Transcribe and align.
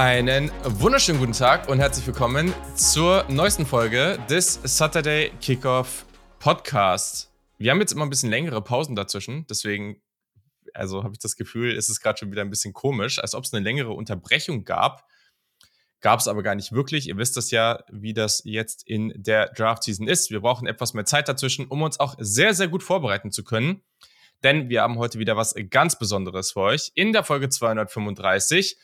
Einen 0.00 0.50
wunderschönen 0.64 1.18
guten 1.18 1.34
Tag 1.34 1.68
und 1.68 1.78
herzlich 1.78 2.06
willkommen 2.06 2.54
zur 2.74 3.26
neuesten 3.28 3.66
Folge 3.66 4.18
des 4.30 4.58
Saturday 4.64 5.30
Kickoff 5.42 6.06
Podcast. 6.38 7.30
Wir 7.58 7.70
haben 7.70 7.80
jetzt 7.80 7.92
immer 7.92 8.06
ein 8.06 8.08
bisschen 8.08 8.30
längere 8.30 8.62
Pausen 8.62 8.96
dazwischen, 8.96 9.46
deswegen, 9.50 10.00
also 10.72 11.04
habe 11.04 11.12
ich 11.12 11.18
das 11.18 11.36
Gefühl, 11.36 11.74
ist 11.74 11.90
es 11.90 12.00
gerade 12.00 12.18
schon 12.18 12.32
wieder 12.32 12.40
ein 12.40 12.48
bisschen 12.48 12.72
komisch, 12.72 13.18
als 13.18 13.34
ob 13.34 13.44
es 13.44 13.52
eine 13.52 13.62
längere 13.62 13.90
Unterbrechung 13.90 14.64
gab. 14.64 15.04
Gab 16.00 16.20
es 16.20 16.28
aber 16.28 16.42
gar 16.42 16.54
nicht 16.54 16.72
wirklich. 16.72 17.06
Ihr 17.06 17.18
wisst 17.18 17.36
das 17.36 17.50
ja, 17.50 17.84
wie 17.90 18.14
das 18.14 18.40
jetzt 18.46 18.88
in 18.88 19.12
der 19.14 19.50
Draft 19.52 19.82
Season 19.82 20.08
ist. 20.08 20.30
Wir 20.30 20.40
brauchen 20.40 20.66
etwas 20.66 20.94
mehr 20.94 21.04
Zeit 21.04 21.28
dazwischen, 21.28 21.66
um 21.66 21.82
uns 21.82 22.00
auch 22.00 22.14
sehr, 22.18 22.54
sehr 22.54 22.68
gut 22.68 22.82
vorbereiten 22.82 23.32
zu 23.32 23.44
können. 23.44 23.82
Denn 24.44 24.70
wir 24.70 24.80
haben 24.80 24.96
heute 24.96 25.18
wieder 25.18 25.36
was 25.36 25.54
ganz 25.68 25.98
Besonderes 25.98 26.52
für 26.52 26.60
euch. 26.60 26.90
In 26.94 27.12
der 27.12 27.22
Folge 27.22 27.50
235 27.50 28.78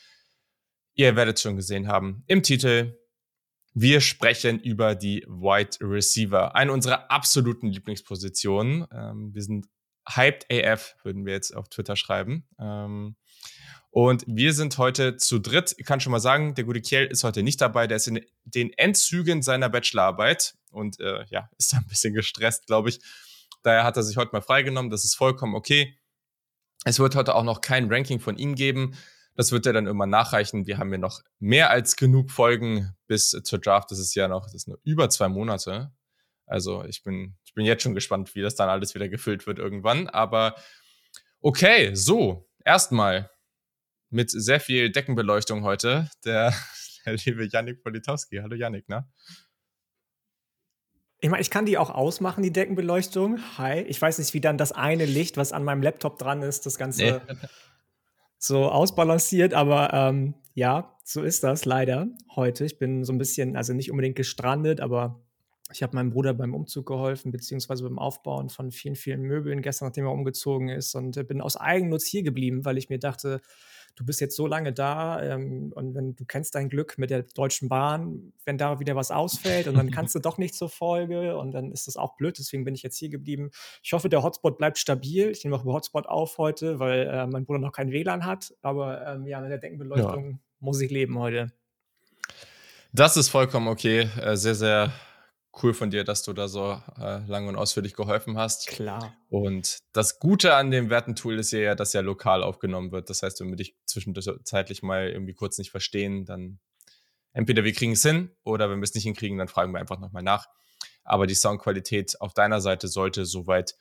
Ihr 0.97 1.15
werdet 1.15 1.39
schon 1.39 1.57
gesehen 1.57 1.89
haben 1.89 2.25
im 2.27 2.43
Titel. 2.43 2.99
Wir 3.75 4.01
sprechen 4.01 4.59
über 4.59 4.95
die 4.95 5.27
Wide 5.29 5.77
Receiver, 5.83 6.57
eine 6.57 6.73
unserer 6.73 7.11
absoluten 7.11 7.67
Lieblingspositionen. 7.67 8.87
Ähm, 8.91 9.35
wir 9.35 9.43
sind 9.43 9.67
hyped 10.09 10.47
AF, 10.51 10.97
würden 11.03 11.27
wir 11.27 11.35
jetzt 11.35 11.55
auf 11.55 11.69
Twitter 11.69 11.97
schreiben. 11.97 12.49
Ähm, 12.59 13.17
und 13.91 14.25
wir 14.27 14.55
sind 14.55 14.79
heute 14.79 15.19
zu 15.19 15.39
dritt. 15.39 15.75
Ich 15.77 15.85
kann 15.85 16.01
schon 16.01 16.13
mal 16.13 16.21
sagen, 16.21 16.55
der 16.55 16.65
gute 16.65 16.81
Kiel 16.81 17.05
ist 17.05 17.25
heute 17.25 17.43
nicht 17.43 17.61
dabei. 17.61 17.87
Der 17.87 17.99
ist 17.99 18.09
in 18.09 18.25
den 18.45 18.73
Endzügen 18.73 19.43
seiner 19.43 19.69
Bachelorarbeit 19.69 20.55
und 20.71 20.99
äh, 20.99 21.27
ja, 21.29 21.51
ist 21.59 21.75
ein 21.75 21.87
bisschen 21.87 22.15
gestresst, 22.15 22.66
glaube 22.66 22.88
ich. 22.88 23.01
Daher 23.63 23.85
hat 23.85 23.99
er 23.99 24.03
sich 24.03 24.16
heute 24.16 24.33
mal 24.33 24.41
freigenommen. 24.41 24.91
Das 24.91 25.05
ist 25.05 25.15
vollkommen 25.15 25.55
okay. 25.55 25.99
Es 26.87 26.99
wird 26.99 27.15
heute 27.16 27.35
auch 27.35 27.45
noch 27.45 27.60
kein 27.60 27.93
Ranking 27.93 28.21
von 28.21 28.38
ihm 28.38 28.55
geben. 28.55 28.97
Das 29.37 29.52
wird 29.52 29.66
er 29.66 29.74
dann 29.74 29.87
immer 29.87 30.06
nachreichen. 30.06 30.66
Wir 30.66 30.79
haben 30.79 30.90
ja 30.90 30.98
noch 30.98 31.20
mehr 31.38 31.70
als 31.70 31.96
genug 31.96 32.30
Folgen 32.30 32.96
bis 33.06 33.30
zur 33.30 33.59
Draft. 33.59 33.90
Das 33.90 33.98
ist 33.98 34.15
ja 34.15 34.29
noch, 34.29 34.46
das 34.46 34.54
ist 34.54 34.68
nur 34.68 34.80
über 34.82 35.10
zwei 35.10 35.29
Monate. 35.29 35.92
Also 36.46 36.84
ich 36.84 37.02
bin, 37.02 37.37
ich 37.45 37.52
bin 37.52 37.66
jetzt 37.66 37.82
schon 37.82 37.95
gespannt, 37.95 38.34
wie 38.34 38.40
das 38.40 38.54
dann 38.54 38.70
alles 38.70 38.95
wieder 38.95 39.10
gefüllt 39.10 39.46
wird 39.46 39.59
irgendwann. 39.59 40.09
Aber 40.09 40.57
okay, 41.40 41.95
so, 41.95 42.48
erstmal 42.64 43.30
mit 44.09 44.30
sehr 44.30 44.59
viel 44.59 44.90
Deckenbeleuchtung 44.90 45.64
heute, 45.64 46.09
der, 46.24 46.54
der 47.04 47.14
liebe 47.14 47.46
Yannick 47.46 47.82
Politowski. 47.82 48.38
Hallo 48.38 48.54
Yannick, 48.54 48.88
ne? 48.88 49.07
Ich 51.20 51.29
meine, 51.29 51.42
ich 51.42 51.51
kann 51.51 51.66
die 51.66 51.76
auch 51.76 51.90
ausmachen, 51.90 52.42
die 52.42 52.52
Deckenbeleuchtung. 52.52 53.38
Hi. 53.59 53.80
Ich 53.82 54.01
weiß 54.01 54.18
nicht, 54.18 54.32
wie 54.32 54.40
dann 54.40 54.57
das 54.57 54.73
eine 54.73 55.04
Licht, 55.04 55.37
was 55.37 55.52
an 55.52 55.64
meinem 55.64 55.82
Laptop 55.82 56.18
dran 56.18 56.42
ist, 56.42 56.64
das 56.64 56.79
Ganze 56.79 57.23
nee 57.30 57.37
so 58.38 58.66
ausbalanciert, 58.70 59.54
aber 59.54 59.92
ähm, 59.92 60.34
ja, 60.54 60.96
so 61.04 61.23
ist 61.23 61.45
das 61.45 61.65
leider 61.65 62.09
heute. 62.34 62.65
Ich 62.65 62.79
bin 62.79 63.04
so 63.04 63.12
ein 63.12 63.18
bisschen, 63.18 63.56
also 63.56 63.73
nicht 63.73 63.90
unbedingt 63.90 64.16
gestrandet, 64.16 64.81
aber 64.81 65.20
ich 65.72 65.82
habe 65.82 65.97
meinem 65.97 66.10
Bruder 66.10 66.32
beim 66.32 66.54
Umzug 66.54 66.87
geholfen, 66.87 67.32
beziehungsweise 67.32 67.82
beim 67.82 67.98
Aufbauen 67.98 68.50
von 68.50 68.70
vielen, 68.70 68.94
vielen 68.94 69.22
Möbeln 69.22 69.62
gestern, 69.62 69.88
nachdem 69.88 70.04
er 70.04 70.12
umgezogen 70.12 70.69
ist 70.69 70.94
und 70.94 71.26
bin 71.26 71.41
aus 71.41 71.56
Eigennutz 71.56 72.06
hier 72.06 72.22
geblieben, 72.22 72.64
weil 72.64 72.78
ich 72.78 72.88
mir 72.88 72.98
dachte, 72.98 73.41
du 73.97 74.05
bist 74.05 74.21
jetzt 74.21 74.37
so 74.37 74.47
lange 74.47 74.72
da 74.72 75.22
ähm, 75.22 75.72
und 75.75 75.94
wenn 75.94 76.15
du 76.15 76.25
kennst 76.25 76.55
dein 76.55 76.69
Glück 76.69 76.99
mit 76.99 77.11
der 77.11 77.22
Deutschen 77.22 77.69
Bahn, 77.69 78.33
wenn 78.44 78.59
da 78.59 78.78
wieder 78.78 78.94
was 78.94 79.11
ausfällt 79.11 79.66
und 79.69 79.75
dann 79.75 79.91
kannst 79.91 80.15
du 80.15 80.19
doch 80.19 80.38
nicht 80.38 80.55
zur 80.55 80.69
Folge 80.69 81.37
und 81.37 81.53
dann 81.53 81.72
ist 81.72 81.88
das 81.88 81.97
auch 81.97 82.16
blöd, 82.16 82.38
deswegen 82.38 82.65
bin 82.65 82.75
ich 82.75 82.82
jetzt 82.82 82.98
hier 82.98 83.09
geblieben. 83.09 83.50
Ich 83.82 83.93
hoffe, 83.93 84.09
der 84.09 84.22
Hotspot 84.22 84.59
bleibt 84.59 84.78
stabil. 84.78 85.31
Ich 85.31 85.43
nehme 85.43 85.56
auch 85.56 85.65
über 85.65 85.72
Hotspot 85.72 86.06
auf 86.06 86.38
heute, 86.38 86.78
weil 86.78 87.06
äh, 87.06 87.26
mein 87.26 87.47
Bruder 87.47 87.59
noch 87.59 87.72
kein 87.72 87.91
WLAN 87.91 88.26
hat, 88.26 88.54
aber 88.60 89.06
ähm, 89.06 89.26
ja, 89.26 89.41
mit 89.41 89.50
der 89.50 89.59
Deckenbeleuchtung 89.59 90.31
ja. 90.31 90.38
muss 90.60 90.81
ich 90.81 90.91
leben 90.91 91.19
heute. 91.19 91.53
Das 92.93 93.16
ist 93.16 93.31
vollkommen 93.31 93.69
okay. 93.69 94.09
Äh, 94.20 94.37
sehr, 94.37 94.54
sehr 94.54 94.93
cool 95.62 95.75
von 95.75 95.91
dir, 95.91 96.05
dass 96.05 96.22
du 96.22 96.33
da 96.33 96.49
so 96.49 96.81
äh, 96.99 97.19
lang 97.27 97.49
und 97.49 97.56
ausführlich 97.56 97.94
geholfen 97.94 98.37
hast. 98.37 98.69
Klar. 98.69 99.15
Und 99.28 99.81
das 99.93 100.19
Gute 100.19 100.55
an 100.55 100.71
dem 100.71 100.91
Werten-Tool 100.91 101.39
ist 101.39 101.53
ja, 101.53 101.75
dass 101.75 101.93
ja 101.93 102.00
lokal 102.00 102.43
aufgenommen 102.43 102.93
wird. 102.93 103.11
Das 103.11 103.22
heißt, 103.22 103.41
wenn 103.41 103.49
wir 103.49 103.56
dich 103.56 103.77
zwischenzeitlich 103.87 104.83
mal 104.83 105.09
irgendwie 105.09 105.34
kurz 105.34 105.59
nicht 105.59 105.71
verstehen, 105.71 106.25
dann 106.25 106.59
entweder 107.33 107.65
wir 107.65 107.72
kriegen 107.72 107.93
es 107.93 108.03
hin 108.03 108.31
oder 108.44 108.71
wenn 108.71 108.78
wir 108.78 108.84
es 108.84 108.94
nicht 108.94 109.05
hinkriegen, 109.05 109.39
dann 109.39 109.49
fragen 109.49 109.72
wir 109.72 109.81
einfach 109.81 109.99
nochmal 109.99 110.22
nach. 110.22 110.47
Aber 111.05 111.27
die 111.27 111.34
Soundqualität 111.34 112.21
auf 112.21 112.34
deiner 112.34 112.61
Seite 112.61 112.88
sollte 112.88 113.25
soweit 113.25 113.77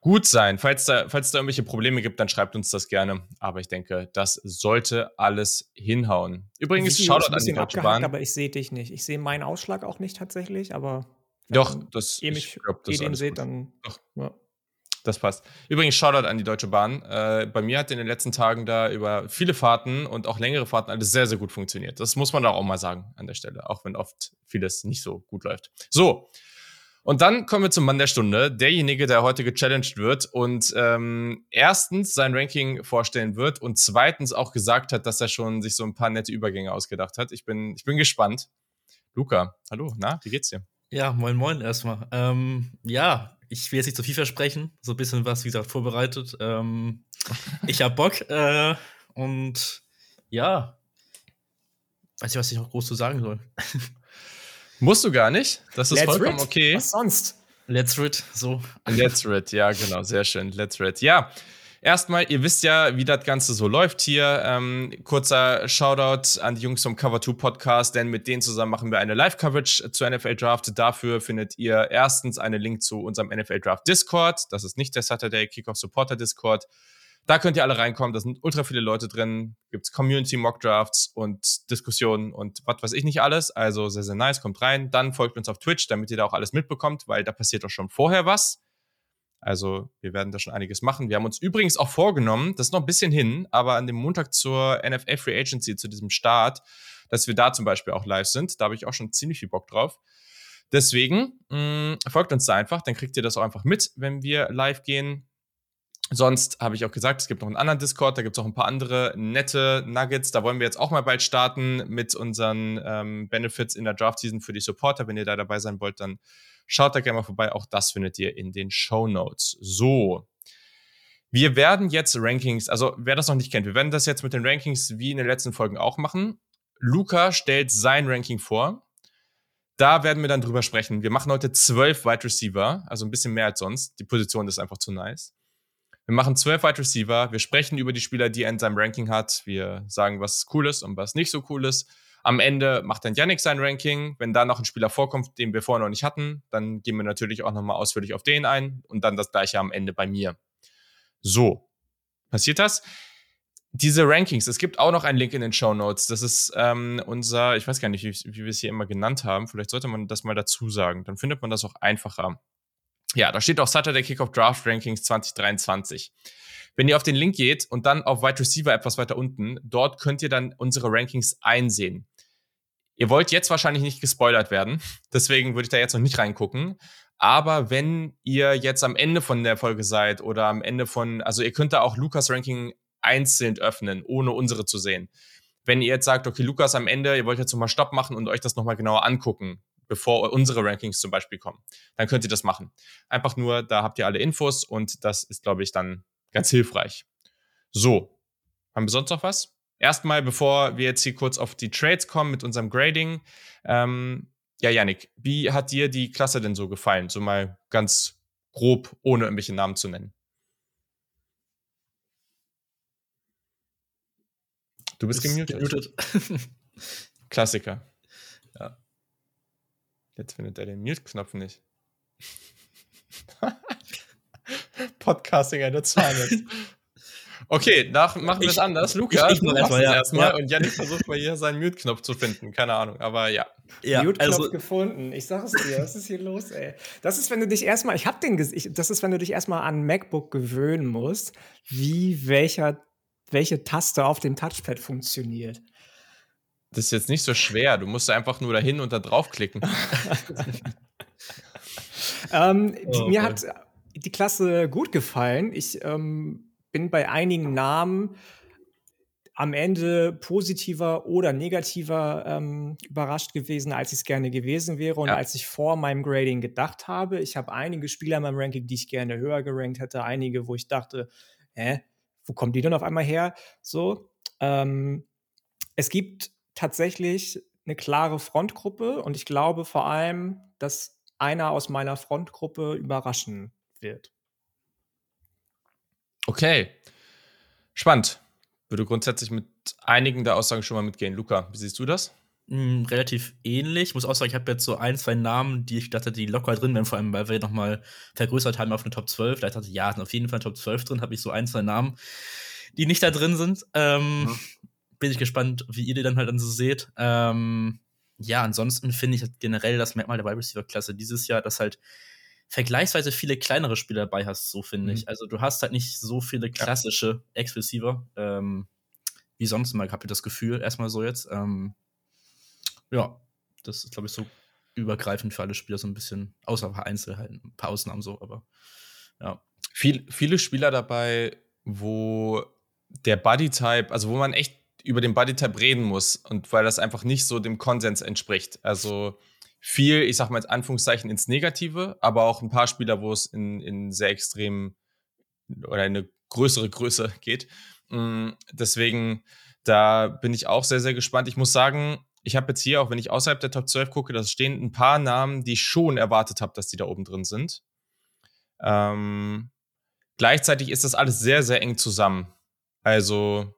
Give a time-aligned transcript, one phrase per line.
[0.00, 0.58] gut sein.
[0.58, 3.26] Falls da, falls da irgendwelche Probleme gibt, dann schreibt uns das gerne.
[3.40, 6.50] Aber ich denke, das sollte alles hinhauen.
[6.58, 8.04] Übrigens, Shoutout an die Deutsche Bahn.
[8.04, 8.92] Aber ich sehe dich nicht.
[8.92, 11.06] Ich sehe meinen Ausschlag auch nicht tatsächlich, aber
[11.48, 13.98] doch, das, ihr mich, ich glaub, das ihr den seht, dann Doch.
[14.16, 14.34] Ja.
[15.04, 15.44] Das passt.
[15.68, 17.02] Übrigens, Shoutout an die Deutsche Bahn.
[17.02, 20.66] Äh, bei mir hat in den letzten Tagen da über viele Fahrten und auch längere
[20.66, 21.98] Fahrten alles sehr, sehr gut funktioniert.
[22.00, 25.02] Das muss man da auch mal sagen an der Stelle, auch wenn oft vieles nicht
[25.02, 25.70] so gut läuft.
[25.88, 26.30] So,
[27.08, 31.46] und dann kommen wir zum Mann der Stunde, derjenige, der heute gechallenged wird und ähm,
[31.50, 35.84] erstens sein Ranking vorstellen wird und zweitens auch gesagt hat, dass er schon sich so
[35.84, 37.32] ein paar nette Übergänge ausgedacht hat.
[37.32, 38.50] Ich bin, ich bin gespannt.
[39.14, 40.66] Luca, hallo, na, wie geht's dir?
[40.90, 42.06] Ja, moin, moin erstmal.
[42.12, 45.70] Ähm, ja, ich will jetzt nicht zu viel versprechen, so ein bisschen was, wie gesagt,
[45.70, 46.36] vorbereitet.
[46.40, 47.06] Ähm,
[47.66, 48.74] ich hab Bock äh,
[49.14, 49.82] und
[50.28, 50.78] ja,
[52.20, 53.40] weiß ich, was ich noch groß zu sagen soll.
[54.80, 55.62] Musst du gar nicht.
[55.74, 56.46] Das ist Let's vollkommen rid.
[56.46, 56.76] okay.
[56.76, 57.36] Was sonst?
[57.66, 58.62] Let's rid, so.
[58.86, 60.52] Let's rid, ja, genau, sehr schön.
[60.52, 61.02] Let's rid.
[61.02, 61.30] Ja,
[61.82, 64.42] erstmal, ihr wisst ja, wie das Ganze so läuft hier.
[64.44, 68.90] Ähm, kurzer Shoutout an die Jungs vom Cover 2 Podcast, denn mit denen zusammen machen
[68.90, 70.78] wir eine Live-Coverage zur NFL Draft.
[70.78, 74.40] Dafür findet ihr erstens einen Link zu unserem NFL Draft Discord.
[74.50, 76.64] Das ist nicht der Saturday Kickoff Supporter Discord.
[77.28, 78.14] Da könnt ihr alle reinkommen.
[78.14, 79.54] Da sind ultra viele Leute drin.
[79.70, 83.50] Gibt's Community Mock Drafts und Diskussionen und was weiß ich nicht alles.
[83.50, 84.40] Also sehr, sehr nice.
[84.40, 84.90] Kommt rein.
[84.90, 87.68] Dann folgt uns auf Twitch, damit ihr da auch alles mitbekommt, weil da passiert doch
[87.68, 88.62] schon vorher was.
[89.42, 91.10] Also wir werden da schon einiges machen.
[91.10, 93.96] Wir haben uns übrigens auch vorgenommen, das ist noch ein bisschen hin, aber an dem
[93.96, 96.60] Montag zur NFL Free Agency, zu diesem Start,
[97.10, 98.58] dass wir da zum Beispiel auch live sind.
[98.58, 99.98] Da habe ich auch schon ziemlich viel Bock drauf.
[100.72, 104.22] Deswegen mh, mm, folgt uns da einfach, dann kriegt ihr das auch einfach mit, wenn
[104.22, 105.27] wir live gehen.
[106.10, 108.46] Sonst habe ich auch gesagt, es gibt noch einen anderen Discord, da gibt es auch
[108.46, 110.30] ein paar andere nette Nuggets.
[110.30, 114.40] Da wollen wir jetzt auch mal bald starten mit unseren ähm, Benefits in der Draft-Season
[114.40, 115.06] für die Supporter.
[115.06, 116.18] Wenn ihr da dabei sein wollt, dann
[116.66, 117.52] schaut da gerne mal vorbei.
[117.52, 119.58] Auch das findet ihr in den Show Notes.
[119.60, 120.26] So.
[121.30, 124.32] Wir werden jetzt Rankings, also wer das noch nicht kennt, wir werden das jetzt mit
[124.32, 126.40] den Rankings wie in den letzten Folgen auch machen.
[126.78, 128.86] Luca stellt sein Ranking vor.
[129.76, 131.02] Da werden wir dann drüber sprechen.
[131.02, 133.98] Wir machen heute zwölf Wide Receiver, also ein bisschen mehr als sonst.
[134.00, 135.34] Die Position ist einfach zu nice.
[136.08, 137.32] Wir machen zwölf Wide Receiver.
[137.32, 139.42] Wir sprechen über die Spieler, die er in seinem Ranking hat.
[139.44, 141.86] Wir sagen, was cool ist und was nicht so cool ist.
[142.22, 144.16] Am Ende macht dann Yannick sein Ranking.
[144.18, 147.04] Wenn da noch ein Spieler vorkommt, den wir vorher noch nicht hatten, dann gehen wir
[147.04, 150.38] natürlich auch nochmal ausführlich auf den ein und dann das gleiche am Ende bei mir.
[151.20, 151.68] So,
[152.30, 152.82] passiert das?
[153.72, 156.06] diese Rankings, es gibt auch noch einen Link in den Show Notes.
[156.06, 159.24] Das ist ähm, unser, ich weiß gar nicht, wie, wie wir es hier immer genannt
[159.24, 159.46] haben.
[159.46, 161.04] Vielleicht sollte man das mal dazu sagen.
[161.04, 162.40] Dann findet man das auch einfacher.
[163.14, 166.12] Ja, da steht auch Saturday Kickoff Draft Rankings 2023.
[166.76, 170.00] Wenn ihr auf den Link geht und dann auf Wide Receiver etwas weiter unten, dort
[170.00, 172.06] könnt ihr dann unsere Rankings einsehen.
[172.96, 174.82] Ihr wollt jetzt wahrscheinlich nicht gespoilert werden,
[175.12, 176.78] deswegen würde ich da jetzt noch nicht reingucken.
[177.18, 181.42] Aber wenn ihr jetzt am Ende von der Folge seid oder am Ende von, also
[181.42, 185.08] ihr könnt da auch Lukas Ranking einzeln öffnen, ohne unsere zu sehen.
[185.64, 188.28] Wenn ihr jetzt sagt, okay, Lukas, am Ende, ihr wollt jetzt nochmal Stopp machen und
[188.28, 191.58] euch das nochmal genauer angucken, bevor unsere Rankings zum Beispiel kommen,
[191.96, 192.70] dann könnt ihr das machen.
[193.08, 197.04] Einfach nur, da habt ihr alle Infos und das ist, glaube ich, dann ganz hilfreich.
[197.70, 198.18] So,
[198.74, 199.56] haben wir sonst noch was?
[199.78, 203.20] Erstmal, bevor wir jetzt hier kurz auf die Trades kommen mit unserem Grading.
[203.64, 204.28] Ähm,
[204.60, 207.08] ja, Yannick, wie hat dir die Klasse denn so gefallen?
[207.08, 208.20] So mal ganz
[208.52, 210.12] grob, ohne irgendwelche Namen zu nennen.
[214.98, 215.56] Du bist gemutet.
[215.56, 215.94] gemutet.
[217.30, 217.92] Klassiker.
[218.58, 218.76] Ja.
[220.18, 221.62] Jetzt findet er den Mute-Knopf nicht.
[224.98, 226.14] Podcasting eine Zahl
[227.50, 228.94] Okay, nach, machen wir es anders.
[228.94, 229.94] Luca, ich, ich erstmal ja.
[229.94, 230.36] erstmal ja.
[230.36, 232.52] und Janik versucht mal hier seinen Mute-Knopf zu finden.
[232.52, 233.46] Keine Ahnung, aber ja.
[233.82, 235.12] ja Mute-Knopf also, gefunden.
[235.12, 236.74] Ich sag es dir, was ist hier los, ey?
[237.00, 239.30] Das ist, wenn du dich erstmal, ich hab den, ich, das ist, wenn du dich
[239.30, 241.32] erstmal an MacBook gewöhnen musst,
[241.68, 242.84] wie welcher,
[243.30, 245.62] welche Taste auf dem Touchpad funktioniert.
[246.70, 247.78] Das ist jetzt nicht so schwer.
[247.78, 249.62] Du musst einfach nur dahin und da draufklicken.
[252.32, 253.20] ähm, oh, mir okay.
[253.20, 253.44] hat
[253.94, 255.52] die Klasse gut gefallen.
[255.52, 258.16] Ich ähm, bin bei einigen Namen
[259.34, 265.08] am Ende positiver oder negativer ähm, überrascht gewesen, als ich es gerne gewesen wäre und
[265.08, 265.14] ja.
[265.14, 267.20] als ich vor meinem Grading gedacht habe.
[267.20, 270.56] Ich habe einige Spieler in meinem Ranking, die ich gerne höher gerankt hätte, einige, wo
[270.56, 271.08] ich dachte,
[271.54, 271.82] hä,
[272.26, 273.32] wo kommen die denn auf einmal her?
[273.62, 274.10] So.
[274.40, 275.06] Ähm,
[275.76, 281.96] es gibt tatsächlich eine klare Frontgruppe und ich glaube vor allem, dass einer aus meiner
[281.96, 284.12] Frontgruppe überraschen wird.
[286.26, 286.70] Okay.
[287.74, 288.20] Spannend.
[288.68, 289.46] Würde grundsätzlich mit
[289.82, 291.14] einigen der Aussagen schon mal mitgehen.
[291.14, 292.12] Luca, wie siehst du das?
[292.48, 293.90] Mm, relativ ähnlich.
[293.90, 296.26] Ich muss auch sagen, ich habe jetzt so ein, zwei Namen, die ich dachte, die
[296.26, 297.82] locker drin wären, vor allem, weil wir nochmal
[298.14, 299.40] vergrößert haben auf eine Top 12.
[299.40, 301.46] Da dachte ich, ja, sind auf jeden Fall Top 12 drin, habe ich so ein,
[301.46, 301.96] zwei Namen,
[302.72, 303.64] die nicht da drin sind.
[303.74, 304.38] Ähm, mhm.
[304.98, 306.88] Bin ich gespannt, wie ihr die dann halt dann so seht.
[306.96, 307.80] Ähm,
[308.18, 311.78] ja, ansonsten finde ich generell das Merkmal der Wide Receiver Klasse dieses Jahr, dass halt
[312.48, 314.98] vergleichsweise viele kleinere Spieler dabei hast, so finde mhm.
[314.98, 315.08] ich.
[315.08, 317.22] Also du hast halt nicht so viele klassische ja.
[317.34, 318.66] Ex-Receiver, ähm,
[319.36, 321.28] wie sonst mal, habe ich das Gefühl, erstmal so jetzt.
[321.30, 321.74] Ähm,
[322.90, 323.20] ja,
[323.62, 324.26] das ist, glaube ich, so
[324.74, 328.20] übergreifend für alle Spieler so ein bisschen, außer ein paar Einzelheiten, ein paar Ausnahmen so,
[328.20, 328.44] aber
[329.20, 329.42] ja.
[329.74, 332.44] Viel, viele Spieler dabei, wo
[332.88, 337.04] der Bodytype, also wo man echt über den Bodytype reden muss und weil das einfach
[337.04, 338.58] nicht so dem Konsens entspricht.
[338.62, 339.18] Also
[339.60, 343.26] viel, ich sag mal jetzt Anführungszeichen, ins Negative, aber auch ein paar Spieler, wo es
[343.26, 344.76] in, in sehr extrem
[345.66, 347.48] oder eine größere Größe geht.
[347.88, 349.24] Mm, deswegen,
[349.64, 351.28] da bin ich auch sehr, sehr gespannt.
[351.28, 354.12] Ich muss sagen, ich habe jetzt hier, auch wenn ich außerhalb der Top 12 gucke,
[354.12, 357.24] da stehen ein paar Namen, die ich schon erwartet habe, dass die da oben drin
[357.24, 357.62] sind.
[358.60, 359.50] Ähm,
[360.18, 362.32] gleichzeitig ist das alles sehr, sehr eng zusammen.
[362.82, 363.57] Also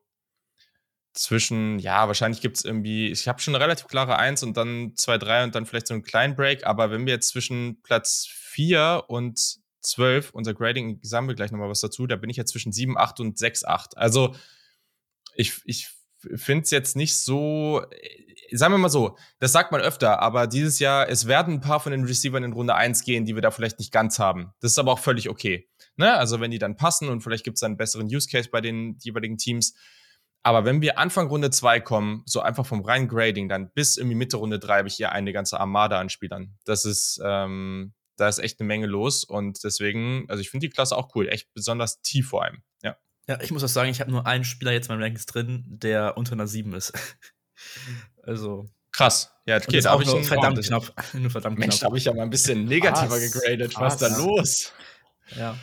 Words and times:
zwischen, 1.12 1.78
ja, 1.78 2.06
wahrscheinlich 2.06 2.40
gibt 2.40 2.56
es 2.58 2.64
irgendwie, 2.64 3.10
ich 3.10 3.26
habe 3.26 3.40
schon 3.40 3.54
eine 3.54 3.64
relativ 3.64 3.88
klare 3.88 4.18
Eins 4.18 4.42
und 4.42 4.56
dann 4.56 4.92
zwei, 4.96 5.18
drei 5.18 5.44
und 5.44 5.54
dann 5.54 5.66
vielleicht 5.66 5.88
so 5.88 5.94
einen 5.94 6.02
kleinen 6.02 6.36
Break, 6.36 6.66
aber 6.66 6.90
wenn 6.90 7.06
wir 7.06 7.14
jetzt 7.14 7.28
zwischen 7.28 7.80
Platz 7.82 8.28
vier 8.30 9.04
und 9.08 9.58
zwölf, 9.82 10.30
unser 10.30 10.54
Grading 10.54 11.00
sammeln 11.02 11.30
wir 11.30 11.34
gleich 11.36 11.50
nochmal 11.50 11.68
was 11.68 11.80
dazu, 11.80 12.06
da 12.06 12.16
bin 12.16 12.30
ich 12.30 12.36
jetzt 12.36 12.52
zwischen 12.52 12.72
sieben, 12.72 12.98
acht 12.98 13.18
und 13.20 13.38
sechs, 13.38 13.64
acht. 13.64 13.96
Also 13.96 14.34
ich, 15.34 15.60
ich 15.64 15.88
finde 16.36 16.64
es 16.64 16.70
jetzt 16.70 16.96
nicht 16.96 17.16
so, 17.16 17.82
äh, 17.90 18.56
sagen 18.56 18.74
wir 18.74 18.78
mal 18.78 18.88
so, 18.88 19.16
das 19.38 19.52
sagt 19.52 19.72
man 19.72 19.80
öfter, 19.80 20.20
aber 20.20 20.46
dieses 20.46 20.78
Jahr, 20.78 21.08
es 21.08 21.26
werden 21.26 21.54
ein 21.54 21.60
paar 21.60 21.80
von 21.80 21.92
den 21.92 22.04
Receivern 22.04 22.44
in 22.44 22.52
Runde 22.52 22.74
eins 22.74 23.02
gehen, 23.02 23.24
die 23.24 23.34
wir 23.34 23.42
da 23.42 23.50
vielleicht 23.50 23.78
nicht 23.78 23.92
ganz 23.92 24.18
haben. 24.18 24.52
Das 24.60 24.72
ist 24.72 24.78
aber 24.78 24.92
auch 24.92 24.98
völlig 24.98 25.28
okay. 25.28 25.68
Ne? 25.96 26.12
Also 26.14 26.40
wenn 26.40 26.50
die 26.50 26.58
dann 26.58 26.76
passen 26.76 27.08
und 27.08 27.22
vielleicht 27.22 27.44
gibt 27.44 27.56
es 27.56 27.62
einen 27.62 27.76
besseren 27.76 28.06
Use 28.06 28.28
Case 28.28 28.50
bei 28.50 28.60
den 28.60 28.96
jeweiligen 29.00 29.38
Teams, 29.38 29.74
aber 30.42 30.64
wenn 30.64 30.80
wir 30.80 30.98
Anfang 30.98 31.28
Runde 31.28 31.50
2 31.50 31.80
kommen, 31.80 32.22
so 32.26 32.40
einfach 32.40 32.64
vom 32.64 32.82
reinen 32.82 33.08
Grading, 33.08 33.48
dann 33.48 33.70
bis 33.72 33.96
irgendwie 33.96 34.16
Mitte 34.16 34.38
Runde 34.38 34.58
3 34.58 34.78
habe 34.78 34.88
ich 34.88 34.94
hier 34.94 35.12
eine 35.12 35.32
ganze 35.32 35.60
Armada 35.60 35.98
an 35.98 36.08
Spielern. 36.08 36.56
Das 36.64 36.84
ist, 36.84 37.20
ähm, 37.24 37.92
da 38.16 38.28
ist 38.28 38.38
echt 38.38 38.60
eine 38.60 38.66
Menge 38.66 38.86
los 38.86 39.24
und 39.24 39.62
deswegen, 39.64 40.24
also 40.28 40.40
ich 40.40 40.50
finde 40.50 40.66
die 40.66 40.72
Klasse 40.72 40.96
auch 40.96 41.14
cool, 41.14 41.28
echt 41.28 41.52
besonders 41.52 42.00
tief 42.02 42.28
vor 42.28 42.44
allem, 42.44 42.62
ja. 42.82 42.96
Ja, 43.28 43.38
ich 43.40 43.50
muss 43.52 43.62
auch 43.62 43.68
sagen, 43.68 43.90
ich 43.90 44.00
habe 44.00 44.10
nur 44.10 44.26
einen 44.26 44.44
Spieler 44.44 44.72
jetzt 44.72 44.88
in 44.88 44.94
meinem 44.94 45.02
Rankings 45.02 45.26
drin, 45.26 45.64
der 45.68 46.16
unter 46.16 46.32
einer 46.32 46.46
7 46.46 46.74
ist. 46.74 46.92
also. 48.22 48.66
Krass. 48.92 49.32
Ja, 49.46 49.56
okay, 49.56 49.80
da 49.80 49.92
habe 49.92 50.02
ich 50.02 50.08
nur 50.08 50.24
verdammt 50.24 50.60
knapp. 50.64 50.92
nur 51.14 51.30
verdammt 51.30 51.58
Mensch, 51.58 51.74
knapp. 51.76 51.80
da 51.80 51.86
habe 51.86 51.98
ich 51.98 52.04
ja 52.06 52.12
mal 52.12 52.24
ein 52.24 52.30
bisschen 52.30 52.64
negativer 52.64 53.20
gegradet. 53.20 53.78
Was 53.78 53.94
ist 53.94 54.02
da 54.02 54.16
los? 54.16 54.72
Ja. 55.36 55.56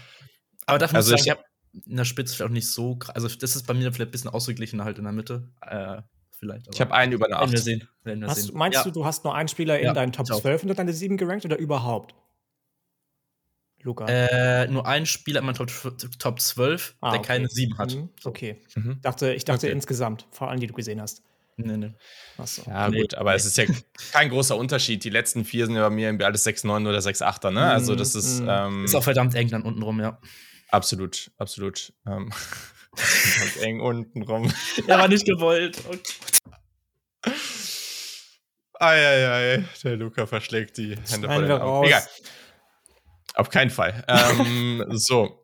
Aber 0.65 0.77
dafür 0.77 0.97
also 0.97 1.11
muss 1.11 1.21
ich 1.21 1.27
sagen, 1.27 1.41
in 1.85 1.95
der 1.95 2.05
Spitze 2.05 2.35
vielleicht 2.35 2.49
auch 2.49 2.53
nicht 2.53 2.69
so 2.69 2.97
Also, 3.13 3.27
das 3.27 3.55
ist 3.55 3.67
bei 3.67 3.73
mir 3.73 3.91
vielleicht 3.91 4.09
ein 4.09 4.11
bisschen 4.11 4.29
ausgeglichen 4.29 4.83
halt 4.83 4.97
in 4.97 5.03
der 5.03 5.13
Mitte. 5.13 5.47
Äh, 5.61 6.01
vielleicht. 6.31 6.67
ich 6.73 6.81
habe 6.81 6.93
einen 6.93 7.13
über 7.13 7.25
eine 7.25 7.37
8. 7.37 7.51
wir 7.51 7.59
sehen. 7.59 7.87
Werden 8.03 8.21
wir 8.21 8.27
hast, 8.27 8.43
sehen. 8.43 8.57
Meinst 8.57 8.77
ja. 8.77 8.83
du, 8.83 8.91
du 8.91 9.05
hast 9.05 9.23
nur 9.23 9.35
einen 9.35 9.47
Spieler 9.47 9.79
in 9.79 9.85
ja, 9.85 9.93
deinen 9.93 10.11
Top 10.11 10.27
12 10.27 10.63
und 10.63 10.77
deine 10.77 10.93
7 10.93 11.17
gerankt 11.17 11.45
oder 11.45 11.57
überhaupt? 11.57 12.15
Luca? 13.83 14.05
Äh, 14.05 14.67
nur 14.67 14.85
einen 14.85 15.05
Spieler 15.05 15.39
in 15.39 15.45
meinem 15.45 15.55
Top, 15.55 15.71
Top 16.19 16.39
12, 16.39 16.95
ah, 17.01 17.11
der 17.11 17.19
okay. 17.19 17.27
keine 17.27 17.47
7 17.49 17.77
hat. 17.77 17.95
Mhm. 17.95 18.09
Okay. 18.23 18.61
Mhm. 18.75 18.99
Dachte, 19.01 19.33
ich 19.33 19.45
dachte 19.45 19.67
okay. 19.67 19.73
insgesamt, 19.73 20.27
vor 20.31 20.49
allem 20.49 20.59
die 20.59 20.67
du 20.67 20.73
gesehen 20.73 21.01
hast. 21.01 21.23
Nee, 21.59 21.75
nee. 21.75 21.93
So. 22.45 22.61
Ja, 22.67 22.87
nee, 22.87 23.01
gut, 23.01 23.15
aber 23.15 23.33
es 23.33 23.45
ist 23.45 23.57
ja 23.57 23.65
kein 24.11 24.29
großer 24.29 24.55
Unterschied. 24.55 25.03
Die 25.03 25.09
letzten 25.09 25.43
vier 25.43 25.65
sind 25.65 25.75
ja 25.75 25.89
bei 25.89 25.95
mir 25.95 26.25
alles 26.25 26.45
6-9 26.45 26.87
oder 26.87 26.99
6-8er, 26.99 27.49
ne? 27.49 27.71
Also, 27.71 27.95
das 27.95 28.13
ist. 28.13 28.41
Mhm. 28.41 28.47
Ähm, 28.49 28.85
ist 28.85 28.93
auch 28.93 29.03
verdammt 29.03 29.33
eng 29.33 29.49
dann 29.49 29.63
unten 29.63 29.81
rum, 29.81 29.99
ja. 29.99 30.19
Absolut, 30.69 31.31
absolut. 31.37 31.93
Ähm, 32.05 32.31
Ganz 33.39 33.57
eng 33.61 33.79
unten 33.79 34.23
rum. 34.23 34.51
Er 34.87 34.99
war 34.99 35.07
nicht 35.07 35.25
gewollt. 35.25 35.77
Oh 35.89 35.95
Eieiei, 38.79 39.65
der 39.83 39.97
Luca 39.97 40.25
verschlägt 40.25 40.77
die 40.77 40.95
Hände 41.09 41.27
vor 41.27 41.41
den 41.41 41.51
Augen. 41.51 41.87
Egal. 41.87 42.03
Auf 43.35 43.49
keinen 43.49 43.69
Fall. 43.69 44.03
ähm, 44.07 44.83
so. 44.89 45.43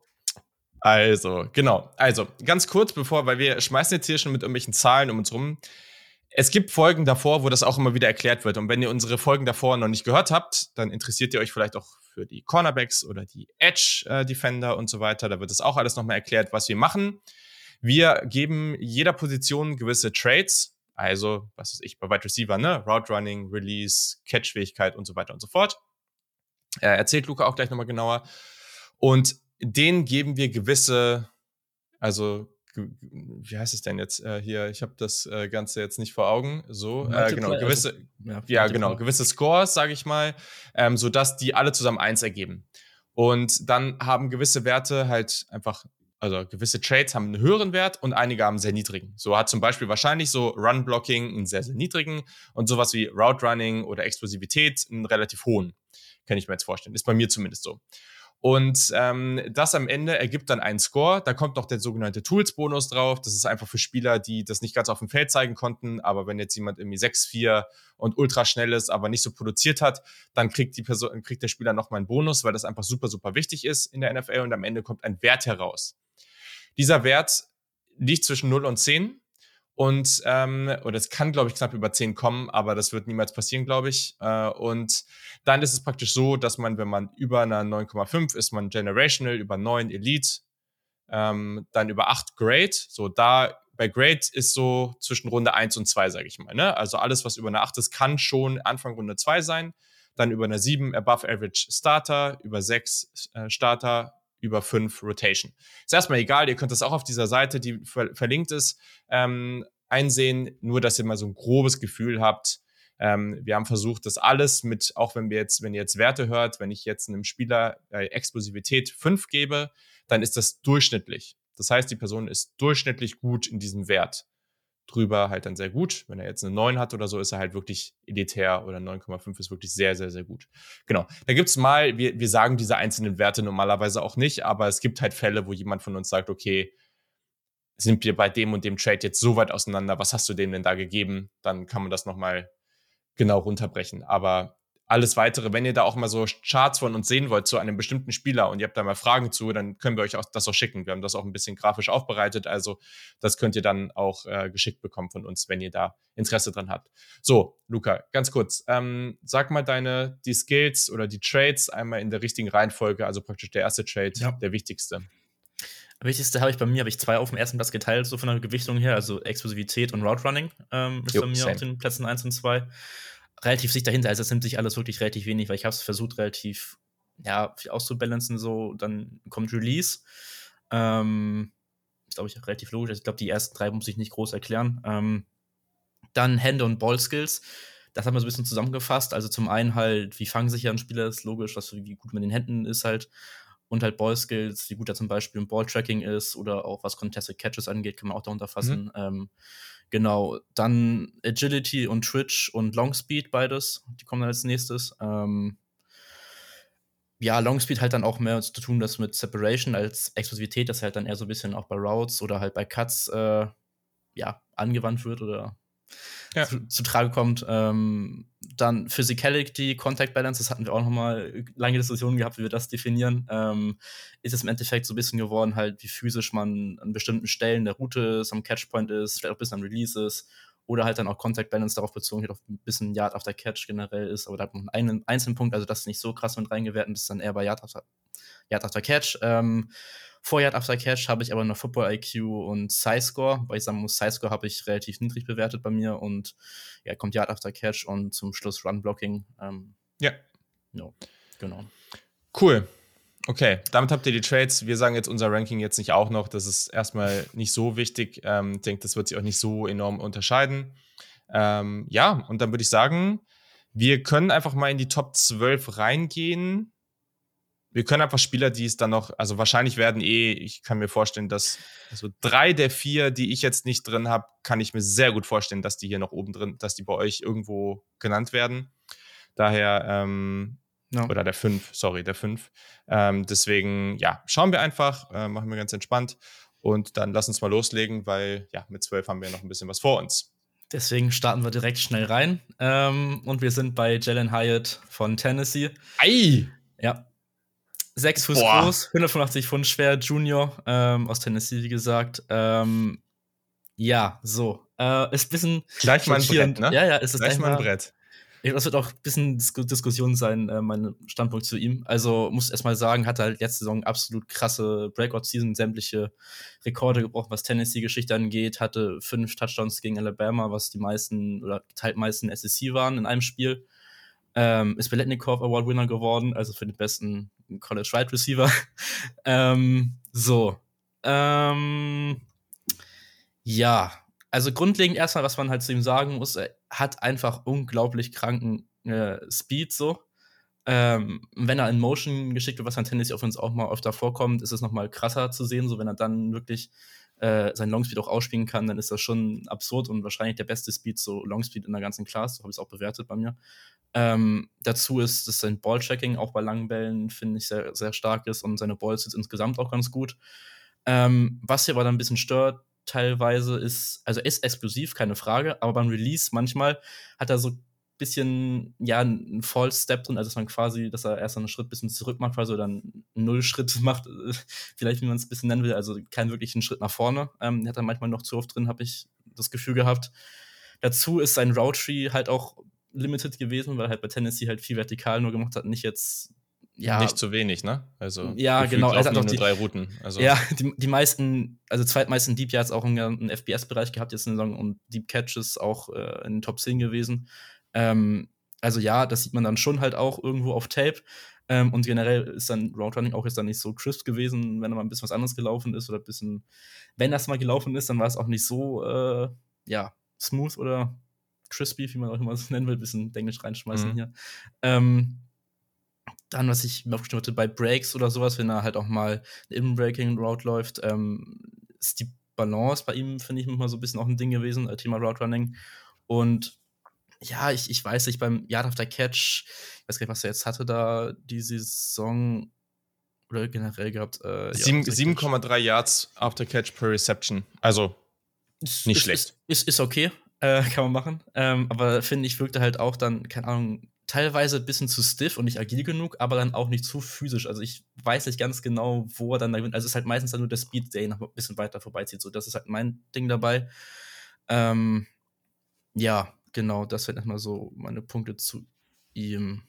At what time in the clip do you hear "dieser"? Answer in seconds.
76.78-77.06, 107.04-107.28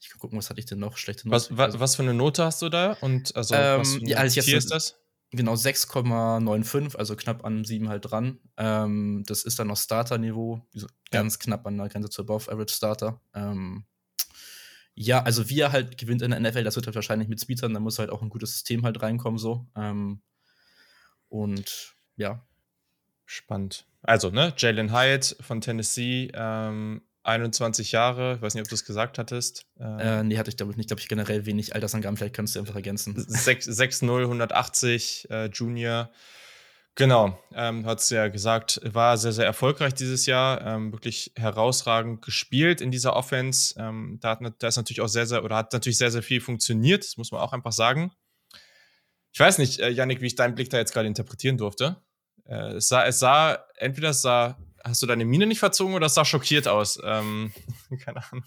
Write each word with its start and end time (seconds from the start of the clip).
Ich 0.00 0.10
kann 0.10 0.20
gucken, 0.20 0.38
was 0.38 0.50
hatte 0.50 0.60
ich 0.60 0.66
denn 0.66 0.78
noch? 0.78 0.96
Schlechte 0.96 1.28
Note. 1.28 1.34
Was, 1.34 1.56
was, 1.56 1.80
was 1.80 1.96
für 1.96 2.02
eine 2.02 2.14
Note 2.14 2.44
hast 2.44 2.62
du 2.62 2.68
da? 2.68 2.96
Und 3.00 3.34
also, 3.34 3.54
ähm, 3.54 3.80
was 3.80 3.98
ja, 4.02 4.18
also 4.18 4.40
jetzt, 4.40 4.48
ist 4.48 4.70
das? 4.70 4.98
Genau, 5.30 5.54
6,95, 5.54 6.96
also 6.96 7.16
knapp 7.16 7.44
an 7.44 7.64
7 7.64 7.88
halt 7.88 8.10
dran. 8.10 8.38
Ähm, 8.58 9.24
das 9.26 9.44
ist 9.44 9.58
dann 9.58 9.68
noch 9.68 9.78
Starter-Niveau, 9.78 10.60
ganz 11.10 11.34
ja. 11.34 11.38
knapp 11.40 11.66
an 11.66 11.78
der 11.78 11.88
Grenze 11.88 12.10
zu 12.10 12.22
Above 12.22 12.52
Average 12.52 12.74
Starter. 12.74 13.20
Ähm, 13.32 13.86
ja, 14.94 15.22
also 15.22 15.48
wie 15.48 15.60
er 15.60 15.72
halt 15.72 15.96
gewinnt 15.96 16.20
in 16.20 16.32
der 16.32 16.40
NFL, 16.40 16.64
das 16.64 16.76
wird 16.76 16.84
halt 16.86 16.96
wahrscheinlich 16.96 17.28
mit 17.28 17.40
Speed 17.40 17.60
sein, 17.60 17.72
da 17.72 17.80
muss 17.80 17.98
halt 17.98 18.10
auch 18.10 18.20
ein 18.20 18.28
gutes 18.28 18.52
System 18.52 18.84
halt 18.84 19.00
reinkommen, 19.00 19.38
so. 19.38 19.66
Ähm, 19.74 20.20
und 21.28 21.96
ja. 22.16 22.46
Spannend. 23.32 23.86
Also, 24.02 24.28
ne, 24.28 24.52
Jalen 24.58 24.92
Hyatt 24.92 25.36
von 25.40 25.62
Tennessee, 25.62 26.30
ähm, 26.34 27.00
21 27.22 27.90
Jahre, 27.92 28.34
ich 28.34 28.42
weiß 28.42 28.52
nicht, 28.52 28.62
ob 28.62 28.68
du 28.68 28.74
es 28.74 28.84
gesagt 28.84 29.16
hattest. 29.16 29.64
Äh, 29.80 30.22
nee, 30.22 30.36
hatte 30.36 30.50
ich 30.50 30.58
glaube 30.58 30.72
ich 30.72 30.76
nicht. 30.76 30.88
Glaube 30.88 31.00
ich 31.00 31.08
generell 31.08 31.46
wenig 31.46 31.74
Altersangaben, 31.74 32.18
vielleicht 32.18 32.34
kannst 32.34 32.54
du 32.54 32.58
einfach 32.60 32.74
ergänzen. 32.74 33.16
6-0, 33.16 34.22
180 34.22 35.30
äh, 35.30 35.46
Junior. 35.46 36.10
Genau, 36.94 37.38
ähm, 37.54 37.86
hat 37.86 38.00
es 38.00 38.10
ja 38.10 38.28
gesagt, 38.28 38.82
war 38.84 39.16
sehr, 39.16 39.32
sehr 39.32 39.46
erfolgreich 39.46 39.94
dieses 39.94 40.26
Jahr, 40.26 40.60
ähm, 40.66 40.92
wirklich 40.92 41.32
herausragend 41.34 42.20
gespielt 42.20 42.82
in 42.82 42.90
dieser 42.90 43.16
Offense. 43.16 43.74
Ähm, 43.78 44.18
da, 44.20 44.38
hat, 44.38 44.40
da 44.58 44.68
ist 44.68 44.76
natürlich 44.76 45.00
auch 45.00 45.08
sehr, 45.08 45.24
sehr, 45.24 45.42
oder 45.42 45.56
hat 45.56 45.72
natürlich 45.72 45.96
sehr, 45.96 46.10
sehr 46.10 46.22
viel 46.22 46.42
funktioniert, 46.42 47.02
das 47.02 47.16
muss 47.16 47.32
man 47.32 47.40
auch 47.40 47.54
einfach 47.54 47.72
sagen. 47.72 48.12
Ich 49.32 49.40
weiß 49.40 49.56
nicht, 49.56 49.80
äh, 49.80 49.88
Yannick, 49.88 50.20
wie 50.20 50.26
ich 50.26 50.34
deinen 50.34 50.54
Blick 50.54 50.68
da 50.68 50.76
jetzt 50.76 50.92
gerade 50.92 51.08
interpretieren 51.08 51.56
durfte. 51.56 51.96
Äh, 52.44 52.74
es, 52.74 52.88
sah, 52.88 53.06
es 53.06 53.18
sah, 53.18 53.58
entweder 53.76 54.10
es 54.10 54.22
sah 54.22 54.56
hast 54.84 55.02
du 55.02 55.06
deine 55.06 55.24
Miene 55.24 55.46
nicht 55.46 55.60
verzogen 55.60 55.94
oder 55.94 56.08
sah 56.08 56.24
schockiert 56.24 56.68
aus? 56.68 57.00
Ähm, 57.04 57.52
keine 58.04 58.22
Ahnung. 58.30 58.44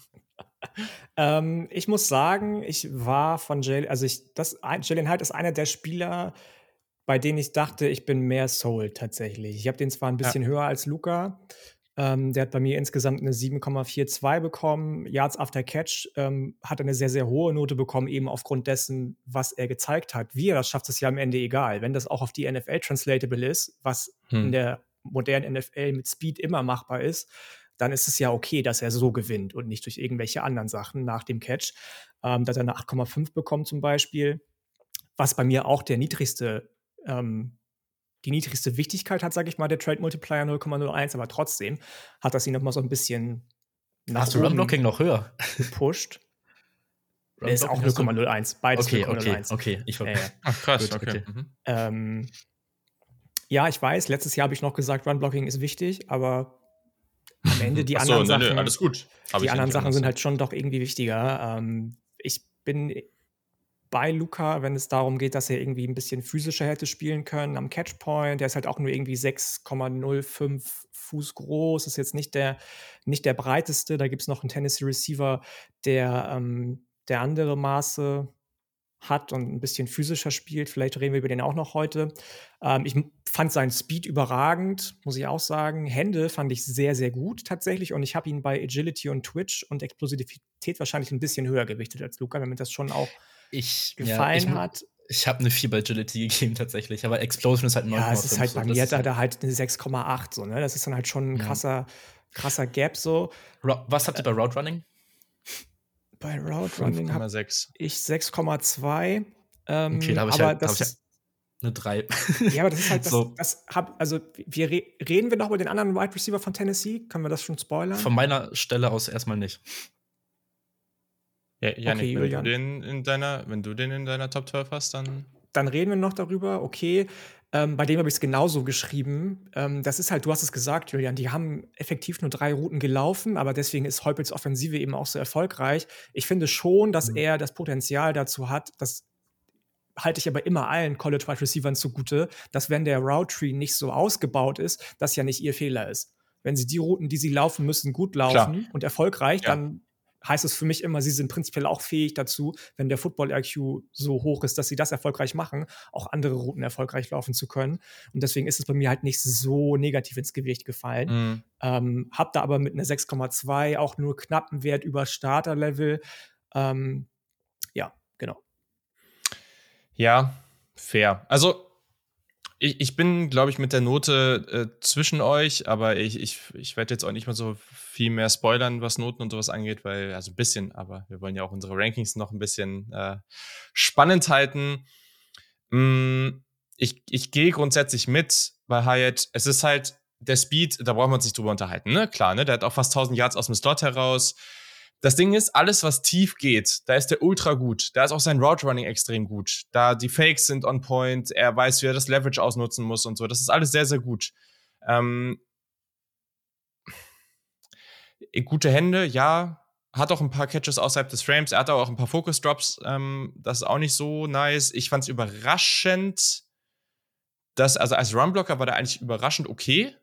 Ähm, 1.16 1.68
ich 1.70 1.88
muss 1.88 2.08
sagen, 2.08 2.62
ich 2.62 2.88
war 2.92 3.38
von 3.38 3.62
Jalen, 3.62 3.88
also 3.88 4.04
ich, 4.04 4.34
das, 4.34 4.58
Jalen 4.82 5.10
Hyde 5.10 5.22
ist 5.22 5.30
einer 5.30 5.52
der 5.52 5.66
Spieler, 5.66 6.34
bei 7.06 7.18
denen 7.18 7.38
ich 7.38 7.52
dachte, 7.52 7.86
ich 7.86 8.04
bin 8.04 8.20
mehr 8.20 8.48
Soul 8.48 8.90
tatsächlich. 8.90 9.56
Ich 9.56 9.68
habe 9.68 9.78
den 9.78 9.90
zwar 9.90 10.10
ein 10.10 10.16
bisschen 10.16 10.42
ja. 10.42 10.48
höher 10.48 10.62
als 10.62 10.86
Luca. 10.86 11.40
Ähm, 11.98 12.32
der 12.32 12.42
hat 12.42 12.50
bei 12.50 12.60
mir 12.60 12.76
insgesamt 12.76 13.22
eine 13.22 13.32
7,42 13.32 14.40
bekommen. 14.40 15.06
Yards 15.06 15.38
after 15.38 15.62
Catch 15.62 16.08
ähm, 16.16 16.56
hat 16.62 16.80
eine 16.80 16.94
sehr, 16.94 17.08
sehr 17.08 17.26
hohe 17.26 17.54
Note 17.54 17.74
bekommen, 17.74 18.06
eben 18.06 18.28
aufgrund 18.28 18.66
dessen, 18.66 19.16
was 19.24 19.52
er 19.52 19.66
gezeigt 19.66 20.14
hat. 20.14 20.34
Wie 20.34 20.50
er 20.50 20.56
das 20.56 20.68
schafft, 20.68 20.88
ist 20.90 21.00
ja 21.00 21.08
am 21.08 21.16
Ende 21.16 21.38
egal. 21.38 21.80
Wenn 21.80 21.94
das 21.94 22.06
auch 22.06 22.20
auf 22.20 22.32
die 22.32 22.50
NFL 22.50 22.80
translatable 22.80 23.46
ist, 23.46 23.78
was 23.82 24.14
hm. 24.28 24.46
in 24.46 24.52
der 24.52 24.84
modernen 25.02 25.54
NFL 25.54 25.92
mit 25.92 26.06
Speed 26.06 26.38
immer 26.38 26.62
machbar 26.62 27.00
ist, 27.00 27.30
dann 27.78 27.92
ist 27.92 28.08
es 28.08 28.18
ja 28.18 28.30
okay, 28.30 28.62
dass 28.62 28.82
er 28.82 28.90
so 28.90 29.12
gewinnt 29.12 29.54
und 29.54 29.68
nicht 29.68 29.84
durch 29.86 29.98
irgendwelche 29.98 30.42
anderen 30.42 30.68
Sachen 30.68 31.04
nach 31.04 31.24
dem 31.24 31.40
Catch. 31.40 31.72
Ähm, 32.22 32.44
da 32.44 32.50
hat 32.50 32.56
er 32.56 32.62
eine 32.62 32.76
8,5 32.76 33.32
bekommen 33.32 33.64
zum 33.64 33.80
Beispiel, 33.80 34.40
was 35.16 35.34
bei 35.34 35.44
mir 35.44 35.66
auch 35.66 35.82
der 35.82 35.98
niedrigste, 35.98 36.70
ähm, 37.06 37.58
die 38.26 38.32
niedrigste 38.32 38.76
Wichtigkeit 38.76 39.22
hat, 39.22 39.32
sage 39.32 39.48
ich 39.48 39.56
mal, 39.56 39.68
der 39.68 39.78
Trade 39.78 40.00
Multiplier 40.00 40.42
0,01, 40.42 41.14
aber 41.14 41.28
trotzdem 41.28 41.78
hat 42.20 42.34
das 42.34 42.46
ihn 42.46 42.52
nochmal 42.52 42.72
so 42.72 42.80
ein 42.80 42.88
bisschen 42.88 43.48
nach 44.06 44.22
Hast 44.22 44.34
du 44.34 44.40
Runblocking 44.40 44.82
noch 44.82 44.98
höher? 44.98 45.32
gepusht. 45.56 46.20
Ist 47.40 47.68
auch 47.68 47.80
0,01. 47.80 48.56
Beides 48.60 48.86
okay, 48.86 49.04
0,01. 49.04 49.52
Okay, 49.52 49.76
okay. 49.76 49.82
Ich 49.86 49.98
ja, 49.98 50.06
ja. 50.06 50.18
Ach, 50.42 50.62
krass, 50.62 50.90
Gut, 50.90 51.02
okay. 51.02 51.22
Mhm. 51.26 51.50
Ähm, 51.66 52.30
ja, 53.48 53.68
ich 53.68 53.80
weiß, 53.80 54.08
letztes 54.08 54.34
Jahr 54.34 54.44
habe 54.44 54.54
ich 54.54 54.62
noch 54.62 54.74
gesagt, 54.74 55.06
Run-Blocking 55.06 55.46
ist 55.46 55.60
wichtig, 55.60 56.10
aber 56.10 56.58
am 57.44 57.60
Ende 57.60 57.84
die 57.84 57.96
anderen 57.96 58.22
nee, 58.22 58.26
Sachen. 58.26 58.58
alles 58.58 58.78
gut. 58.78 59.06
Hab 59.32 59.42
die 59.42 59.50
anderen 59.50 59.70
Sachen 59.70 59.92
sind 59.92 60.04
halt 60.04 60.18
schon 60.18 60.36
doch 60.36 60.52
irgendwie 60.52 60.80
wichtiger. 60.80 61.58
Ähm, 61.58 61.96
ich 62.18 62.40
bin 62.64 62.90
bei 63.96 64.10
Luca, 64.10 64.60
wenn 64.60 64.76
es 64.76 64.88
darum 64.88 65.16
geht, 65.16 65.34
dass 65.34 65.48
er 65.48 65.58
irgendwie 65.58 65.88
ein 65.88 65.94
bisschen 65.94 66.20
physischer 66.20 66.66
hätte 66.66 66.84
spielen 66.84 67.24
können 67.24 67.56
am 67.56 67.70
Catchpoint. 67.70 68.42
Der 68.42 68.46
ist 68.46 68.54
halt 68.54 68.66
auch 68.66 68.78
nur 68.78 68.90
irgendwie 68.90 69.14
6,05 69.14 70.70
Fuß 70.92 71.34
groß, 71.34 71.86
ist 71.86 71.96
jetzt 71.96 72.14
nicht 72.14 72.34
der, 72.34 72.58
nicht 73.06 73.24
der 73.24 73.32
breiteste. 73.32 73.96
Da 73.96 74.08
gibt 74.08 74.20
es 74.20 74.28
noch 74.28 74.42
einen 74.42 74.50
Tennessee 74.50 74.84
Receiver, 74.84 75.40
der, 75.86 76.28
ähm, 76.30 76.84
der 77.08 77.22
andere 77.22 77.56
Maße 77.56 78.28
hat 79.00 79.32
und 79.32 79.50
ein 79.50 79.60
bisschen 79.60 79.88
physischer 79.88 80.30
spielt. 80.30 80.68
Vielleicht 80.68 81.00
reden 81.00 81.14
wir 81.14 81.20
über 81.20 81.28
den 81.28 81.40
auch 81.40 81.54
noch 81.54 81.72
heute. 81.72 82.12
Ähm, 82.60 82.84
ich 82.84 83.02
fand 83.26 83.50
seinen 83.50 83.70
Speed 83.70 84.04
überragend, 84.04 84.98
muss 85.06 85.16
ich 85.16 85.26
auch 85.26 85.40
sagen. 85.40 85.86
Hände 85.86 86.28
fand 86.28 86.52
ich 86.52 86.66
sehr, 86.66 86.94
sehr 86.94 87.12
gut 87.12 87.46
tatsächlich. 87.46 87.94
Und 87.94 88.02
ich 88.02 88.14
habe 88.14 88.28
ihn 88.28 88.42
bei 88.42 88.62
Agility 88.62 89.08
und 89.08 89.24
Twitch 89.24 89.62
und 89.70 89.82
Explosivität 89.82 90.78
wahrscheinlich 90.80 91.12
ein 91.12 91.20
bisschen 91.20 91.48
höher 91.48 91.64
gewichtet 91.64 92.02
als 92.02 92.20
Luca, 92.20 92.44
mir 92.44 92.56
das 92.56 92.70
schon 92.70 92.92
auch 92.92 93.08
ich, 93.50 93.94
gefallen 93.96 94.42
ja, 94.42 94.48
ich, 94.48 94.48
hat. 94.48 94.84
Ich 95.08 95.28
habe 95.28 95.40
eine 95.40 95.50
4 95.50 95.70
bei 95.70 95.78
Agility 95.78 96.26
gegeben 96.28 96.54
tatsächlich, 96.54 97.04
aber 97.06 97.20
Explosion 97.20 97.66
ist 97.66 97.76
halt 97.76 97.86
9,5. 97.86 97.90
Ja, 97.96 98.12
es 98.12 98.24
ist 98.24 98.38
halt 98.38 98.54
bei 98.54 98.64
mir 98.64 98.82
hat 98.82 98.92
er 98.92 99.02
da 99.02 99.16
halt 99.16 99.42
eine 99.42 99.52
6,8 99.52 100.34
so, 100.34 100.44
ne? 100.46 100.60
Das 100.60 100.74
ist 100.74 100.86
dann 100.86 100.94
halt 100.94 101.08
schon 101.08 101.34
ein 101.34 101.38
krasser, 101.38 101.86
krasser 102.32 102.66
Gap 102.66 102.96
so. 102.96 103.32
Was 103.62 104.08
habt 104.08 104.18
ihr 104.18 104.24
bei 104.24 104.32
Route 104.32 104.56
Running? 104.56 104.84
Bei 106.18 106.38
Route 106.38 106.82
Running 106.82 107.12
habe 107.12 107.26
ich 107.26 107.94
6,2. 107.94 109.24
Ähm, 109.68 109.96
okay, 109.96 110.14
da 110.14 110.20
habe 110.22 110.30
ich, 110.30 110.40
halt, 110.40 110.62
hab 110.62 110.80
ich 110.80 110.96
eine 111.62 111.72
3. 111.72 112.06
Ja, 112.52 112.62
aber 112.62 112.70
das 112.70 112.80
ist 112.80 112.90
halt, 112.90 113.04
das, 113.04 113.10
so. 113.12 113.34
das 113.36 113.64
hab, 113.68 114.00
also 114.00 114.20
wir 114.34 114.70
re 114.70 114.82
reden 115.08 115.30
wir 115.30 115.38
noch 115.38 115.48
über 115.48 115.58
den 115.58 115.68
anderen 115.68 115.94
Wide 115.94 116.14
Receiver 116.14 116.38
von 116.38 116.52
Tennessee? 116.52 117.00
Können 117.08 117.24
wir 117.24 117.28
das 117.28 117.42
schon 117.42 117.58
spoilern? 117.58 117.98
Von 117.98 118.14
meiner 118.14 118.54
Stelle 118.54 118.90
aus 118.90 119.08
erstmal 119.08 119.36
nicht. 119.36 119.60
Ja, 121.60 121.76
Janik, 121.78 122.16
okay, 122.16 122.20
wenn, 122.20 122.30
du 122.30 122.42
den 122.42 122.82
in 122.82 123.02
deiner, 123.02 123.44
wenn 123.46 123.62
du 123.62 123.74
den 123.74 123.90
in 123.90 124.04
deiner 124.04 124.28
Top 124.30 124.48
12 124.48 124.70
hast, 124.70 124.94
dann. 124.94 125.24
Dann 125.52 125.68
reden 125.68 125.90
wir 125.90 125.96
noch 125.96 126.12
darüber, 126.12 126.62
okay. 126.62 127.06
Ähm, 127.52 127.76
bei 127.76 127.86
dem 127.86 127.98
habe 127.98 128.08
ich 128.08 128.14
es 128.16 128.20
genauso 128.20 128.64
geschrieben. 128.64 129.48
Ähm, 129.54 129.82
das 129.82 129.98
ist 129.98 130.10
halt, 130.10 130.26
du 130.26 130.32
hast 130.32 130.42
es 130.42 130.52
gesagt, 130.52 130.92
Julian, 130.92 131.14
die 131.14 131.30
haben 131.30 131.64
effektiv 131.76 132.20
nur 132.20 132.28
drei 132.28 132.52
Routen 132.52 132.78
gelaufen, 132.78 133.36
aber 133.38 133.54
deswegen 133.54 133.86
ist 133.86 134.04
Heupels 134.04 134.32
Offensive 134.32 134.76
eben 134.76 134.94
auch 134.94 135.06
so 135.06 135.18
erfolgreich. 135.18 135.86
Ich 136.12 136.26
finde 136.26 136.48
schon, 136.48 136.92
dass 136.92 137.10
mhm. 137.10 137.16
er 137.16 137.38
das 137.38 137.54
Potenzial 137.54 138.12
dazu 138.12 138.50
hat, 138.50 138.70
das 138.78 139.06
halte 139.98 140.18
ich 140.18 140.28
aber 140.28 140.44
immer 140.44 140.68
allen 140.68 140.98
College 140.98 141.24
Wide 141.26 141.40
Receivern 141.40 141.74
zugute, 141.74 142.28
dass 142.52 142.68
wenn 142.68 142.84
der 142.84 142.98
Route 142.98 143.34
Tree 143.34 143.52
nicht 143.52 143.74
so 143.74 143.92
ausgebaut 143.92 144.58
ist, 144.58 144.96
das 144.98 145.16
ja 145.16 145.24
nicht 145.24 145.40
ihr 145.40 145.54
Fehler 145.54 145.88
ist. 145.88 146.12
Wenn 146.42 146.56
sie 146.56 146.66
die 146.66 146.78
Routen, 146.78 147.08
die 147.08 147.16
sie 147.16 147.30
laufen 147.30 147.64
müssen, 147.64 147.92
gut 147.92 148.14
laufen 148.14 148.34
Klar. 148.34 148.54
und 148.72 148.84
erfolgreich, 148.84 149.40
ja. 149.42 149.54
dann 149.54 149.85
heißt 150.28 150.44
es 150.44 150.54
für 150.54 150.64
mich 150.64 150.82
immer, 150.82 151.02
sie 151.02 151.10
sind 151.10 151.28
prinzipiell 151.28 151.66
auch 151.66 151.80
fähig 151.80 152.14
dazu, 152.14 152.54
wenn 152.76 152.88
der 152.88 152.98
Football-IQ 152.98 153.82
so 153.92 154.22
hoch 154.22 154.44
ist, 154.44 154.58
dass 154.58 154.68
sie 154.68 154.76
das 154.76 154.92
erfolgreich 154.92 155.34
machen, 155.34 155.66
auch 155.92 156.12
andere 156.12 156.34
Routen 156.34 156.62
erfolgreich 156.62 157.10
laufen 157.10 157.34
zu 157.34 157.46
können. 157.46 157.78
Und 158.12 158.22
deswegen 158.22 158.46
ist 158.46 158.60
es 158.60 158.66
bei 158.66 158.74
mir 158.74 158.88
halt 158.88 159.02
nicht 159.02 159.20
so 159.20 159.76
negativ 159.76 160.16
ins 160.16 160.32
Gewicht 160.32 160.64
gefallen. 160.64 161.08
Mhm. 161.08 161.42
Ähm, 161.62 162.10
hab 162.12 162.32
da 162.32 162.42
aber 162.42 162.58
mit 162.58 162.74
einer 162.74 162.84
6,2 162.84 163.78
auch 163.78 163.98
nur 163.98 164.16
knappen 164.16 164.62
Wert 164.62 164.84
über 164.84 165.06
Starter-Level. 165.06 166.00
Ähm, 166.54 167.06
ja, 167.74 167.94
genau. 168.18 168.42
Ja, 169.94 170.34
fair. 170.74 171.24
Also 171.28 171.65
ich, 172.58 172.80
ich 172.80 172.96
bin, 172.96 173.28
glaube 173.28 173.50
ich, 173.50 173.58
mit 173.58 173.72
der 173.72 173.80
Note 173.80 174.46
äh, 174.50 174.80
zwischen 174.80 175.20
euch, 175.20 175.68
aber 175.68 175.96
ich, 175.96 176.18
ich, 176.18 176.40
ich 176.54 176.76
werde 176.76 176.94
jetzt 176.94 177.04
auch 177.04 177.12
nicht 177.12 177.26
mal 177.26 177.34
so 177.34 177.56
viel 177.72 178.10
mehr 178.10 178.30
spoilern, 178.30 178.80
was 178.80 178.98
Noten 178.98 179.22
und 179.22 179.30
sowas 179.30 179.50
angeht, 179.50 179.84
weil, 179.84 180.14
also 180.14 180.30
ein 180.30 180.36
bisschen, 180.36 180.72
aber 180.72 181.04
wir 181.08 181.20
wollen 181.20 181.36
ja 181.36 181.42
auch 181.42 181.52
unsere 181.52 181.74
Rankings 181.76 182.16
noch 182.16 182.32
ein 182.32 182.38
bisschen 182.38 182.90
äh, 182.92 183.16
spannend 183.74 184.28
halten. 184.28 184.86
Mm, 185.70 186.28
ich, 186.76 187.02
ich 187.10 187.30
gehe 187.30 187.50
grundsätzlich 187.50 188.08
mit 188.08 188.52
bei 188.66 188.84
Hyatt. 188.84 189.28
Es 189.32 189.46
ist 189.46 189.62
halt 189.62 189.98
der 190.18 190.36
Speed, 190.36 190.78
da 190.80 190.94
brauchen 190.94 191.10
wir 191.10 191.16
uns 191.16 191.24
nicht 191.24 191.36
drüber 191.36 191.50
unterhalten, 191.50 191.92
ne? 191.92 192.08
Klar, 192.08 192.34
ne? 192.34 192.46
Der 192.46 192.54
hat 192.54 192.64
auch 192.64 192.72
fast 192.72 192.92
1000 192.92 193.18
Yards 193.18 193.36
aus 193.36 193.46
dem 193.46 193.54
Slot 193.54 193.82
heraus. 193.82 194.34
Das 195.02 195.14
Ding 195.14 195.34
ist, 195.34 195.54
alles, 195.54 195.82
was 195.82 196.02
tief 196.02 196.36
geht, 196.36 196.80
da 196.86 196.94
ist 196.94 197.08
der 197.08 197.22
ultra 197.22 197.54
gut. 197.54 197.90
Da 197.94 198.04
ist 198.04 198.12
auch 198.12 198.20
sein 198.20 198.42
Route 198.42 198.66
Running 198.66 198.86
extrem 198.86 199.26
gut. 199.28 199.64
Da 199.70 199.94
die 199.94 200.08
Fakes 200.08 200.46
sind 200.46 200.64
on 200.64 200.80
point, 200.80 201.30
er 201.32 201.54
weiß, 201.54 201.82
wie 201.82 201.86
er 201.86 201.92
das 201.92 202.08
Leverage 202.08 202.42
ausnutzen 202.42 202.84
muss 202.84 203.04
und 203.04 203.16
so. 203.16 203.26
Das 203.26 203.40
ist 203.40 203.50
alles 203.50 203.72
sehr, 203.72 203.84
sehr 203.84 203.98
gut. 203.98 204.32
Ähm, 204.86 205.38
gute 208.44 208.70
Hände, 208.70 209.04
ja. 209.04 209.62
Hat 209.92 210.12
auch 210.12 210.20
ein 210.20 210.30
paar 210.30 210.46
Catches 210.46 210.78
außerhalb 210.78 211.08
des 211.08 211.22
Frames. 211.22 211.52
Er 211.52 211.60
hat 211.60 211.70
auch 211.70 211.88
ein 211.88 211.96
paar 211.96 212.06
Focus 212.06 212.40
Drops. 212.40 212.78
Ähm, 212.84 213.32
das 213.36 213.58
ist 213.58 213.62
auch 213.62 213.78
nicht 213.78 213.94
so 213.94 214.26
nice. 214.26 214.72
Ich 214.74 214.90
fand 214.90 215.04
es 215.04 215.08
überraschend, 215.08 216.42
dass, 217.54 217.76
also 217.76 217.94
als 217.94 218.14
Runblocker 218.14 218.58
war 218.58 218.66
der 218.66 218.76
eigentlich 218.76 219.00
überraschend 219.00 219.48
okay 219.48 219.96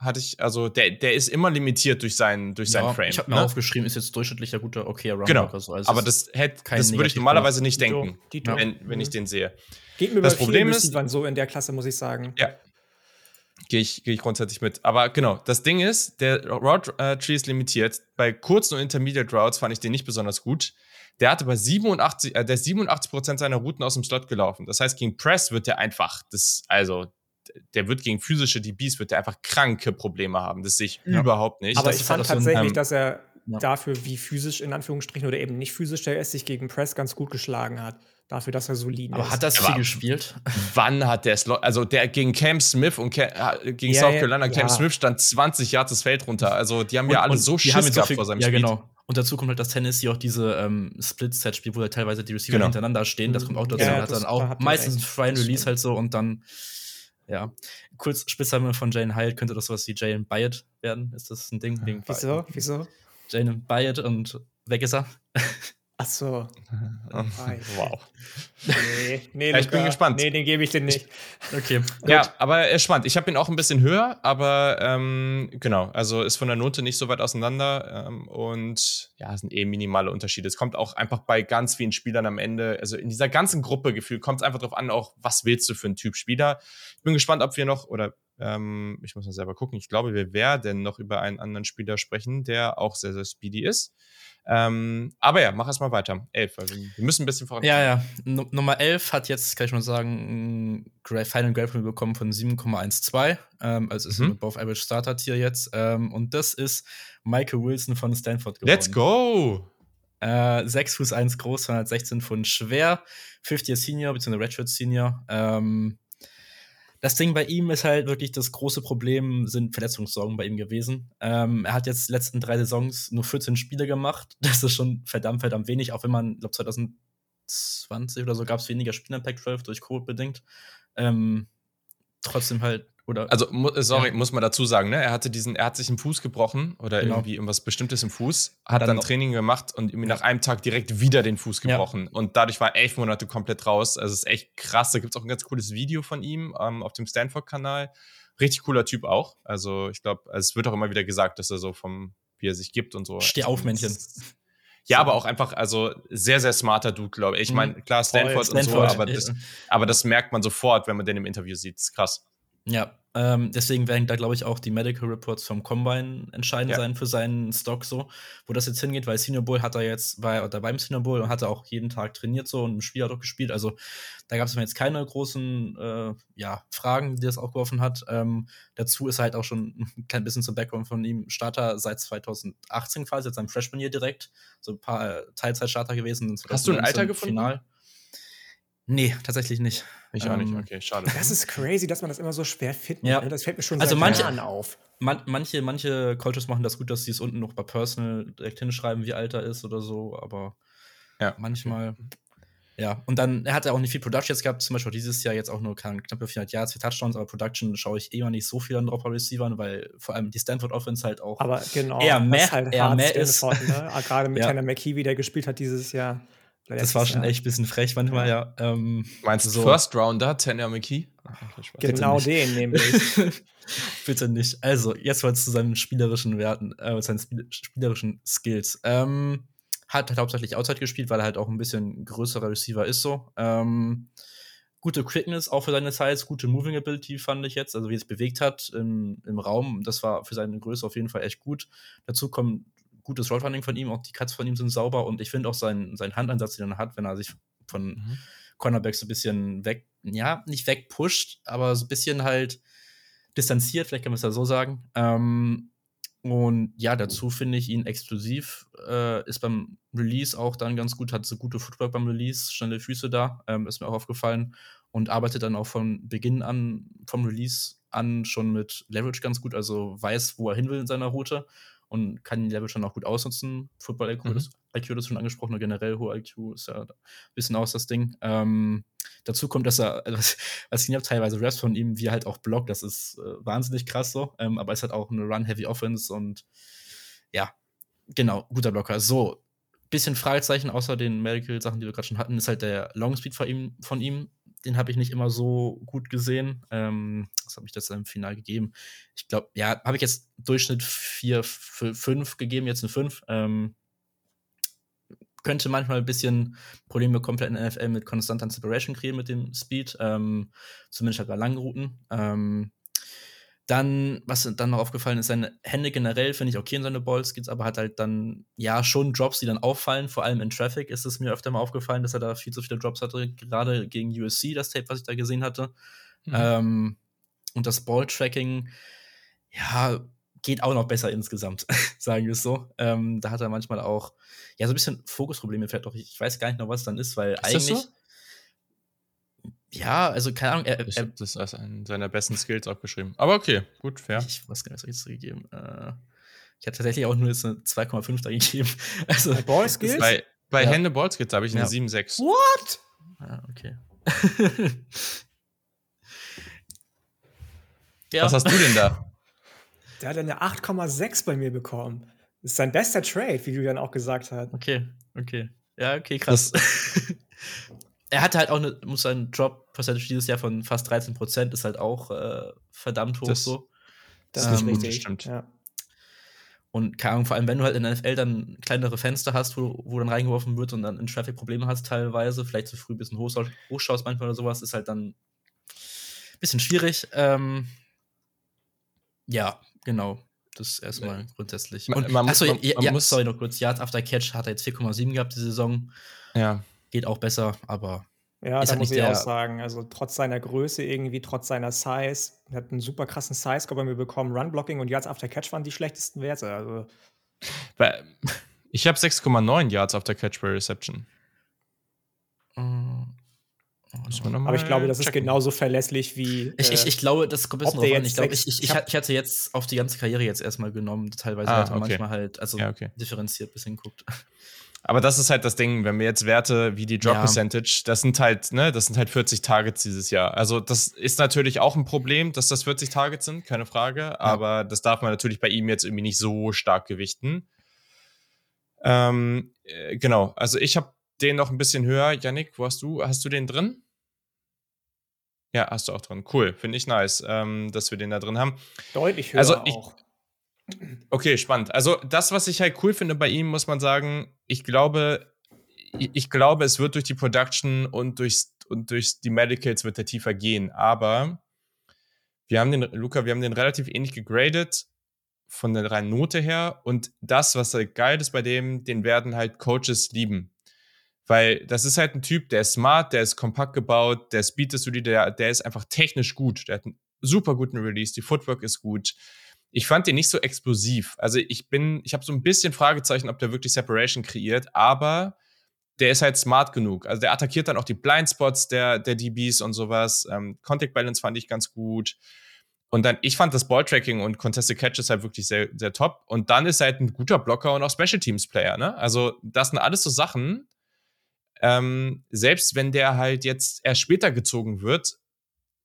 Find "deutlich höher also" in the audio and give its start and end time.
448.94-449.56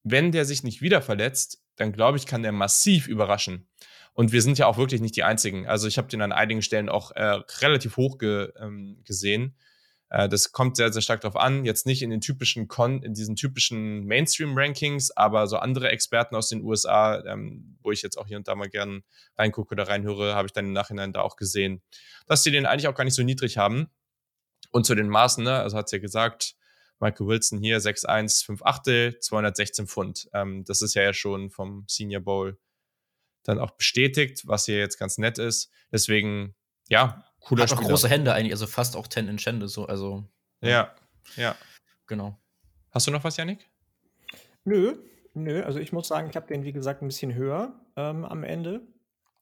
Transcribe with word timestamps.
wenn 0.04 0.32
der 0.32 0.46
sich 0.46 0.64
nicht 0.64 0.82
wieder 0.82 1.02
verletzt, 1.02 1.62
dann 1.76 1.92
glaube 1.92 2.18
ich, 2.18 2.26
kann 2.26 2.44
der 2.44 2.52
massiv 2.52 3.08
überraschen. 3.08 3.68
Und 4.14 4.32
wir 4.32 4.42
sind 4.42 4.58
ja 4.58 4.68
auch 4.68 4.78
wirklich 4.78 5.02
nicht 5.02 5.16
die 5.16 5.24
Einzigen. 5.24 5.68
Also 5.68 5.88
ich 5.88 5.98
habe 5.98 6.08
den 6.08 6.22
an 6.22 6.32
einigen 6.32 6.62
Stellen 6.62 6.88
auch 6.88 7.12
äh, 7.12 7.42
relativ 7.60 7.98
hoch 7.98 8.18
ge, 8.18 8.54
ähm, 8.60 9.02
gesehen. 9.04 9.56
Äh, 10.10 10.30
das 10.30 10.54
kommt 10.54 10.78
sehr, 10.78 10.94
sehr 10.94 11.02
stark 11.02 11.22
darauf 11.22 11.36
an. 11.36 11.66
Jetzt 11.66 11.86
nicht 11.86 12.02
in 12.02 12.10
den 12.12 12.22
typischen 12.22 12.70
Con 12.70 13.04
in 13.04 13.14
diesen 13.14 13.36
typischen 13.36 14.06
Mainstream-Rankings, 14.06 15.12
aber 15.12 15.48
so 15.48 15.58
andere 15.58 15.90
Experten 15.90 16.36
aus 16.36 16.48
den 16.48 16.64
USA, 16.64 17.22
ähm, 17.26 17.78
wo 17.82 17.92
ich 17.92 18.02
jetzt 18.02 18.18
auch 18.18 18.28
hier 18.28 18.38
und 18.38 18.48
da 18.48 18.56
mal 18.56 18.70
gern 18.70 19.04
reingucke 19.38 19.74
oder 19.74 19.88
reinhöre, 19.90 20.34
habe 20.36 20.46
ich 20.46 20.54
dann 20.54 20.66
im 20.66 20.74
Nachhinein 20.74 21.12
da 21.12 21.22
auch 21.22 21.36
gesehen, 21.36 21.82
dass 22.26 22.44
die 22.44 22.52
den 22.52 22.66
eigentlich 22.66 22.88
auch 22.88 22.96
gar 22.96 23.04
nicht 23.04 23.16
so 23.16 23.24
niedrig 23.24 23.58
haben. 23.58 23.90
Und 24.72 24.86
zu 24.86 24.96
den 24.96 25.10
Maßen, 25.10 25.44
ne, 25.44 25.60
also 25.60 25.78
hat 25.78 25.86
es 25.86 25.92
ja 25.92 26.00
gesagt, 26.00 26.56
Michael 27.00 27.28
Wilson 27.28 27.60
hier 27.60 27.80
6'1, 27.80 28.46
5 28.46 28.64
Achtel, 28.64 29.20
216 29.20 29.88
Pfund. 29.88 30.30
Ähm, 30.34 30.64
das 30.66 30.82
ist 30.82 30.94
ja, 30.94 31.04
ja 31.04 31.14
schon 31.14 31.50
vom 31.50 31.86
Senior 31.88 32.22
Bowl 32.22 32.58
dann 33.44 33.60
auch 33.60 33.72
bestätigt, 33.72 34.48
was 34.48 34.66
hier 34.66 34.78
jetzt 34.78 34.98
ganz 34.98 35.18
nett 35.18 35.38
ist. 35.38 35.72
Deswegen, 35.92 36.56
ja, 36.90 37.24
cooler 37.40 37.64
Hat 37.64 37.74
auch 37.74 37.82
große 37.82 38.10
Hände 38.10 38.34
eigentlich, 38.34 38.54
also 38.54 38.68
fast 38.68 38.96
auch 38.96 39.08
10 39.08 39.28
Inch 39.28 39.46
Hände, 39.46 39.68
so, 39.68 39.86
also. 39.86 40.28
Ja, 40.62 40.96
ja. 41.36 41.56
Genau. 42.08 42.40
Hast 42.92 43.08
du 43.08 43.12
noch 43.12 43.24
was, 43.24 43.38
Yannick? 43.38 43.70
Nö, 44.64 44.96
nö. 45.34 45.64
Also 45.64 45.80
ich 45.80 45.92
muss 45.92 46.08
sagen, 46.08 46.30
ich 46.30 46.36
habe 46.36 46.48
den, 46.48 46.64
wie 46.64 46.72
gesagt, 46.72 47.02
ein 47.02 47.08
bisschen 47.08 47.36
höher 47.36 47.80
ähm, 47.96 48.26
am 48.26 48.44
Ende. 48.44 48.82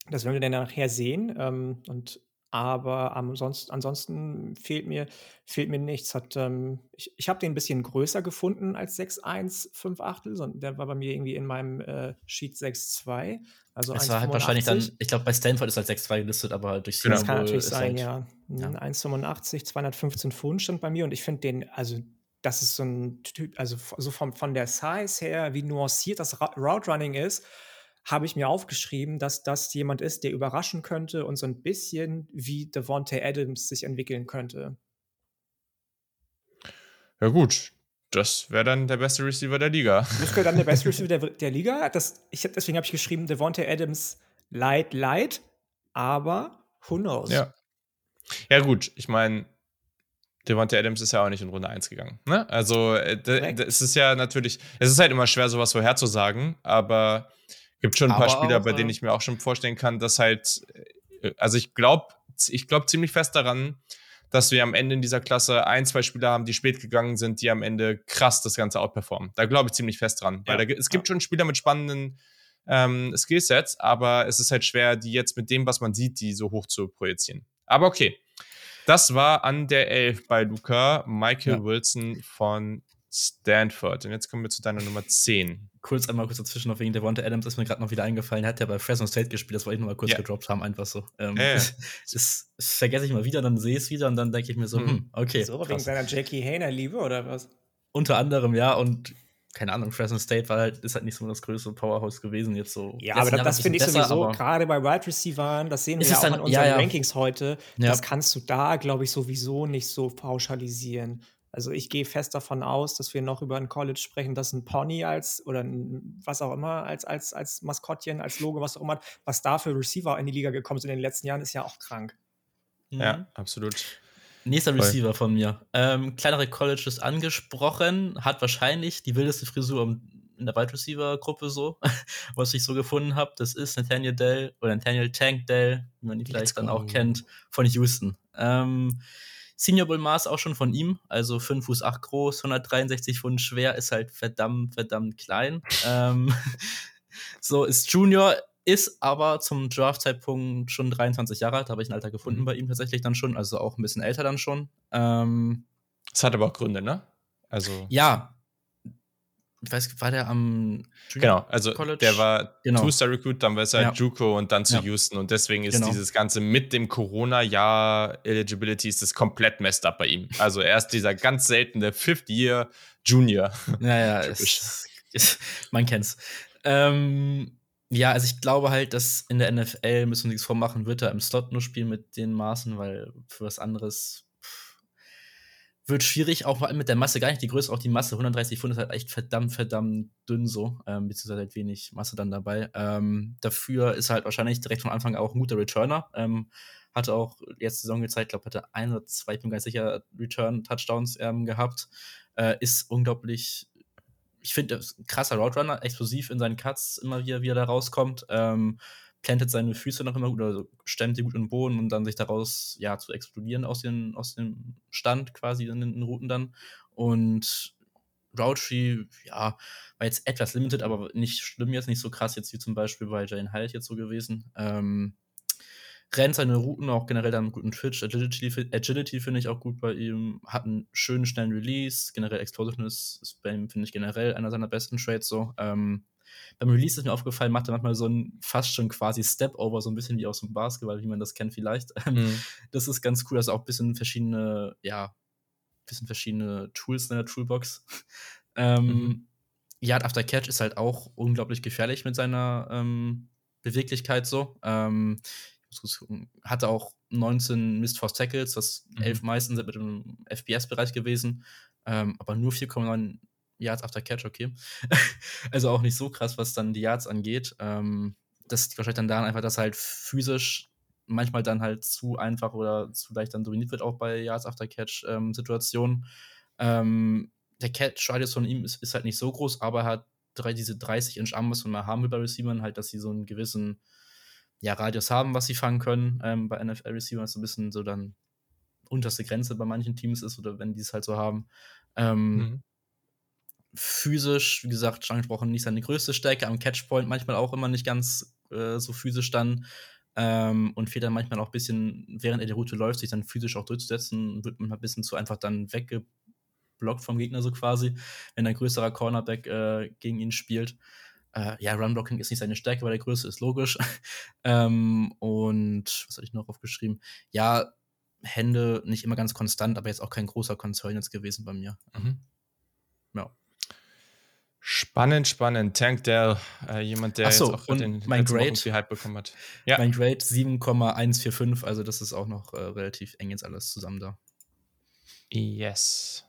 Das 0.09 0.25
werden 0.25 0.33
wir 0.33 0.41
dann 0.41 0.51
nachher 0.51 0.89
sehen. 0.89 1.35
Ähm, 1.37 1.83
und 1.87 2.19
aber 2.53 3.15
ansonsten, 3.15 3.71
ansonsten 3.71 4.55
fehlt 4.55 4.85
mir, 4.85 5.07
fehlt 5.43 5.69
mir 5.69 5.79
nichts. 5.79 6.13
Hat, 6.13 6.35
ähm, 6.35 6.77
ich 6.91 7.11
ich 7.17 7.27
habe 7.27 7.39
den 7.39 7.53
ein 7.53 7.55
bisschen 7.55 7.81
größer 7.81 8.21
gefunden 8.21 8.75
als 8.75 8.99
6,1, 8.99 9.99
Achtel, 9.99 10.35
sondern 10.35 10.59
der 10.59 10.77
war 10.77 10.85
bei 10.85 10.93
mir 10.93 11.13
irgendwie 11.13 11.33
in 11.33 11.47
meinem 11.47 11.81
äh, 11.81 12.13
Sheet 12.27 12.53
6,2. 12.53 13.39
Also 13.73 13.95
es 13.95 14.07
war 14.07 14.21
halt 14.21 14.31
wahrscheinlich 14.31 14.65
dann, 14.65 14.87
ich 14.99 15.07
glaube, 15.07 15.25
bei 15.25 15.33
Stanford 15.33 15.67
ist 15.67 15.77
halt 15.77 15.89
6,2 15.89 16.19
gelistet, 16.19 16.51
aber 16.51 16.79
durch 16.79 17.01
genau. 17.01 17.15
Das 17.15 17.25
kann 17.25 17.37
natürlich 17.39 17.65
sein, 17.65 17.97
halt, 17.97 17.99
ja. 17.99 18.27
ja. 18.49 18.69
1,85, 18.69 19.65
215 19.65 20.31
Pfund 20.31 20.61
stand 20.61 20.79
bei 20.79 20.91
mir 20.91 21.05
und 21.05 21.11
ich 21.11 21.23
finde 21.23 21.41
den, 21.41 21.67
also 21.69 21.97
das 22.43 22.61
ist 22.61 22.75
so 22.75 22.83
ein 22.83 23.23
Typ, 23.23 23.59
also 23.59 23.77
so 23.97 24.11
vom, 24.11 24.33
von 24.33 24.53
der 24.53 24.67
Size 24.67 25.25
her, 25.25 25.55
wie 25.55 25.63
nuanciert 25.63 26.19
das 26.19 26.39
Route 26.39 26.91
Running 26.91 27.15
ist, 27.15 27.43
habe 28.05 28.25
ich 28.25 28.35
mir 28.35 28.49
aufgeschrieben, 28.49 29.19
dass 29.19 29.43
das 29.43 29.73
jemand 29.73 30.01
ist, 30.01 30.23
der 30.23 30.31
überraschen 30.31 30.81
könnte 30.81 31.25
und 31.25 31.37
so 31.37 31.45
ein 31.45 31.61
bisschen 31.61 32.27
wie 32.33 32.65
Devontae 32.65 33.23
Adams 33.23 33.67
sich 33.69 33.83
entwickeln 33.83 34.27
könnte. 34.27 34.77
Ja, 37.21 37.29
gut. 37.29 37.71
Das 38.11 38.51
wäre 38.51 38.63
dann 38.63 38.87
der 38.87 38.97
beste 38.97 39.25
Receiver 39.25 39.57
der 39.57 39.69
Liga. 39.69 40.07
Das 40.19 40.35
wäre 40.35 40.43
dann 40.43 40.57
der 40.57 40.65
beste 40.65 40.89
Receiver 40.89 41.07
der, 41.07 41.19
der 41.29 41.51
Liga. 41.51 41.89
Das, 41.89 42.25
ich, 42.29 42.41
deswegen 42.41 42.77
habe 42.77 42.85
ich 42.85 42.91
geschrieben, 42.91 43.25
Devontae 43.25 43.67
Adams 43.67 44.19
light, 44.51 44.93
light, 44.93 45.41
aber 45.93 46.63
who 46.87 46.97
knows? 46.97 47.31
Ja. 47.31 47.53
Ja, 48.49 48.59
gut. 48.59 48.91
Ich 48.95 49.07
meine, 49.07 49.45
Devontae 50.47 50.77
Adams 50.77 51.01
ist 51.01 51.11
ja 51.11 51.23
auch 51.23 51.29
nicht 51.29 51.41
in 51.41 51.49
Runde 51.49 51.69
1 51.69 51.89
gegangen. 51.89 52.19
Ne? 52.25 52.47
Also, 52.49 52.95
äh, 52.95 53.17
es 53.65 53.81
ist 53.81 53.95
ja 53.95 54.15
natürlich, 54.15 54.59
es 54.79 54.91
ist 54.91 54.99
halt 54.99 55.11
immer 55.11 55.25
schwer, 55.25 55.49
sowas 55.49 55.71
vorherzusagen, 55.71 56.55
aber 56.61 57.29
Gibt 57.83 57.97
schon 57.97 58.09
ein 58.09 58.17
paar 58.17 58.29
Spieler, 58.29 58.61
auch, 58.61 58.63
bei 58.63 58.71
denen 58.71 58.89
ich 58.89 59.01
mir 59.01 59.11
auch 59.11 59.19
schon 59.19 59.37
vorstellen 59.37 59.75
kann, 59.75 59.99
dass 59.99 60.17
halt, 60.17 60.61
äh, 61.21 61.33
also 61.37 61.57
ich 61.57 61.75
glaube, 61.75 62.07
ich 62.47 62.69
glaube 62.69 62.85
ziemlich 62.85 63.11
fest 63.11 63.35
daran, 63.35 63.75
dass 64.29 64.51
wir 64.51 64.63
am 64.63 64.73
Ende 64.73 64.95
in 64.95 65.01
dieser 65.01 65.19
Klasse 65.19 65.67
ein, 65.67 65.85
zwei 65.85 66.01
Spieler 66.01 66.29
haben, 66.29 66.45
die 66.45 66.53
spät 66.53 66.79
gegangen 66.79 67.17
sind, 67.17 67.41
die 67.41 67.51
am 67.51 67.61
Ende 67.61 67.97
krass 67.97 68.41
das 68.41 68.55
Ganze 68.55 68.79
outperformen. 68.79 69.31
Da 69.35 69.45
glaube 69.45 69.67
ich 69.67 69.73
ziemlich 69.73 69.97
fest 69.97 70.21
dran. 70.21 70.45
Ja, 70.47 70.57
weil 70.57 70.65
da, 70.65 70.73
es 70.73 70.87
gibt 70.87 71.09
ja. 71.09 71.13
schon 71.13 71.19
Spieler 71.19 71.43
mit 71.43 71.57
spannenden 71.57 72.17
ähm, 72.67 73.13
Skillsets, 73.17 73.77
aber 73.81 74.27
es 74.27 74.39
ist 74.39 74.49
halt 74.49 74.63
schwer, 74.63 74.95
die 74.95 75.11
jetzt 75.11 75.35
mit 75.35 75.49
dem, 75.49 75.65
was 75.65 75.81
man 75.81 75.93
sieht, 75.93 76.21
die 76.21 76.33
so 76.33 76.51
hoch 76.51 76.67
zu 76.67 76.87
projizieren. 76.87 77.45
Aber 77.65 77.85
okay. 77.85 78.17
Das 78.85 79.13
war 79.13 79.43
an 79.43 79.67
der 79.67 79.91
11 79.91 80.27
bei 80.29 80.43
Luca, 80.43 81.03
Michael 81.05 81.57
ja. 81.57 81.63
Wilson 81.65 82.21
von 82.23 82.81
Stanford. 83.13 84.05
Und 84.05 84.11
jetzt 84.11 84.29
kommen 84.29 84.43
wir 84.43 84.49
zu 84.49 84.61
deiner 84.61 84.81
Nummer 84.81 85.07
10 85.07 85.69
kurz 85.83 86.09
einmal 86.09 86.25
kurz 86.25 86.37
dazwischen 86.37 86.69
noch 86.69 86.79
wegen 86.79 86.93
Devonta 86.93 87.21
Adams 87.21 87.45
ist 87.45 87.57
mir 87.57 87.65
gerade 87.65 87.81
noch 87.81 87.91
wieder 87.91 88.03
eingefallen. 88.03 88.45
Hat 88.45 88.59
ja 88.59 88.65
bei 88.65 88.79
Fresno 88.79 89.05
State 89.05 89.29
gespielt, 89.29 89.55
das 89.57 89.65
wollte 89.65 89.75
ich 89.75 89.79
nur 89.81 89.89
mal 89.89 89.95
kurz 89.95 90.11
ja. 90.11 90.17
gedroppt 90.17 90.49
haben, 90.49 90.63
einfach 90.63 90.85
so. 90.85 91.03
Ähm, 91.19 91.35
ja, 91.37 91.43
ja. 91.43 91.53
Das, 91.55 91.75
das, 92.11 92.49
vergesse 92.59 93.05
ich 93.05 93.11
mal 93.11 93.25
wieder, 93.25 93.41
dann 93.41 93.57
sehe 93.57 93.77
ich 93.77 93.83
es 93.83 93.89
wieder 93.91 94.07
und 94.07 94.15
dann 94.15 94.31
denke 94.31 94.49
ich 94.49 94.57
mir 94.57 94.67
so, 94.67 94.79
mhm. 94.79 94.87
hm, 94.87 95.09
okay. 95.11 95.43
So, 95.43 95.59
wegen 95.67 95.79
seiner 95.79 96.07
Jackie 96.07 96.41
Hayner-Liebe 96.41 96.97
oder 96.97 97.27
was? 97.27 97.49
Unter 97.91 98.17
anderem, 98.17 98.55
ja, 98.55 98.73
und 98.73 99.13
keine 99.53 99.71
Ahnung, 99.73 99.91
Fresno 99.91 100.17
State 100.17 100.49
war 100.49 100.57
halt, 100.57 100.79
ist 100.79 100.95
halt 100.95 101.05
nicht 101.05 101.15
so 101.15 101.27
das 101.27 101.41
größte 101.43 101.73
Powerhouse 101.73 102.21
gewesen 102.21 102.55
jetzt 102.55 102.73
so. 102.73 102.97
Ja, 102.99 103.17
aber 103.17 103.29
das, 103.29 103.43
das 103.43 103.61
finde 103.61 103.77
ich 103.77 103.85
besser, 103.85 104.03
sowieso, 104.05 104.29
gerade 104.29 104.65
bei 104.65 104.81
Wide 104.81 105.05
Receivern, 105.05 105.69
das 105.69 105.85
sehen 105.85 105.99
wir 105.99 106.07
ja 106.07 106.17
auch 106.17 106.21
dann, 106.21 106.33
an 106.33 106.39
unseren 106.39 106.63
ja, 106.63 106.69
ja. 106.69 106.75
Rankings 106.77 107.13
heute, 107.13 107.57
das 107.77 108.01
kannst 108.01 108.33
du 108.35 108.39
da, 108.39 108.77
glaube 108.77 109.03
ich, 109.03 109.11
sowieso 109.11 109.67
nicht 109.67 109.87
so 109.87 110.09
pauschalisieren. 110.09 111.21
Also 111.53 111.69
ich 111.69 111.89
gehe 111.89 112.03
fest 112.03 112.33
davon 112.33 112.63
aus, 112.63 112.95
dass 112.95 113.13
wir 113.13 113.21
noch 113.21 113.43
über 113.43 113.57
ein 113.57 113.69
College 113.69 113.99
sprechen, 113.99 114.33
das 114.33 114.53
ein 114.53 114.65
Pony 114.65 115.03
als 115.03 115.45
oder 115.45 115.59
ein, 115.59 116.19
was 116.25 116.41
auch 116.41 116.51
immer 116.51 116.83
als, 116.83 117.05
als, 117.05 117.31
als 117.31 117.61
Maskottchen, 117.61 118.21
als 118.21 118.39
Logo, 118.39 118.59
was 118.59 118.75
auch 118.75 118.81
immer, 118.81 118.99
was 119.23 119.43
da 119.43 119.59
für 119.59 119.75
Receiver 119.75 120.17
in 120.17 120.25
die 120.25 120.31
Liga 120.31 120.49
gekommen 120.49 120.79
sind 120.79 120.89
in 120.89 120.97
den 120.97 121.03
letzten 121.03 121.27
Jahren, 121.27 121.41
ist 121.41 121.53
ja 121.53 121.63
auch 121.63 121.77
krank. 121.77 122.17
Ja, 122.89 123.17
mhm. 123.17 123.25
absolut. 123.35 123.85
Nächster 124.45 124.73
Receiver 124.73 125.13
von 125.13 125.35
mir. 125.35 125.61
Ähm, 125.73 126.15
kleinere 126.15 126.47
Colleges 126.47 126.97
angesprochen, 126.97 128.17
hat 128.19 128.41
wahrscheinlich 128.41 129.03
die 129.03 129.15
wildeste 129.15 129.45
Frisur 129.45 129.99
in 130.37 130.45
der 130.47 130.55
Wide 130.55 130.73
Receiver 130.73 131.19
Gruppe 131.19 131.51
so, 131.51 131.77
was 132.35 132.55
ich 132.55 132.63
so 132.63 132.73
gefunden 132.73 133.13
habe. 133.13 133.31
Das 133.37 133.53
ist 133.53 133.77
Nathaniel 133.77 134.13
Dell 134.13 134.55
oder 134.59 134.75
Nathaniel 134.75 135.11
Tank 135.11 135.45
Dell, 135.45 135.87
wie 136.01 136.07
man 136.07 136.19
ihn 136.19 136.25
vielleicht 136.25 136.57
dann 136.57 136.67
auch 136.67 136.87
kennt, 136.87 137.23
von 137.51 137.67
Houston. 137.67 138.17
Ähm, 138.35 138.99
Senior 139.55 139.87
Bowl 139.87 139.97
Maß 139.97 140.27
auch 140.27 140.39
schon 140.39 140.55
von 140.55 140.73
ihm, 140.73 140.99
also 141.09 141.39
5 141.39 141.65
Fuß 141.65 141.83
8 141.83 142.01
groß, 142.01 142.39
163 142.39 143.19
Pfund 143.19 143.41
schwer, 143.41 143.75
ist 143.75 143.91
halt 143.91 144.11
verdammt, 144.11 144.73
verdammt 144.73 145.17
klein. 145.17 145.61
ähm, 145.85 146.33
so 147.39 147.65
ist 147.65 147.91
Junior, 147.91 148.35
ist 148.65 148.97
aber 149.01 149.39
zum 149.39 149.69
Draft-Zeitpunkt 149.69 150.71
schon 150.71 150.89
23 150.89 151.39
Jahre 151.39 151.57
alt, 151.57 151.69
habe 151.69 151.81
ich 151.81 151.89
ein 151.89 151.93
Alter 151.93 152.11
gefunden 152.11 152.41
mhm. 152.41 152.45
bei 152.45 152.55
ihm 152.55 152.67
tatsächlich 152.67 153.01
dann 153.01 153.15
schon, 153.15 153.37
also 153.37 153.59
auch 153.59 153.77
ein 153.77 153.81
bisschen 153.81 154.01
älter 154.01 154.23
dann 154.23 154.37
schon. 154.37 154.69
Ähm, 154.91 155.65
das 156.11 156.23
hat 156.23 156.33
aber 156.33 156.47
auch 156.47 156.53
Gründe, 156.53 156.81
ne? 156.81 157.01
Also. 157.49 157.85
Ja. 157.89 158.35
Ich 159.63 159.71
weiß, 159.71 160.01
war 160.01 160.11
der 160.11 160.27
am 160.27 160.83
Junior 161.09 161.37
Genau, 161.37 161.45
also 161.49 161.73
College? 161.73 161.97
der 161.97 162.17
war 162.17 162.59
genau. 162.63 162.81
Two-Star-Recruit, 162.81 163.41
dann 163.41 163.55
war 163.55 163.63
es 163.63 163.73
halt 163.73 163.85
ja. 163.85 163.93
Juco 163.93 164.37
und 164.37 164.51
dann 164.51 164.65
zu 164.65 164.75
ja. 164.75 164.81
Houston 164.83 165.17
und 165.17 165.31
deswegen 165.31 165.63
ist 165.63 165.75
genau. 165.75 165.87
dieses 165.87 166.11
Ganze 166.11 166.41
mit 166.41 166.73
dem 166.73 166.89
Corona-Jahr 166.89 168.19
Eligibility 168.25 168.89
ist 168.89 169.01
das 169.01 169.13
komplett 169.13 169.61
messed 169.61 169.85
up 169.85 169.97
bei 169.97 170.07
ihm. 170.07 170.27
Also 170.37 170.59
er 170.59 170.77
ist 170.77 170.87
dieser 170.87 171.15
ganz 171.15 171.47
seltene 171.47 171.93
Fifth-Year 171.93 172.69
Junior. 173.05 173.51
Ja, 173.79 173.99
ja, 173.99 174.19
ist, 174.21 174.85
ist, 175.13 175.39
man 175.71 175.85
kennt's. 175.85 176.17
Ähm, 176.65 177.57
ja, 177.89 178.11
also 178.11 178.25
ich 178.25 178.41
glaube 178.41 178.69
halt, 178.69 178.93
dass 178.93 179.25
in 179.29 179.39
der 179.39 179.51
NFL, 179.51 180.07
müssen 180.07 180.25
wir 180.25 180.29
nichts 180.29 180.45
vormachen, 180.45 180.85
wird 180.85 181.01
er 181.03 181.11
im 181.11 181.21
Slot 181.21 181.51
nur 181.51 181.61
spielen 181.61 181.89
mit 181.89 182.17
den 182.17 182.33
Maßen, 182.33 182.77
weil 182.77 183.13
für 183.27 183.45
was 183.45 183.59
anderes 183.59 184.25
wird 185.85 186.03
schwierig, 186.03 186.45
auch 186.45 186.71
mit 186.71 186.87
der 186.87 186.95
Masse 186.95 187.19
gar 187.19 187.29
nicht 187.29 187.41
die 187.41 187.47
Größe, 187.47 187.71
auch 187.71 187.79
die 187.79 187.89
Masse. 187.89 188.15
130 188.15 188.59
Pfund 188.59 188.71
ist 188.71 188.77
halt 188.77 188.91
echt 188.91 189.11
verdammt, 189.11 189.51
verdammt 189.51 190.11
dünn 190.29 190.47
so, 190.47 190.79
ähm, 190.87 191.09
beziehungsweise 191.09 191.41
halt 191.41 191.55
wenig 191.55 191.91
Masse 191.93 192.15
dann 192.15 192.31
dabei. 192.31 192.69
Ähm, 192.73 193.35
dafür 193.41 193.93
ist 193.95 194.09
halt 194.09 194.23
wahrscheinlich 194.23 194.61
direkt 194.61 194.81
von 194.81 194.91
Anfang 194.91 195.15
auch 195.15 195.35
ein 195.35 195.39
guter 195.39 195.57
Returner. 195.57 196.09
Ähm, 196.13 196.49
hatte 196.95 197.13
auch 197.13 197.41
letzte 197.59 197.81
Saison 197.81 198.01
gezeigt, 198.01 198.29
glaube 198.29 198.45
hatte 198.45 198.73
ein 198.73 198.91
oder 198.91 199.05
zwei, 199.05 199.33
ich 199.33 199.41
bin 199.41 199.49
ganz 199.51 199.63
sicher, 199.63 200.03
Return-Touchdowns 200.17 201.17
ähm, 201.19 201.45
gehabt. 201.45 201.89
Äh, 202.35 202.55
ist 202.61 202.89
unglaublich 202.89 203.67
ich 204.43 204.53
finde, 204.53 204.81
krasser 205.07 205.37
Roadrunner, 205.37 205.83
explosiv 205.83 206.29
in 206.29 206.37
seinen 206.37 206.57
Cuts, 206.57 206.97
immer 206.97 207.25
wieder, 207.25 207.41
wie 207.41 207.47
er 207.47 207.55
da 207.55 207.63
rauskommt. 207.63 208.25
Ähm, 208.29 208.77
plantet 209.23 209.49
seine 209.49 209.73
Füße 209.73 210.03
noch 210.03 210.15
immer 210.15 210.29
gut 210.29 210.41
oder 210.41 210.65
stemmt 210.85 211.17
die 211.17 211.23
gut 211.23 211.33
in 211.33 211.43
den 211.43 211.49
Boden 211.49 211.79
und 211.79 211.89
dann 211.89 212.05
sich 212.05 212.15
daraus 212.15 212.75
ja 212.79 212.97
zu 212.97 213.13
explodieren 213.13 213.65
aus, 213.65 213.81
den, 213.81 214.15
aus 214.15 214.35
dem 214.35 214.75
Stand 214.91 215.33
quasi 215.33 215.65
in 215.65 215.79
den 215.79 216.03
Routen 216.03 216.27
dann. 216.27 216.53
Und 216.91 217.75
Roundtree, 218.37 219.05
ja, 219.23 219.57
war 219.97 220.05
jetzt 220.05 220.27
etwas 220.27 220.53
limited, 220.53 220.83
aber 220.83 221.09
nicht 221.13 221.39
schlimm 221.39 221.73
jetzt, 221.73 221.87
nicht 221.87 222.01
so 222.01 222.09
krass 222.09 222.35
jetzt 222.35 222.51
wie 222.53 222.59
zum 222.59 222.75
Beispiel 222.75 223.07
bei 223.07 223.25
Jane 223.25 223.53
Hyatt 223.53 223.73
jetzt 223.73 223.87
so 223.87 223.95
gewesen. 223.95 224.51
Ähm, 224.57 225.15
rennt 226.15 226.35
seine 226.35 226.57
Routen 226.57 226.89
auch 226.89 227.05
generell 227.05 227.31
dann 227.31 227.51
guten 227.51 227.71
Twitch. 227.71 228.03
Agility, 228.03 228.69
Agility 228.73 229.19
finde 229.19 229.39
ich 229.39 229.47
auch 229.47 229.59
gut 229.59 229.79
bei 229.79 229.93
ihm. 229.93 230.41
Hat 230.45 230.65
einen 230.65 230.87
schönen, 230.91 231.25
schnellen 231.25 231.51
Release. 231.51 232.11
Generell 232.13 232.39
Explosiveness 232.39 233.19
ist 233.21 233.41
bei 233.41 233.53
ihm, 233.53 233.69
finde 233.69 233.85
ich, 233.85 233.93
generell 233.93 234.33
einer 234.33 234.51
seiner 234.51 234.67
besten 234.67 234.97
Trades 234.97 235.27
so. 235.27 235.53
Ähm, 235.57 236.05
beim 236.59 236.69
Release 236.69 236.99
ist 236.99 237.05
mir 237.05 237.13
aufgefallen, 237.13 237.51
macht 237.51 237.67
er 237.67 237.71
manchmal 237.71 237.95
so 237.95 238.07
ein 238.07 238.37
fast 238.41 238.73
schon 238.73 238.89
quasi 238.89 239.23
Step-Over, 239.23 239.81
so 239.81 239.89
ein 239.89 239.95
bisschen 239.95 240.17
wie 240.17 240.27
aus 240.27 240.39
dem 240.39 240.53
Basketball, 240.53 241.01
wie 241.01 241.07
man 241.07 241.19
das 241.19 241.33
kennt 241.33 241.53
vielleicht. 241.53 241.91
Ähm, 242.05 242.15
mhm. 242.15 242.39
Das 242.71 242.87
ist 242.87 243.01
ganz 243.01 243.23
cool, 243.29 243.37
also 243.37 243.53
auch 243.53 243.59
ein 243.59 243.65
bisschen 243.65 243.95
verschiedene, 243.95 244.75
ja, 244.81 245.15
bisschen 245.85 246.07
verschiedene 246.07 246.71
Tools 246.73 247.09
in 247.09 247.15
der 247.15 247.25
Toolbox. 247.25 247.85
ähm, 248.55 248.85
mhm. 248.85 249.27
Yard 249.79 250.03
After 250.03 250.23
Catch 250.23 250.47
ist 250.47 250.59
halt 250.59 250.77
auch 250.77 251.11
unglaublich 251.15 251.61
gefährlich 251.61 252.03
mit 252.03 252.15
seiner 252.15 252.67
ähm, 252.71 253.29
Beweglichkeit 253.61 254.25
so. 254.25 254.57
Ähm, 254.63 255.21
hatte 256.43 256.67
auch 256.67 256.93
19 257.09 257.79
Missed 257.79 257.97
Force 257.97 258.13
Tackles, 258.13 258.55
was 258.55 258.85
mhm. 258.95 259.03
elf 259.03 259.21
meisten 259.21 259.55
sind 259.55 259.65
mit 259.65 259.75
dem 259.75 260.17
FBS-Bereich 260.29 260.93
gewesen, 260.93 261.43
ähm, 261.85 262.15
aber 262.19 262.35
nur 262.35 262.51
4,9 262.51 263.19
Yards 263.57 263.83
after 263.83 264.01
Catch, 264.01 264.25
okay. 264.25 264.53
also 265.51 265.69
auch 265.69 265.81
nicht 265.81 265.95
so 265.95 266.09
krass, 266.09 266.37
was 266.37 266.53
dann 266.53 266.73
die 266.73 266.81
Yards 266.81 267.07
angeht. 267.07 267.55
Ähm, 267.59 268.15
das 268.47 268.67
liegt 268.67 268.77
wahrscheinlich 268.77 268.95
dann 268.95 269.07
daran 269.07 269.25
einfach, 269.25 269.41
dass 269.41 269.57
halt 269.57 269.75
physisch 269.75 270.69
manchmal 271.05 271.43
dann 271.43 271.61
halt 271.61 271.83
zu 271.83 272.17
einfach 272.17 272.53
oder 272.53 272.91
zu 272.93 273.13
leicht 273.13 273.33
dann 273.33 273.43
dominiert 273.43 273.71
wird, 273.71 273.81
auch 273.81 273.97
bei 273.97 274.17
Yards 274.21 274.45
after 274.45 274.67
Catch 274.67 275.05
ähm. 275.07 275.33
Ähm, 276.59 277.31
der 277.61 277.71
Catch-Radius 277.71 278.33
von 278.33 278.45
ihm 278.45 278.63
ist, 278.63 278.81
ist, 278.81 278.93
halt 278.93 279.05
nicht 279.05 279.17
so 279.17 279.31
groß, 279.31 279.61
aber 279.61 279.81
er 279.81 279.85
hat 279.85 280.07
drei, 280.33 280.53
diese 280.53 280.77
30 280.77 281.17
Inch 281.17 281.33
Arm, 281.33 281.51
und 281.51 281.65
man 281.67 281.85
haben 281.85 282.01
wir 282.01 282.09
bei 282.09 282.17
Receivern 282.17 282.61
halt, 282.61 282.77
dass 282.77 282.89
sie 282.89 282.99
so 282.99 283.09
einen 283.09 283.25
gewissen 283.25 283.79
ja, 284.59 284.73
Radius 284.73 285.11
haben, 285.11 285.33
was 285.33 285.45
sie 285.45 285.55
fangen 285.55 285.79
können. 285.79 286.21
Ähm, 286.23 286.47
bei 286.47 286.63
NFL-Receivern 286.63 287.25
ist 287.25 287.33
so 287.33 287.39
ein 287.39 287.41
bisschen 287.41 287.71
so 287.71 287.83
dann 287.83 288.15
unterste 288.89 289.23
Grenze 289.23 289.55
bei 289.55 289.65
manchen 289.65 289.95
Teams 289.95 290.23
ist 290.23 290.39
oder 290.39 290.59
wenn 290.59 290.73
die 290.73 290.81
es 290.81 290.93
halt 290.93 291.03
so 291.03 291.17
haben. 291.17 291.47
Ähm, 291.95 292.35
mhm. 292.35 292.63
Physisch, 293.75 294.63
wie 294.63 294.69
gesagt, 294.69 295.05
schon 295.05 295.15
angesprochen, 295.15 295.49
nicht 295.49 295.63
seine 295.63 295.81
größte 295.81 296.13
Stärke, 296.13 296.47
am 296.47 296.59
Catchpoint 296.59 297.07
manchmal 297.07 297.35
auch 297.35 297.53
immer 297.53 297.67
nicht 297.67 297.85
ganz 297.85 298.35
äh, 298.51 298.79
so 298.79 298.93
physisch 298.93 299.31
dann. 299.31 299.65
Ähm, 300.15 300.73
und 300.75 300.91
fehlt 300.91 301.03
dann 301.03 301.13
manchmal 301.13 301.39
auch 301.39 301.47
ein 301.47 301.51
bisschen, 301.51 302.05
während 302.21 302.39
er 302.39 302.45
die 302.45 302.53
Route 302.53 302.75
läuft, 302.75 302.99
sich 302.99 303.09
dann 303.09 303.23
physisch 303.23 303.55
auch 303.55 303.65
durchzusetzen, 303.65 304.45
wird 304.45 304.59
man 304.59 304.71
ein 304.71 304.79
bisschen 304.79 305.01
zu 305.01 305.15
einfach 305.15 305.37
dann 305.37 305.73
weggeblockt 305.73 307.03
vom 307.03 307.17
Gegner 307.17 307.41
so 307.41 307.49
quasi, 307.49 307.95
wenn 308.35 308.45
ein 308.45 308.53
größerer 308.53 308.91
Cornerback 308.91 309.47
äh, 309.47 309.89
gegen 309.99 310.19
ihn 310.19 310.31
spielt. 310.31 310.77
Äh, 311.33 311.55
ja, 311.59 311.73
Runblocking 311.73 312.19
ist 312.19 312.29
nicht 312.29 312.39
seine 312.39 312.55
Stärke, 312.55 312.83
weil 312.83 312.91
der 312.91 312.99
Größe 312.99 313.27
ist 313.27 313.39
logisch. 313.39 313.77
ähm, 314.43 315.13
und 315.17 316.05
was 316.07 316.17
hatte 316.17 316.25
ich 316.25 316.33
noch 316.33 316.47
aufgeschrieben? 316.47 317.01
Ja, 317.31 317.73
Hände 318.21 318.81
nicht 318.85 319.03
immer 319.03 319.15
ganz 319.15 319.33
konstant, 319.33 319.77
aber 319.77 319.89
jetzt 319.89 320.01
auch 320.01 320.09
kein 320.09 320.27
großer 320.27 320.55
Konzern 320.55 320.93
jetzt 320.93 321.09
gewesen 321.09 321.43
bei 321.43 321.53
mir. 321.53 321.77
Mhm. 321.97 322.19
Spannend, 324.65 325.27
spannend. 325.27 325.75
Tank 325.75 326.05
Dell, 326.05 326.37
äh, 326.69 326.79
jemand, 326.79 327.17
der 327.17 327.29
so, 327.33 327.51
jetzt 327.51 327.69
auch 327.69 327.77
den 327.77 328.01
mein 328.05 328.23
Grade, 328.23 328.55
viel 328.55 328.71
Hype 328.71 328.87
bekommen 328.87 329.17
hat. 329.17 329.33
Ja. 329.65 329.77
Mein 329.77 329.91
Grade 329.91 330.23
7,145, 330.23 331.67
also 331.67 331.83
das 331.83 332.01
ist 332.01 332.13
auch 332.13 332.27
noch 332.27 332.53
äh, 332.53 332.61
relativ 332.61 333.13
eng 333.19 333.29
jetzt 333.29 333.43
alles 333.43 333.73
zusammen 333.73 333.99
da. 333.99 334.17
Yes. 335.29 336.23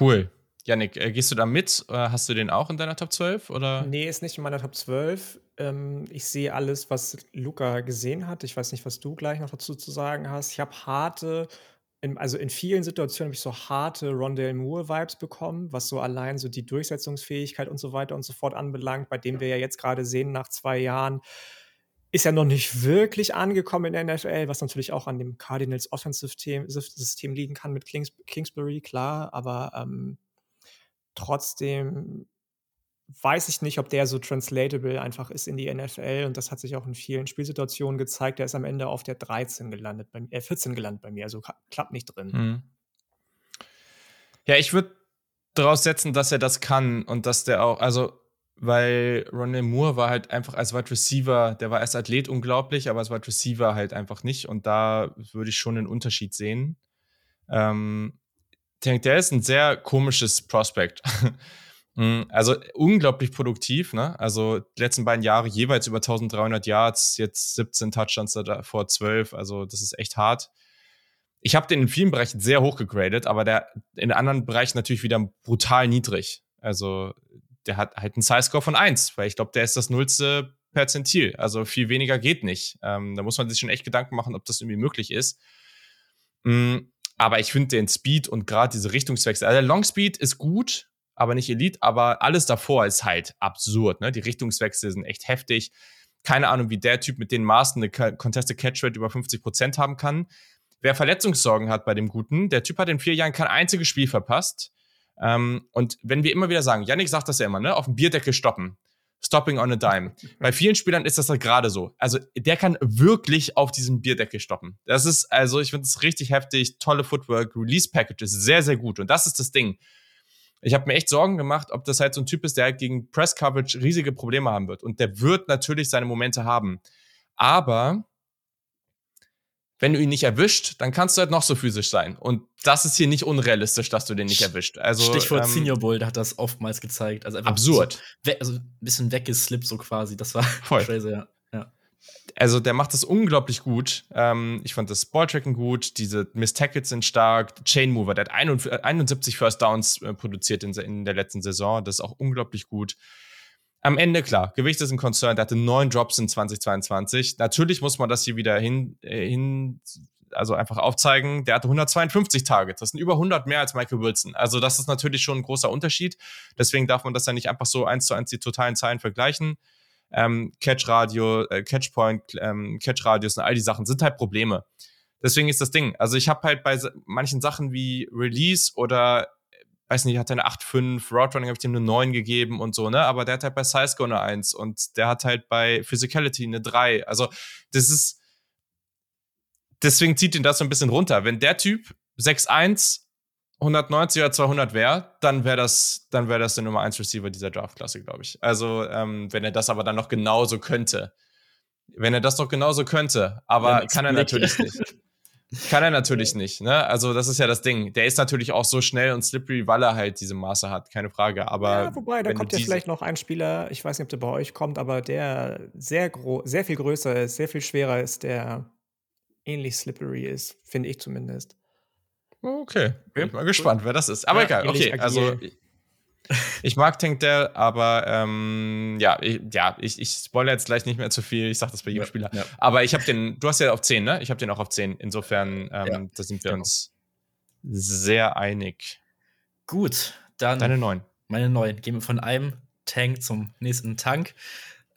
Cool. 0.00 0.32
Janik, 0.64 0.96
äh, 0.96 1.12
gehst 1.12 1.30
du 1.30 1.36
da 1.36 1.46
mit? 1.46 1.84
Hast 1.88 2.28
du 2.28 2.34
den 2.34 2.50
auch 2.50 2.70
in 2.70 2.76
deiner 2.76 2.96
Top 2.96 3.12
12? 3.12 3.50
Oder? 3.50 3.82
Nee, 3.82 4.08
ist 4.08 4.22
nicht 4.22 4.36
in 4.36 4.42
meiner 4.42 4.58
Top 4.58 4.74
12. 4.74 5.40
Ähm, 5.58 6.06
ich 6.10 6.24
sehe 6.24 6.52
alles, 6.52 6.90
was 6.90 7.18
Luca 7.32 7.82
gesehen 7.82 8.26
hat. 8.26 8.42
Ich 8.42 8.56
weiß 8.56 8.72
nicht, 8.72 8.84
was 8.84 8.98
du 8.98 9.14
gleich 9.14 9.38
noch 9.38 9.50
dazu 9.50 9.76
zu 9.76 9.92
sagen 9.92 10.28
hast. 10.28 10.50
Ich 10.50 10.58
habe 10.58 10.72
harte, 10.86 11.46
in, 12.00 12.16
also 12.18 12.38
in 12.38 12.48
vielen 12.48 12.82
Situationen 12.82 13.28
habe 13.28 13.34
ich 13.34 13.40
so 13.40 13.52
harte 13.52 14.10
Rondell 14.10 14.54
Moore-Vibes 14.54 15.16
bekommen, 15.16 15.72
was 15.72 15.88
so 15.88 16.00
allein 16.00 16.38
so 16.38 16.48
die 16.48 16.64
Durchsetzungsfähigkeit 16.64 17.68
und 17.68 17.78
so 17.78 17.92
weiter 17.92 18.14
und 18.14 18.22
so 18.22 18.32
fort 18.32 18.54
anbelangt, 18.54 19.08
bei 19.08 19.18
dem 19.18 19.40
wir 19.40 19.48
ja 19.48 19.56
jetzt 19.56 19.78
gerade 19.78 20.04
sehen, 20.04 20.32
nach 20.32 20.48
zwei 20.48 20.78
Jahren 20.78 21.20
ist 22.12 22.24
ja 22.24 22.32
noch 22.32 22.44
nicht 22.44 22.82
wirklich 22.82 23.34
angekommen 23.34 23.86
in 23.86 24.06
der 24.06 24.14
NFL, 24.14 24.48
was 24.48 24.60
natürlich 24.60 24.92
auch 24.92 25.06
an 25.06 25.18
dem 25.18 25.38
Cardinals 25.38 25.92
Offensive-System 25.92 27.34
liegen 27.34 27.54
kann 27.54 27.72
mit 27.72 27.86
Kings 27.86 28.12
Kingsbury, 28.26 28.80
klar, 28.80 29.32
aber 29.32 29.70
ähm, 29.74 30.18
Trotzdem 31.14 32.26
weiß 33.22 33.48
ich 33.48 33.62
nicht, 33.62 33.78
ob 33.78 33.88
der 33.88 34.06
so 34.06 34.18
translatable 34.18 35.00
einfach 35.00 35.30
ist 35.30 35.48
in 35.48 35.56
die 35.56 35.72
NFL 35.72 36.24
und 36.26 36.36
das 36.36 36.50
hat 36.50 36.60
sich 36.60 36.76
auch 36.76 36.86
in 36.86 36.94
vielen 36.94 37.26
Spielsituationen 37.26 37.98
gezeigt. 37.98 38.38
Der 38.38 38.46
ist 38.46 38.54
am 38.54 38.64
Ende 38.64 38.86
auf 38.86 39.02
der 39.02 39.14
13 39.14 39.70
gelandet, 39.70 40.10
bei, 40.12 40.26
äh, 40.30 40.40
14 40.40 40.74
gelandet 40.74 41.02
bei 41.02 41.10
mir, 41.10 41.24
also 41.24 41.42
klappt 41.70 41.92
nicht 41.92 42.06
drin. 42.06 42.30
Mhm. 42.32 42.62
Ja, 44.46 44.56
ich 44.56 44.72
würde 44.72 44.96
daraus 45.54 45.82
setzen, 45.82 46.12
dass 46.12 46.32
er 46.32 46.38
das 46.38 46.60
kann 46.60 47.02
und 47.02 47.26
dass 47.26 47.44
der 47.44 47.64
auch, 47.64 47.80
also 47.80 48.12
weil 48.56 49.26
Ronald 49.32 49.64
Moore 49.64 49.96
war 49.96 50.10
halt 50.10 50.30
einfach 50.30 50.54
als 50.54 50.74
Wide 50.74 50.90
Receiver, 50.90 51.54
der 51.54 51.70
war 51.70 51.80
als 51.80 51.96
Athlet 51.96 52.28
unglaublich, 52.28 52.90
aber 52.90 52.98
als 52.98 53.10
Wide 53.10 53.26
Receiver 53.26 53.74
halt 53.74 53.92
einfach 53.92 54.22
nicht 54.22 54.48
und 54.48 54.66
da 54.66 55.14
würde 55.32 55.50
ich 55.50 55.56
schon 55.56 55.78
einen 55.78 55.86
Unterschied 55.86 56.34
sehen. 56.34 56.76
Ähm, 57.48 58.18
Tank 58.80 59.02
Dell 59.02 59.18
ist 59.18 59.32
ein 59.32 59.42
sehr 59.42 59.76
komisches 59.76 60.42
Prospect. 60.42 61.02
Mm, 61.94 62.22
also 62.28 62.56
unglaublich 62.74 63.32
produktiv, 63.32 63.92
ne? 63.92 64.18
Also 64.18 64.60
die 64.60 64.82
letzten 64.82 65.04
beiden 65.04 65.22
Jahre 65.24 65.48
jeweils 65.48 65.86
über 65.86 65.98
1300 65.98 66.66
Yards, 66.66 67.16
jetzt 67.16 67.54
17 67.56 67.90
Touchdowns 67.90 68.38
vor 68.62 68.86
12, 68.86 69.34
also 69.34 69.64
das 69.64 69.82
ist 69.82 69.98
echt 69.98 70.16
hart. 70.16 70.50
Ich 71.40 71.56
habe 71.56 71.66
den 71.66 71.82
in 71.82 71.88
vielen 71.88 72.10
Bereichen 72.10 72.40
sehr 72.40 72.60
hoch 72.60 72.76
gegradet, 72.76 73.26
aber 73.26 73.44
der 73.44 73.66
in 73.96 74.12
anderen 74.12 74.44
Bereichen 74.44 74.76
natürlich 74.76 75.02
wieder 75.02 75.18
brutal 75.42 75.88
niedrig. 75.88 76.42
Also 76.58 77.14
der 77.66 77.76
hat 77.76 77.96
halt 77.96 78.14
einen 78.16 78.22
Size-Score 78.22 78.62
von 78.62 78.76
1, 78.76 79.16
weil 79.16 79.26
ich 79.26 79.36
glaube, 79.36 79.52
der 79.54 79.64
ist 79.64 79.76
das 79.76 79.90
nullste 79.90 80.54
Perzentil. 80.72 81.34
Also 81.36 81.64
viel 81.64 81.88
weniger 81.88 82.18
geht 82.18 82.44
nicht. 82.44 82.78
Ähm, 82.82 83.16
da 83.16 83.22
muss 83.22 83.38
man 83.38 83.48
sich 83.48 83.58
schon 83.58 83.70
echt 83.70 83.84
Gedanken 83.84 84.16
machen, 84.16 84.34
ob 84.34 84.44
das 84.44 84.60
irgendwie 84.60 84.76
möglich 84.76 85.10
ist. 85.10 85.40
Mhm. 86.44 86.92
Aber 87.16 87.38
ich 87.38 87.52
finde 87.52 87.68
den 87.68 87.88
Speed 87.88 88.28
und 88.28 88.46
gerade 88.46 88.72
diese 88.72 88.92
Richtungswechsel, 88.92 89.46
also 89.46 89.56
der 89.56 89.66
Long 89.66 89.84
Speed 89.84 90.16
ist 90.16 90.38
gut, 90.38 90.89
aber 91.20 91.34
nicht 91.34 91.50
Elite, 91.50 91.78
aber 91.82 92.22
alles 92.22 92.46
davor 92.46 92.86
ist 92.86 93.04
halt 93.04 93.34
absurd. 93.40 94.00
Ne? 94.00 94.10
Die 94.10 94.20
Richtungswechsel 94.20 94.90
sind 94.90 95.04
echt 95.04 95.28
heftig. 95.28 95.70
Keine 96.24 96.48
Ahnung, 96.48 96.70
wie 96.70 96.78
der 96.78 96.98
Typ 96.98 97.18
mit 97.18 97.30
den 97.30 97.44
Maßen 97.44 97.82
eine 97.82 98.16
Contested 98.16 98.56
Catch 98.56 98.82
Rate 98.82 98.98
über 98.98 99.08
50% 99.08 99.76
haben 99.76 99.98
kann. 99.98 100.28
Wer 100.80 100.94
Verletzungssorgen 100.94 101.68
hat 101.68 101.84
bei 101.84 101.92
dem 101.92 102.08
Guten, 102.08 102.48
der 102.48 102.62
Typ 102.62 102.78
hat 102.78 102.88
in 102.88 102.98
vier 102.98 103.14
Jahren 103.14 103.32
kein 103.32 103.48
einziges 103.48 103.86
Spiel 103.86 104.08
verpasst. 104.08 104.72
Ähm, 105.20 105.68
und 105.72 105.98
wenn 106.02 106.24
wir 106.24 106.32
immer 106.32 106.48
wieder 106.48 106.62
sagen, 106.62 106.84
Yannick 106.84 107.10
sagt 107.10 107.28
das 107.28 107.38
ja 107.38 107.44
immer, 107.44 107.60
ne, 107.60 107.76
auf 107.76 107.84
dem 107.84 107.96
Bierdeckel 107.96 108.32
stoppen. 108.32 108.78
Stopping 109.22 109.58
on 109.58 109.70
a 109.72 109.76
dime. 109.76 110.14
Bei 110.38 110.52
vielen 110.52 110.74
Spielern 110.74 111.04
ist 111.04 111.18
das 111.18 111.28
halt 111.28 111.42
gerade 111.42 111.68
so. 111.68 111.94
Also 111.98 112.18
der 112.34 112.56
kann 112.56 112.78
wirklich 112.80 113.58
auf 113.58 113.72
diesem 113.72 114.00
Bierdeckel 114.00 114.40
stoppen. 114.40 114.78
Das 114.86 115.04
ist, 115.04 115.30
also 115.30 115.60
ich 115.60 115.68
finde 115.68 115.84
es 115.84 116.02
richtig 116.02 116.30
heftig, 116.30 116.78
tolle 116.78 117.04
Footwork, 117.04 117.54
Release 117.56 117.90
Packages, 117.92 118.30
sehr, 118.30 118.62
sehr 118.62 118.78
gut. 118.78 118.98
Und 118.98 119.10
das 119.10 119.26
ist 119.26 119.38
das 119.38 119.50
Ding. 119.50 119.76
Ich 120.62 120.74
habe 120.74 120.86
mir 120.86 120.94
echt 120.94 121.08
Sorgen 121.08 121.38
gemacht, 121.38 121.68
ob 121.70 121.84
das 121.84 122.00
halt 122.00 122.14
so 122.14 122.20
ein 122.20 122.26
Typ 122.26 122.44
ist, 122.44 122.56
der 122.56 122.64
halt 122.64 122.78
gegen 122.78 123.10
Press 123.10 123.34
Coverage 123.34 123.80
riesige 123.82 124.12
Probleme 124.12 124.50
haben 124.50 124.68
wird. 124.68 124.82
Und 124.82 125.00
der 125.00 125.20
wird 125.20 125.48
natürlich 125.48 125.88
seine 125.88 126.06
Momente 126.06 126.44
haben. 126.44 126.80
Aber 127.36 128.04
wenn 129.78 129.94
du 129.94 130.00
ihn 130.00 130.10
nicht 130.10 130.24
erwischt, 130.24 130.74
dann 130.78 130.92
kannst 130.92 131.16
du 131.16 131.20
halt 131.20 131.30
noch 131.30 131.42
so 131.42 131.54
physisch 131.54 131.88
sein. 131.88 132.16
Und 132.16 132.42
das 132.62 132.84
ist 132.84 132.96
hier 132.96 133.08
nicht 133.08 133.24
unrealistisch, 133.24 133.88
dass 133.88 134.04
du 134.04 134.14
den 134.14 134.26
nicht 134.26 134.42
erwischt. 134.42 134.76
Also, 134.76 135.02
Stichwort 135.10 135.46
ähm, 135.46 135.50
Senior 135.50 135.78
Bowl, 135.78 135.98
der 135.98 136.08
hat 136.08 136.18
das 136.18 136.38
oftmals 136.38 136.82
gezeigt. 136.82 137.24
Also 137.24 137.38
absurd. 137.38 137.98
So, 138.22 138.32
also 138.38 138.52
ein 138.56 138.78
bisschen 138.80 139.10
weggeslippt 139.10 139.66
so 139.66 139.78
quasi. 139.78 140.18
Das 140.18 140.34
war 140.34 140.42
Voll. 140.64 140.84
crazy, 140.84 141.10
ja. 141.10 141.26
Also 142.40 142.58
der 142.58 142.72
macht 142.72 142.94
das 142.94 143.04
unglaublich 143.04 143.60
gut. 143.60 144.04
Ähm, 144.12 144.62
ich 144.64 144.74
fand 144.74 144.90
das 144.90 145.06
Balltracken 145.06 145.54
gut, 145.54 145.98
diese 145.98 146.28
Miss 146.32 146.54
Tackles 146.54 146.88
sind 146.88 147.04
stark, 147.04 147.64
Chain 147.64 147.90
Mover, 147.90 148.14
der 148.14 148.24
hat 148.24 148.32
71 148.32 149.36
First 149.36 149.62
Downs 149.62 150.00
äh, 150.02 150.14
produziert 150.14 150.64
in, 150.64 150.72
in 150.72 151.04
der 151.04 151.14
letzten 151.14 151.42
Saison. 151.42 151.84
Das 151.84 151.96
ist 151.96 152.00
auch 152.00 152.12
unglaublich 152.18 152.68
gut 152.68 152.96
am 153.82 153.98
Ende, 153.98 154.22
klar, 154.22 154.52
Gewicht 154.56 154.80
ist 154.80 154.90
ein 154.90 154.98
Concern. 154.98 155.36
Der 155.36 155.42
hatte 155.42 155.56
neun 155.56 155.90
Drops 155.90 156.18
in 156.18 156.28
2022. 156.28 157.38
Natürlich 157.38 157.80
muss 157.80 157.98
man 157.98 158.08
das 158.08 158.24
hier 158.24 158.36
wieder 158.36 158.58
hin, 158.58 158.98
äh, 159.02 159.26
hin 159.26 159.80
also 160.32 160.54
einfach 160.54 160.76
aufzeigen. 160.76 161.44
Der 161.44 161.56
hatte 161.56 161.66
152 161.66 162.44
Targets. 162.44 162.80
Das 162.80 162.90
sind 162.90 163.00
über 163.00 163.14
100 163.14 163.46
mehr 163.46 163.60
als 163.60 163.74
Michael 163.74 164.00
Wilson. 164.00 164.34
Also 164.34 164.60
das 164.60 164.78
ist 164.78 164.86
natürlich 164.86 165.22
schon 165.22 165.38
ein 165.38 165.42
großer 165.42 165.70
Unterschied. 165.70 166.16
Deswegen 166.58 166.86
darf 166.86 167.04
man 167.04 167.14
das 167.14 167.26
ja 167.26 167.32
nicht 167.32 167.48
einfach 167.48 167.66
so 167.66 167.84
eins 167.84 168.06
zu 168.06 168.14
eins 168.14 168.30
die 168.30 168.38
totalen 168.38 168.76
Zahlen 168.76 169.00
vergleichen. 169.00 169.56
Ähm, 170.12 170.52
Catch 170.60 170.88
Radio, 170.88 171.44
äh, 171.44 171.62
Catch 171.62 171.92
Point, 171.92 172.22
ähm, 172.40 172.78
Catch 172.82 173.04
Radius 173.04 173.36
und 173.36 173.44
all 173.44 173.54
die 173.54 173.60
Sachen 173.60 173.86
sind 173.86 174.02
halt 174.02 174.16
Probleme. 174.16 174.64
Deswegen 175.22 175.48
ist 175.48 175.60
das 175.60 175.70
Ding. 175.70 175.94
Also 175.98 176.16
ich 176.16 176.28
habe 176.28 176.40
halt 176.42 176.62
bei 176.62 176.78
manchen 177.04 177.40
Sachen 177.40 177.72
wie 177.72 178.08
Release 178.12 178.72
oder 178.74 179.28
weiß 179.90 180.04
nicht, 180.04 180.18
hat 180.18 180.30
er 180.30 180.34
eine 180.34 180.46
8,5, 180.46 181.12
Route 181.12 181.40
habe 181.40 181.52
ich 181.52 181.58
dem 181.58 181.72
eine 181.72 181.80
9 181.80 182.12
gegeben 182.12 182.60
und 182.60 182.76
so, 182.76 182.90
ne? 182.90 183.00
Aber 183.00 183.24
der 183.24 183.34
hat 183.34 183.42
halt 183.42 183.56
bei 183.56 183.64
Size 183.64 183.96
eine 183.98 184.20
1 184.20 184.54
und 184.54 184.96
der 184.96 185.08
hat 185.08 185.24
halt 185.24 185.48
bei 185.48 185.82
Physicality 185.82 186.44
eine 186.44 186.60
3. 186.60 187.08
Also, 187.08 187.28
das 187.72 187.90
ist, 187.90 188.20
deswegen 189.82 190.16
zieht 190.16 190.36
ihn 190.36 190.44
das 190.44 190.58
so 190.58 190.64
ein 190.64 190.68
bisschen 190.68 190.90
runter. 190.90 191.24
Wenn 191.24 191.40
der 191.40 191.56
Typ 191.56 191.92
6,1, 192.20 193.00
190 193.60 194.22
oder 194.22 194.32
200 194.32 194.72
wäre, 194.72 195.14
dann 195.20 195.44
wäre 195.44 195.56
das, 195.56 196.08
dann 196.10 196.28
wäre 196.28 196.38
das 196.38 196.54
der 196.54 196.64
Nummer 196.64 196.80
1 196.80 196.98
Receiver 196.98 197.28
dieser 197.30 197.50
Draftklasse, 197.50 198.02
glaube 198.02 198.22
ich. 198.22 198.42
Also, 198.42 198.84
ähm, 198.88 199.32
wenn 199.32 199.44
er 199.44 199.50
das 199.50 199.68
aber 199.68 199.84
dann 199.84 199.96
noch 199.96 200.08
genauso 200.08 200.58
könnte. 200.58 201.12
Wenn 201.88 202.14
er 202.14 202.20
das 202.20 202.38
noch 202.38 202.48
genauso 202.48 202.84
könnte, 202.84 203.42
aber 203.46 203.86
kann 203.86 204.04
er 204.04 204.12
natürlich 204.12 204.58
nicht. 204.58 204.96
Kann 205.68 205.82
er 205.82 205.90
natürlich 205.90 206.36
nicht, 206.36 206.60
ne? 206.60 206.86
Also, 206.86 207.12
das 207.12 207.26
ist 207.26 207.38
ja 207.38 207.48
das 207.48 207.60
Ding. 207.60 207.92
Der 207.92 208.06
ist 208.06 208.18
natürlich 208.18 208.52
auch 208.52 208.64
so 208.64 208.80
schnell 208.80 209.12
und 209.12 209.22
slippery, 209.22 209.66
weil 209.66 209.82
er 209.82 209.96
halt 209.96 210.20
diese 210.20 210.34
Maße 210.34 210.70
hat, 210.70 210.92
keine 210.92 211.10
Frage. 211.10 211.50
Aber. 211.50 211.70
Ja, 211.70 211.94
wobei, 211.94 212.22
da 212.22 212.32
kommt 212.32 212.52
ja 212.52 212.60
vielleicht 212.60 212.86
noch 212.86 213.02
ein 213.02 213.16
Spieler, 213.16 213.68
ich 213.72 213.84
weiß 213.84 213.98
nicht, 213.98 214.04
ob 214.04 214.08
der 214.10 214.16
bei 214.18 214.28
euch 214.28 214.54
kommt, 214.54 214.78
aber 214.78 215.02
der 215.02 215.70
sehr 215.74 216.08
groß, 216.08 216.48
sehr 216.48 216.64
viel 216.64 216.76
größer 216.76 217.22
ist, 217.22 217.34
sehr 217.34 217.48
viel 217.48 217.62
schwerer 217.62 218.00
ist, 218.00 218.22
der 218.22 218.70
ähnlich 219.44 219.76
slippery 219.76 220.24
ist, 220.24 220.56
finde 220.62 220.88
ich 220.88 221.00
zumindest. 221.00 221.56
Okay, 222.42 222.94
bin 223.12 223.30
mal 223.32 223.44
gespannt, 223.44 223.82
wer 223.84 223.92
das 223.92 224.08
ist. 224.08 224.26
Aber 224.26 224.40
ja, 224.40 224.46
egal, 224.46 224.68
okay, 224.68 224.98
also 224.98 225.38
ich 226.62 226.76
mag 226.76 226.98
Tank 226.98 227.20
Dell, 227.20 227.48
aber 227.54 228.04
ähm, 228.06 228.98
ja, 229.00 229.18
ich, 229.20 229.40
ja, 229.52 229.76
ich, 229.80 230.00
ich 230.00 230.10
spoilere 230.10 230.54
jetzt 230.54 230.66
gleich 230.66 230.86
nicht 230.86 230.98
mehr 230.98 231.10
zu 231.10 231.22
viel. 231.22 231.50
Ich 231.50 231.58
sage 231.58 231.72
das 231.72 231.82
bei 231.82 231.90
jedem 231.90 232.02
ja, 232.02 232.06
Spieler. 232.06 232.30
Ja. 232.32 232.44
Aber 232.58 232.84
ich 232.84 232.94
habe 232.94 233.04
den, 233.04 233.38
du 233.40 233.48
hast 233.48 233.60
ja 233.60 233.72
auf 233.72 233.80
10, 233.80 234.04
ne? 234.04 234.22
Ich 234.22 234.30
habe 234.30 234.38
den 234.38 234.50
auch 234.50 234.58
auf 234.58 234.68
10. 234.68 234.96
Insofern, 234.98 235.68
ähm, 235.72 235.86
ja, 235.86 236.00
da 236.14 236.22
sind 236.22 236.44
wir 236.44 236.52
genau. 236.52 236.62
uns 236.62 236.94
sehr 237.62 238.36
einig. 238.36 239.00
Gut, 239.66 240.14
dann. 240.38 240.58
Deine 240.58 240.78
9. 240.78 241.02
Meine 241.28 241.48
9. 241.48 241.80
Gehen 241.80 241.94
wir 241.94 242.00
von 242.00 242.20
einem 242.20 242.54
Tank 242.84 243.22
zum 243.22 243.54
nächsten 243.60 243.96
Tank. 243.96 244.34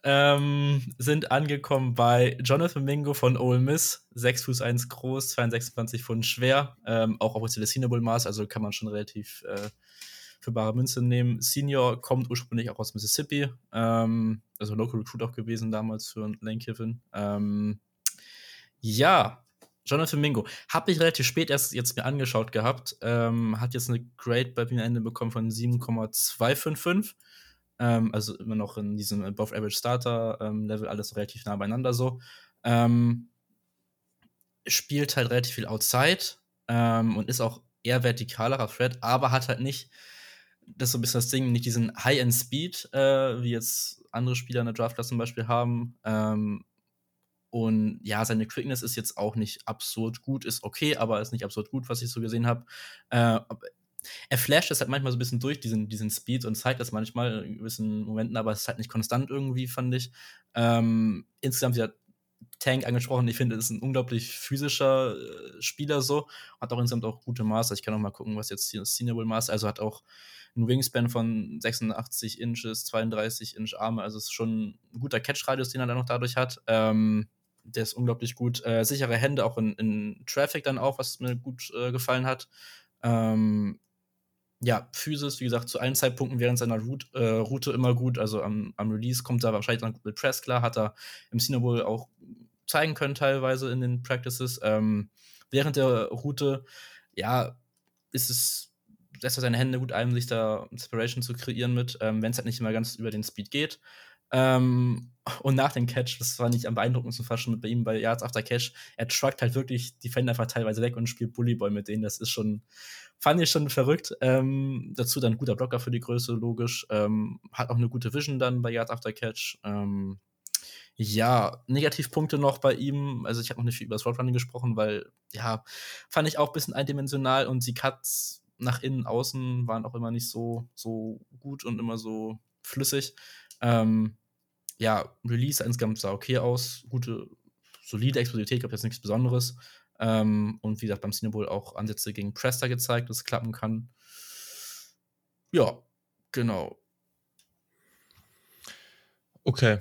Ähm, 0.06 0.94
sind 0.98 1.30
angekommen 1.32 1.94
bei 1.94 2.36
Jonathan 2.44 2.84
Mingo 2.84 3.14
von 3.14 3.38
Ole 3.38 3.58
Miss. 3.58 4.06
6 4.14 4.44
Fuß 4.44 4.60
1 4.60 4.90
groß, 4.90 5.30
226 5.30 6.04
Pfund 6.04 6.26
schwer. 6.26 6.76
Ähm, 6.86 7.16
auch 7.20 7.34
auf 7.34 7.50
Celestina 7.50 7.88
Maß, 7.88 8.26
also 8.26 8.46
kann 8.46 8.60
man 8.60 8.72
schon 8.72 8.88
relativ 8.88 9.42
äh, 9.48 9.70
für 10.40 10.52
bare 10.52 10.74
Münze 10.74 11.00
nehmen. 11.02 11.40
Senior 11.40 12.02
kommt 12.02 12.30
ursprünglich 12.30 12.68
auch 12.68 12.78
aus 12.78 12.92
Mississippi, 12.94 13.48
ähm, 13.72 14.42
also 14.58 14.74
Local 14.74 15.00
Recruit 15.00 15.22
auch 15.22 15.32
gewesen 15.32 15.72
damals 15.72 16.08
für 16.08 16.30
Lane 16.40 16.58
Kiffin. 16.58 17.00
Ähm, 17.14 17.80
ja, 18.80 19.42
Jonathan 19.86 20.20
Mingo. 20.20 20.46
Habe 20.68 20.92
ich 20.92 21.00
relativ 21.00 21.26
spät 21.26 21.50
erst 21.50 21.72
jetzt 21.72 21.96
mir 21.96 22.04
angeschaut 22.04 22.52
gehabt. 22.52 22.96
Ähm, 23.00 23.58
hat 23.60 23.74
jetzt 23.74 23.88
eine 23.88 24.04
Grade 24.16 24.52
bei 24.52 24.66
mir 24.66 24.82
Ende 24.82 25.00
bekommen 25.00 25.30
von 25.30 25.50
7,255. 25.50 27.16
Ähm, 27.78 28.14
also 28.14 28.36
immer 28.38 28.54
noch 28.54 28.76
in 28.78 28.96
diesem 28.96 29.24
Above 29.24 29.56
Average 29.56 29.76
Starter 29.76 30.38
ähm, 30.40 30.66
Level, 30.66 30.88
alles 30.88 31.16
relativ 31.16 31.44
nah 31.44 31.56
beieinander 31.56 31.92
so. 31.92 32.20
Ähm, 32.62 33.30
spielt 34.66 35.16
halt 35.16 35.30
relativ 35.30 35.54
viel 35.54 35.66
Outside 35.66 36.24
ähm, 36.68 37.16
und 37.16 37.28
ist 37.28 37.40
auch 37.40 37.62
eher 37.82 38.02
vertikalerer 38.02 38.68
Thread, 38.68 38.98
aber 39.02 39.30
hat 39.30 39.48
halt 39.48 39.60
nicht 39.60 39.90
das 40.66 40.88
ist 40.88 40.92
so 40.92 40.98
ein 40.98 41.00
bisschen 41.00 41.18
das 41.18 41.28
Ding, 41.28 41.52
nicht 41.52 41.64
diesen 41.64 41.92
High-End-Speed, 41.96 42.90
äh, 42.92 43.42
wie 43.42 43.50
jetzt 43.50 44.02
andere 44.10 44.36
Spieler 44.36 44.60
in 44.60 44.66
der 44.66 44.74
Draftklasse 44.74 45.10
zum 45.10 45.18
Beispiel 45.18 45.46
haben. 45.46 45.98
Ähm, 46.04 46.64
und 47.50 48.00
ja, 48.02 48.24
seine 48.24 48.46
Quickness 48.46 48.82
ist 48.82 48.96
jetzt 48.96 49.16
auch 49.16 49.36
nicht 49.36 49.66
absurd 49.66 50.22
gut, 50.22 50.44
ist 50.44 50.64
okay, 50.64 50.96
aber 50.96 51.20
ist 51.20 51.32
nicht 51.32 51.44
absurd 51.44 51.70
gut, 51.70 51.88
was 51.88 52.02
ich 52.02 52.10
so 52.10 52.20
gesehen 52.20 52.46
habe. 52.46 52.64
Äh, 53.10 53.38
er 54.28 54.38
flasht 54.38 54.70
es 54.70 54.80
halt 54.80 54.90
manchmal 54.90 55.12
so 55.12 55.16
ein 55.16 55.18
bisschen 55.18 55.40
durch, 55.40 55.60
diesen, 55.60 55.88
diesen 55.88 56.10
Speed, 56.10 56.44
und 56.44 56.54
zeigt 56.54 56.80
das 56.80 56.92
manchmal 56.92 57.44
in 57.44 57.58
gewissen 57.58 58.02
Momenten, 58.02 58.36
aber 58.36 58.52
es 58.52 58.62
ist 58.62 58.68
halt 58.68 58.78
nicht 58.78 58.90
konstant 58.90 59.30
irgendwie, 59.30 59.66
fand 59.66 59.94
ich. 59.94 60.10
Ähm, 60.54 61.26
insgesamt, 61.40 61.76
ja, 61.76 61.88
Tank 62.58 62.86
angesprochen, 62.86 63.28
ich 63.28 63.36
finde, 63.36 63.56
ist 63.56 63.70
ein 63.70 63.80
unglaublich 63.80 64.32
physischer 64.32 65.16
äh, 65.16 65.62
Spieler 65.62 66.02
so, 66.02 66.28
hat 66.60 66.72
auch 66.72 66.78
insgesamt 66.78 67.04
auch 67.04 67.20
gute 67.24 67.44
Maße. 67.44 67.74
Ich 67.74 67.82
kann 67.82 67.94
auch 67.94 67.98
mal 67.98 68.10
gucken, 68.10 68.36
was 68.36 68.50
jetzt 68.50 68.70
hier 68.70 68.80
das 68.80 68.94
Senior 68.94 69.24
Maß, 69.24 69.50
also 69.50 69.68
hat 69.68 69.80
auch 69.80 70.02
ein 70.56 70.68
Wingspan 70.68 71.08
von 71.08 71.60
86 71.60 72.40
Inches, 72.40 72.84
32 72.86 73.56
Inch 73.56 73.74
Arme, 73.78 74.02
also 74.02 74.18
ist 74.18 74.32
schon 74.32 74.78
ein 74.92 75.00
guter 75.00 75.20
Catch-Radius, 75.20 75.70
den 75.70 75.80
er 75.80 75.86
dann 75.86 75.98
noch 75.98 76.04
dadurch 76.04 76.36
hat. 76.36 76.60
Ähm, 76.66 77.28
der 77.64 77.82
ist 77.82 77.94
unglaublich 77.94 78.34
gut. 78.34 78.64
Äh, 78.64 78.84
sichere 78.84 79.16
Hände 79.16 79.44
auch 79.44 79.58
in, 79.58 79.72
in, 79.74 80.22
Traffic 80.26 80.64
dann 80.64 80.78
auch, 80.78 80.98
was 80.98 81.18
mir 81.20 81.34
gut 81.34 81.72
äh, 81.76 81.92
gefallen 81.92 82.26
hat. 82.26 82.48
Ähm, 83.02 83.80
ja, 84.64 84.88
Physis, 84.92 85.40
wie 85.40 85.44
gesagt, 85.44 85.68
zu 85.68 85.78
allen 85.78 85.94
Zeitpunkten 85.94 86.40
während 86.40 86.58
seiner 86.58 86.78
Route, 86.78 87.06
äh, 87.14 87.38
Route 87.38 87.72
immer 87.72 87.94
gut. 87.94 88.18
Also 88.18 88.42
am, 88.42 88.72
am, 88.76 88.90
Release 88.90 89.22
kommt 89.22 89.44
er 89.44 89.52
wahrscheinlich 89.52 89.82
dann 89.82 89.92
gut 89.92 90.04
mit 90.04 90.16
Press 90.16 90.42
klar, 90.42 90.62
hat 90.62 90.78
er 90.78 90.94
im 91.30 91.38
Cinnabol 91.38 91.82
auch 91.82 92.08
zeigen 92.66 92.94
können, 92.94 93.14
teilweise 93.14 93.70
in 93.70 93.80
den 93.80 94.02
Practices. 94.02 94.60
Ähm, 94.62 95.10
während 95.50 95.76
der 95.76 96.06
Route, 96.06 96.64
ja, 97.14 97.56
ist 98.12 98.30
es 98.30 98.74
lässt 99.22 99.38
er 99.38 99.42
seine 99.42 99.56
Hände 99.56 99.78
gut 99.78 99.92
ein, 99.92 100.12
sich 100.12 100.26
da 100.26 100.66
Inspiration 100.70 101.22
zu 101.22 101.34
kreieren 101.34 101.74
mit, 101.74 101.98
ähm, 102.00 102.22
wenn 102.22 102.30
es 102.30 102.36
halt 102.36 102.46
nicht 102.46 102.60
immer 102.60 102.72
ganz 102.72 102.96
über 102.96 103.10
den 103.10 103.22
Speed 103.22 103.50
geht. 103.50 103.80
Ähm, 104.34 105.12
und 105.42 105.54
nach 105.54 105.72
dem 105.72 105.86
Catch, 105.86 106.18
das 106.18 106.38
war 106.38 106.50
nicht 106.50 106.66
am 106.66 106.74
beeindruckendsten 106.74 107.24
fast 107.24 107.44
schon 107.44 107.58
bei 107.60 107.68
ihm 107.68 107.84
bei 107.84 107.98
Yards 107.98 108.22
After 108.22 108.42
Catch, 108.42 108.72
er 108.96 109.08
truckt 109.08 109.40
halt 109.40 109.54
wirklich 109.54 109.98
Defender 110.00 110.32
einfach 110.32 110.46
teilweise 110.46 110.82
weg 110.82 110.96
und 110.96 111.06
spielt 111.06 111.32
Bullyboy 111.32 111.70
mit 111.70 111.88
denen. 111.88 112.02
Das 112.02 112.18
ist 112.18 112.28
schon, 112.30 112.62
fand 113.18 113.40
ich 113.40 113.50
schon 113.50 113.70
verrückt. 113.70 114.12
Ähm, 114.20 114.92
dazu 114.96 115.20
dann 115.20 115.38
guter 115.38 115.54
Blocker 115.54 115.78
für 115.78 115.92
die 115.92 116.00
Größe, 116.00 116.32
logisch. 116.32 116.84
Ähm, 116.90 117.40
hat 117.52 117.70
auch 117.70 117.76
eine 117.76 117.88
gute 117.88 118.12
Vision 118.12 118.38
dann 118.38 118.60
bei 118.60 118.70
Yards 118.70 118.90
After 118.90 119.12
Catch. 119.12 119.58
Ähm, 119.62 120.18
ja, 120.96 121.62
Negativpunkte 121.68 122.36
noch 122.36 122.58
bei 122.58 122.74
ihm. 122.74 123.24
Also 123.24 123.40
ich 123.40 123.50
habe 123.50 123.60
noch 123.60 123.64
nicht 123.64 123.78
viel 123.78 123.86
über 123.86 123.94
das 123.94 124.04
Roadrunning 124.04 124.34
gesprochen, 124.34 124.76
weil, 124.76 125.06
ja, 125.32 125.64
fand 126.10 126.26
ich 126.26 126.38
auch 126.38 126.48
ein 126.48 126.52
bisschen 126.52 126.74
eindimensional 126.74 127.46
und 127.46 127.64
die 127.66 127.74
Cuts 127.74 128.42
nach 128.58 128.82
innen, 128.82 129.06
außen 129.06 129.66
waren 129.68 129.84
auch 129.84 129.94
immer 129.94 130.10
nicht 130.10 130.28
so, 130.28 130.68
so 130.74 131.20
gut 131.38 131.64
und 131.64 131.78
immer 131.78 131.98
so 131.98 132.40
flüssig. 132.62 133.14
Ähm, 133.60 134.16
ja, 134.78 135.16
Release 135.24 135.62
insgesamt 135.62 135.98
sah 135.98 136.12
okay 136.12 136.38
aus. 136.38 136.84
Gute, 136.88 137.28
solide 137.84 138.20
Explosivität, 138.20 138.60
glaube 138.60 138.74
jetzt 138.74 138.82
nichts 138.82 139.00
Besonderes. 139.00 139.56
Ähm, 140.00 140.58
und 140.62 140.80
wie 140.80 140.86
gesagt, 140.86 141.02
beim 141.02 141.12
Cinebull 141.12 141.48
auch 141.48 141.76
Ansätze 141.76 142.12
gegen 142.12 142.34
Prester 142.34 142.68
gezeigt, 142.68 143.08
dass 143.08 143.18
es 143.18 143.24
klappen 143.24 143.52
kann. 143.52 143.88
Ja, 145.52 145.78
genau. 146.32 146.78
Okay, 149.44 149.78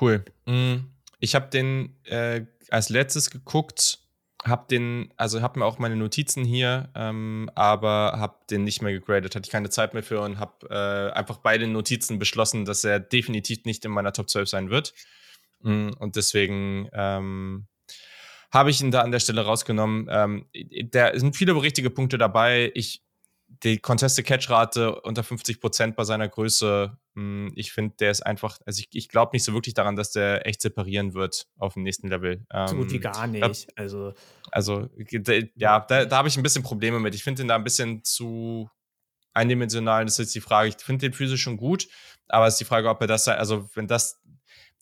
cool. 0.00 0.24
Mm, 0.46 0.86
ich 1.20 1.34
habe 1.34 1.50
den 1.50 1.94
äh, 2.04 2.46
als 2.70 2.88
letztes 2.88 3.30
geguckt 3.30 4.01
hab 4.44 4.68
den, 4.68 5.12
also 5.16 5.40
hab 5.40 5.56
mir 5.56 5.64
auch 5.64 5.78
meine 5.78 5.96
Notizen 5.96 6.44
hier, 6.44 6.90
ähm, 6.94 7.48
aber 7.54 8.16
hab 8.18 8.48
den 8.48 8.64
nicht 8.64 8.82
mehr 8.82 8.92
gegradet, 8.92 9.34
hatte 9.34 9.46
ich 9.46 9.52
keine 9.52 9.70
Zeit 9.70 9.94
mehr 9.94 10.02
für 10.02 10.20
und 10.20 10.38
hab 10.38 10.64
äh, 10.68 11.10
einfach 11.10 11.38
bei 11.38 11.58
den 11.58 11.72
Notizen 11.72 12.18
beschlossen, 12.18 12.64
dass 12.64 12.82
er 12.82 12.98
definitiv 12.98 13.64
nicht 13.64 13.84
in 13.84 13.92
meiner 13.92 14.12
Top 14.12 14.28
12 14.28 14.48
sein 14.48 14.70
wird. 14.70 14.94
Mm, 15.60 15.90
und 15.98 16.16
deswegen 16.16 16.88
ähm, 16.92 17.68
habe 18.50 18.70
ich 18.70 18.80
ihn 18.80 18.90
da 18.90 19.02
an 19.02 19.12
der 19.12 19.20
Stelle 19.20 19.42
rausgenommen. 19.42 20.08
Ähm, 20.10 20.46
da 20.90 21.16
sind 21.18 21.36
viele 21.36 21.54
richtige 21.60 21.90
Punkte 21.90 22.18
dabei. 22.18 22.72
Ich 22.74 23.02
die 23.62 23.78
Contested 23.78 24.26
Catch-Rate 24.26 25.00
unter 25.02 25.22
50 25.22 25.60
Prozent 25.60 25.96
bei 25.96 26.04
seiner 26.04 26.28
Größe, 26.28 26.96
mh, 27.14 27.22
hm, 27.22 27.52
ich 27.54 27.72
finde, 27.72 27.94
der 27.96 28.10
ist 28.10 28.24
einfach, 28.24 28.58
also 28.66 28.80
ich, 28.80 28.88
ich 28.92 29.08
glaube 29.08 29.30
nicht 29.34 29.44
so 29.44 29.52
wirklich 29.52 29.74
daran, 29.74 29.96
dass 29.96 30.12
der 30.12 30.46
echt 30.46 30.62
separieren 30.62 31.14
wird 31.14 31.46
auf 31.58 31.74
dem 31.74 31.82
nächsten 31.82 32.08
Level. 32.08 32.44
so 32.66 32.76
gut 32.76 32.90
wie 32.90 32.96
ähm, 32.96 33.02
gar 33.02 33.26
nicht. 33.26 33.68
Da, 33.76 33.82
also, 33.82 34.14
also 34.50 34.88
ja, 35.54 35.80
da, 35.80 36.04
da 36.04 36.16
habe 36.16 36.28
ich 36.28 36.36
ein 36.36 36.42
bisschen 36.42 36.62
Probleme 36.62 37.00
mit. 37.00 37.14
Ich 37.14 37.24
finde 37.24 37.42
ihn 37.42 37.48
da 37.48 37.56
ein 37.56 37.64
bisschen 37.64 38.02
zu 38.04 38.70
eindimensional. 39.34 40.04
Das 40.04 40.14
ist 40.14 40.18
jetzt 40.18 40.34
die 40.34 40.40
Frage. 40.40 40.68
Ich 40.68 40.76
finde 40.76 41.06
den 41.06 41.12
physisch 41.12 41.42
schon 41.42 41.56
gut, 41.56 41.88
aber 42.28 42.46
es 42.46 42.54
ist 42.54 42.60
die 42.60 42.64
Frage, 42.64 42.88
ob 42.88 43.00
er 43.00 43.06
das, 43.06 43.28
also 43.28 43.68
wenn 43.74 43.86
das, 43.86 44.20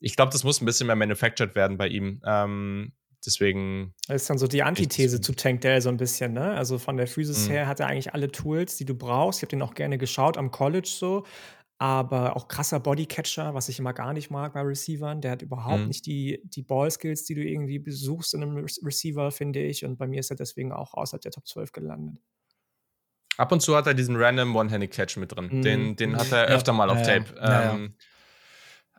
ich 0.01 0.17
glaube, 0.17 0.33
das 0.33 0.45
muss 0.45 0.61
ein 0.61 0.67
bisschen 0.67 0.87
mehr 0.87 0.97
manufactured 0.97 1.55
werden 1.55 1.77
bei 1.77 1.89
ihm. 1.89 2.23
Ähm, 2.25 2.93
Deswegen. 3.25 3.95
Das 4.09 4.23
ist 4.23 4.31
dann 4.31 4.39
so 4.39 4.47
die 4.47 4.63
Antithese 4.63 5.21
zu 5.21 5.35
Tank 5.35 5.61
Dell 5.61 5.81
so 5.81 5.89
ein 5.89 5.97
bisschen, 5.97 6.33
ne? 6.33 6.53
Also 6.53 6.79
von 6.79 6.97
der 6.97 7.07
Physis 7.07 7.47
mhm. 7.47 7.53
her 7.53 7.67
hat 7.67 7.81
er 7.81 7.87
eigentlich 7.87 8.15
alle 8.15 8.31
Tools, 8.31 8.77
die 8.77 8.85
du 8.85 8.95
brauchst. 8.95 9.41
Ich 9.41 9.43
habe 9.43 9.51
den 9.51 9.63
auch 9.63 9.75
gerne 9.75 9.99
geschaut 9.99 10.37
am 10.37 10.51
College 10.51 10.89
so. 10.89 11.25
Aber 11.79 12.37
auch 12.37 12.47
krasser 12.47 12.79
Bodycatcher, 12.79 13.55
was 13.55 13.71
ich 13.71 13.79
immer 13.79 13.95
gar 13.95 14.13
nicht 14.13 14.31
mag 14.31 14.53
bei 14.53 14.61
Receivern. 14.61 15.23
Der 15.23 15.31
hat 15.31 15.43
überhaupt 15.43 15.81
mhm. 15.81 15.89
nicht 15.89 16.05
die, 16.05 16.43
die 16.45 16.63
Ballskills, 16.63 17.25
die 17.25 17.35
du 17.35 17.43
irgendwie 17.43 17.79
besuchst 17.79 18.35
in 18.35 18.43
einem 18.43 18.67
Receiver, 18.85 19.31
finde 19.31 19.63
ich. 19.63 19.85
Und 19.85 19.97
bei 19.97 20.07
mir 20.07 20.21
ist 20.21 20.31
er 20.31 20.37
deswegen 20.37 20.73
auch 20.73 20.93
außerhalb 20.93 21.23
der 21.23 21.33
Top 21.33 21.47
12 21.47 21.73
gelandet. 21.73 22.21
Ab 23.39 23.53
und 23.53 23.61
zu 23.61 23.75
hat 23.75 23.87
er 23.87 23.95
diesen 23.95 24.17
random 24.17 24.55
One-Handed-Catch 24.55 25.17
mit 25.17 25.35
drin. 25.35 25.49
Mhm. 25.51 25.63
Den, 25.63 25.97
den 25.97 26.17
hat 26.19 26.31
er 26.31 26.49
öfter 26.49 26.73
ja, 26.73 26.77
mal 26.77 26.91
auf 26.91 26.99
ja, 26.99 27.05
Tape. 27.05 27.35
Ja, 27.37 27.73
ähm, 27.73 27.95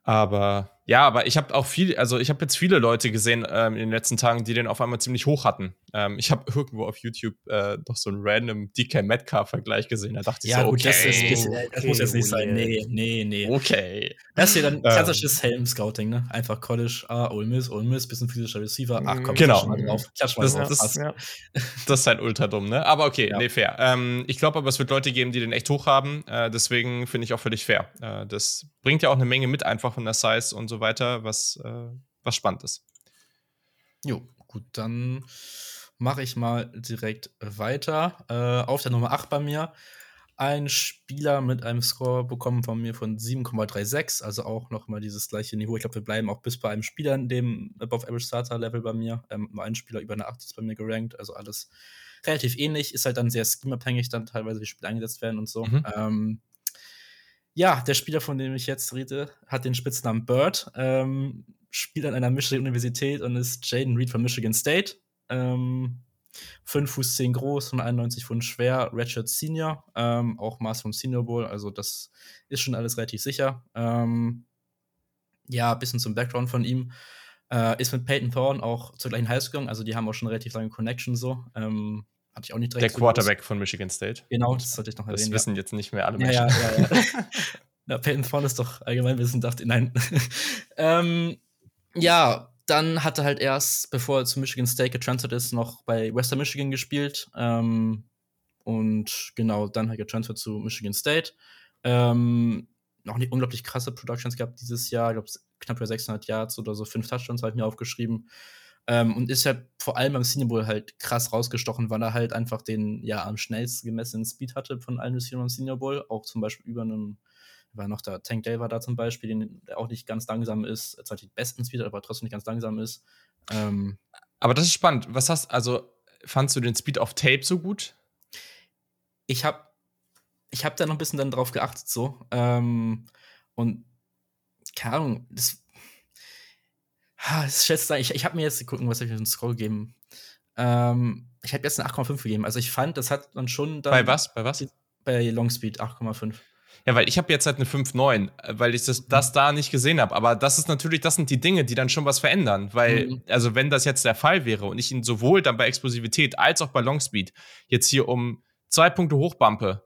aber 0.04 0.81
ja, 0.92 1.08
aber 1.08 1.26
ich 1.26 1.38
habe 1.38 1.56
auch 1.56 1.66
viel, 1.66 1.96
also 1.96 2.20
ich 2.20 2.30
habe 2.30 2.42
jetzt 2.42 2.58
viele 2.58 2.78
Leute 2.78 3.12
gesehen 3.12 3.48
ähm, 3.50 3.76
in 3.76 3.80
den 3.80 3.92
letzten 3.92 4.18
Tagen, 4.18 4.44
die 4.44 4.54
den 4.54 4.68
auf 4.68 4.82
einmal 4.82 5.00
ziemlich 5.00 5.26
hoch 5.26 5.46
hatten. 5.46 5.74
Ähm, 5.94 6.18
ich 6.20 6.32
habe 6.32 6.44
irgendwo 6.56 6.86
auf 6.86 6.98
YouTube 6.98 7.36
äh, 7.48 7.78
doch 7.86 7.96
so 7.96 8.10
einen 8.10 8.20
random 8.22 8.72
DK 8.74 9.04
Metcalf-Vergleich 9.04 9.88
gesehen. 9.88 10.14
Da 10.16 10.22
dachte 10.22 10.48
ich 10.48 10.52
ja, 10.52 10.62
so, 10.62 10.70
gut, 10.70 10.80
okay, 10.80 10.88
das, 10.88 11.06
ist, 11.06 11.24
das, 11.24 11.44
das 11.44 11.78
okay, 11.78 11.88
muss 11.88 12.00
jetzt 12.00 12.14
nicht 12.14 12.28
sein. 12.28 12.54
Nee, 12.54 12.86
nee, 12.88 13.24
nee. 13.26 13.50
Okay. 13.50 14.16
Das 14.36 14.50
ist 14.50 14.56
ja 14.58 14.62
dann 14.64 14.76
ähm. 14.76 14.82
klassisches 14.82 15.42
Helm-Scouting, 15.44 16.10
ne? 16.10 16.28
Einfach 16.30 16.62
College, 16.62 17.06
ah, 17.10 17.30
Ole 17.32 17.48
Miss, 17.48 17.70
Ole 17.70 17.84
Miss, 17.84 18.08
bisschen 18.08 18.30
physischer 18.30 18.62
Receiver. 18.62 19.02
Ach 19.06 19.20
komm, 19.24 19.36
genau. 19.36 19.66
mal 19.68 19.84
drauf. 19.84 20.04
Klatsch 20.18 20.38
mal 20.38 20.44
das, 20.44 20.54
drauf. 20.54 20.68
Das, 20.70 20.96
ja. 20.96 21.14
das 21.88 22.00
ist 22.00 22.08
halt 22.08 22.22
ultra 22.22 22.48
dumm, 22.48 22.70
ne? 22.70 22.86
Aber 22.86 23.06
okay, 23.06 23.30
ja. 23.30 23.38
nee, 23.38 23.50
fair. 23.50 23.76
Ähm, 23.80 24.24
ich 24.28 24.38
glaube 24.38 24.58
aber, 24.60 24.70
es 24.70 24.80
wird 24.80 24.90
Leute 24.90 25.12
geben, 25.12 25.32
die 25.32 25.40
den 25.40 25.52
echt 25.52 25.70
hoch 25.70 25.86
haben. 25.86 26.24
Äh, 26.28 26.50
deswegen 26.50 27.08
finde 27.08 27.26
ich 27.26 27.34
auch 27.34 27.40
völlig 27.40 27.66
fair. 27.66 27.90
Äh, 28.02 28.26
das 28.28 28.68
bringt 28.82 29.02
ja 29.02 29.10
auch 29.10 29.16
eine 29.16 29.26
Menge 29.26 29.48
mit, 29.48 29.66
einfach 29.66 29.94
von 29.94 30.06
der 30.06 30.14
Size 30.14 30.56
und 30.56 30.68
so 30.68 30.80
weiter, 30.80 31.24
was 31.24 31.60
äh, 31.64 31.90
was 32.24 32.36
spannend 32.36 32.64
ist. 32.64 32.86
Jo, 34.04 34.22
gut, 34.48 34.64
dann 34.74 35.24
mache 36.02 36.24
ich 36.24 36.36
mal 36.36 36.72
direkt 36.76 37.30
weiter. 37.40 38.26
Äh, 38.28 38.68
auf 38.68 38.82
der 38.82 38.92
Nummer 38.92 39.12
8 39.12 39.30
bei 39.30 39.40
mir 39.40 39.72
ein 40.36 40.70
Spieler 40.70 41.40
mit 41.42 41.64
einem 41.64 41.84
Score 41.84 42.26
bekommen 42.26 42.64
von 42.64 42.82
mir 42.82 42.96
von 42.96 43.20
7,36, 43.20 44.24
also 44.24 44.44
auch 44.44 44.72
nochmal 44.72 45.00
dieses 45.00 45.30
gleiche 45.30 45.56
Niveau. 45.56 45.76
Ich 45.76 45.82
glaube, 45.82 45.96
wir 45.96 46.04
bleiben 46.04 46.32
auch 46.32 46.42
bis 46.42 46.60
bei 46.60 46.72
einem 46.72 46.82
Spieler 46.82 47.14
in 47.14 47.30
dem 47.30 47.76
Above 47.80 48.08
Average 48.08 48.26
Starter 48.26 48.58
Level 48.58 48.82
bei 48.82 48.94
mir. 48.94 49.22
Ähm, 49.30 49.60
ein 49.60 49.76
Spieler 49.76 50.00
über 50.00 50.16
eine 50.16 50.28
8 50.28 50.44
ist 50.44 50.56
bei 50.56 50.64
mir 50.64 50.74
gerankt, 50.74 51.20
also 51.20 51.36
alles 51.36 51.70
relativ 52.26 52.58
ähnlich. 52.58 52.96
Ist 52.96 53.06
halt 53.06 53.18
dann 53.18 53.30
sehr 53.30 53.46
schemabhängig, 53.46 54.10
dann 54.10 54.26
teilweise 54.26 54.60
wie 54.60 54.66
Spiele 54.66 54.90
eingesetzt 54.90 55.22
werden 55.22 55.38
und 55.38 55.48
so. 55.48 55.66
Mhm. 55.66 55.86
Ähm, 55.96 56.42
ja, 57.54 57.82
der 57.82 57.94
Spieler, 57.94 58.22
von 58.22 58.40
dem 58.40 58.56
ich 58.56 58.66
jetzt 58.66 58.92
rede, 58.96 59.30
hat 59.46 59.66
den 59.66 59.76
Spitznamen 59.76 60.26
Bird, 60.26 60.72
ähm, 60.74 61.46
spielt 61.70 62.08
an 62.08 62.16
einer 62.16 62.32
Michigan-Universität 62.32 63.22
und 63.22 63.36
ist 63.36 63.70
Jaden 63.70 63.96
Reed 63.96 64.10
von 64.10 64.24
Michigan 64.24 64.54
State. 64.54 64.96
Ähm, 65.32 66.04
5 66.64 66.90
Fuß 66.90 67.16
10 67.16 67.34
groß 67.34 67.74
und 67.74 67.82
91 67.82 68.26
Pfund 68.26 68.44
schwer, 68.44 68.92
Redshirt 68.94 69.28
Senior, 69.28 69.84
ähm, 69.96 70.40
auch 70.40 70.60
Maß 70.60 70.82
vom 70.82 70.94
Senior 70.94 71.26
Bowl, 71.26 71.46
also 71.46 71.70
das 71.70 72.12
ist 72.48 72.62
schon 72.62 72.76
alles 72.76 72.98
relativ 72.98 73.22
sicher. 73.22 73.66
Ähm, 73.76 74.46
ja, 75.48 75.74
ein 75.74 75.80
bisschen 75.80 76.00
zum 76.00 76.16
Background 76.16 76.50
von 76.50 76.64
ihm. 76.64 76.92
Äh, 77.52 77.82
ist 77.82 77.92
mit 77.92 78.06
Peyton 78.06 78.32
Thorne 78.32 78.64
auch 78.64 78.96
zur 78.96 79.10
gleichen 79.10 79.28
Highschool 79.28 79.52
gegangen, 79.52 79.70
also 79.70 79.84
die 79.84 79.96
haben 79.96 80.08
auch 80.08 80.14
schon 80.14 80.30
relativ 80.30 80.54
lange 80.54 80.70
Connection 80.70 81.18
so. 81.18 81.44
Ähm, 81.54 82.06
hatte 82.34 82.46
ich 82.46 82.54
auch 82.54 82.60
nicht 82.60 82.74
direkt. 82.74 82.94
Der 82.94 82.98
Quarterback 82.98 83.44
von 83.44 83.60
Michigan 83.60 83.90
State. 83.90 84.24
Genau, 84.30 84.56
das 84.56 84.74
sollte 84.74 84.90
ich 84.90 84.98
noch 84.98 85.08
erwähnen. 85.08 85.32
Das 85.32 85.42
wissen 85.42 85.56
ja. 85.56 85.62
jetzt 85.62 85.74
nicht 85.74 85.92
mehr 85.92 86.06
alle 86.06 86.18
Menschen. 86.18 86.48
Ja, 86.48 86.48
ja, 86.48 86.88
ja. 86.90 87.26
ja. 87.88 87.98
Peyton 87.98 88.24
Thorne 88.24 88.46
ist 88.46 88.58
doch 88.58 88.82
Allgemeinwissen, 88.82 89.42
dachte 89.42 89.64
ich. 89.64 89.68
Nein. 89.68 89.92
ähm, 90.78 91.38
ja, 91.94 92.51
dann 92.72 93.04
hat 93.04 93.18
er 93.18 93.26
halt 93.26 93.40
erst, 93.40 93.92
bevor 93.92 94.20
er 94.20 94.26
zu 94.26 94.40
Michigan 94.40 94.66
State 94.66 94.92
getransfert 94.92 95.34
ist, 95.34 95.52
noch 95.52 95.84
bei 95.84 96.14
Western 96.16 96.40
Michigan 96.40 96.72
gespielt. 96.72 97.30
Ähm, 97.36 98.06
und 98.64 99.34
genau, 99.36 99.68
dann 99.68 99.88
hat 99.88 99.96
er 99.96 100.06
getransfert 100.06 100.38
zu 100.38 100.58
Michigan 100.60 100.94
State. 100.94 101.34
Ähm, 101.84 102.70
noch 103.04 103.18
nicht 103.18 103.32
unglaublich 103.32 103.64
krasse 103.64 103.92
Productions 103.92 104.38
gehabt 104.38 104.62
dieses 104.62 104.90
Jahr. 104.90 105.12
Ich 105.12 105.16
glaube, 105.16 105.30
knapp 105.60 105.78
über 105.78 105.88
600 105.88 106.26
Yards 106.28 106.58
oder 106.60 106.74
so, 106.74 106.86
fünf 106.86 107.10
Touchdowns 107.10 107.42
habe 107.42 107.50
ich 107.50 107.56
mir 107.56 107.66
aufgeschrieben. 107.66 108.30
Ähm, 108.88 109.16
und 109.16 109.30
ist 109.30 109.46
halt 109.46 109.68
vor 109.80 109.98
allem 109.98 110.14
beim 110.14 110.24
Senior 110.24 110.48
Bowl 110.48 110.66
halt 110.66 110.98
krass 110.98 111.34
rausgestochen, 111.34 111.90
weil 111.90 112.02
er 112.02 112.14
halt 112.14 112.34
einfach 112.34 112.62
den 112.62 113.04
ja 113.04 113.26
am 113.26 113.38
schnellsten 113.38 113.88
gemessenen 113.88 114.26
Speed 114.26 114.56
hatte 114.56 114.80
von 114.80 115.00
allen 115.00 115.14
Receivern 115.14 115.44
im 115.44 115.50
Senior 115.50 115.78
Bowl. 115.78 116.06
Auch 116.10 116.24
zum 116.24 116.42
Beispiel 116.42 116.72
über 116.72 116.84
einem, 116.84 117.18
war 117.74 117.88
noch 117.88 118.02
da, 118.02 118.20
Tank 118.20 118.44
Dale 118.44 118.60
war 118.60 118.70
da 118.70 118.82
zum 118.82 118.96
Beispiel, 118.96 119.30
den, 119.30 119.62
der 119.66 119.78
auch 119.78 119.88
nicht 119.88 120.08
ganz 120.08 120.28
langsam 120.28 120.66
ist, 120.66 121.00
zwar 121.06 121.18
die 121.18 121.28
besten 121.28 121.66
Speed, 121.66 121.82
aber 121.82 122.02
trotzdem 122.02 122.26
nicht 122.26 122.34
ganz 122.34 122.46
langsam 122.46 122.80
ist. 122.80 123.04
Ähm, 123.52 123.98
aber 124.40 124.54
das 124.54 124.66
ist 124.66 124.74
spannend. 124.74 125.08
Was 125.10 125.30
hast, 125.30 125.52
also, 125.52 125.94
fandst 126.26 126.56
du 126.56 126.60
den 126.60 126.76
Speed 126.76 127.00
auf 127.00 127.14
Tape 127.14 127.44
so 127.44 127.60
gut? 127.60 127.96
Ich 129.28 129.46
habe 129.46 129.68
ich 130.50 130.66
hab 130.66 130.76
da 130.76 130.86
noch 130.86 130.96
ein 130.96 130.98
bisschen 130.98 131.18
dann 131.18 131.32
drauf 131.32 131.52
geachtet, 131.52 131.88
so. 131.88 132.20
Ähm, 132.32 133.06
und 133.56 133.86
keine 134.76 134.96
Ahnung, 134.96 135.28
das 135.30 135.64
ich 137.48 137.56
schätze, 137.56 137.98
ich, 137.98 138.16
ich 138.16 138.26
habe 138.26 138.36
mir 138.36 138.42
jetzt 138.42 138.66
gucken, 138.66 138.90
was 138.90 139.02
ich 139.02 139.08
für 139.08 139.16
einen 139.16 139.26
Scroll 139.26 139.52
gegeben. 139.52 139.96
Ähm, 140.58 141.30
ich 141.44 141.54
habe 141.54 141.64
jetzt 141.64 141.80
eine 141.80 141.90
8,5 141.90 142.24
gegeben. 142.24 142.46
Also 142.46 142.60
ich 142.60 142.72
fand, 142.72 142.98
das 142.98 143.12
hat 143.12 143.30
dann 143.36 143.48
schon 143.48 143.82
dann 143.82 143.92
Bei 143.92 144.08
was? 144.08 144.34
Bei 144.34 144.44
was? 144.44 144.66
Bei 145.04 145.30
Longspeed 145.30 145.80
8,5. 145.80 146.36
Ja, 146.86 146.96
weil 146.96 147.08
ich 147.08 147.18
habe 147.18 147.32
jetzt 147.32 147.46
halt 147.46 147.58
eine 147.58 147.66
5,9, 147.66 148.30
weil 148.58 148.74
ich 148.74 148.86
das, 148.86 149.08
das 149.08 149.32
da 149.32 149.52
nicht 149.52 149.72
gesehen 149.72 150.02
habe. 150.02 150.16
Aber 150.16 150.36
das 150.36 150.58
ist 150.58 150.68
natürlich, 150.68 151.02
das 151.02 151.16
sind 151.16 151.30
die 151.30 151.40
Dinge, 151.40 151.64
die 151.64 151.76
dann 151.76 151.90
schon 151.90 152.06
was 152.06 152.20
verändern. 152.20 152.70
Weil, 152.74 153.08
mhm. 153.08 153.22
also 153.28 153.54
wenn 153.56 153.70
das 153.70 153.86
jetzt 153.86 154.04
der 154.04 154.16
Fall 154.16 154.46
wäre 154.46 154.66
und 154.66 154.80
ich 154.80 154.92
ihn 154.92 155.04
sowohl 155.04 155.42
dann 155.42 155.58
bei 155.58 155.68
Explosivität 155.68 156.40
als 156.40 156.62
auch 156.62 156.70
bei 156.70 156.82
Longspeed 156.82 157.34
jetzt 157.68 157.88
hier 157.88 158.08
um 158.08 158.44
zwei 158.68 158.90
Punkte 158.90 159.16
hochbumpe, 159.16 159.84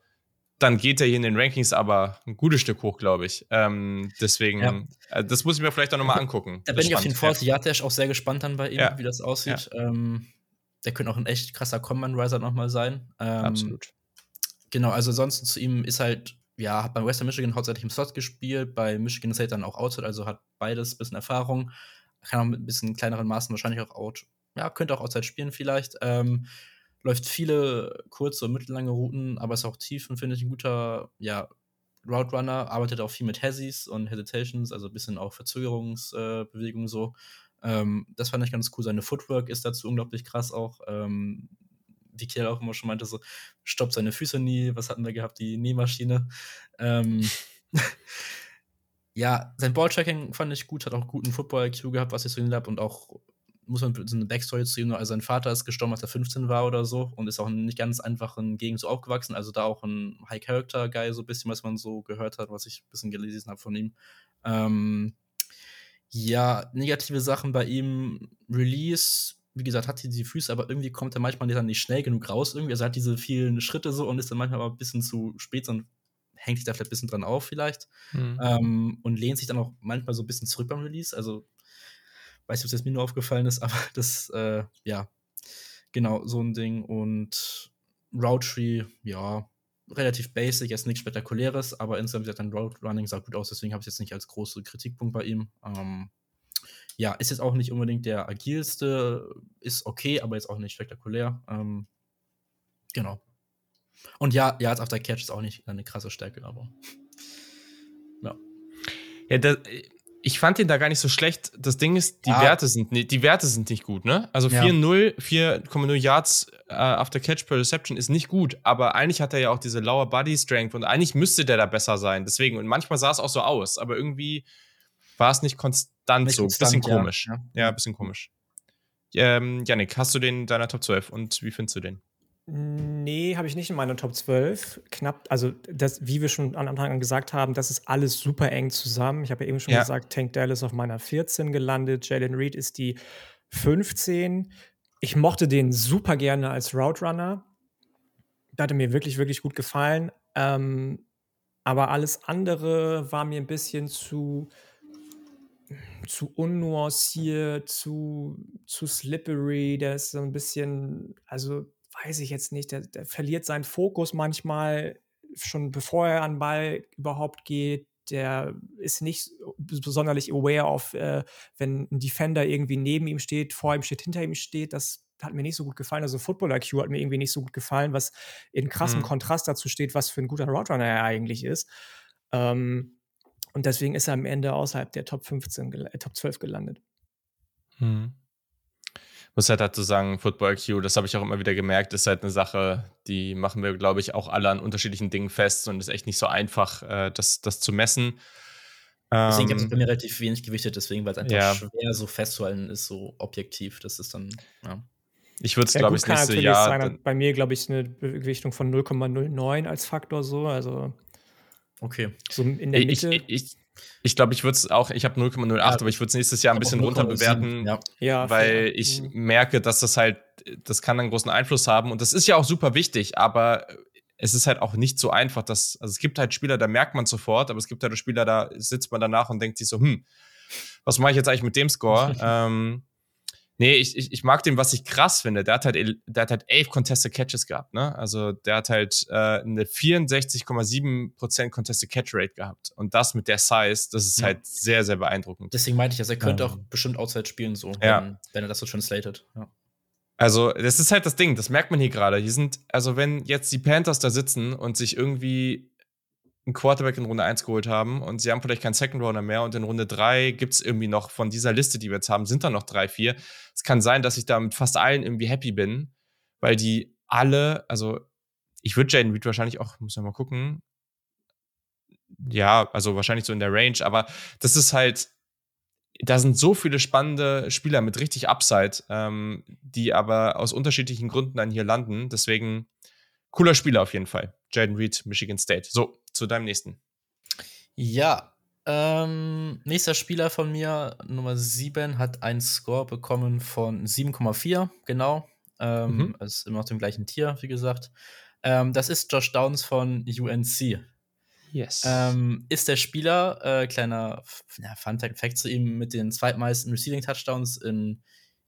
dann 0.60 0.78
geht 0.78 1.02
er 1.02 1.08
hier 1.08 1.18
in 1.18 1.24
den 1.24 1.38
Rankings 1.38 1.74
aber 1.74 2.20
ein 2.26 2.38
gutes 2.38 2.62
Stück 2.62 2.82
hoch, 2.82 2.98
glaube 2.98 3.26
ich. 3.26 3.46
Ähm, 3.50 4.12
deswegen, 4.22 4.60
ja. 4.62 4.84
äh, 5.10 5.26
das 5.26 5.44
muss 5.44 5.58
ich 5.58 5.62
mir 5.62 5.72
vielleicht 5.72 5.94
auch 5.94 5.98
nochmal 5.98 6.20
angucken. 6.20 6.62
Da 6.66 6.74
bin 6.74 6.86
ich 6.86 6.96
auf 6.96 7.02
den 7.02 7.14
Force 7.14 7.42
Yatesh 7.42 7.82
auch 7.82 7.92
sehr 7.92 8.08
gespannt 8.08 8.44
dann 8.44 8.56
bei 8.56 8.70
ihm, 8.70 8.80
ja. 8.80 8.98
wie 8.98 9.04
das 9.04 9.20
aussieht. 9.20 9.70
Ja. 9.74 9.82
Ähm, 9.88 10.28
der 10.86 10.94
könnte 10.94 11.12
auch 11.12 11.18
ein 11.18 11.26
echt 11.26 11.54
krasser 11.54 11.80
Command 11.80 12.18
Riser 12.18 12.40
nochmal 12.40 12.70
sein. 12.70 13.12
Ähm, 13.20 13.28
Absolut. 13.28 13.90
Genau, 14.72 14.92
also 14.92 15.12
ansonsten 15.12 15.46
zu 15.46 15.60
ihm 15.60 15.84
ist 15.84 16.00
halt, 16.00 16.38
ja, 16.58 16.84
hat 16.84 16.94
bei 16.94 17.06
Western 17.06 17.28
Michigan 17.28 17.56
hauptsächlich 17.56 17.84
im 17.84 17.90
Slot 17.90 18.14
gespielt, 18.14 18.76
bei 18.76 18.98
Michigan 18.98 19.34
State 19.34 19.50
dann 19.50 19.64
auch 19.64 19.76
Outside, 19.76 20.06
also 20.06 20.26
hat 20.26 20.42
beides 20.60 20.94
ein 20.94 20.98
bisschen 20.98 21.16
Erfahrung. 21.16 21.72
Kann 22.22 22.40
auch 22.40 22.46
mit 22.46 22.62
ein 22.62 22.66
bisschen 22.66 22.96
kleineren 22.96 23.28
Maßen 23.28 23.54
wahrscheinlich 23.54 23.82
auch 23.82 23.96
Out, 23.96 24.26
ja, 24.56 24.70
könnte 24.70 24.94
auch 24.96 25.02
Outside 25.02 25.24
spielen 25.24 25.52
vielleicht. 25.52 25.96
Ähm, 26.02 26.48
läuft 27.04 27.28
viele 27.28 28.04
kurze 28.10 28.46
und 28.46 28.54
mittellange 28.54 28.90
Routen, 28.90 29.38
aber 29.38 29.54
ist 29.54 29.66
auch 29.66 29.78
tief 29.78 30.10
und 30.10 30.18
finde 30.18 30.36
ich 30.36 30.42
ein 30.44 30.50
guter, 30.50 31.12
ja, 31.20 31.50
Route 32.08 32.36
Runner, 32.36 32.72
arbeitet 32.72 33.02
auch 33.02 33.10
viel 33.10 33.26
mit 33.26 33.42
Hezzies 33.42 33.88
und 33.88 34.08
Hesitations, 34.08 34.72
also 34.72 34.88
ein 34.88 34.94
bisschen 34.94 35.18
auch 35.18 35.34
Verzögerungsbewegungen 35.34 36.86
äh, 36.88 36.90
so. 36.90 37.14
Ähm, 37.64 38.08
das 38.16 38.30
fand 38.30 38.44
ich 38.44 38.52
ganz 38.52 38.72
cool. 38.78 38.84
Seine 38.84 39.02
Footwork 39.02 39.50
ist 39.50 39.66
dazu 39.66 39.88
unglaublich 39.88 40.24
krass 40.24 40.52
auch. 40.52 40.80
Ähm, 40.88 41.50
wie 42.18 42.28
Kiel 42.28 42.46
auch 42.46 42.62
immer 42.62 42.74
schon 42.74 42.88
meinte, 42.88 43.06
so 43.06 43.20
stoppt 43.64 43.94
seine 43.94 44.12
Füße 44.12 44.40
nie. 44.40 44.76
Was 44.76 44.90
hatten 44.90 45.06
wir 45.06 45.14
gehabt? 45.14 45.40
Die 45.40 45.58
Nähmaschine. 45.58 46.28
Ähm, 46.80 47.30
ja, 49.14 49.54
sein 49.58 49.74
Balltracking 49.74 50.34
fand 50.34 50.54
ich 50.54 50.68
gut, 50.68 50.86
hat 50.86 50.94
auch 50.94 51.08
guten 51.08 51.32
Football-IQ 51.32 51.92
gehabt, 51.92 52.12
was 52.12 52.26
ich 52.26 52.32
so 52.32 52.42
habe 52.52 52.70
und 52.70 52.80
auch 52.80 53.10
muss 53.68 53.82
man 53.82 53.96
so 54.08 54.16
eine 54.16 54.26
Backstory 54.26 54.64
zu 54.66 54.82
ihm, 54.82 54.94
also 54.94 55.10
sein 55.10 55.22
Vater 55.22 55.52
ist 55.52 55.66
gestorben, 55.66 55.94
als 55.94 56.02
er 56.02 56.08
15 56.08 56.50
war 56.50 56.66
oder 56.66 56.86
so 56.86 57.12
und 57.16 57.28
ist 57.28 57.40
auch 57.40 57.48
in 57.48 57.66
nicht 57.66 57.78
ganz 57.78 58.00
einfachen 58.00 58.58
Gegend 58.58 58.80
so 58.80 58.88
aufgewachsen, 58.88 59.36
also 59.36 59.52
da 59.52 59.64
auch 59.64 59.84
ein 59.84 60.20
High-Character-Guy, 60.30 61.14
so 61.14 61.22
ein 61.24 61.26
bisschen, 61.26 61.52
was 61.52 61.64
man 61.64 61.78
so 61.78 62.02
gehört 62.02 62.38
hat, 62.38 62.50
was 62.50 62.66
ich 62.66 62.84
ein 62.84 62.92
bisschen 62.92 63.12
gelesen 63.12 63.50
habe 63.50 63.60
von 63.60 63.76
ihm. 63.76 63.96
Ähm, 64.44 65.16
ja, 66.10 66.70
negative 66.74 67.22
Sachen 67.22 67.52
bei 67.52 67.66
ihm, 67.66 68.30
Release, 68.50 69.36
wie 69.56 69.64
gesagt, 69.64 69.88
hat 69.88 70.04
die 70.04 70.24
Füße, 70.24 70.52
aber 70.52 70.70
irgendwie 70.70 70.92
kommt 70.92 71.16
er 71.16 71.22
manchmal 71.22 71.48
dann 71.48 71.66
nicht 71.66 71.82
schnell 71.82 72.04
genug 72.04 72.30
raus, 72.30 72.54
irgendwie, 72.54 72.74
also 72.74 72.84
er 72.84 72.88
hat 72.88 72.96
diese 72.96 73.18
vielen 73.18 73.62
Schritte 73.62 73.92
so 73.92 74.08
und 74.08 74.20
ist 74.20 74.30
dann 74.30 74.38
manchmal 74.38 74.62
aber 74.62 74.74
ein 74.74 74.78
bisschen 74.78 75.02
zu 75.02 75.34
spät 75.38 75.68
und 75.70 75.86
hängt 76.36 76.58
sich 76.58 76.66
da 76.66 76.74
vielleicht 76.74 76.90
ein 76.90 76.92
bisschen 76.92 77.08
dran 77.08 77.24
auf 77.24 77.46
vielleicht 77.46 77.88
mhm. 78.12 78.40
ähm, 78.44 79.00
und 79.02 79.18
lehnt 79.18 79.38
sich 79.38 79.48
dann 79.48 79.58
auch 79.58 79.74
manchmal 79.80 80.14
so 80.14 80.24
ein 80.24 80.28
bisschen 80.28 80.48
zurück 80.48 80.68
beim 80.68 80.82
Release, 80.82 81.16
also 81.16 81.48
weiß 82.48 82.60
nicht, 82.60 82.66
ob 82.66 82.72
das 82.72 82.86
mir 82.86 82.92
nur 82.92 83.04
aufgefallen 83.04 83.46
ist, 83.46 83.60
aber 83.64 83.74
das, 83.94 84.30
äh, 84.32 84.64
ja, 84.84 85.10
genau, 85.92 86.26
so 86.26 86.42
ein 86.42 86.54
Ding. 86.54 86.84
Und 86.84 87.72
Route 88.14 88.48
Tree, 88.48 88.84
ja, 89.04 89.50
relativ 89.92 90.34
basic, 90.34 90.70
jetzt 90.70 90.88
nichts 90.88 91.02
Spektakuläres, 91.02 91.80
aber 91.80 92.00
insgesamt 92.00 92.26
sieht 92.26 92.40
dann 92.40 92.52
Roadrunning 92.52 93.08
sah 93.08 93.20
gut 93.20 93.36
aus, 93.36 93.50
deswegen 93.50 93.74
habe 93.74 93.82
ich 93.82 93.88
es 93.88 93.94
jetzt 93.94 94.00
nicht 94.00 94.14
als 94.14 94.28
großen 94.28 94.64
Kritikpunkt 94.64 95.14
bei 95.14 95.24
ihm. 95.24 95.50
Ähm, 95.64 96.10
ja, 96.98 97.14
ist 97.14 97.30
jetzt 97.30 97.40
auch 97.40 97.54
nicht 97.54 97.72
unbedingt 97.72 98.06
der 98.06 98.30
agilste, 98.30 99.30
ist 99.60 99.86
okay, 99.86 100.22
aber 100.22 100.36
jetzt 100.36 100.50
auch 100.50 100.58
nicht 100.58 100.74
spektakulär. 100.74 101.42
Ähm, 101.50 101.88
genau. 102.94 103.22
Und 104.20 104.34
ja, 104.34 104.58
ja, 104.60 104.70
als 104.70 104.80
After 104.80 105.00
Catch 105.00 105.22
ist 105.22 105.32
auch 105.32 105.42
nicht 105.42 105.68
eine 105.68 105.84
krasse 105.84 106.10
Stärke, 106.10 106.44
aber 106.44 106.68
ja. 108.24 108.36
Ja, 109.30 109.38
das, 109.38 109.58
ich 110.22 110.40
fand 110.40 110.58
ihn 110.58 110.68
da 110.68 110.78
gar 110.78 110.90
nicht 110.90 111.00
so 111.00 111.08
schlecht. 111.08 111.52
Das 111.58 111.78
Ding 111.78 111.96
ist, 111.96 112.26
die, 112.26 112.32
ja. 112.32 112.42
Werte, 112.42 112.68
sind, 112.68 112.90
die 112.92 113.22
Werte 113.22 113.46
sind 113.46 113.70
nicht 113.70 113.84
gut, 113.84 114.06
ne? 114.06 114.28
Also 114.34 114.48
4-0, 114.48 115.20
4,0 115.20 115.94
Yards 115.94 116.48
äh, 116.68 116.74
after 116.74 117.20
Catch 117.20 117.46
per 117.46 117.58
Reception 117.58 117.96
ist 117.96 118.10
nicht 118.10 118.28
gut, 118.28 118.58
aber 118.64 118.96
eigentlich 118.96 119.22
hat 119.22 119.34
er 119.34 119.40
ja 119.40 119.50
auch 119.52 119.60
diese 119.60 119.82
lower 119.82 120.10
Body 120.10 120.36
Strength 120.36 120.74
und 120.74 120.84
eigentlich 120.84 121.14
müsste 121.14 121.46
der 121.46 121.58
da 121.58 121.68
besser 121.68 122.00
sein. 122.00 122.26
Deswegen, 122.26 122.58
und 122.58 122.66
manchmal 122.66 122.98
sah 122.98 123.12
es 123.12 123.20
auch 123.20 123.30
so 123.30 123.42
aus, 123.42 123.78
aber 123.78 123.96
irgendwie 123.98 124.46
war 125.18 125.30
es 125.30 125.44
nicht 125.44 125.58
konstant 125.58 125.95
nicht 126.20 126.36
so. 126.36 126.46
Bisschen 126.46 126.82
komisch. 126.82 127.28
Ja, 127.28 127.44
ja 127.54 127.72
bisschen 127.72 127.94
komisch. 127.94 128.32
Ähm, 129.14 129.64
Yannick, 129.66 129.98
hast 129.98 130.14
du 130.14 130.20
den 130.20 130.42
in 130.42 130.48
deiner 130.48 130.68
Top 130.68 130.84
12 130.84 131.10
und 131.10 131.42
wie 131.42 131.52
findest 131.52 131.76
du 131.78 131.80
den? 131.80 132.02
Nee, 132.48 133.36
habe 133.38 133.48
ich 133.48 133.56
nicht 133.56 133.72
in 133.72 133.76
meiner 133.76 133.96
Top 133.96 134.14
12. 134.14 134.82
Knapp, 134.92 135.26
also 135.30 135.52
das, 135.68 136.06
wie 136.06 136.22
wir 136.22 136.30
schon 136.30 136.56
am 136.56 136.68
Anfang 136.68 137.00
gesagt 137.00 137.34
haben, 137.34 137.56
das 137.56 137.72
ist 137.72 137.88
alles 137.88 138.20
super 138.20 138.52
eng 138.52 138.70
zusammen. 138.70 139.24
Ich 139.24 139.32
habe 139.32 139.44
ja 139.44 139.50
eben 139.50 139.60
schon 139.60 139.74
ja. 139.74 139.80
gesagt, 139.80 140.14
Tank 140.14 140.34
Dell 140.34 140.52
ist 140.52 140.62
auf 140.62 140.74
meiner 140.74 141.00
14 141.00 141.52
gelandet, 141.52 142.08
Jalen 142.08 142.36
Reed 142.36 142.56
ist 142.56 142.78
die 142.78 143.00
15. 143.50 144.52
Ich 145.00 145.16
mochte 145.16 145.48
den 145.48 145.72
super 145.72 146.18
gerne 146.18 146.52
als 146.52 146.76
Route 146.76 147.06
Runner. 147.06 147.44
Der 148.52 148.64
hatte 148.64 148.76
mir 148.76 148.94
wirklich, 148.94 149.18
wirklich 149.18 149.42
gut 149.42 149.56
gefallen. 149.56 150.12
Ähm, 150.36 151.00
aber 151.64 151.90
alles 151.90 152.26
andere 152.26 153.12
war 153.12 153.26
mir 153.26 153.42
ein 153.42 153.48
bisschen 153.48 153.88
zu, 153.88 154.50
zu 156.08 156.32
unnuanciert, 156.36 157.70
zu, 157.70 158.38
zu 158.66 158.88
slippery. 158.88 159.78
Der 159.78 159.96
ist 159.96 160.12
so 160.12 160.20
ein 160.20 160.32
bisschen, 160.32 161.16
also 161.26 161.66
weiß 162.04 162.20
ich 162.20 162.30
jetzt 162.30 162.52
nicht, 162.52 162.72
der, 162.72 162.82
der 162.82 163.06
verliert 163.06 163.46
seinen 163.46 163.64
Fokus 163.64 164.14
manchmal 164.14 165.00
schon 165.36 165.72
bevor 165.72 166.08
er 166.08 166.22
an 166.22 166.34
den 166.34 166.40
Ball 166.40 166.84
überhaupt 166.98 167.46
geht. 167.46 167.88
Der 168.10 168.54
ist 168.78 169.02
nicht 169.02 169.32
besonders 169.58 170.30
aware 170.30 170.66
of, 170.66 170.94
äh, 170.94 171.24
wenn 171.58 171.88
ein 171.92 172.00
Defender 172.00 172.46
irgendwie 172.46 172.78
neben 172.78 173.08
ihm 173.08 173.20
steht, 173.20 173.54
vor 173.54 173.74
ihm 173.74 173.82
steht, 173.82 174.04
hinter 174.04 174.24
ihm 174.24 174.36
steht. 174.36 174.74
Das 174.74 175.04
hat 175.22 175.34
mir 175.34 175.42
nicht 175.42 175.56
so 175.56 175.64
gut 175.64 175.76
gefallen. 175.76 176.04
Also 176.04 176.20
Football 176.20 176.52
IQ 176.52 176.74
hat 176.82 176.90
mir 176.90 177.00
irgendwie 177.00 177.18
nicht 177.18 177.32
so 177.32 177.42
gut 177.42 177.54
gefallen, 177.54 177.94
was 177.94 178.12
in 178.52 178.70
krassem 178.70 179.00
mhm. 179.00 179.06
Kontrast 179.06 179.48
dazu 179.48 179.70
steht, 179.70 179.96
was 179.96 180.10
für 180.10 180.22
ein 180.22 180.28
guter 180.28 180.46
Roadrunner 180.46 180.86
er 180.86 181.04
eigentlich 181.04 181.44
ist. 181.44 181.68
Ähm, 182.32 182.95
und 183.56 183.66
deswegen 183.66 183.96
ist 183.96 184.08
er 184.08 184.14
am 184.14 184.26
Ende 184.26 184.54
außerhalb 184.54 184.92
der 184.92 185.06
Top 185.06 185.26
15, 185.26 185.74
äh, 185.74 185.98
Top 185.98 186.16
12 186.16 186.38
gelandet. 186.38 186.82
Mhm 187.80 188.14
muss 189.36 189.50
halt 189.50 189.60
dazu 189.60 189.84
sagen, 189.84 190.18
Football 190.18 190.56
Q, 190.56 190.80
das 190.80 190.96
habe 190.96 191.08
ich 191.08 191.16
auch 191.18 191.22
immer 191.22 191.40
wieder 191.40 191.54
gemerkt, 191.54 191.94
ist 191.94 192.08
halt 192.08 192.24
eine 192.24 192.32
Sache, 192.32 192.90
die 193.08 193.36
machen 193.36 193.62
wir, 193.62 193.76
glaube 193.78 194.00
ich, 194.00 194.16
auch 194.16 194.30
alle 194.30 194.50
an 194.50 194.60
unterschiedlichen 194.60 195.10
Dingen 195.10 195.30
fest 195.30 195.68
und 195.68 195.80
ist 195.80 195.90
echt 195.90 196.08
nicht 196.08 196.18
so 196.18 196.28
einfach, 196.28 196.84
äh, 196.84 197.12
das, 197.12 197.42
das 197.42 197.60
zu 197.60 197.74
messen. 197.74 198.20
Deswegen 199.12 199.50
ähm, 199.50 199.58
habe 199.58 199.64
ich 199.64 199.70
bei 199.70 199.76
mir 199.76 199.88
relativ 199.88 200.20
wenig 200.20 200.44
gewichtet, 200.44 200.76
deswegen, 200.76 201.06
weil 201.06 201.12
es 201.12 201.18
einfach 201.18 201.36
ja. 201.36 201.54
schwer 201.54 201.94
so 201.94 202.08
festzuhalten 202.08 202.70
ist, 202.70 202.88
so 202.88 203.14
objektiv. 203.18 203.80
Das 203.80 204.00
ist 204.00 204.14
dann, 204.14 204.30
ja. 204.64 204.82
Ich 205.42 205.58
würde 205.58 205.68
es, 205.68 205.74
ja, 205.74 205.80
glaube 205.80 205.98
ich, 205.98 206.08
nächste 206.08 206.40
Jahr. 206.40 206.66
Sein, 206.66 207.00
bei 207.04 207.14
mir, 207.14 207.34
glaube 207.34 207.54
ich, 207.54 207.70
eine 207.70 207.84
Gewichtung 207.84 208.54
von 208.54 208.74
0,09 208.74 209.68
als 209.68 209.86
Faktor 209.86 210.24
so. 210.24 210.48
Also. 210.48 210.94
Okay. 211.82 212.16
So 212.30 212.44
in 212.44 212.72
der 212.72 212.86
Mitte. 212.86 213.14
Ich, 213.14 213.24
ich, 213.28 213.58
ich 214.04 214.16
glaube, 214.16 214.34
ich 214.34 214.44
würde 214.44 214.56
es 214.56 214.70
auch, 214.72 214.90
ich 214.92 215.04
habe 215.06 215.20
0,08, 215.20 215.58
ja, 215.58 215.66
aber 215.66 215.88
ich 215.88 216.00
würde 216.00 216.10
es 216.10 216.14
nächstes 216.14 216.44
Jahr 216.44 216.54
ein 216.54 216.60
bisschen 216.60 216.80
runter 216.80 217.04
bewerten, 217.04 217.66
ja. 217.66 217.80
Ja, 218.00 218.30
weil 218.30 218.50
fair. 218.50 218.76
ich 218.76 219.02
mhm. 219.02 219.10
merke, 219.14 219.62
dass 219.62 219.80
das 219.80 219.98
halt, 219.98 220.18
das 220.64 220.82
kann 220.82 221.00
einen 221.00 221.10
großen 221.10 221.30
Einfluss 221.30 221.68
haben 221.68 221.92
und 221.92 222.02
das 222.02 222.14
ist 222.14 222.28
ja 222.28 222.38
auch 222.38 222.46
super 222.46 222.74
wichtig, 222.74 223.18
aber 223.18 223.68
es 224.18 224.34
ist 224.34 224.48
halt 224.48 224.62
auch 224.62 224.74
nicht 224.74 224.98
so 225.00 225.10
einfach, 225.10 225.44
dass, 225.44 225.78
also 225.82 225.92
es 225.92 226.00
gibt 226.00 226.20
halt 226.20 226.34
Spieler, 226.34 226.58
da 226.58 226.68
merkt 226.68 226.96
man 226.96 227.06
sofort, 227.06 227.50
aber 227.50 227.58
es 227.58 227.68
gibt 227.68 227.84
halt 227.84 227.98
Spieler, 227.98 228.24
da 228.24 228.50
sitzt 228.56 228.92
man 228.92 229.02
danach 229.02 229.30
und 229.30 229.42
denkt 229.42 229.58
sich 229.58 229.68
so, 229.68 229.80
hm, 229.80 230.06
was 230.86 231.00
mache 231.00 231.12
ich 231.12 231.18
jetzt 231.18 231.28
eigentlich 231.28 231.44
mit 231.44 231.56
dem 231.56 231.70
Score? 231.70 232.16
ähm, 232.22 232.84
Nee, 233.58 233.76
ich, 233.76 233.96
ich, 233.96 234.12
ich 234.12 234.24
mag 234.24 234.44
den, 234.44 234.58
was 234.58 234.74
ich 234.74 234.84
krass 234.84 235.22
finde. 235.22 235.46
Der 235.46 235.54
hat 235.54 235.66
halt, 235.66 235.76
der 236.08 236.22
hat 236.22 236.32
halt 236.32 236.44
elf 236.48 236.70
Contested 236.70 237.14
Catches 237.14 237.46
gehabt, 237.46 237.74
ne? 237.74 237.98
Also 237.98 238.34
der 238.34 238.58
hat 238.58 238.70
halt 238.70 239.06
äh, 239.10 239.14
eine 239.14 239.64
64,7% 239.64 241.50
Contested 241.50 241.90
Catch 241.90 242.14
Rate 242.14 242.34
gehabt. 242.34 242.72
Und 242.76 242.94
das 242.94 243.14
mit 243.14 243.30
der 243.30 243.38
Size, 243.38 243.88
das 243.92 244.06
ist 244.08 244.20
ja. 244.20 244.28
halt 244.28 244.46
sehr, 244.46 244.84
sehr 244.84 244.98
beeindruckend. 244.98 245.54
Deswegen 245.54 245.78
meinte 245.78 245.94
ich, 245.94 246.00
also 246.02 246.14
er 246.14 246.20
könnte 246.20 246.44
ähm. 246.44 246.50
auch 246.50 246.58
bestimmt 246.70 246.98
Outside 246.98 247.26
spielen, 247.28 247.56
so, 247.56 247.72
ja. 247.82 248.02
wenn, 248.02 248.18
wenn 248.34 248.44
er 248.44 248.48
das 248.50 248.60
so 248.60 248.66
translated. 248.66 249.26
Ja. 249.36 249.50
Also, 250.18 250.52
das 250.54 250.80
ist 250.80 250.92
halt 250.92 251.06
das 251.06 251.16
Ding, 251.16 251.36
das 251.36 251.50
merkt 251.50 251.72
man 251.72 251.80
hier 251.80 251.90
gerade. 251.90 252.18
Hier 252.18 252.32
sind, 252.32 252.60
also 252.70 252.96
wenn 252.96 253.24
jetzt 253.26 253.52
die 253.52 253.58
Panthers 253.60 254.00
da 254.00 254.10
sitzen 254.10 254.54
und 254.54 254.78
sich 254.78 254.96
irgendwie 254.96 255.70
einen 256.46 256.54
Quarterback 256.54 256.98
in 256.98 257.06
Runde 257.06 257.24
1 257.24 257.44
geholt 257.44 257.68
haben 257.68 258.02
und 258.02 258.20
sie 258.20 258.32
haben 258.32 258.42
vielleicht 258.42 258.62
keinen 258.62 258.74
Second 258.74 259.02
Runner 259.02 259.22
mehr 259.22 259.42
und 259.42 259.56
in 259.56 259.64
Runde 259.64 259.88
3 259.88 260.32
gibt 260.32 260.54
es 260.54 260.62
irgendwie 260.62 260.88
noch 260.88 261.10
von 261.10 261.30
dieser 261.30 261.54
Liste, 261.54 261.80
die 261.80 261.90
wir 261.90 261.96
jetzt 261.96 262.10
haben, 262.10 262.26
sind 262.26 262.44
da 262.44 262.50
noch 262.50 262.64
drei, 262.64 262.88
vier. 262.88 263.16
Es 263.56 263.64
kann 263.64 263.82
sein, 263.82 264.04
dass 264.04 264.18
ich 264.18 264.26
da 264.26 264.40
mit 264.40 264.54
fast 264.54 264.78
allen 264.78 265.04
irgendwie 265.04 265.28
happy 265.28 265.52
bin, 265.52 265.94
weil 266.42 266.56
die 266.56 266.96
alle, 267.08 267.68
also 267.68 268.00
ich 268.62 268.78
würde 268.78 268.96
Jaden 268.96 269.12
Reed 269.12 269.26
wahrscheinlich 269.26 269.60
auch, 269.60 269.80
muss 269.80 269.96
ja 269.96 270.04
mal 270.04 270.12
gucken. 270.12 270.62
Ja, 272.30 272.70
also 272.72 272.96
wahrscheinlich 272.96 273.26
so 273.26 273.34
in 273.34 273.40
der 273.40 273.52
Range, 273.52 273.78
aber 273.82 274.06
das 274.40 274.56
ist 274.56 274.74
halt, 274.74 275.10
da 276.00 276.20
sind 276.20 276.38
so 276.38 276.54
viele 276.54 276.80
spannende 276.80 277.50
Spieler 277.50 277.82
mit 277.82 278.00
richtig 278.00 278.30
Upside, 278.30 278.84
ähm, 278.90 279.44
die 279.62 279.94
aber 279.94 280.40
aus 280.40 280.54
unterschiedlichen 280.54 281.08
Gründen 281.08 281.38
dann 281.38 281.52
hier 281.52 281.64
landen. 281.64 282.10
Deswegen 282.10 282.68
cooler 283.32 283.56
Spieler 283.56 283.82
auf 283.82 283.94
jeden 283.94 284.06
Fall. 284.06 284.36
Jaden 284.52 284.76
Reed, 284.76 285.06
Michigan 285.06 285.38
State. 285.38 285.70
So, 285.72 286.02
zu 286.16 286.28
deinem 286.28 286.46
nächsten. 286.46 286.80
Ja, 287.76 288.34
ähm, 288.66 289.62
nächster 289.64 289.94
Spieler 289.94 290.30
von 290.30 290.52
mir, 290.52 290.98
Nummer 291.06 291.38
7, 291.38 291.98
hat 292.00 292.24
einen 292.24 292.42
Score 292.42 292.86
bekommen 292.86 293.40
von 293.40 293.86
7,4, 293.86 294.70
genau. 294.86 295.30
Ähm, 295.60 295.98
mhm. 295.98 296.16
Ist 296.20 296.48
immer 296.48 296.60
auf 296.60 296.66
dem 296.66 296.80
gleichen 296.80 297.06
Tier, 297.06 297.38
wie 297.42 297.48
gesagt. 297.48 297.92
Ähm, 298.44 298.74
das 298.74 298.90
ist 298.90 299.12
Josh 299.12 299.32
Downs 299.32 299.64
von 299.64 300.06
UNC. 300.08 300.80
Yes. 301.52 301.84
Ähm, 301.86 302.46
ist 302.50 302.68
der 302.68 302.76
Spieler, 302.76 303.40
äh, 303.44 303.68
kleiner 303.68 304.24
ja, 304.58 304.76
Fun 304.76 305.00
Fact 305.00 305.38
zu 305.38 305.50
ihm, 305.50 305.78
mit 305.78 305.94
den 305.94 306.12
zweitmeisten 306.12 306.72
Receiving 306.72 307.02
Touchdowns 307.02 307.58
in 307.58 308.02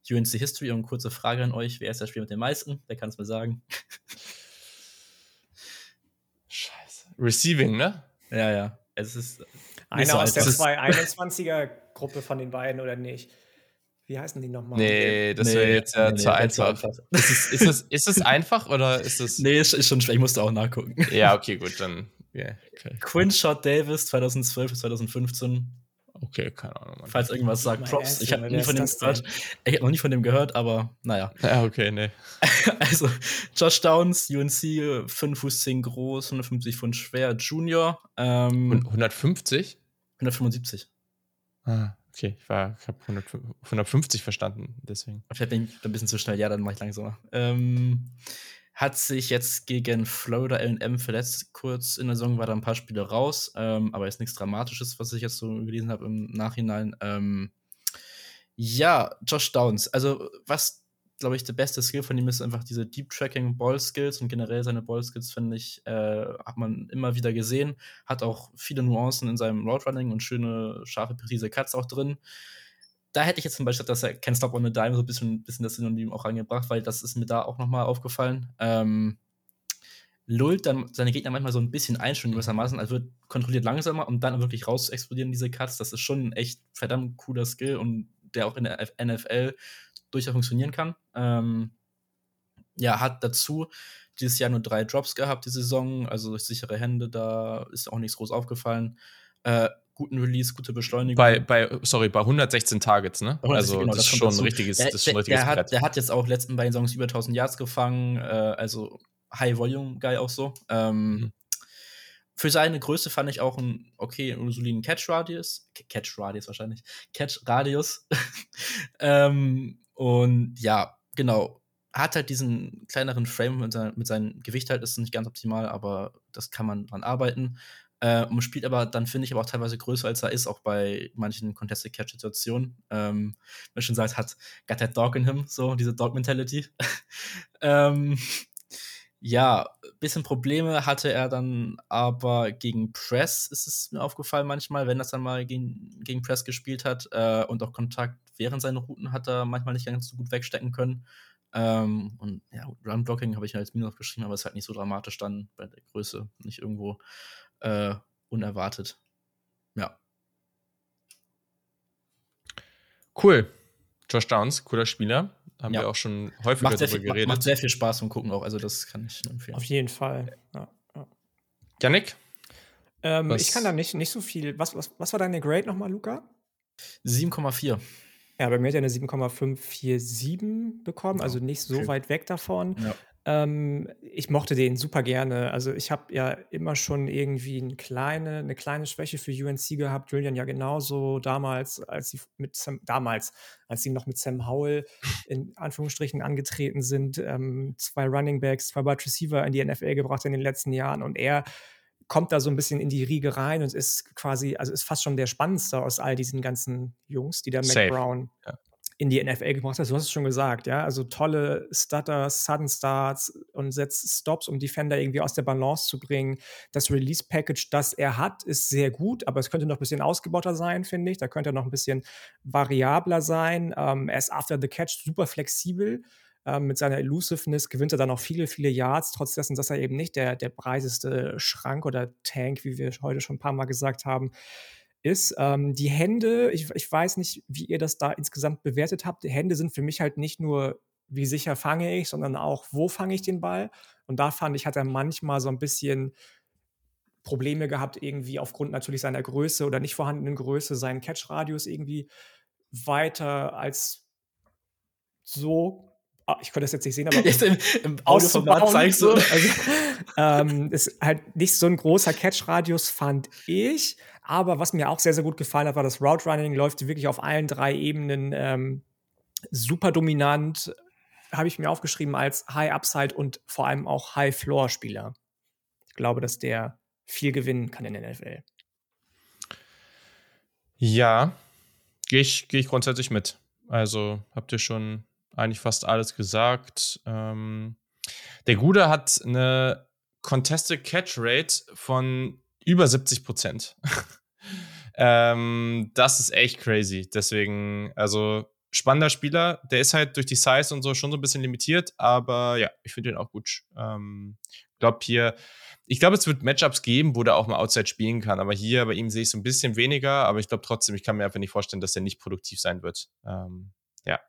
UNC 0.09 0.27
History. 0.27 0.71
Und 0.71 0.83
kurze 0.83 1.11
Frage 1.11 1.43
an 1.43 1.53
euch: 1.53 1.79
Wer 1.79 1.91
ist 1.91 2.01
der 2.01 2.07
Spieler 2.07 2.23
mit 2.23 2.31
den 2.31 2.39
meisten? 2.39 2.83
Wer 2.87 2.97
kann 2.97 3.09
es 3.09 3.17
mir 3.17 3.25
sagen? 3.25 3.61
Receiving, 7.19 7.77
ne? 7.77 8.03
Ja, 8.29 8.51
ja. 8.51 8.79
Es 8.95 9.15
ist 9.15 9.43
einer 9.89 10.05
so 10.05 10.17
aus 10.17 10.33
der 10.33 10.43
221er-Gruppe 10.43 12.21
von 12.21 12.37
den 12.37 12.51
beiden 12.51 12.81
oder 12.81 12.95
nicht? 12.95 13.31
Wie 14.05 14.17
heißen 14.17 14.41
die 14.41 14.47
nochmal? 14.47 14.79
Nee, 14.79 15.33
das 15.33 15.47
nee, 15.47 15.55
wäre 15.55 15.73
jetzt 15.73 15.95
ja 15.95 16.11
nee, 16.11 16.17
zu 16.17 16.29
nee, 16.29 16.33
einfach. 16.33 16.69
einfach. 16.69 16.89
Ist, 17.11 17.29
es, 17.29 17.51
ist, 17.51 17.61
es, 17.61 17.81
ist 17.81 18.07
es 18.07 18.21
einfach 18.21 18.69
oder 18.69 19.01
ist 19.01 19.19
es. 19.19 19.39
Nee, 19.39 19.59
ist, 19.59 19.73
ist 19.73 19.87
schon 19.87 19.99
schwer. 19.99 20.13
Ich 20.15 20.19
musste 20.19 20.41
auch 20.41 20.51
nachgucken. 20.51 20.95
Ja, 21.11 21.35
okay, 21.35 21.57
gut, 21.57 21.79
dann. 21.79 22.09
Yeah, 22.33 22.55
okay. 22.71 22.95
Quinshot 23.01 23.65
Davis 23.65 24.05
2012 24.07 24.71
bis 24.71 24.79
2015 24.79 25.67
Okay, 26.21 26.51
keine 26.51 26.75
Ahnung. 26.81 26.95
Mann. 26.99 27.09
Falls 27.09 27.29
irgendwas 27.29 27.63
sagt, 27.63 27.89
Props. 27.89 28.21
Ich 28.21 28.33
habe 28.33 28.49
nie 28.49 28.63
von 28.63 28.75
dem 28.75 28.85
gehört. 28.85 29.23
Ich 29.63 29.73
habe 29.73 29.83
noch 29.83 29.91
nie 29.91 29.97
von 29.97 30.11
dem 30.11 30.23
gehört, 30.23 30.55
aber 30.55 30.95
naja. 31.03 31.31
Ja, 31.41 31.63
okay, 31.63 31.91
nee. 31.91 32.09
also, 32.79 33.09
Josh 33.55 33.81
Downs, 33.81 34.29
UNC, 34.29 35.09
5 35.09 35.39
Fuß 35.39 35.61
10 35.61 35.81
groß, 35.83 36.27
150 36.27 36.75
Pfund 36.75 36.95
schwer, 36.95 37.35
Junior. 37.35 38.01
Ähm, 38.17 38.83
150? 38.87 39.79
175. 40.19 40.89
Ah, 41.63 41.91
okay. 42.09 42.35
Ich, 42.37 42.43
ich 42.43 42.49
habe 42.49 43.23
150 43.63 44.23
verstanden, 44.23 44.75
deswegen. 44.81 45.23
Vielleicht 45.31 45.49
bin 45.49 45.65
ich 45.65 45.85
ein 45.85 45.91
bisschen 45.91 46.07
zu 46.07 46.17
schnell. 46.17 46.39
Ja, 46.39 46.49
dann 46.49 46.61
mache 46.61 46.73
ich 46.73 46.79
langsamer. 46.79 47.17
Ähm, 47.31 48.11
hat 48.77 48.95
sich 48.95 49.31
jetzt 49.31 49.65
gegen 49.65 50.05
Florida 50.05 50.57
LM 50.57 50.99
verletzt. 50.99 51.51
Kurz 51.51 51.97
in 51.97 52.05
der 52.05 52.15
Saison 52.15 52.37
war 52.37 52.45
da 52.45 52.53
ein 52.53 52.61
paar 52.61 52.75
Spiele 52.75 53.01
raus, 53.01 53.51
ähm, 53.55 53.91
aber 53.91 54.07
ist 54.07 54.19
nichts 54.19 54.35
Dramatisches, 54.35 54.99
was 54.99 55.11
ich 55.13 55.23
jetzt 55.23 55.37
so 55.37 55.47
gelesen 55.65 55.89
habe 55.89 56.05
im 56.05 56.27
Nachhinein. 56.27 56.95
Ähm, 57.01 57.49
ja, 58.55 59.15
Josh 59.25 59.51
Downs. 59.51 59.87
Also, 59.87 60.29
was, 60.45 60.85
glaube 61.17 61.35
ich, 61.35 61.43
der 61.43 61.53
beste 61.53 61.81
Skill 61.81 62.03
von 62.03 62.19
ihm 62.19 62.27
ist, 62.27 62.39
einfach 62.39 62.63
diese 62.63 62.85
Deep 62.85 63.09
Tracking 63.09 63.57
Ball 63.57 63.79
Skills 63.79 64.21
und 64.21 64.27
generell 64.27 64.63
seine 64.63 64.83
Ball 64.83 65.01
Skills, 65.01 65.33
finde 65.33 65.57
ich, 65.57 65.81
äh, 65.85 66.27
hat 66.45 66.57
man 66.57 66.87
immer 66.91 67.15
wieder 67.15 67.33
gesehen. 67.33 67.77
Hat 68.05 68.21
auch 68.21 68.51
viele 68.55 68.83
Nuancen 68.83 69.27
in 69.27 69.37
seinem 69.37 69.67
Road 69.67 69.87
Running 69.87 70.11
und 70.11 70.21
schöne, 70.21 70.81
scharfe, 70.83 71.15
präzise 71.15 71.49
Cuts 71.49 71.73
auch 71.73 71.87
drin 71.87 72.17
da 73.17 73.23
hätte 73.23 73.39
ich 73.39 73.45
jetzt 73.45 73.55
zum 73.55 73.65
Beispiel, 73.65 73.83
dass 73.87 74.03
er 74.03 74.13
Can't 74.13 74.37
Stop 74.37 74.53
on 74.53 74.67
a 74.67 74.69
Dime 74.69 74.93
so 74.93 75.01
ein 75.01 75.05
bisschen, 75.07 75.41
bisschen 75.41 75.63
das 75.63 75.73
Synonym 75.73 76.13
auch 76.13 76.23
angebracht, 76.23 76.69
weil 76.69 76.83
das 76.83 77.01
ist 77.01 77.17
mir 77.17 77.25
da 77.25 77.41
auch 77.41 77.57
nochmal 77.57 77.85
aufgefallen. 77.85 78.53
Ähm, 78.59 79.17
lullt 80.27 80.67
dann 80.67 80.93
seine 80.93 81.11
Gegner 81.11 81.31
manchmal 81.31 81.51
so 81.51 81.57
ein 81.57 81.71
bisschen 81.71 81.97
ein, 81.97 82.13
schon 82.13 82.29
gewissermaßen, 82.29 82.79
also 82.79 82.91
wird 82.91 83.11
kontrolliert 83.27 83.63
langsamer 83.63 84.07
und 84.07 84.19
dann 84.19 84.39
wirklich 84.39 84.67
raus 84.67 84.89
explodieren 84.89 85.31
diese 85.31 85.49
Cuts. 85.49 85.77
Das 85.77 85.93
ist 85.93 85.99
schon 85.99 86.27
ein 86.27 86.31
echt 86.33 86.61
verdammt 86.73 87.17
cooler 87.17 87.47
Skill 87.47 87.77
und 87.77 88.07
der 88.35 88.45
auch 88.45 88.55
in 88.55 88.65
der 88.65 88.87
NFL 89.03 89.55
durchaus 90.11 90.33
funktionieren 90.33 90.69
kann. 90.69 90.93
Ähm, 91.15 91.71
ja, 92.75 92.99
hat 92.99 93.23
dazu 93.23 93.65
dieses 94.19 94.37
Jahr 94.37 94.51
nur 94.51 94.59
drei 94.59 94.83
Drops 94.83 95.15
gehabt, 95.15 95.45
die 95.45 95.49
Saison, 95.49 96.07
also 96.07 96.29
durch 96.29 96.43
sichere 96.43 96.77
Hände, 96.77 97.09
da 97.09 97.65
ist 97.71 97.91
auch 97.91 97.97
nichts 97.97 98.17
groß 98.17 98.29
aufgefallen. 98.29 98.99
Äh, 99.41 99.69
guten 99.97 100.19
Release, 100.19 100.53
gute 100.53 100.73
Beschleunigung. 100.73 101.15
Bei, 101.17 101.39
bei, 101.39 101.69
sorry, 101.81 102.07
bei 102.07 102.19
116 102.19 102.79
Targets, 102.79 103.21
ne? 103.21 103.39
116, 103.41 103.55
also 103.55 103.79
genau, 103.79 103.95
das, 103.95 104.05
ist 104.05 104.17
schon 104.17 104.29
ein 104.29 104.39
richtiges, 104.39 104.77
der, 104.77 104.85
das 104.85 104.95
ist 104.95 105.03
schon 105.05 105.13
ein 105.13 105.17
richtiges 105.17 105.39
der, 105.39 105.47
hat, 105.47 105.71
der 105.71 105.81
hat 105.81 105.95
jetzt 105.95 106.11
auch 106.11 106.27
letzten 106.27 106.55
beiden 106.55 106.71
Songs 106.71 106.93
über 106.93 107.05
1000 107.05 107.35
Yards 107.35 107.57
gefangen, 107.57 108.17
äh, 108.17 108.19
also 108.21 108.99
High-Volume-Guy 109.33 110.17
auch 110.17 110.29
so. 110.29 110.53
Ähm, 110.69 111.09
mhm. 111.09 111.33
Für 112.35 112.51
seine 112.51 112.79
Größe 112.79 113.09
fand 113.09 113.29
ich 113.31 113.41
auch 113.41 113.57
einen 113.57 113.91
okay, 113.97 114.31
einen 114.31 114.51
soliden 114.51 114.83
Catch-Radius. 114.83 115.71
Catch-Radius 115.89 116.45
wahrscheinlich. 116.45 116.83
Catch-Radius. 117.13 118.07
ähm, 118.99 119.79
und 119.95 120.55
ja, 120.59 120.95
genau. 121.15 121.63
Hat 121.91 122.15
halt 122.15 122.29
diesen 122.29 122.85
kleineren 122.87 123.25
Frame 123.25 123.57
mit, 123.57 123.73
sein, 123.73 123.93
mit 123.95 124.05
seinem 124.05 124.39
Gewicht 124.41 124.69
halt, 124.69 124.83
ist 124.83 124.99
nicht 124.99 125.11
ganz 125.11 125.27
optimal, 125.27 125.67
aber 125.67 126.13
das 126.31 126.51
kann 126.51 126.67
man 126.67 126.85
dran 126.85 127.03
arbeiten. 127.03 127.57
Äh, 127.99 128.25
und 128.25 128.41
spielt 128.41 128.65
aber 128.65 128.85
dann, 128.85 129.07
finde 129.07 129.25
ich, 129.25 129.33
aber 129.33 129.41
auch 129.41 129.45
teilweise 129.45 129.77
größer, 129.77 130.07
als 130.07 130.21
er 130.21 130.31
ist, 130.31 130.47
auch 130.47 130.59
bei 130.59 131.11
manchen 131.15 131.53
Contested 131.53 131.93
Catch-Situationen. 131.93 132.77
Ähm, 132.89 133.35
man 133.73 133.81
schon 133.81 133.95
sagt, 133.95 134.17
hat 134.17 134.37
got 134.67 134.77
that 134.77 134.95
dog 134.95 135.15
in 135.15 135.25
him, 135.25 135.45
so 135.47 135.75
diese 135.75 135.95
Dog-Mentality. 135.95 136.67
ähm, 137.61 138.17
ja, 139.19 139.67
bisschen 139.99 140.21
Probleme 140.21 140.85
hatte 140.85 141.11
er 141.11 141.27
dann 141.27 141.77
aber 141.89 142.51
gegen 142.51 142.91
Press, 142.93 143.47
ist 143.47 143.67
es 143.67 143.91
mir 143.91 144.01
aufgefallen 144.01 144.45
manchmal, 144.45 144.85
wenn 144.85 144.99
das 144.99 145.09
dann 145.09 145.21
mal 145.21 145.45
gegen, 145.45 145.99
gegen 146.03 146.21
Press 146.21 146.45
gespielt 146.45 146.85
hat 146.85 147.07
äh, 147.11 147.43
und 147.45 147.63
auch 147.63 147.73
Kontakt 147.73 148.19
während 148.37 148.61
seiner 148.61 148.81
Routen 148.81 149.11
hat 149.11 149.27
er 149.27 149.45
manchmal 149.45 149.73
nicht 149.73 149.87
ganz 149.87 150.09
so 150.09 150.17
gut 150.17 150.31
wegstecken 150.31 150.71
können. 150.71 151.05
Ähm, 151.53 152.13
und 152.19 152.43
ja, 152.51 152.71
Run-Blocking 152.85 153.35
habe 153.35 153.45
ich 153.47 153.53
mir 153.53 153.59
als 153.59 153.73
Minus 153.73 153.95
geschrieben, 153.95 154.25
aber 154.25 154.35
es 154.35 154.41
ist 154.41 154.45
halt 154.45 154.55
nicht 154.55 154.65
so 154.65 154.73
dramatisch 154.73 155.17
dann 155.17 155.49
bei 155.57 155.65
der 155.65 155.81
Größe, 155.91 156.29
nicht 156.39 156.59
irgendwo 156.59 156.99
äh, 157.61 157.95
unerwartet. 158.29 158.99
Ja. 159.75 159.99
Cool. 163.21 163.51
Josh 164.09 164.27
Downs, 164.27 164.63
cooler 164.63 164.85
Spieler. 164.85 165.35
Haben 165.61 165.73
ja. 165.73 165.81
wir 165.81 165.89
auch 165.89 165.95
schon 165.95 166.31
häufiger 166.43 166.69
macht 166.69 166.81
darüber 166.81 166.99
geredet. 166.99 167.27
Macht 167.27 167.43
sehr 167.43 167.57
viel 167.57 167.69
Spaß 167.69 167.97
zum 167.97 168.09
Gucken 168.09 168.31
auch, 168.31 168.43
also 168.43 168.59
das 168.59 168.87
kann 168.87 169.05
ich 169.05 169.21
empfehlen. 169.27 169.57
Auf 169.57 169.63
jeden 169.63 169.87
Fall. 169.87 170.37
Ja, 170.53 170.67
ja. 170.95 171.07
Janik? 171.81 172.15
Ähm, 173.01 173.31
ich 173.31 173.51
kann 173.51 173.63
da 173.63 173.71
nicht, 173.71 173.93
nicht 173.95 174.11
so 174.11 174.21
viel. 174.21 174.57
Was, 174.59 174.75
was, 174.75 174.91
was 174.99 175.13
war 175.13 175.19
deine 175.19 175.41
Grade 175.41 175.67
nochmal, 175.67 175.89
Luca? 175.89 176.23
7,4. 177.05 177.79
Ja, 178.39 178.49
bei 178.49 178.59
mir 178.59 178.67
hat 178.67 178.75
er 178.75 178.79
eine 178.79 178.89
7,547 178.89 180.83
bekommen, 180.83 181.21
also 181.21 181.39
nicht 181.39 181.61
so 181.61 181.77
okay. 181.77 181.87
weit 181.87 182.09
weg 182.09 182.27
davon. 182.27 182.75
Ja. 182.79 182.95
Ähm, 183.29 183.89
ich 183.99 184.29
mochte 184.29 184.55
den 184.55 184.77
super 184.77 185.03
gerne. 185.03 185.51
Also 185.51 185.73
ich 185.73 185.91
habe 185.91 186.13
ja 186.13 186.31
immer 186.49 186.77
schon 186.77 187.09
irgendwie 187.09 187.61
eine 187.61 187.75
kleine, 187.75 188.37
eine 188.37 188.55
kleine 188.55 188.85
Schwäche 188.85 189.17
für 189.17 189.31
UNC 189.31 189.77
gehabt. 189.77 190.13
Julian 190.13 190.37
ja 190.37 190.45
genauso 190.45 191.19
damals, 191.19 191.83
als 191.83 192.11
sie 192.11 192.21
mit 192.37 192.55
Sam, 192.55 192.79
damals, 192.83 193.33
als 193.67 193.83
sie 193.83 193.89
noch 193.89 194.05
mit 194.05 194.17
Sam 194.17 194.47
Howell 194.47 194.85
in 195.27 195.51
Anführungsstrichen 195.57 196.21
angetreten 196.21 196.81
sind, 196.81 197.17
ähm, 197.17 197.75
zwei 197.77 198.05
Running 198.05 198.39
Backs, 198.39 198.69
zwei 198.69 198.85
Wide 198.85 199.05
Receiver 199.05 199.45
in 199.45 199.51
die 199.51 199.65
NFL 199.65 199.95
gebracht 199.95 200.23
in 200.23 200.31
den 200.31 200.41
letzten 200.41 200.71
Jahren 200.71 201.03
und 201.03 201.17
er 201.17 201.43
kommt 202.07 202.31
da 202.31 202.39
so 202.39 202.49
ein 202.49 202.55
bisschen 202.55 202.79
in 202.79 202.87
die 202.87 203.03
Riege 203.03 203.35
rein 203.35 203.61
und 203.61 203.73
ist 203.73 204.15
quasi, 204.15 204.55
also 204.55 204.71
ist 204.71 204.83
fast 204.83 205.03
schon 205.03 205.17
der 205.17 205.27
spannendste 205.27 205.81
aus 205.81 205.99
all 205.99 206.15
diesen 206.15 206.41
ganzen 206.41 206.95
Jungs, 207.07 207.41
die 207.41 207.49
da 207.49 207.59
Mac 207.61 207.89
Brown 207.89 208.29
ja 208.45 208.57
in 208.99 209.09
die 209.09 209.23
NFL 209.23 209.53
gebracht 209.53 209.77
hast. 209.77 209.91
Du 209.91 209.95
hast 209.95 210.03
es 210.03 210.11
schon 210.11 210.23
gesagt, 210.23 210.65
ja. 210.65 210.83
Also 210.83 211.03
tolle 211.03 211.67
Stutter, 211.71 212.29
Sudden 212.29 212.67
Starts 212.67 213.29
und 213.51 213.71
setzt 213.71 214.09
Stops, 214.09 214.47
um 214.47 214.57
Defender 214.57 214.99
irgendwie 214.99 215.21
aus 215.21 215.33
der 215.33 215.43
Balance 215.43 215.87
zu 215.87 215.99
bringen. 215.99 216.39
Das 216.71 216.89
Release-Package, 216.89 217.69
das 217.69 217.93
er 217.93 218.17
hat, 218.17 218.43
ist 218.43 218.69
sehr 218.69 218.89
gut, 218.89 219.27
aber 219.27 219.39
es 219.39 219.51
könnte 219.51 219.67
noch 219.67 219.77
ein 219.77 219.79
bisschen 219.79 220.01
ausgebauter 220.01 220.55
sein, 220.55 220.83
finde 220.83 221.11
ich. 221.11 221.17
Da 221.17 221.27
könnte 221.27 221.51
er 221.51 221.53
noch 221.53 221.65
ein 221.65 221.71
bisschen 221.71 222.01
variabler 222.43 223.21
sein. 223.21 223.73
Ähm, 223.77 224.09
er 224.09 224.17
ist 224.17 224.33
after 224.33 224.57
the 224.59 224.67
catch 224.67 225.03
super 225.03 225.27
flexibel. 225.27 226.01
Ähm, 226.47 226.65
mit 226.65 226.79
seiner 226.79 226.97
Elusiveness 226.97 227.69
gewinnt 227.69 227.91
er 227.91 227.97
dann 227.99 228.09
auch 228.09 228.19
viele, 228.19 228.47
viele 228.47 228.69
Yards, 228.69 229.11
trotz 229.11 229.35
dessen, 229.35 229.55
dass 229.55 229.69
er 229.69 229.79
eben 229.79 229.95
nicht 229.95 230.15
der, 230.15 230.35
der 230.35 230.49
breiteste 230.49 231.35
Schrank 231.37 231.85
oder 231.85 232.13
Tank, 232.23 232.63
wie 232.63 232.77
wir 232.77 232.89
heute 233.01 233.21
schon 233.21 233.35
ein 233.35 233.39
paar 233.39 233.51
Mal 233.51 233.65
gesagt 233.65 234.05
haben, 234.05 234.31
ist. 235.07 235.35
Ähm, 235.37 235.73
die 235.73 235.89
Hände, 235.89 236.51
ich, 236.51 236.69
ich 236.75 236.91
weiß 236.91 237.17
nicht, 237.17 237.43
wie 237.47 237.65
ihr 237.65 237.77
das 237.77 237.97
da 237.97 238.11
insgesamt 238.11 238.63
bewertet 238.63 239.05
habt. 239.05 239.23
Die 239.23 239.29
Hände 239.29 239.55
sind 239.55 239.73
für 239.73 239.81
mich 239.81 240.01
halt 240.01 240.17
nicht 240.17 240.39
nur, 240.39 240.79
wie 241.07 241.25
sicher 241.25 241.55
fange 241.55 241.97
ich, 241.97 242.09
sondern 242.09 242.35
auch, 242.35 242.65
wo 242.71 242.87
fange 242.87 243.15
ich 243.15 243.21
den 243.21 243.41
Ball. 243.41 243.71
Und 244.05 244.19
da 244.19 244.31
fand 244.31 244.55
ich, 244.55 244.65
hat 244.65 244.75
er 244.75 244.83
manchmal 244.83 245.39
so 245.41 245.49
ein 245.49 245.59
bisschen 245.59 246.13
Probleme 247.23 247.67
gehabt, 247.67 248.01
irgendwie 248.01 248.39
aufgrund 248.39 248.71
natürlich 248.71 249.01
seiner 249.01 249.21
Größe 249.21 249.65
oder 249.65 249.79
nicht 249.79 249.95
vorhandenen 249.95 250.35
Größe, 250.35 250.75
seinen 250.75 251.01
Catch-Radius 251.01 251.65
irgendwie 251.65 252.07
weiter 252.71 253.53
als 253.53 254.07
so 255.23 255.86
ich 256.41 256.51
konnte 256.51 256.61
das 256.61 256.73
jetzt 256.73 256.85
nicht 256.85 256.95
sehen, 256.95 257.07
aber 257.07 257.17
jetzt 257.25 257.41
im, 257.41 257.57
im 257.83 257.97
Audioformat 258.03 258.69
zeigst 258.69 259.01
du. 259.01 259.11
Also, 259.11 259.49
ähm, 260.17 260.71
ist 260.71 260.97
halt 261.01 261.35
nicht 261.35 261.55
so 261.55 261.65
ein 261.65 261.77
großer 261.77 262.13
Catch-Radius, 262.13 262.89
fand 262.89 263.29
ich. 263.45 263.97
Aber 264.21 264.59
was 264.59 264.73
mir 264.73 264.89
auch 264.89 264.99
sehr, 264.99 265.13
sehr 265.13 265.23
gut 265.23 265.37
gefallen 265.37 265.67
hat, 265.67 265.75
war 265.75 265.83
das 265.83 266.01
Route 266.01 266.29
Running 266.29 266.53
läuft 266.53 266.85
wirklich 266.85 267.07
auf 267.07 267.23
allen 267.23 267.47
drei 267.47 267.73
Ebenen 267.73 268.33
ähm, 268.33 268.83
super 269.51 269.93
dominant. 269.93 270.75
Habe 271.31 271.47
ich 271.47 271.59
mir 271.59 271.69
aufgeschrieben 271.69 272.15
als 272.15 272.45
High 272.53 272.71
Upside 272.71 273.15
und 273.15 273.39
vor 273.47 273.67
allem 273.67 273.87
auch 273.87 274.15
High 274.17 274.35
Floor 274.35 274.67
Spieler. 274.67 275.13
Ich 275.87 275.95
glaube, 275.95 276.19
dass 276.19 276.39
der 276.39 276.77
viel 277.05 277.31
gewinnen 277.31 277.71
kann 277.71 277.85
in 277.85 277.93
der 277.93 278.09
NFL. 278.09 278.43
Ja, 280.75 281.31
gehe 282.09 282.19
ich, 282.19 282.49
geh 282.49 282.59
ich 282.59 282.67
grundsätzlich 282.67 283.09
mit. 283.09 283.39
Also 283.69 284.19
habt 284.35 284.51
ihr 284.51 284.59
schon 284.59 285.05
eigentlich 285.37 285.59
fast 285.59 285.85
alles 285.85 286.15
gesagt. 286.15 286.99
Ähm, 287.05 287.77
der 288.47 288.55
Gude 288.55 288.89
hat 288.89 289.21
eine 289.23 289.87
Contested 290.21 290.83
Catch 290.83 291.15
Rate 291.17 291.63
von 291.73 292.41
über 292.65 292.87
70 292.87 293.23
Prozent. 293.23 293.75
ähm, 294.95 295.91
das 295.93 296.19
ist 296.19 296.33
echt 296.33 296.59
crazy. 296.59 297.09
Deswegen, 297.09 297.91
also 297.95 298.45
spannender 298.71 299.09
Spieler. 299.09 299.61
Der 299.71 299.79
ist 299.79 299.93
halt 299.93 300.17
durch 300.17 300.25
die 300.25 300.35
Size 300.35 300.73
und 300.73 300.81
so 300.81 300.93
schon 300.93 301.11
so 301.11 301.17
ein 301.17 301.21
bisschen 301.21 301.41
limitiert, 301.41 301.93
aber 301.97 302.57
ja, 302.57 302.69
ich 302.83 302.93
finde 302.93 303.11
den 303.11 303.17
auch 303.17 303.31
gut. 303.31 303.63
Ähm, 303.77 304.37
glaube 304.79 304.99
hier, 305.01 305.35
ich 305.85 305.99
glaube, 305.99 306.17
es 306.17 306.27
wird 306.27 306.43
Matchups 306.43 306.81
geben, 306.81 307.15
wo 307.15 307.23
der 307.23 307.35
auch 307.35 307.47
mal 307.47 307.57
Outside 307.57 307.87
spielen 307.87 308.21
kann, 308.21 308.39
aber 308.39 308.53
hier 308.53 308.85
bei 308.85 308.93
ihm 308.93 309.09
sehe 309.09 309.21
ich 309.21 309.29
so 309.29 309.37
ein 309.37 309.43
bisschen 309.43 309.75
weniger, 309.75 310.25
aber 310.25 310.39
ich 310.39 310.47
glaube 310.47 310.63
trotzdem, 310.65 310.95
ich 310.95 311.03
kann 311.03 311.15
mir 311.15 311.25
einfach 311.25 311.39
nicht 311.39 311.51
vorstellen, 311.51 311.81
dass 311.81 311.95
er 311.95 312.01
nicht 312.01 312.19
produktiv 312.19 312.59
sein 312.59 312.83
wird. 312.83 313.07
Ähm, 313.25 313.71
ja. 314.05 314.19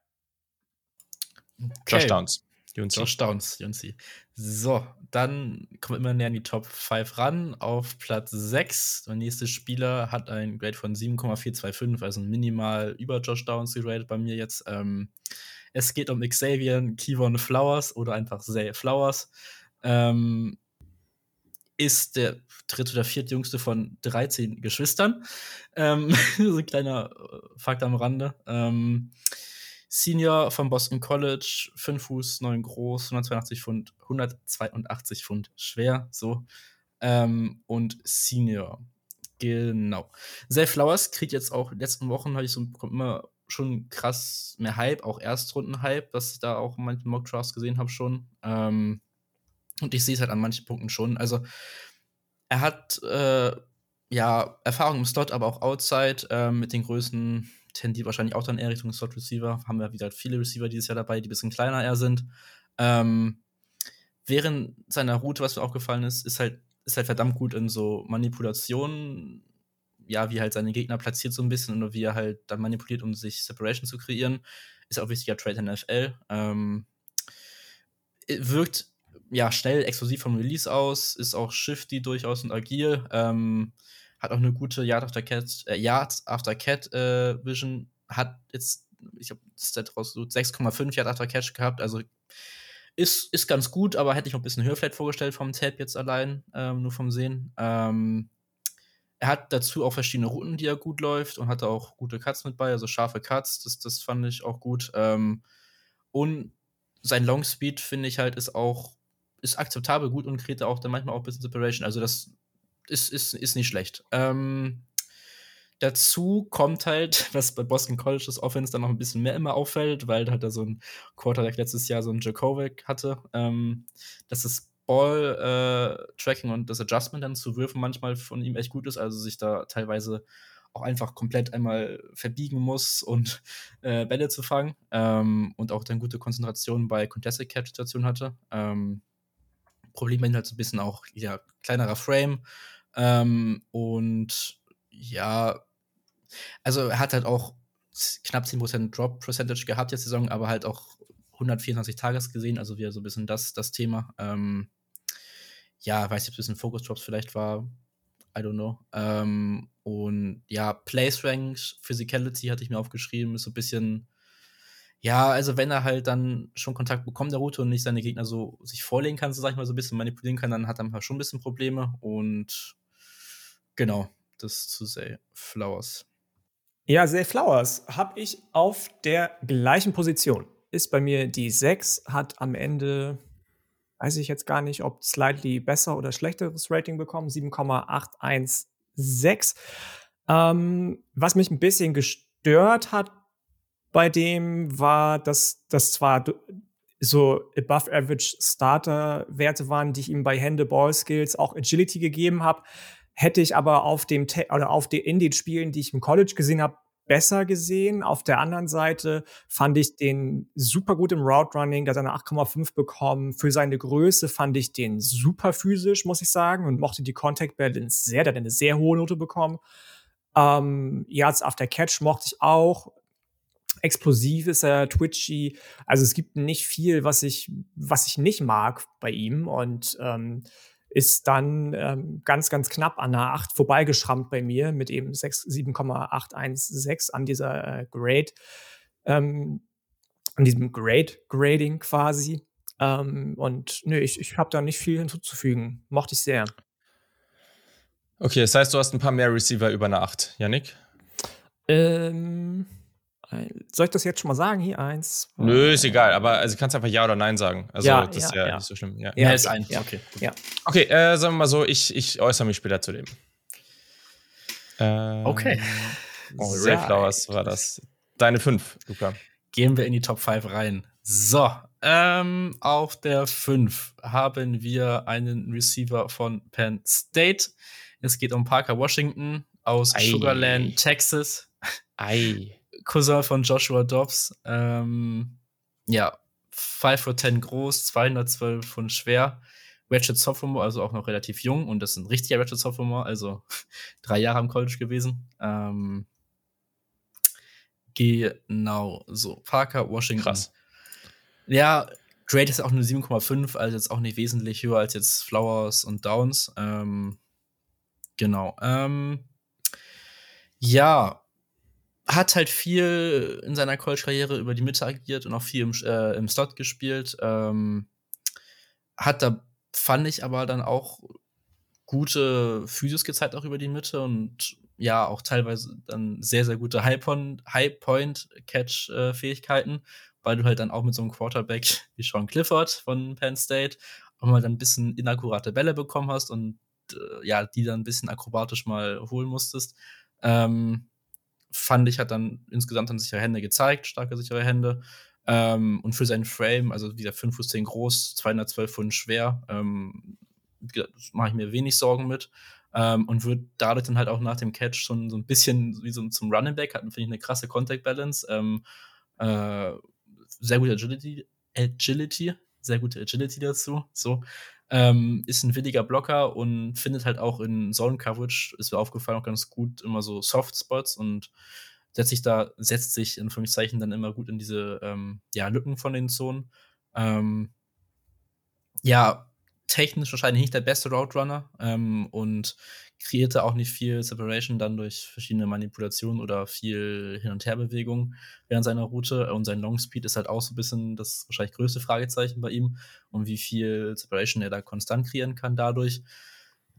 Josh 1.86 2.06
Downs. 2.06 2.44
Junzi. 2.76 3.00
Josh 3.00 3.16
Downs, 3.16 3.58
Junzi. 3.58 3.96
So, 4.34 4.86
dann 5.10 5.66
kommen 5.80 5.98
wir 5.98 6.10
immer 6.10 6.14
näher 6.14 6.28
an 6.28 6.34
die 6.34 6.42
Top 6.42 6.66
5 6.66 7.18
ran. 7.18 7.54
Auf 7.56 7.98
Platz 7.98 8.30
6, 8.30 9.04
der 9.04 9.16
nächste 9.16 9.46
Spieler 9.46 10.12
hat 10.12 10.30
ein 10.30 10.58
Grade 10.58 10.76
von 10.76 10.94
7,425, 10.94 12.02
also 12.02 12.20
minimal 12.20 12.94
über 12.98 13.20
Josh 13.20 13.44
Downs 13.44 13.74
geratet 13.74 14.06
bei 14.06 14.18
mir 14.18 14.36
jetzt. 14.36 14.64
Ähm, 14.66 15.08
es 15.72 15.94
geht 15.94 16.10
um 16.10 16.20
Xavier 16.20 16.94
Kivon 16.96 17.38
Flowers 17.38 17.94
oder 17.96 18.12
einfach 18.14 18.40
Zay 18.40 18.72
Flowers. 18.72 19.30
Ähm, 19.82 20.58
ist 21.76 22.16
der 22.16 22.36
dritte 22.66 22.92
oder 22.92 23.04
viertjüngste 23.04 23.58
von 23.58 23.96
13 24.02 24.60
Geschwistern. 24.60 25.24
Ähm, 25.76 26.10
so 26.36 26.58
ein 26.58 26.66
kleiner 26.66 27.10
äh, 27.10 27.38
Fakt 27.56 27.82
am 27.82 27.94
Rande. 27.94 28.34
Ähm, 28.46 29.12
Senior 29.88 30.50
vom 30.50 30.68
Boston 30.68 31.00
College, 31.00 31.70
5 31.74 32.02
Fuß, 32.02 32.40
9 32.42 32.62
groß, 32.62 33.06
182 33.12 33.62
Pfund, 33.62 33.94
182 34.02 35.24
Pfund 35.24 35.50
schwer, 35.56 36.08
so. 36.10 36.44
Ähm, 37.00 37.62
und 37.66 37.98
Senior. 38.04 38.82
Genau. 39.38 40.10
Zay 40.48 40.66
Flowers 40.66 41.10
kriegt 41.10 41.32
jetzt 41.32 41.52
auch 41.52 41.70
in 41.70 41.78
den 41.78 41.82
letzten 41.82 42.08
Wochen, 42.08 42.34
habe 42.34 42.44
ich 42.44 42.52
so 42.52 42.66
immer 42.82 43.28
schon 43.46 43.88
krass 43.88 44.56
mehr 44.58 44.76
Hype, 44.76 45.04
auch 45.04 45.20
Erstrunden-Hype, 45.20 46.12
was 46.12 46.32
ich 46.32 46.40
da 46.40 46.56
auch 46.56 46.76
in 46.76 46.84
manchen 46.84 47.08
Mock 47.08 47.24
Drafts 47.26 47.54
gesehen 47.54 47.78
habe 47.78 47.88
schon. 47.88 48.26
Ähm, 48.42 49.00
und 49.80 49.94
ich 49.94 50.04
sehe 50.04 50.14
es 50.14 50.20
halt 50.20 50.30
an 50.30 50.40
manchen 50.40 50.64
Punkten 50.64 50.88
schon. 50.88 51.16
Also, 51.16 51.40
er 52.48 52.60
hat 52.60 53.00
äh, 53.02 53.52
ja 54.10 54.58
Erfahrung 54.64 54.98
im 54.98 55.04
Slot, 55.04 55.30
aber 55.30 55.46
auch 55.46 55.62
Outside 55.62 56.26
äh, 56.30 56.50
mit 56.50 56.72
den 56.72 56.82
Größen 56.82 57.50
tendiert 57.78 58.06
wahrscheinlich 58.06 58.34
auch 58.34 58.42
dann 58.42 58.58
eher 58.58 58.70
Richtung 58.70 58.92
Slot 58.92 59.16
Receiver. 59.16 59.62
Haben 59.66 59.78
wir 59.78 59.92
wieder 59.92 60.10
viele 60.10 60.38
Receiver 60.38 60.68
dieses 60.68 60.88
Jahr 60.88 60.96
dabei, 60.96 61.20
die 61.20 61.28
ein 61.28 61.30
bisschen 61.30 61.50
kleiner 61.50 61.82
eher 61.82 61.96
sind. 61.96 62.24
Ähm, 62.76 63.42
während 64.26 64.74
seiner 64.92 65.14
Route, 65.14 65.42
was 65.42 65.56
mir 65.56 65.62
aufgefallen 65.62 66.02
ist, 66.02 66.26
ist 66.26 66.40
halt, 66.40 66.60
ist 66.84 66.96
halt 66.96 67.06
verdammt 67.06 67.36
gut 67.36 67.54
in 67.54 67.68
so 67.68 68.04
Manipulationen, 68.08 69.44
ja, 70.06 70.30
wie 70.30 70.40
halt 70.40 70.54
seine 70.54 70.72
Gegner 70.72 70.98
platziert 70.98 71.32
so 71.34 71.42
ein 71.42 71.48
bisschen 71.48 71.82
oder 71.82 71.92
wie 71.92 72.02
er 72.02 72.14
halt 72.14 72.40
dann 72.48 72.60
manipuliert, 72.60 73.02
um 73.02 73.14
sich 73.14 73.44
Separation 73.44 73.86
zu 73.86 73.98
kreieren. 73.98 74.40
Ist 74.88 74.98
auch 74.98 75.08
wichtiger 75.08 75.36
Trade 75.36 75.58
in 75.58 75.66
der 75.66 75.74
NFL. 75.74 76.14
Ähm, 76.30 76.86
wirkt 78.26 78.86
ja 79.30 79.52
schnell, 79.52 79.84
explosiv 79.84 80.22
vom 80.22 80.36
Release 80.36 80.72
aus, 80.72 81.14
ist 81.14 81.34
auch 81.34 81.52
shifty 81.52 82.02
durchaus 82.02 82.42
und 82.42 82.50
agil. 82.50 83.04
Ähm, 83.12 83.72
hat 84.18 84.30
auch 84.30 84.36
eine 84.36 84.52
gute 84.52 84.82
Yard 84.82 85.04
after 85.04 85.22
Cat, 85.22 85.64
äh, 85.66 85.76
Yard 85.76 86.22
after 86.26 86.54
Cat 86.54 86.92
äh, 86.92 87.44
Vision. 87.44 87.90
Hat 88.08 88.38
jetzt, 88.52 88.86
ich 89.16 89.30
habe 89.30 89.40
Stat 89.56 89.96
rausgesucht, 89.96 90.30
6,5 90.30 90.94
Yard 90.94 91.08
after 91.08 91.26
Catch 91.26 91.54
gehabt. 91.54 91.80
Also 91.80 92.00
ist, 92.96 93.32
ist 93.32 93.46
ganz 93.46 93.70
gut, 93.70 93.94
aber 93.96 94.14
hätte 94.14 94.28
ich 94.28 94.32
noch 94.32 94.40
ein 94.40 94.44
bisschen 94.44 94.64
höher 94.64 94.76
vielleicht 94.76 94.96
vorgestellt 94.96 95.34
vom 95.34 95.52
Tab 95.52 95.78
jetzt 95.78 95.96
allein, 95.96 96.42
ähm, 96.54 96.82
nur 96.82 96.90
vom 96.90 97.10
Sehen. 97.12 97.52
Ähm, 97.56 98.30
er 99.20 99.28
hat 99.28 99.52
dazu 99.52 99.84
auch 99.84 99.92
verschiedene 99.92 100.28
Routen, 100.28 100.56
die 100.56 100.66
er 100.66 100.76
gut 100.76 101.00
läuft 101.00 101.38
und 101.38 101.48
hatte 101.48 101.68
auch 101.68 101.96
gute 101.96 102.18
Cuts 102.18 102.44
mit 102.44 102.56
bei, 102.56 102.70
also 102.70 102.86
scharfe 102.86 103.20
Cuts, 103.20 103.62
das, 103.62 103.78
das 103.78 104.02
fand 104.02 104.26
ich 104.26 104.44
auch 104.44 104.58
gut. 104.60 104.90
Ähm, 104.94 105.42
und 106.10 106.52
sein 107.02 107.24
Long 107.24 107.44
Speed, 107.44 107.80
finde 107.80 108.08
ich 108.08 108.18
halt, 108.18 108.34
ist 108.34 108.54
auch 108.54 108.98
ist 109.40 109.58
akzeptabel 109.58 110.10
gut 110.10 110.26
und 110.26 110.38
kriegt 110.38 110.62
auch 110.62 110.80
dann 110.80 110.90
manchmal 110.90 111.14
auch 111.14 111.20
ein 111.20 111.24
bisschen 111.24 111.42
Separation. 111.42 111.84
Also 111.84 112.00
das 112.00 112.32
ist, 112.90 113.12
ist, 113.12 113.34
ist 113.34 113.56
nicht 113.56 113.68
schlecht. 113.68 114.04
Ähm, 114.12 114.82
dazu 115.78 116.46
kommt 116.50 116.86
halt, 116.86 117.28
was 117.32 117.54
bei 117.54 117.62
Boston 117.62 117.96
College 117.96 118.24
das 118.26 118.42
Offense 118.42 118.72
dann 118.72 118.82
noch 118.82 118.88
ein 118.88 118.98
bisschen 118.98 119.22
mehr 119.22 119.34
immer 119.34 119.54
auffällt, 119.54 120.06
weil 120.06 120.30
halt 120.30 120.42
da 120.42 120.50
so 120.50 120.64
ein 120.64 120.80
Quarterback 121.16 121.56
letztes 121.56 121.88
Jahr 121.88 122.02
so 122.02 122.10
ein 122.10 122.20
Djokovic 122.20 122.84
hatte, 122.86 123.18
ähm, 123.32 123.86
dass 124.28 124.42
das 124.42 124.70
Ball-Tracking 124.86 126.50
äh, 126.50 126.54
und 126.54 126.70
das 126.70 126.80
Adjustment 126.80 127.22
dann 127.22 127.36
zu 127.36 127.56
Würfen 127.56 127.80
manchmal 127.80 128.16
von 128.16 128.42
ihm 128.42 128.56
echt 128.56 128.70
gut 128.70 128.86
ist, 128.86 128.96
also 128.96 129.18
sich 129.18 129.36
da 129.36 129.66
teilweise 129.66 130.24
auch 130.72 130.82
einfach 130.82 131.14
komplett 131.14 131.52
einmal 131.52 132.02
verbiegen 132.14 132.58
muss 132.58 133.02
und 133.02 133.42
äh, 133.82 134.06
Bälle 134.06 134.28
zu 134.28 134.42
fangen 134.42 134.74
ähm, 134.90 135.52
und 135.56 135.72
auch 135.72 135.84
dann 135.84 135.98
gute 135.98 136.18
Konzentration 136.18 136.88
bei 136.88 137.06
Contested 137.06 137.48
Catch 137.48 137.68
Situationen 137.68 138.06
hatte. 138.06 138.36
Ähm, 138.50 139.02
Problem 139.92 140.22
ist 140.24 140.34
halt 140.34 140.46
so 140.46 140.54
ein 140.54 140.56
bisschen 140.56 140.78
auch 140.78 141.04
ja 141.12 141.40
kleinerer 141.62 141.96
Frame 141.96 142.40
ähm, 142.98 143.62
und 143.70 144.60
ja, 144.90 145.62
also 146.62 146.88
er 146.88 146.98
hat 146.98 147.12
halt 147.14 147.24
auch 147.24 147.54
knapp 148.24 148.44
10% 148.44 148.90
Drop 148.90 149.20
Percentage 149.20 149.64
gehabt 149.64 149.92
jetzt 149.92 150.04
Saison, 150.04 150.28
aber 150.28 150.48
halt 150.48 150.64
auch 150.64 150.98
124 151.34 151.96
Tages 151.96 152.32
gesehen, 152.32 152.58
also 152.58 152.76
wieder 152.76 152.92
so 152.92 153.00
ein 153.00 153.04
bisschen 153.04 153.26
das, 153.26 153.52
das 153.52 153.70
Thema. 153.70 154.12
Ähm, 154.18 154.68
ja, 155.80 156.10
weiß 156.10 156.24
nicht, 156.24 156.30
ob 156.30 156.32
es 156.32 156.48
ein 156.48 156.54
bisschen 156.54 156.56
Focus 156.56 156.82
Drops 156.82 157.02
vielleicht 157.02 157.34
war. 157.34 157.68
I 158.36 158.40
don't 158.40 158.54
know. 158.54 158.78
Ähm, 158.92 159.70
und 159.84 160.42
ja, 160.48 160.72
Place 160.72 161.24
Rank, 161.24 161.58
Physicality 161.82 162.48
hatte 162.48 162.62
ich 162.62 162.70
mir 162.70 162.78
aufgeschrieben, 162.78 163.34
ist 163.36 163.42
so 163.42 163.50
ein 163.50 163.54
bisschen, 163.54 164.08
ja, 165.00 165.28
also 165.28 165.56
wenn 165.56 165.70
er 165.70 165.84
halt 165.84 166.08
dann 166.08 166.50
schon 166.56 166.74
Kontakt 166.74 167.04
bekommt 167.04 167.32
der 167.32 167.38
Route 167.38 167.62
und 167.62 167.68
nicht 167.68 167.84
seine 167.84 168.02
Gegner 168.02 168.24
so 168.24 168.58
sich 168.62 168.82
vorlegen 168.82 169.16
kann, 169.16 169.32
so 169.32 169.40
sag 169.40 169.52
ich 169.52 169.56
mal, 169.56 169.66
so 169.66 169.72
ein 169.72 169.76
bisschen 169.76 169.98
manipulieren 169.98 170.36
kann, 170.36 170.50
dann 170.50 170.66
hat 170.66 170.80
er 170.80 171.02
schon 171.02 171.16
ein 171.16 171.18
bisschen 171.18 171.40
Probleme 171.40 171.94
und 172.00 172.77
genau, 173.78 174.10
das 174.36 174.68
zu 174.68 174.84
Say 174.84 175.16
Flowers. 175.32 176.04
Ja, 176.84 177.06
Zay 177.06 177.24
Flowers 177.24 177.86
habe 177.88 178.20
ich 178.20 178.42
auf 178.52 178.90
der 179.04 179.38
gleichen 179.46 179.94
Position. 179.94 180.46
Ist 180.70 180.90
bei 180.90 181.00
mir 181.00 181.28
die 181.28 181.50
6, 181.50 182.02
hat 182.06 182.38
am 182.40 182.54
Ende, 182.54 183.16
weiß 183.98 184.18
ich 184.18 184.28
jetzt 184.28 184.46
gar 184.46 184.60
nicht, 184.60 184.82
ob 184.82 185.02
slightly 185.02 185.60
besser 185.60 185.96
oder 185.96 186.12
schlechteres 186.12 186.70
Rating 186.70 186.98
bekommen, 186.98 187.30
7,816. 187.30 189.58
Ähm, 190.28 191.02
was 191.14 191.34
mich 191.34 191.50
ein 191.50 191.58
bisschen 191.58 191.94
gestört 191.94 192.92
hat 192.92 193.10
bei 193.92 194.10
dem, 194.10 194.78
war, 194.78 195.18
dass 195.18 195.64
das 195.68 195.92
zwar 195.92 196.22
so 197.00 197.50
above 197.56 197.92
average 197.92 198.36
Starter-Werte 198.40 199.68
waren, 199.68 199.92
die 199.92 200.00
ich 200.00 200.10
ihm 200.10 200.24
bei 200.24 200.38
Hände, 200.38 200.66
Ball 200.66 200.92
Skills, 200.92 201.36
auch 201.36 201.56
Agility 201.56 201.98
gegeben 201.98 202.42
habe, 202.42 202.62
hätte 203.20 203.40
ich 203.40 203.56
aber 203.56 203.82
auf 203.82 204.06
dem 204.06 204.28
oder 204.48 204.70
auf 204.70 204.88
den 204.88 205.00
in 205.00 205.18
den 205.18 205.32
Spielen, 205.32 205.72
die 205.72 205.80
ich 205.80 205.92
im 205.92 206.00
College 206.00 206.34
gesehen 206.36 206.62
habe, 206.62 206.76
besser 207.08 207.44
gesehen. 207.46 208.04
Auf 208.04 208.22
der 208.22 208.38
anderen 208.38 208.68
Seite 208.68 209.24
fand 209.48 209.76
ich 209.76 209.96
den 209.96 210.48
super 210.54 210.94
gut 210.94 211.10
im 211.10 211.22
Route 211.22 211.58
Running, 211.58 211.84
da 211.84 211.90
hat 211.90 211.96
er 211.96 212.00
eine 212.00 212.14
8,5 212.14 212.76
bekommen. 212.76 213.32
Für 213.32 213.50
seine 213.50 213.76
Größe 213.76 214.28
fand 214.28 214.56
ich 214.56 214.72
den 214.72 215.00
super 215.00 215.52
physisch, 215.52 216.04
muss 216.04 216.22
ich 216.22 216.30
sagen, 216.30 216.64
und 216.66 216.78
mochte 216.78 217.02
die 217.02 217.12
Contact 217.12 217.56
Balance 217.56 218.08
sehr, 218.08 218.22
der 218.22 218.34
hat 218.34 218.38
eine 218.38 218.52
sehr 218.52 218.78
hohe 218.78 218.96
Note 218.96 219.16
bekommen. 219.16 219.58
Ähm, 220.36 221.04
Yards 221.08 221.42
after 221.42 221.66
Catch 221.66 222.00
mochte 222.00 222.26
ich 222.26 222.40
auch. 222.40 222.92
Explosiv 223.82 224.46
ist 224.46 224.62
er, 224.62 224.88
twitchy. 224.88 225.58
Also 225.86 226.04
es 226.04 226.14
gibt 226.14 226.36
nicht 226.36 226.68
viel, 226.68 227.02
was 227.02 227.24
ich, 227.24 227.50
was 227.74 228.06
ich 228.06 228.16
nicht 228.16 228.42
mag 228.42 228.84
bei 229.00 229.10
ihm. 229.10 229.48
Und 229.48 229.98
ähm, 230.00 230.44
ist 230.90 231.28
dann 231.28 231.74
ähm, 231.74 232.22
ganz, 232.24 232.50
ganz 232.50 232.68
knapp 232.68 232.98
an 232.98 233.12
der 233.12 233.20
8 233.20 233.54
vorbeigeschrammt 233.54 234.30
bei 234.30 234.42
mir 234.42 234.72
mit 234.72 234.90
eben 234.90 235.14
7,816 235.14 237.14
an 237.14 237.26
dieser 237.26 237.80
äh, 237.80 237.86
Grade, 237.90 238.32
ähm, 239.04 239.66
an 240.36 240.44
diesem 240.44 240.72
Grade-Grading 240.72 241.78
quasi. 241.78 242.42
Ähm, 242.80 243.34
und 243.36 243.82
nö, 243.84 243.98
ich, 243.98 244.20
ich 244.20 244.38
habe 244.38 244.50
da 244.50 244.62
nicht 244.62 244.78
viel 244.78 244.98
hinzuzufügen. 244.98 245.84
Mochte 245.88 246.14
ich 246.14 246.20
sehr. 246.20 246.44
Okay, 248.20 248.40
das 248.40 248.54
heißt, 248.54 248.74
du 248.74 248.78
hast 248.78 248.94
ein 248.94 248.98
paar 248.98 249.12
mehr 249.12 249.32
Receiver 249.32 249.70
über 249.70 249.86
eine 249.86 250.00
8, 250.00 250.34
Yannick? 250.38 250.74
Ähm, 251.68 252.66
soll 253.72 253.84
ich 253.84 253.90
das 253.90 254.04
jetzt 254.04 254.20
schon 254.20 254.28
mal 254.28 254.34
sagen? 254.34 254.60
Hier 254.60 254.78
eins. 254.78 255.28
Zwei, 255.34 255.44
Nö, 255.44 255.72
ist 255.72 255.84
egal, 255.84 256.12
aber 256.12 256.38
also 256.38 256.56
kannst 256.56 256.74
einfach 256.74 256.88
Ja 256.88 257.04
oder 257.04 257.16
Nein 257.16 257.36
sagen. 257.36 257.68
Also 257.72 257.88
ja, 257.88 258.06
das 258.06 258.24
ist 258.24 258.34
ja, 258.34 258.46
ja, 258.46 258.54
nicht 258.56 258.66
so 258.66 258.74
schlimm. 258.74 258.98
Ja, 258.98 259.12
ja 259.16 259.32
ist 259.32 259.46
eins. 259.46 259.68
Ja. 259.68 259.80
Okay. 259.80 260.00
Ja. 260.20 260.32
Okay, 260.64 260.84
äh, 260.84 261.16
sagen 261.16 261.34
wir 261.34 261.38
mal 261.38 261.46
so, 261.46 261.64
ich, 261.64 261.94
ich 261.94 262.20
äußere 262.20 262.46
mich 262.46 262.56
später 262.56 262.80
zu 262.80 262.92
dem. 262.92 263.04
Ähm, 264.78 265.26
okay. 265.26 265.60
Oh, 266.36 266.52
Ray 266.62 266.78
Flowers 266.78 267.28
war 267.28 267.44
das. 267.44 267.80
Deine 268.16 268.40
fünf, 268.40 268.78
Luca. 268.86 269.14
Gehen 269.52 269.76
wir 269.76 269.86
in 269.86 269.92
die 269.92 270.00
Top 270.00 270.18
5 270.18 270.50
rein. 270.50 270.86
So, 271.02 271.50
ähm, 271.80 272.56
auf 272.60 273.00
der 273.00 273.26
5 273.26 273.94
haben 274.02 274.62
wir 274.62 275.08
einen 275.08 275.50
Receiver 275.50 276.08
von 276.08 276.42
Penn 276.50 276.82
State. 276.86 277.50
Es 278.00 278.18
geht 278.18 278.32
um 278.32 278.44
Parker 278.44 278.76
Washington 278.76 279.44
aus 279.62 279.94
Ei. 279.94 280.10
Sugarland, 280.10 280.76
Texas. 280.76 281.48
Ei. 281.96 282.57
Cousin 282.88 283.22
von 283.22 283.42
Joshua 283.42 283.84
Dobbs. 283.84 284.34
Ähm, 284.44 285.38
ja, 285.86 286.18
5 286.50 287.00
for 287.00 287.16
10 287.16 287.40
groß, 287.40 287.84
212 287.86 288.66
Pfund 288.66 288.92
schwer. 288.92 289.40
Ratchet 289.90 290.18
Sophomore, 290.18 290.64
also 290.64 290.82
auch 290.82 290.92
noch 290.92 291.06
relativ 291.06 291.42
jung 291.42 291.68
und 291.68 291.80
das 291.80 291.92
ist 291.92 291.96
ein 291.98 292.06
richtiger 292.06 292.40
Ratchet 292.40 292.58
Sophomore, 292.58 293.06
also 293.06 293.42
drei 294.02 294.18
Jahre 294.18 294.38
am 294.38 294.48
College 294.48 294.76
gewesen. 294.78 295.28
Ähm, 295.40 296.06
genau, 297.94 299.04
so. 299.06 299.36
Parker, 299.44 299.88
Washington. 299.90 300.24
Krass. 300.24 300.52
Ja, 301.46 301.88
Grade 302.26 302.50
ist 302.50 302.60
auch 302.60 302.70
nur 302.70 302.82
7,5, 302.82 303.56
also 303.56 303.76
jetzt 303.76 303.90
auch 303.90 304.00
nicht 304.00 304.16
wesentlich 304.16 304.62
höher 304.62 304.78
als 304.78 304.94
jetzt 304.94 305.24
Flowers 305.24 305.84
und 305.84 306.04
Downs. 306.04 306.52
Ähm, 306.56 307.18
genau. 308.16 308.56
Ähm, 308.60 309.24
ja, 310.58 311.22
hat 312.08 312.34
halt 312.34 312.48
viel 312.48 313.40
in 313.44 313.54
seiner 313.54 313.76
College-Karriere 313.76 314.38
über 314.38 314.54
die 314.54 314.62
Mitte 314.62 314.86
agiert 314.86 315.26
und 315.26 315.34
auch 315.34 315.42
viel 315.42 315.60
im, 315.62 315.72
äh, 315.84 316.16
im 316.16 316.26
Slot 316.28 316.56
gespielt. 316.56 317.16
Ähm, 317.20 317.88
hat 318.96 319.22
da, 319.22 319.44
fand 319.72 320.08
ich 320.08 320.24
aber 320.24 320.46
dann 320.46 320.62
auch 320.62 321.00
gute 321.84 322.66
Physis 322.66 323.04
gezeigt, 323.04 323.34
auch 323.34 323.44
über 323.44 323.58
die 323.58 323.68
Mitte 323.68 324.00
und 324.00 324.56
ja, 324.76 325.06
auch 325.06 325.20
teilweise 325.22 325.76
dann 325.86 326.22
sehr, 326.22 326.44
sehr 326.44 326.56
gute 326.56 326.84
High-Point-Catch-Fähigkeiten, 326.84 329.74
äh, 329.74 329.80
weil 330.22 330.36
du 330.36 330.44
halt 330.44 330.60
dann 330.60 330.70
auch 330.70 330.84
mit 330.84 330.94
so 330.94 331.02
einem 331.02 331.10
Quarterback 331.10 331.88
wie 331.96 332.02
Sean 332.02 332.26
Clifford 332.26 332.70
von 332.70 333.16
Penn 333.16 333.36
State 333.36 333.76
auch 334.18 334.28
mal 334.28 334.40
dann 334.40 334.52
ein 334.52 334.58
bisschen 334.58 334.96
inakkurate 334.96 335.52
Bälle 335.52 335.74
bekommen 335.74 336.10
hast 336.10 336.30
und 336.30 336.58
äh, 336.92 337.26
ja, 337.26 337.44
die 337.46 337.64
dann 337.64 337.80
ein 337.80 337.84
bisschen 337.84 338.08
akrobatisch 338.08 338.66
mal 338.66 339.00
holen 339.10 339.28
musstest. 339.28 339.74
Ähm, 340.22 340.88
fand 341.50 341.88
ich, 341.88 341.98
hat 341.98 342.10
dann 342.10 342.44
insgesamt 342.50 342.90
dann 342.90 342.98
sichere 342.98 343.20
Hände 343.20 343.40
gezeigt, 343.40 343.86
starke 343.86 344.16
sichere 344.16 344.44
Hände. 344.44 344.82
Ähm, 345.26 345.80
und 345.80 345.92
für 345.92 346.06
seinen 346.06 346.24
Frame, 346.24 346.72
also 346.72 346.96
wieder 346.96 347.12
5 347.12 347.36
Fuß 347.36 347.48
10 347.48 347.64
groß, 347.64 348.14
212 348.16 348.72
Pfund 348.72 348.94
schwer, 348.94 349.42
ähm, 349.48 350.18
mache 351.12 351.28
ich 351.28 351.34
mir 351.34 351.52
wenig 351.52 351.76
Sorgen 351.76 352.06
mit. 352.06 352.30
Ähm, 352.74 353.08
und 353.08 353.24
wird 353.24 353.44
dadurch 353.56 353.86
dann 353.86 353.98
halt 353.98 354.08
auch 354.08 354.20
nach 354.20 354.36
dem 354.36 354.52
Catch 354.52 354.76
schon 354.76 355.10
so 355.10 355.16
ein 355.16 355.24
bisschen 355.24 355.82
wie 355.82 355.90
so 355.90 356.06
zum 356.08 356.32
Running 356.32 356.54
Back, 356.54 356.74
hat, 356.74 356.82
finde 356.82 357.00
ich, 357.00 357.06
eine 357.06 357.18
krasse 357.18 357.48
Contact 357.48 357.82
Balance. 357.82 358.26
Ähm, 358.28 358.64
äh, 359.18 359.72
sehr 360.40 360.58
gute 360.58 360.72
Agility, 360.72 361.26
Agility 361.56 362.34
sehr 362.60 362.78
gute 362.78 363.00
Agility 363.00 363.40
dazu. 363.40 363.84
So. 363.92 364.22
Ähm, 364.70 365.24
ist 365.26 365.44
ein 365.44 365.54
williger 365.54 365.82
Blocker 365.82 366.36
und 366.36 366.76
findet 366.78 367.06
halt 367.06 367.18
auch 367.18 367.40
in 367.40 367.72
Zone 367.72 367.96
Coverage, 367.96 368.54
ist 368.58 368.72
mir 368.72 368.78
aufgefallen, 368.78 369.18
auch 369.18 369.24
ganz 369.24 369.48
gut 369.48 369.80
immer 369.82 370.02
so 370.02 370.20
Soft 370.20 370.56
Spots 370.56 370.96
und 370.96 371.30
setzt 371.92 372.10
sich 372.10 372.22
da, 372.22 372.52
setzt 372.58 372.92
sich 372.92 373.18
in 373.18 373.24
Anführungszeichen 373.24 373.80
dann 373.80 373.92
immer 373.92 374.12
gut 374.12 374.28
in 374.28 374.38
diese 374.38 374.78
ähm, 374.82 375.20
ja, 375.34 375.48
Lücken 375.48 375.78
von 375.78 375.92
den 375.94 376.08
Zonen. 376.08 376.50
Ähm, 376.94 377.50
ja, 378.82 379.28
technisch 379.68 380.12
wahrscheinlich 380.12 380.42
nicht 380.42 380.54
der 380.54 380.60
beste 380.60 380.90
Route 380.90 381.18
Runner 381.18 381.50
ähm, 381.60 382.06
und 382.06 382.56
kreierte 383.00 383.44
auch 383.44 383.54
nicht 383.54 383.70
viel 383.70 384.02
Separation 384.02 384.58
dann 384.58 384.76
durch 384.76 385.06
verschiedene 385.06 385.46
Manipulationen 385.46 386.20
oder 386.20 386.46
viel 386.46 387.18
Hin- 387.22 387.32
und 387.32 387.46
Herbewegung 387.46 388.14
während 388.48 388.64
seiner 388.64 388.82
Route. 388.82 389.32
Und 389.32 389.44
sein 389.44 389.60
Long 389.60 389.78
Speed 389.78 390.04
ist 390.04 390.16
halt 390.16 390.28
auch 390.28 390.40
so 390.40 390.52
ein 390.52 390.56
bisschen 390.56 390.96
das 390.96 391.24
wahrscheinlich 391.28 391.54
größte 391.54 391.80
Fragezeichen 391.80 392.40
bei 392.40 392.50
ihm 392.50 392.78
und 393.10 393.26
wie 393.26 393.38
viel 393.38 393.96
Separation 393.96 394.42
er 394.42 394.50
da 394.50 394.62
konstant 394.62 395.06
kreieren 395.08 395.34
kann 395.34 395.56
dadurch. 395.56 396.02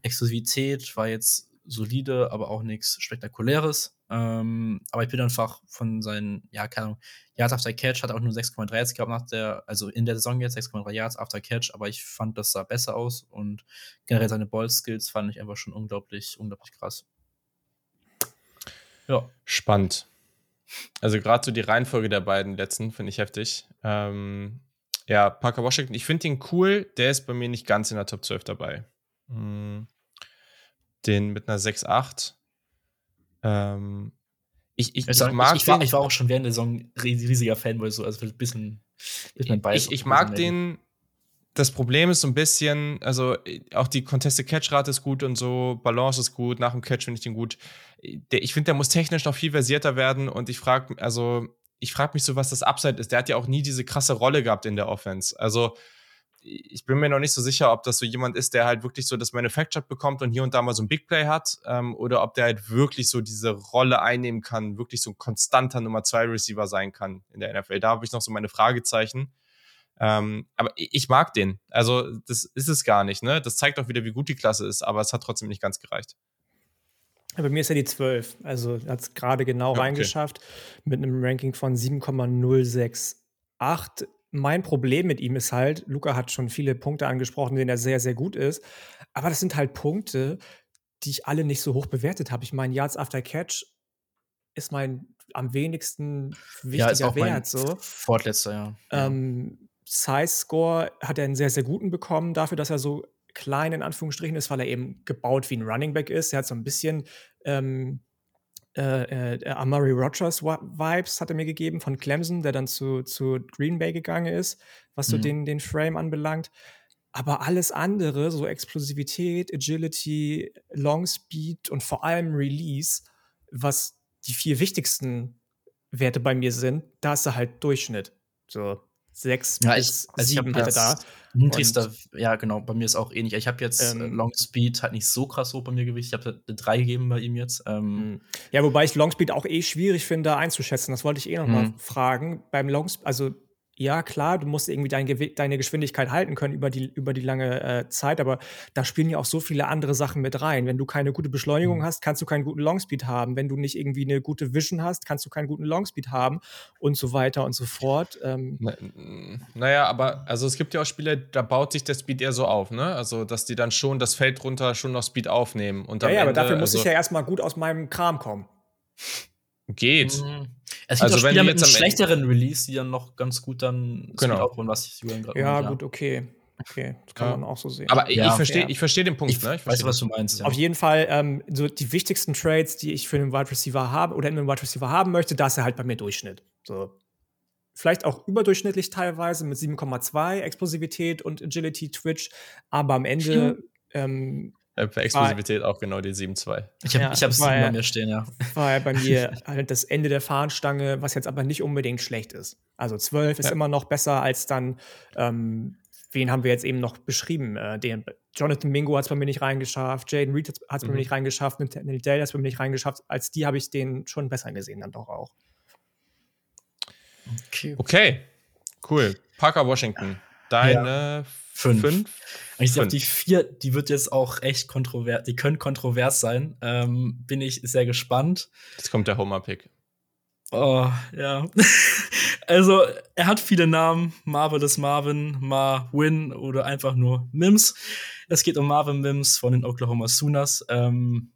Exklusivität 0.01 0.95
war 0.95 1.07
jetzt 1.07 1.48
solide, 1.65 2.31
aber 2.31 2.49
auch 2.49 2.63
nichts 2.63 2.97
Spektakuläres. 2.99 3.97
Ähm, 4.09 4.81
aber 4.91 5.03
ich 5.03 5.09
bin 5.09 5.21
einfach 5.21 5.61
von 5.67 6.01
seinen, 6.01 6.47
ja, 6.51 6.67
keine 6.67 6.87
Ahnung, 6.87 6.99
Yards 7.35 7.53
after 7.53 7.73
Catch 7.73 8.01
hat 8.03 8.11
auch 8.11 8.19
nur 8.19 8.33
6,3 8.33 8.75
jetzt 8.75 8.95
gehabt 8.95 9.11
nach 9.11 9.25
der, 9.27 9.63
also 9.67 9.89
in 9.89 10.05
der 10.05 10.15
Saison 10.15 10.41
jetzt 10.41 10.57
6,3 10.57 10.91
Yards 10.91 11.17
after 11.17 11.39
Catch, 11.41 11.73
aber 11.73 11.87
ich 11.87 12.03
fand, 12.03 12.37
das 12.37 12.51
sah 12.51 12.63
besser 12.63 12.95
aus 12.95 13.23
und 13.29 13.63
generell 14.07 14.29
seine 14.29 14.45
Ball-Skills 14.45 15.09
fand 15.09 15.29
ich 15.29 15.39
einfach 15.39 15.57
schon 15.57 15.73
unglaublich, 15.73 16.39
unglaublich 16.39 16.71
krass. 16.71 17.05
Ja. 19.07 19.29
Spannend. 19.45 20.07
Also 21.01 21.19
gerade 21.19 21.45
so 21.45 21.51
die 21.51 21.61
Reihenfolge 21.61 22.09
der 22.09 22.21
beiden 22.21 22.57
letzten 22.57 22.91
finde 22.91 23.09
ich 23.09 23.17
heftig. 23.17 23.67
Ähm, 23.83 24.59
ja, 25.07 25.29
Parker 25.29 25.63
Washington, 25.63 25.95
ich 25.95 26.05
finde 26.05 26.27
ihn 26.27 26.39
cool, 26.51 26.85
der 26.97 27.09
ist 27.09 27.25
bei 27.25 27.33
mir 27.33 27.49
nicht 27.49 27.65
ganz 27.65 27.89
in 27.89 27.97
der 27.97 28.05
Top 28.05 28.23
12 28.23 28.43
dabei. 28.43 28.85
Hm. 29.27 29.87
Den 31.05 31.29
mit 31.29 31.47
einer 31.47 31.59
6,8 31.59 32.33
ähm, 33.43 34.11
ich, 34.75 34.95
ich, 34.95 35.07
ich, 35.07 35.31
mag 35.31 35.55
ich, 35.55 35.63
ich, 35.63 35.67
war, 35.67 35.81
ich 35.81 35.93
war 35.93 35.99
auch 35.99 36.11
schon 36.11 36.29
während 36.29 36.45
der 36.45 36.53
Saison 36.53 36.89
riesiger 37.03 37.55
Fanboy, 37.55 37.91
so, 37.91 38.05
also 38.05 38.25
ein 38.25 38.37
bisschen, 38.37 38.81
bisschen 39.35 39.61
Ich, 39.73 39.91
ich 39.91 40.05
mag 40.05 40.35
den. 40.35 40.77
Das 41.55 41.71
Problem 41.71 42.09
ist 42.09 42.21
so 42.21 42.27
ein 42.27 42.33
bisschen, 42.33 43.01
also 43.01 43.35
auch 43.73 43.87
die 43.89 44.03
Contested 44.03 44.47
Catch-Rate 44.47 44.91
ist 44.91 45.01
gut 45.01 45.23
und 45.23 45.35
so, 45.35 45.81
Balance 45.83 46.21
ist 46.21 46.33
gut, 46.33 46.59
nach 46.59 46.71
dem 46.71 46.81
Catch 46.81 47.05
finde 47.05 47.17
ich 47.17 47.23
den 47.23 47.33
gut. 47.33 47.57
Der, 48.31 48.41
ich 48.41 48.53
finde, 48.53 48.65
der 48.65 48.75
muss 48.75 48.87
technisch 48.87 49.25
noch 49.25 49.35
viel 49.35 49.51
versierter 49.51 49.97
werden 49.97 50.29
und 50.29 50.47
ich 50.47 50.59
frage, 50.59 50.95
also 51.01 51.47
ich 51.79 51.91
frage 51.91 52.11
mich 52.13 52.23
so, 52.23 52.37
was 52.37 52.51
das 52.51 52.63
Upside 52.63 52.99
ist. 52.99 53.11
Der 53.11 53.19
hat 53.19 53.27
ja 53.27 53.35
auch 53.35 53.47
nie 53.47 53.63
diese 53.63 53.83
krasse 53.83 54.13
Rolle 54.13 54.43
gehabt 54.43 54.65
in 54.65 54.77
der 54.77 54.87
Offense. 54.87 55.37
Also 55.37 55.75
ich 56.41 56.85
bin 56.85 56.99
mir 56.99 57.09
noch 57.09 57.19
nicht 57.19 57.33
so 57.33 57.41
sicher, 57.41 57.71
ob 57.71 57.83
das 57.83 57.97
so 57.97 58.05
jemand 58.05 58.35
ist, 58.35 58.53
der 58.53 58.65
halt 58.65 58.83
wirklich 58.83 59.07
so 59.07 59.17
das 59.17 59.33
Manufactured 59.33 59.87
bekommt 59.87 60.21
und 60.21 60.31
hier 60.31 60.43
und 60.43 60.53
da 60.53 60.61
mal 60.61 60.73
so 60.73 60.83
ein 60.83 60.87
Big 60.87 61.07
Play 61.07 61.25
hat, 61.25 61.57
ähm, 61.65 61.95
oder 61.95 62.23
ob 62.23 62.33
der 62.33 62.45
halt 62.45 62.69
wirklich 62.69 63.09
so 63.09 63.21
diese 63.21 63.51
Rolle 63.51 64.01
einnehmen 64.01 64.41
kann, 64.41 64.77
wirklich 64.77 65.01
so 65.01 65.11
ein 65.11 65.17
konstanter 65.17 65.81
Nummer 65.81 66.03
2 66.03 66.25
Receiver 66.25 66.67
sein 66.67 66.91
kann 66.91 67.23
in 67.33 67.39
der 67.39 67.59
NFL. 67.59 67.79
Da 67.79 67.89
habe 67.89 68.05
ich 68.05 68.11
noch 68.11 68.21
so 68.21 68.31
meine 68.31 68.49
Fragezeichen. 68.49 69.31
Ähm, 69.99 70.47
aber 70.55 70.71
ich 70.75 71.09
mag 71.09 71.33
den. 71.33 71.59
Also, 71.69 72.09
das 72.27 72.45
ist 72.45 72.69
es 72.69 72.85
gar 72.85 73.03
nicht, 73.03 73.21
ne? 73.21 73.41
Das 73.41 73.57
zeigt 73.57 73.79
auch 73.79 73.89
wieder, 73.89 74.05
wie 74.05 74.13
gut 74.13 74.29
die 74.29 74.35
Klasse 74.35 74.65
ist, 74.65 74.81
aber 74.81 75.01
es 75.01 75.11
hat 75.11 75.23
trotzdem 75.23 75.49
nicht 75.49 75.61
ganz 75.61 75.79
gereicht. 75.79 76.15
Bei 77.35 77.49
mir 77.49 77.61
ist 77.61 77.69
er 77.69 77.75
die 77.75 77.83
12. 77.83 78.37
Also 78.43 78.79
hat 78.87 79.01
es 79.01 79.13
gerade 79.13 79.45
genau 79.45 79.75
ja, 79.75 79.81
reingeschafft 79.81 80.39
mit 80.83 80.99
einem 80.99 81.23
Ranking 81.23 81.53
von 81.53 81.75
7,068 81.75 83.17
mein 84.31 84.61
Problem 84.61 85.07
mit 85.07 85.19
ihm 85.19 85.35
ist 85.35 85.51
halt, 85.51 85.83
Luca 85.87 86.15
hat 86.15 86.31
schon 86.31 86.49
viele 86.49 86.75
Punkte 86.75 87.07
angesprochen, 87.07 87.55
denen 87.55 87.69
er 87.69 87.77
sehr, 87.77 87.99
sehr 87.99 88.13
gut 88.13 88.35
ist. 88.35 88.63
Aber 89.13 89.29
das 89.29 89.39
sind 89.39 89.55
halt 89.55 89.73
Punkte, 89.73 90.37
die 91.03 91.09
ich 91.11 91.25
alle 91.25 91.43
nicht 91.43 91.61
so 91.61 91.73
hoch 91.73 91.87
bewertet 91.87 92.31
habe. 92.31 92.43
Ich 92.43 92.53
meine, 92.53 92.73
Yards 92.73 92.97
After 92.97 93.21
Catch 93.21 93.65
ist 94.55 94.71
mein 94.71 95.15
am 95.33 95.53
wenigsten 95.53 96.35
wichtiger 96.63 97.09
ja, 97.09 97.15
Wert. 97.15 97.45
So. 97.45 97.77
Fortletzter, 97.79 98.51
ja. 98.51 98.75
Ähm, 98.91 99.69
Size 99.85 100.27
Score 100.27 100.91
hat 101.01 101.17
er 101.17 101.25
einen 101.25 101.35
sehr, 101.35 101.49
sehr 101.49 101.63
guten 101.63 101.91
bekommen, 101.91 102.33
dafür, 102.33 102.55
dass 102.55 102.69
er 102.69 102.79
so 102.79 103.05
klein 103.33 103.73
in 103.73 103.81
Anführungsstrichen 103.81 104.35
ist, 104.35 104.49
weil 104.49 104.59
er 104.59 104.67
eben 104.67 105.03
gebaut 105.05 105.49
wie 105.49 105.57
ein 105.57 105.63
Running 105.63 105.93
Back 105.93 106.09
ist. 106.09 106.33
Er 106.33 106.39
hat 106.39 106.47
so 106.47 106.55
ein 106.55 106.63
bisschen 106.63 107.03
ähm, 107.45 108.01
äh, 108.77 109.35
äh, 109.35 109.49
Amari 109.49 109.91
Rogers 109.91 110.43
Vibes 110.43 111.21
hat 111.21 111.29
er 111.29 111.35
mir 111.35 111.45
gegeben 111.45 111.81
von 111.81 111.97
Clemson, 111.97 112.43
der 112.43 112.51
dann 112.51 112.67
zu, 112.67 113.03
zu 113.03 113.39
Green 113.51 113.79
Bay 113.79 113.93
gegangen 113.93 114.33
ist, 114.33 114.61
was 114.95 115.07
so 115.07 115.17
mhm. 115.17 115.21
den, 115.21 115.45
den 115.45 115.59
Frame 115.59 115.97
anbelangt. 115.97 116.51
Aber 117.11 117.41
alles 117.41 117.71
andere, 117.71 118.29
so 118.31 118.45
Explosivität, 118.45 119.53
Agility, 119.53 120.53
Long 120.71 121.07
Speed 121.07 121.69
und 121.69 121.81
vor 121.81 122.03
allem 122.03 122.35
Release, 122.35 123.03
was 123.51 123.99
die 124.27 124.33
vier 124.33 124.59
wichtigsten 124.59 125.39
Werte 125.91 126.19
bei 126.19 126.35
mir 126.35 126.51
sind, 126.51 126.83
da 127.01 127.13
ist 127.13 127.25
er 127.25 127.35
halt 127.35 127.63
Durchschnitt. 127.63 128.13
So 128.47 128.79
sechs 129.19 129.59
ja, 129.63 129.75
bis 129.75 130.05
ich, 130.05 130.09
also 130.17 130.27
sieben 130.27 130.55
hatte 130.55 130.71
da. 130.71 130.99
Niedrigster, 131.33 131.91
ja, 132.13 132.35
genau, 132.37 132.59
bei 132.59 132.73
mir 132.73 132.85
ist 132.85 132.95
auch 132.95 133.11
ähnlich. 133.11 133.33
Ich 133.33 133.47
habe 133.47 133.63
jetzt 133.63 133.81
äh, 133.81 133.91
ähm, 133.91 134.15
Long 134.15 134.31
Speed 134.35 134.81
halt 134.81 134.93
nicht 134.93 135.07
so 135.07 135.27
krass 135.27 135.53
hoch 135.53 135.63
bei 135.63 135.71
mir 135.71 135.85
gewicht. 135.85 136.07
Ich 136.07 136.13
habe 136.13 136.41
eine 136.47 136.55
3 136.55 136.77
gegeben 136.79 137.07
bei 137.07 137.19
ihm 137.19 137.35
jetzt. 137.35 137.63
Ähm, 137.67 137.97
hm. 137.97 138.21
ja, 138.51 138.63
wobei 138.63 138.83
ich 138.83 138.95
Long 138.95 139.11
Speed 139.11 139.29
auch 139.29 139.45
eh 139.45 139.61
schwierig 139.61 140.05
finde 140.05 140.35
einzuschätzen. 140.37 140.91
Das 140.91 141.03
wollte 141.03 141.19
ich 141.19 141.29
eh 141.29 141.37
noch 141.37 141.47
mal 141.47 141.65
hm. 141.65 141.77
fragen. 141.77 142.43
Beim 142.51 142.67
Long 142.67 142.89
also 143.03 143.35
ja, 143.79 144.03
klar, 144.03 144.37
du 144.37 144.45
musst 144.45 144.67
irgendwie 144.67 144.89
dein 144.89 145.07
deine 145.35 145.57
Geschwindigkeit 145.57 146.11
halten 146.11 146.35
können 146.35 146.53
über 146.53 146.69
die, 146.69 146.91
über 146.95 147.13
die 147.13 147.21
lange 147.21 147.63
äh, 147.63 147.87
Zeit, 147.87 148.19
aber 148.19 148.39
da 148.73 148.83
spielen 148.83 149.09
ja 149.09 149.17
auch 149.17 149.25
so 149.25 149.39
viele 149.39 149.69
andere 149.69 149.95
Sachen 149.95 150.21
mit 150.21 150.41
rein. 150.41 150.65
Wenn 150.65 150.77
du 150.77 150.85
keine 150.85 151.13
gute 151.13 151.29
Beschleunigung 151.29 151.77
mhm. 151.77 151.83
hast, 151.83 152.01
kannst 152.01 152.21
du 152.21 152.25
keinen 152.25 152.43
guten 152.43 152.59
Longspeed 152.59 153.05
haben. 153.05 153.37
Wenn 153.37 153.47
du 153.47 153.55
nicht 153.55 153.77
irgendwie 153.77 154.03
eine 154.03 154.19
gute 154.19 154.53
Vision 154.53 154.83
hast, 154.83 155.05
kannst 155.05 155.25
du 155.25 155.29
keinen 155.29 155.47
guten 155.47 155.63
Longspeed 155.63 156.09
haben 156.09 156.41
und 156.79 156.97
so 156.97 157.13
weiter 157.13 157.45
und 157.45 157.53
so 157.53 157.63
fort. 157.63 158.19
Ähm. 158.21 158.57
Na, 158.59 158.73
naja, 159.55 159.85
aber 159.85 160.27
also 160.27 160.45
es 160.45 160.57
gibt 160.57 160.73
ja 160.73 160.81
auch 160.81 160.85
Spiele, 160.85 161.15
da 161.17 161.41
baut 161.41 161.71
sich 161.71 161.85
der 161.85 161.93
Speed 161.93 162.21
eher 162.21 162.33
so 162.33 162.47
auf, 162.47 162.71
ne? 162.71 162.83
Also, 162.83 163.23
dass 163.23 163.45
die 163.45 163.55
dann 163.55 163.71
schon 163.71 163.97
das 163.97 164.13
Feld 164.13 164.43
runter 164.43 164.75
schon 164.75 164.91
noch 164.91 165.03
Speed 165.03 165.29
aufnehmen. 165.29 165.85
Und 165.85 166.03
ja, 166.03 166.09
ja, 166.09 166.15
Ende, 166.15 166.31
aber 166.31 166.33
dafür 166.33 166.57
muss 166.57 166.71
also, 166.71 166.79
ich 166.79 166.83
ja 166.83 166.91
erstmal 166.91 167.23
gut 167.23 167.39
aus 167.39 167.55
meinem 167.55 167.89
Kram 167.89 168.19
kommen. 168.19 168.45
Geht. 169.69 170.21
Mhm. 170.21 170.47
Es 170.87 170.99
gibt 170.99 171.11
also 171.11 171.15
auch 171.15 171.29
Spieler 171.29 171.43
mit 171.43 171.61
einem 171.61 171.71
schlechteren 171.71 172.25
Release, 172.25 172.65
die 172.65 172.75
dann 172.75 172.89
noch 172.89 173.15
ganz 173.15 173.41
gut 173.41 173.61
dann 173.61 174.13
genau. 174.17 174.37
aufholen, 174.39 174.67
was 174.67 174.85
ich 174.85 174.99
Julian 175.01 175.23
gerade 175.23 175.39
Ja, 175.39 175.61
gut, 175.61 175.83
okay. 175.83 176.27
Okay, 176.61 176.97
das 177.05 177.15
kann 177.15 177.29
ja. 177.29 177.37
man 177.37 177.49
auch 177.49 177.57
so 177.57 177.69
sehen. 177.69 177.89
Aber 177.89 178.11
ja. 178.11 178.27
ich 178.27 178.33
verstehe 178.33 178.65
ich 178.67 178.79
versteh 178.79 179.03
den 179.03 179.15
Punkt. 179.15 179.33
Ich, 179.33 179.41
ne? 179.41 179.55
ich 179.55 179.65
weiß, 179.65 179.83
was 179.85 179.97
du 179.97 180.07
meinst. 180.07 180.39
Ja. 180.39 180.45
Auf 180.45 180.53
jeden 180.53 180.75
Fall, 180.75 181.07
ähm, 181.09 181.41
so 181.47 181.67
die 181.69 181.93
wichtigsten 181.93 182.33
Trades, 182.33 182.75
die 182.75 182.91
ich 182.91 183.07
für 183.07 183.15
einen 183.15 183.31
Wide 183.31 183.49
Receiver 183.49 183.91
habe 183.91 184.15
oder 184.15 184.27
in 184.27 184.37
einem 184.37 184.47
Wide 184.47 184.61
Receiver 184.61 184.89
haben 184.89 185.11
möchte, 185.11 185.35
da 185.35 185.47
ist 185.47 185.57
er 185.57 185.63
halt 185.63 185.77
bei 185.77 185.85
mir 185.85 185.95
Durchschnitt. 185.95 186.43
So. 186.65 186.97
Vielleicht 187.73 188.03
auch 188.03 188.27
überdurchschnittlich 188.27 188.89
teilweise 188.89 189.45
mit 189.45 189.57
7,2 189.57 190.39
Explosivität 190.39 191.21
und 191.21 191.41
Agility, 191.41 191.91
Twitch, 191.91 192.29
aber 192.69 192.95
am 192.95 193.05
Ende 193.05 193.63
ähm, 193.93 194.53
für 194.87 195.01
Explosivität 195.01 195.63
auch 195.63 195.79
genau 195.79 196.01
die 196.01 196.11
7-2. 196.11 196.63
Ich 196.83 196.95
habe 196.95 197.15
ja, 197.15 197.27
es 197.27 197.39
bei 197.39 197.71
mir 197.71 197.83
stehen, 197.83 198.09
ja. 198.09 198.25
War 198.53 198.73
ja 198.73 198.79
bei 198.79 198.93
mir 198.93 199.33
halt 199.45 199.71
das 199.71 199.83
Ende 199.83 200.09
der 200.09 200.21
Fahnenstange, 200.21 201.01
was 201.01 201.13
jetzt 201.13 201.27
aber 201.27 201.43
nicht 201.43 201.61
unbedingt 201.61 202.01
schlecht 202.01 202.33
ist. 202.33 202.57
Also 202.77 202.97
12 202.97 203.39
ist 203.39 203.45
ja. 203.47 203.51
immer 203.51 203.67
noch 203.67 203.85
besser 203.85 204.21
als 204.21 204.45
dann, 204.45 204.79
ähm, 205.15 205.77
wen 206.11 206.31
haben 206.31 206.43
wir 206.43 206.51
jetzt 206.51 206.63
eben 206.63 206.79
noch 206.79 206.97
beschrieben? 206.97 207.57
Äh, 207.57 207.79
den, 207.79 208.05
Jonathan 208.35 208.71
Mingo 208.71 208.95
hat 208.95 209.05
es 209.05 209.09
bei 209.09 209.15
mir 209.15 209.25
nicht 209.25 209.41
reingeschafft, 209.41 210.11
Jaden 210.11 210.33
Reed 210.33 210.47
hat 210.47 210.55
es 210.57 210.67
bei 210.69 210.87
mhm. 210.87 210.93
mir 210.93 210.99
nicht 210.99 211.11
reingeschafft, 211.11 211.59
Nathaniel 211.59 211.99
Dale 211.99 212.21
hat 212.21 212.27
es 212.29 212.31
bei 212.31 212.39
mir 212.39 212.47
nicht 212.47 212.59
reingeschafft. 212.59 213.03
Als 213.07 213.31
die 213.31 213.45
habe 213.45 213.57
ich 213.57 213.69
den 213.69 214.07
schon 214.07 214.29
besser 214.29 214.51
gesehen, 214.51 214.79
dann 214.79 214.91
doch 214.91 215.09
auch. 215.09 215.29
Okay. 217.47 217.75
okay. 217.77 218.21
Cool. 218.89 219.15
Parker 219.37 219.67
Washington. 219.67 220.19
Deine 220.49 221.25
Fünf. 221.59 221.81
Fünf? 221.81 222.09
Ich 222.59 222.71
glaube, 222.71 222.87
die 222.87 223.01
vier, 223.01 223.43
die 223.43 223.73
wird 223.73 223.89
jetzt 223.89 224.13
auch 224.13 224.41
echt 224.41 224.69
kontrovers, 224.69 225.25
die 225.25 225.35
können 225.35 225.59
kontrovers 225.59 226.21
sein. 226.21 226.55
Ähm, 226.61 227.25
bin 227.27 227.41
ich 227.41 227.59
sehr 227.63 227.85
gespannt. 227.85 228.49
Jetzt 228.77 228.91
kommt 228.91 229.09
der 229.09 229.17
Homer-Pick. 229.17 229.69
Oh, 230.51 230.89
ja. 231.11 231.45
also, 232.47 232.83
er 233.13 233.27
hat 233.27 233.41
viele 233.41 233.67
Namen. 233.67 234.13
Marvelous 234.23 234.77
Marvin, 234.77 235.35
Marvin 235.41 236.31
oder 236.31 236.63
einfach 236.63 236.95
nur 236.95 237.27
Mims. 237.33 237.75
Es 238.29 238.43
geht 238.43 238.57
um 238.57 238.65
Marvin 238.65 239.01
Mims 239.01 239.37
von 239.37 239.51
den 239.51 239.65
Oklahoma 239.65 240.07
Sooners. 240.07 240.65
Ähm, 240.69 241.33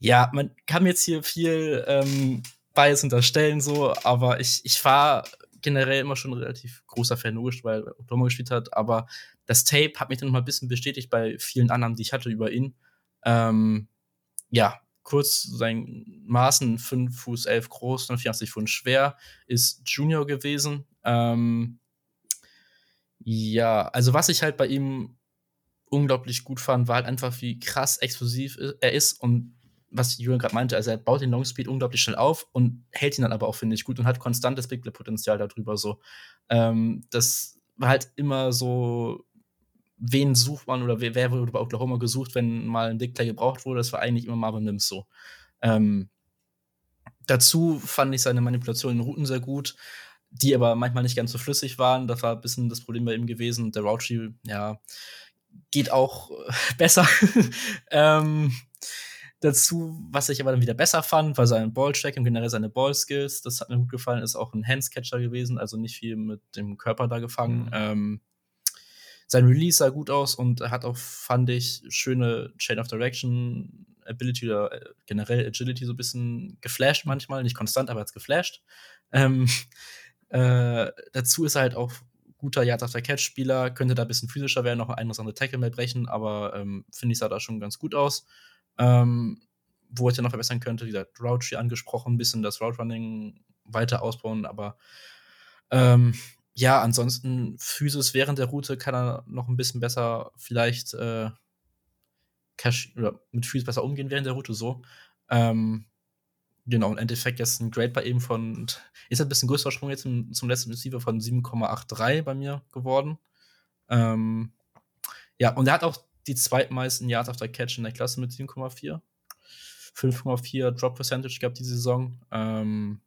ja, 0.00 0.30
man 0.32 0.50
kann 0.66 0.84
jetzt 0.84 1.04
hier 1.04 1.22
viel 1.22 1.84
ähm, 1.86 2.42
Bias 2.74 3.04
unterstellen, 3.04 3.60
so, 3.60 3.94
aber 4.02 4.40
ich, 4.40 4.62
ich 4.64 4.84
war 4.84 5.24
generell 5.62 6.00
immer 6.00 6.16
schon 6.16 6.32
relativ 6.32 6.82
großer 6.86 7.16
Fan, 7.16 7.34
logisch, 7.34 7.64
weil 7.64 7.82
Oklahoma 7.98 8.24
gespielt 8.26 8.50
hat, 8.50 8.74
aber 8.74 9.06
das 9.46 9.64
Tape 9.64 9.92
hat 9.96 10.08
mich 10.08 10.18
dann 10.18 10.28
noch 10.28 10.32
mal 10.32 10.38
ein 10.40 10.44
bisschen 10.44 10.68
bestätigt 10.68 11.10
bei 11.10 11.38
vielen 11.38 11.70
anderen, 11.70 11.96
die 11.96 12.02
ich 12.02 12.12
hatte 12.12 12.30
über 12.30 12.50
ihn. 12.52 12.74
Ähm, 13.24 13.88
ja, 14.50 14.80
kurz 15.02 15.42
sein 15.42 16.22
Maßen 16.26 16.78
5 16.78 17.18
Fuß 17.20 17.46
11 17.46 17.68
groß, 17.68 18.06
84 18.06 18.50
Pfund 18.50 18.70
schwer, 18.70 19.16
ist 19.46 19.82
Junior 19.86 20.26
gewesen. 20.26 20.86
Ähm, 21.04 21.80
Ja, 23.18 23.88
also 23.88 24.14
was 24.14 24.28
ich 24.28 24.42
halt 24.42 24.56
bei 24.56 24.66
ihm 24.66 25.16
unglaublich 25.86 26.44
gut 26.44 26.60
fand, 26.60 26.88
war 26.88 26.96
halt 26.96 27.06
einfach, 27.06 27.40
wie 27.42 27.58
krass 27.58 27.98
explosiv 27.98 28.58
er 28.80 28.92
ist 28.92 29.20
und 29.20 29.54
was 29.90 30.18
Julian 30.18 30.38
gerade 30.38 30.54
meinte, 30.54 30.76
also 30.76 30.90
er 30.90 30.96
baut 30.96 31.20
den 31.20 31.30
Longspeed 31.30 31.68
unglaublich 31.68 32.00
schnell 32.00 32.16
auf 32.16 32.46
und 32.52 32.84
hält 32.92 33.18
ihn 33.18 33.22
dann 33.22 33.32
aber 33.32 33.48
auch, 33.48 33.56
finde 33.56 33.74
ich, 33.74 33.84
gut 33.84 33.98
und 33.98 34.06
hat 34.06 34.18
konstantes 34.18 34.68
Big 34.68 34.82
Play-Potenzial 34.82 35.38
darüber 35.38 35.76
so. 35.76 36.00
Ähm, 36.48 37.02
das 37.10 37.58
war 37.76 37.88
halt 37.88 38.12
immer 38.16 38.52
so, 38.52 39.24
wen 39.96 40.34
sucht 40.34 40.66
man 40.66 40.82
oder 40.82 41.00
wer, 41.00 41.14
wer 41.14 41.30
wurde 41.30 41.52
bei 41.52 41.60
Oklahoma 41.60 41.96
gesucht, 41.96 42.34
wenn 42.34 42.66
mal 42.66 42.90
ein 42.90 42.98
Big 42.98 43.14
Play 43.14 43.26
gebraucht 43.26 43.64
wurde, 43.64 43.78
das 43.78 43.92
war 43.92 44.00
eigentlich 44.00 44.26
immer 44.26 44.36
Marvin 44.36 44.64
Mims 44.64 44.86
so. 44.86 45.06
Ähm, 45.60 46.08
dazu 47.26 47.78
fand 47.78 48.14
ich 48.14 48.22
seine 48.22 48.40
Manipulation 48.40 48.92
in 48.92 49.00
Routen 49.00 49.26
sehr 49.26 49.40
gut, 49.40 49.76
die 50.30 50.54
aber 50.54 50.74
manchmal 50.74 51.02
nicht 51.02 51.16
ganz 51.16 51.32
so 51.32 51.38
flüssig 51.38 51.78
waren. 51.78 52.06
Das 52.06 52.22
war 52.22 52.36
ein 52.36 52.40
bisschen 52.40 52.68
das 52.68 52.80
Problem 52.80 53.04
bei 53.04 53.14
ihm 53.14 53.26
gewesen. 53.26 53.72
Der 53.72 53.82
Route 53.82 54.34
ja, 54.44 54.80
geht 55.70 55.90
auch 55.90 56.30
besser. 56.78 57.08
ähm, 57.90 58.52
Dazu, 59.40 59.98
was 60.10 60.28
ich 60.28 60.40
aber 60.40 60.52
dann 60.52 60.60
wieder 60.60 60.74
besser 60.74 61.02
fand, 61.02 61.38
war 61.38 61.46
sein 61.46 61.72
Ballcheck 61.72 62.16
und 62.18 62.24
generell 62.24 62.50
seine 62.50 62.68
Ballskills. 62.68 63.40
Das 63.40 63.60
hat 63.60 63.70
mir 63.70 63.78
gut 63.78 63.90
gefallen. 63.90 64.22
Ist 64.22 64.36
auch 64.36 64.52
ein 64.52 64.66
Handscatcher 64.66 65.18
gewesen, 65.18 65.58
also 65.58 65.78
nicht 65.78 65.96
viel 65.96 66.16
mit 66.16 66.42
dem 66.56 66.76
Körper 66.76 67.08
da 67.08 67.20
gefangen. 67.20 67.64
Mhm. 67.64 67.70
Ähm, 67.72 68.20
sein 69.26 69.46
Release 69.46 69.78
sah 69.78 69.88
gut 69.88 70.10
aus 70.10 70.34
und 70.34 70.60
er 70.60 70.70
hat 70.70 70.84
auch, 70.84 70.96
fand 70.96 71.48
ich, 71.50 71.82
schöne 71.88 72.52
Chain 72.58 72.78
of 72.78 72.88
Direction 72.88 73.86
Ability 74.04 74.46
oder 74.46 74.72
äh, 74.72 74.90
generell 75.06 75.46
Agility 75.46 75.86
so 75.86 75.92
ein 75.92 75.96
bisschen 75.96 76.58
geflasht 76.60 77.06
manchmal. 77.06 77.42
Nicht 77.42 77.56
konstant, 77.56 77.88
aber 77.88 78.00
hat 78.00 78.12
geflasht. 78.12 78.62
Ähm, 79.12 79.48
äh, 80.28 80.90
dazu 81.12 81.44
ist 81.44 81.54
er 81.54 81.62
halt 81.62 81.76
auch 81.76 81.92
guter 82.36 82.62
Yard 82.62 82.82
after 82.82 83.02
Catch 83.02 83.20
Spieler, 83.20 83.70
könnte 83.70 83.94
da 83.94 84.02
ein 84.02 84.08
bisschen 84.08 84.28
physischer 84.28 84.64
werden, 84.64 84.78
noch 84.78 84.88
ein 84.88 84.98
anderes 84.98 85.20
andere 85.20 85.34
Tackle 85.34 85.58
mehr 85.58 85.70
brechen, 85.70 86.08
aber 86.08 86.54
ähm, 86.56 86.84
finde 86.90 87.12
ich 87.12 87.18
sah 87.18 87.28
da 87.28 87.38
schon 87.38 87.60
ganz 87.60 87.78
gut 87.78 87.94
aus. 87.94 88.26
Ähm, 88.78 89.42
wo 89.90 90.08
ich 90.08 90.16
ja 90.16 90.22
noch 90.22 90.30
verbessern 90.30 90.60
könnte, 90.60 90.86
wie 90.86 90.90
gesagt, 90.90 91.20
Route 91.20 91.46
hier 91.46 91.58
angesprochen, 91.58 92.14
ein 92.14 92.18
bisschen 92.18 92.42
das 92.42 92.60
Route 92.60 92.78
Running 92.78 93.40
weiter 93.64 94.02
ausbauen, 94.02 94.46
aber 94.46 94.76
ähm, 95.70 96.14
ja, 96.54 96.80
ansonsten 96.80 97.56
Physis 97.58 98.14
während 98.14 98.38
der 98.38 98.46
Route 98.46 98.76
kann 98.76 98.94
er 98.94 99.24
noch 99.26 99.48
ein 99.48 99.56
bisschen 99.56 99.80
besser 99.80 100.30
vielleicht 100.36 100.94
äh, 100.94 101.30
mit 103.32 103.46
Physis 103.46 103.64
besser 103.64 103.82
umgehen 103.84 104.10
während 104.10 104.26
der 104.26 104.34
Route 104.34 104.52
so. 104.52 104.82
Ähm, 105.30 105.86
genau, 106.66 106.92
im 106.92 106.98
Endeffekt 106.98 107.38
jetzt 107.38 107.60
ein 107.60 107.70
Grade 107.70 107.90
bei 107.90 108.04
ihm 108.04 108.20
von, 108.20 108.66
ist 109.08 109.20
ein 109.20 109.28
bisschen 109.28 109.48
größerer 109.48 109.72
Sprung 109.72 109.90
jetzt 109.90 110.02
zum, 110.02 110.32
zum 110.32 110.48
letzten 110.48 110.70
Receiver 110.70 111.00
von 111.00 111.20
7,83 111.20 112.22
bei 112.22 112.34
mir 112.34 112.62
geworden. 112.72 113.18
Ähm, 113.88 114.52
ja, 115.38 115.54
und 115.54 115.66
er 115.68 115.74
hat 115.74 115.84
auch 115.84 116.04
die 116.30 116.36
zweitmeisten 116.36 117.08
Yards 117.08 117.28
after 117.28 117.48
Catch 117.48 117.78
in 117.78 117.84
der 117.84 117.92
Klasse 117.92 118.20
mit 118.20 118.30
7,4. 118.30 119.00
5,4 119.96 120.70
Drop 120.70 120.94
Percentage 120.94 121.40
gab 121.40 121.54
die 121.54 121.64
Saison. 121.64 122.20
Ähm, 122.30 123.00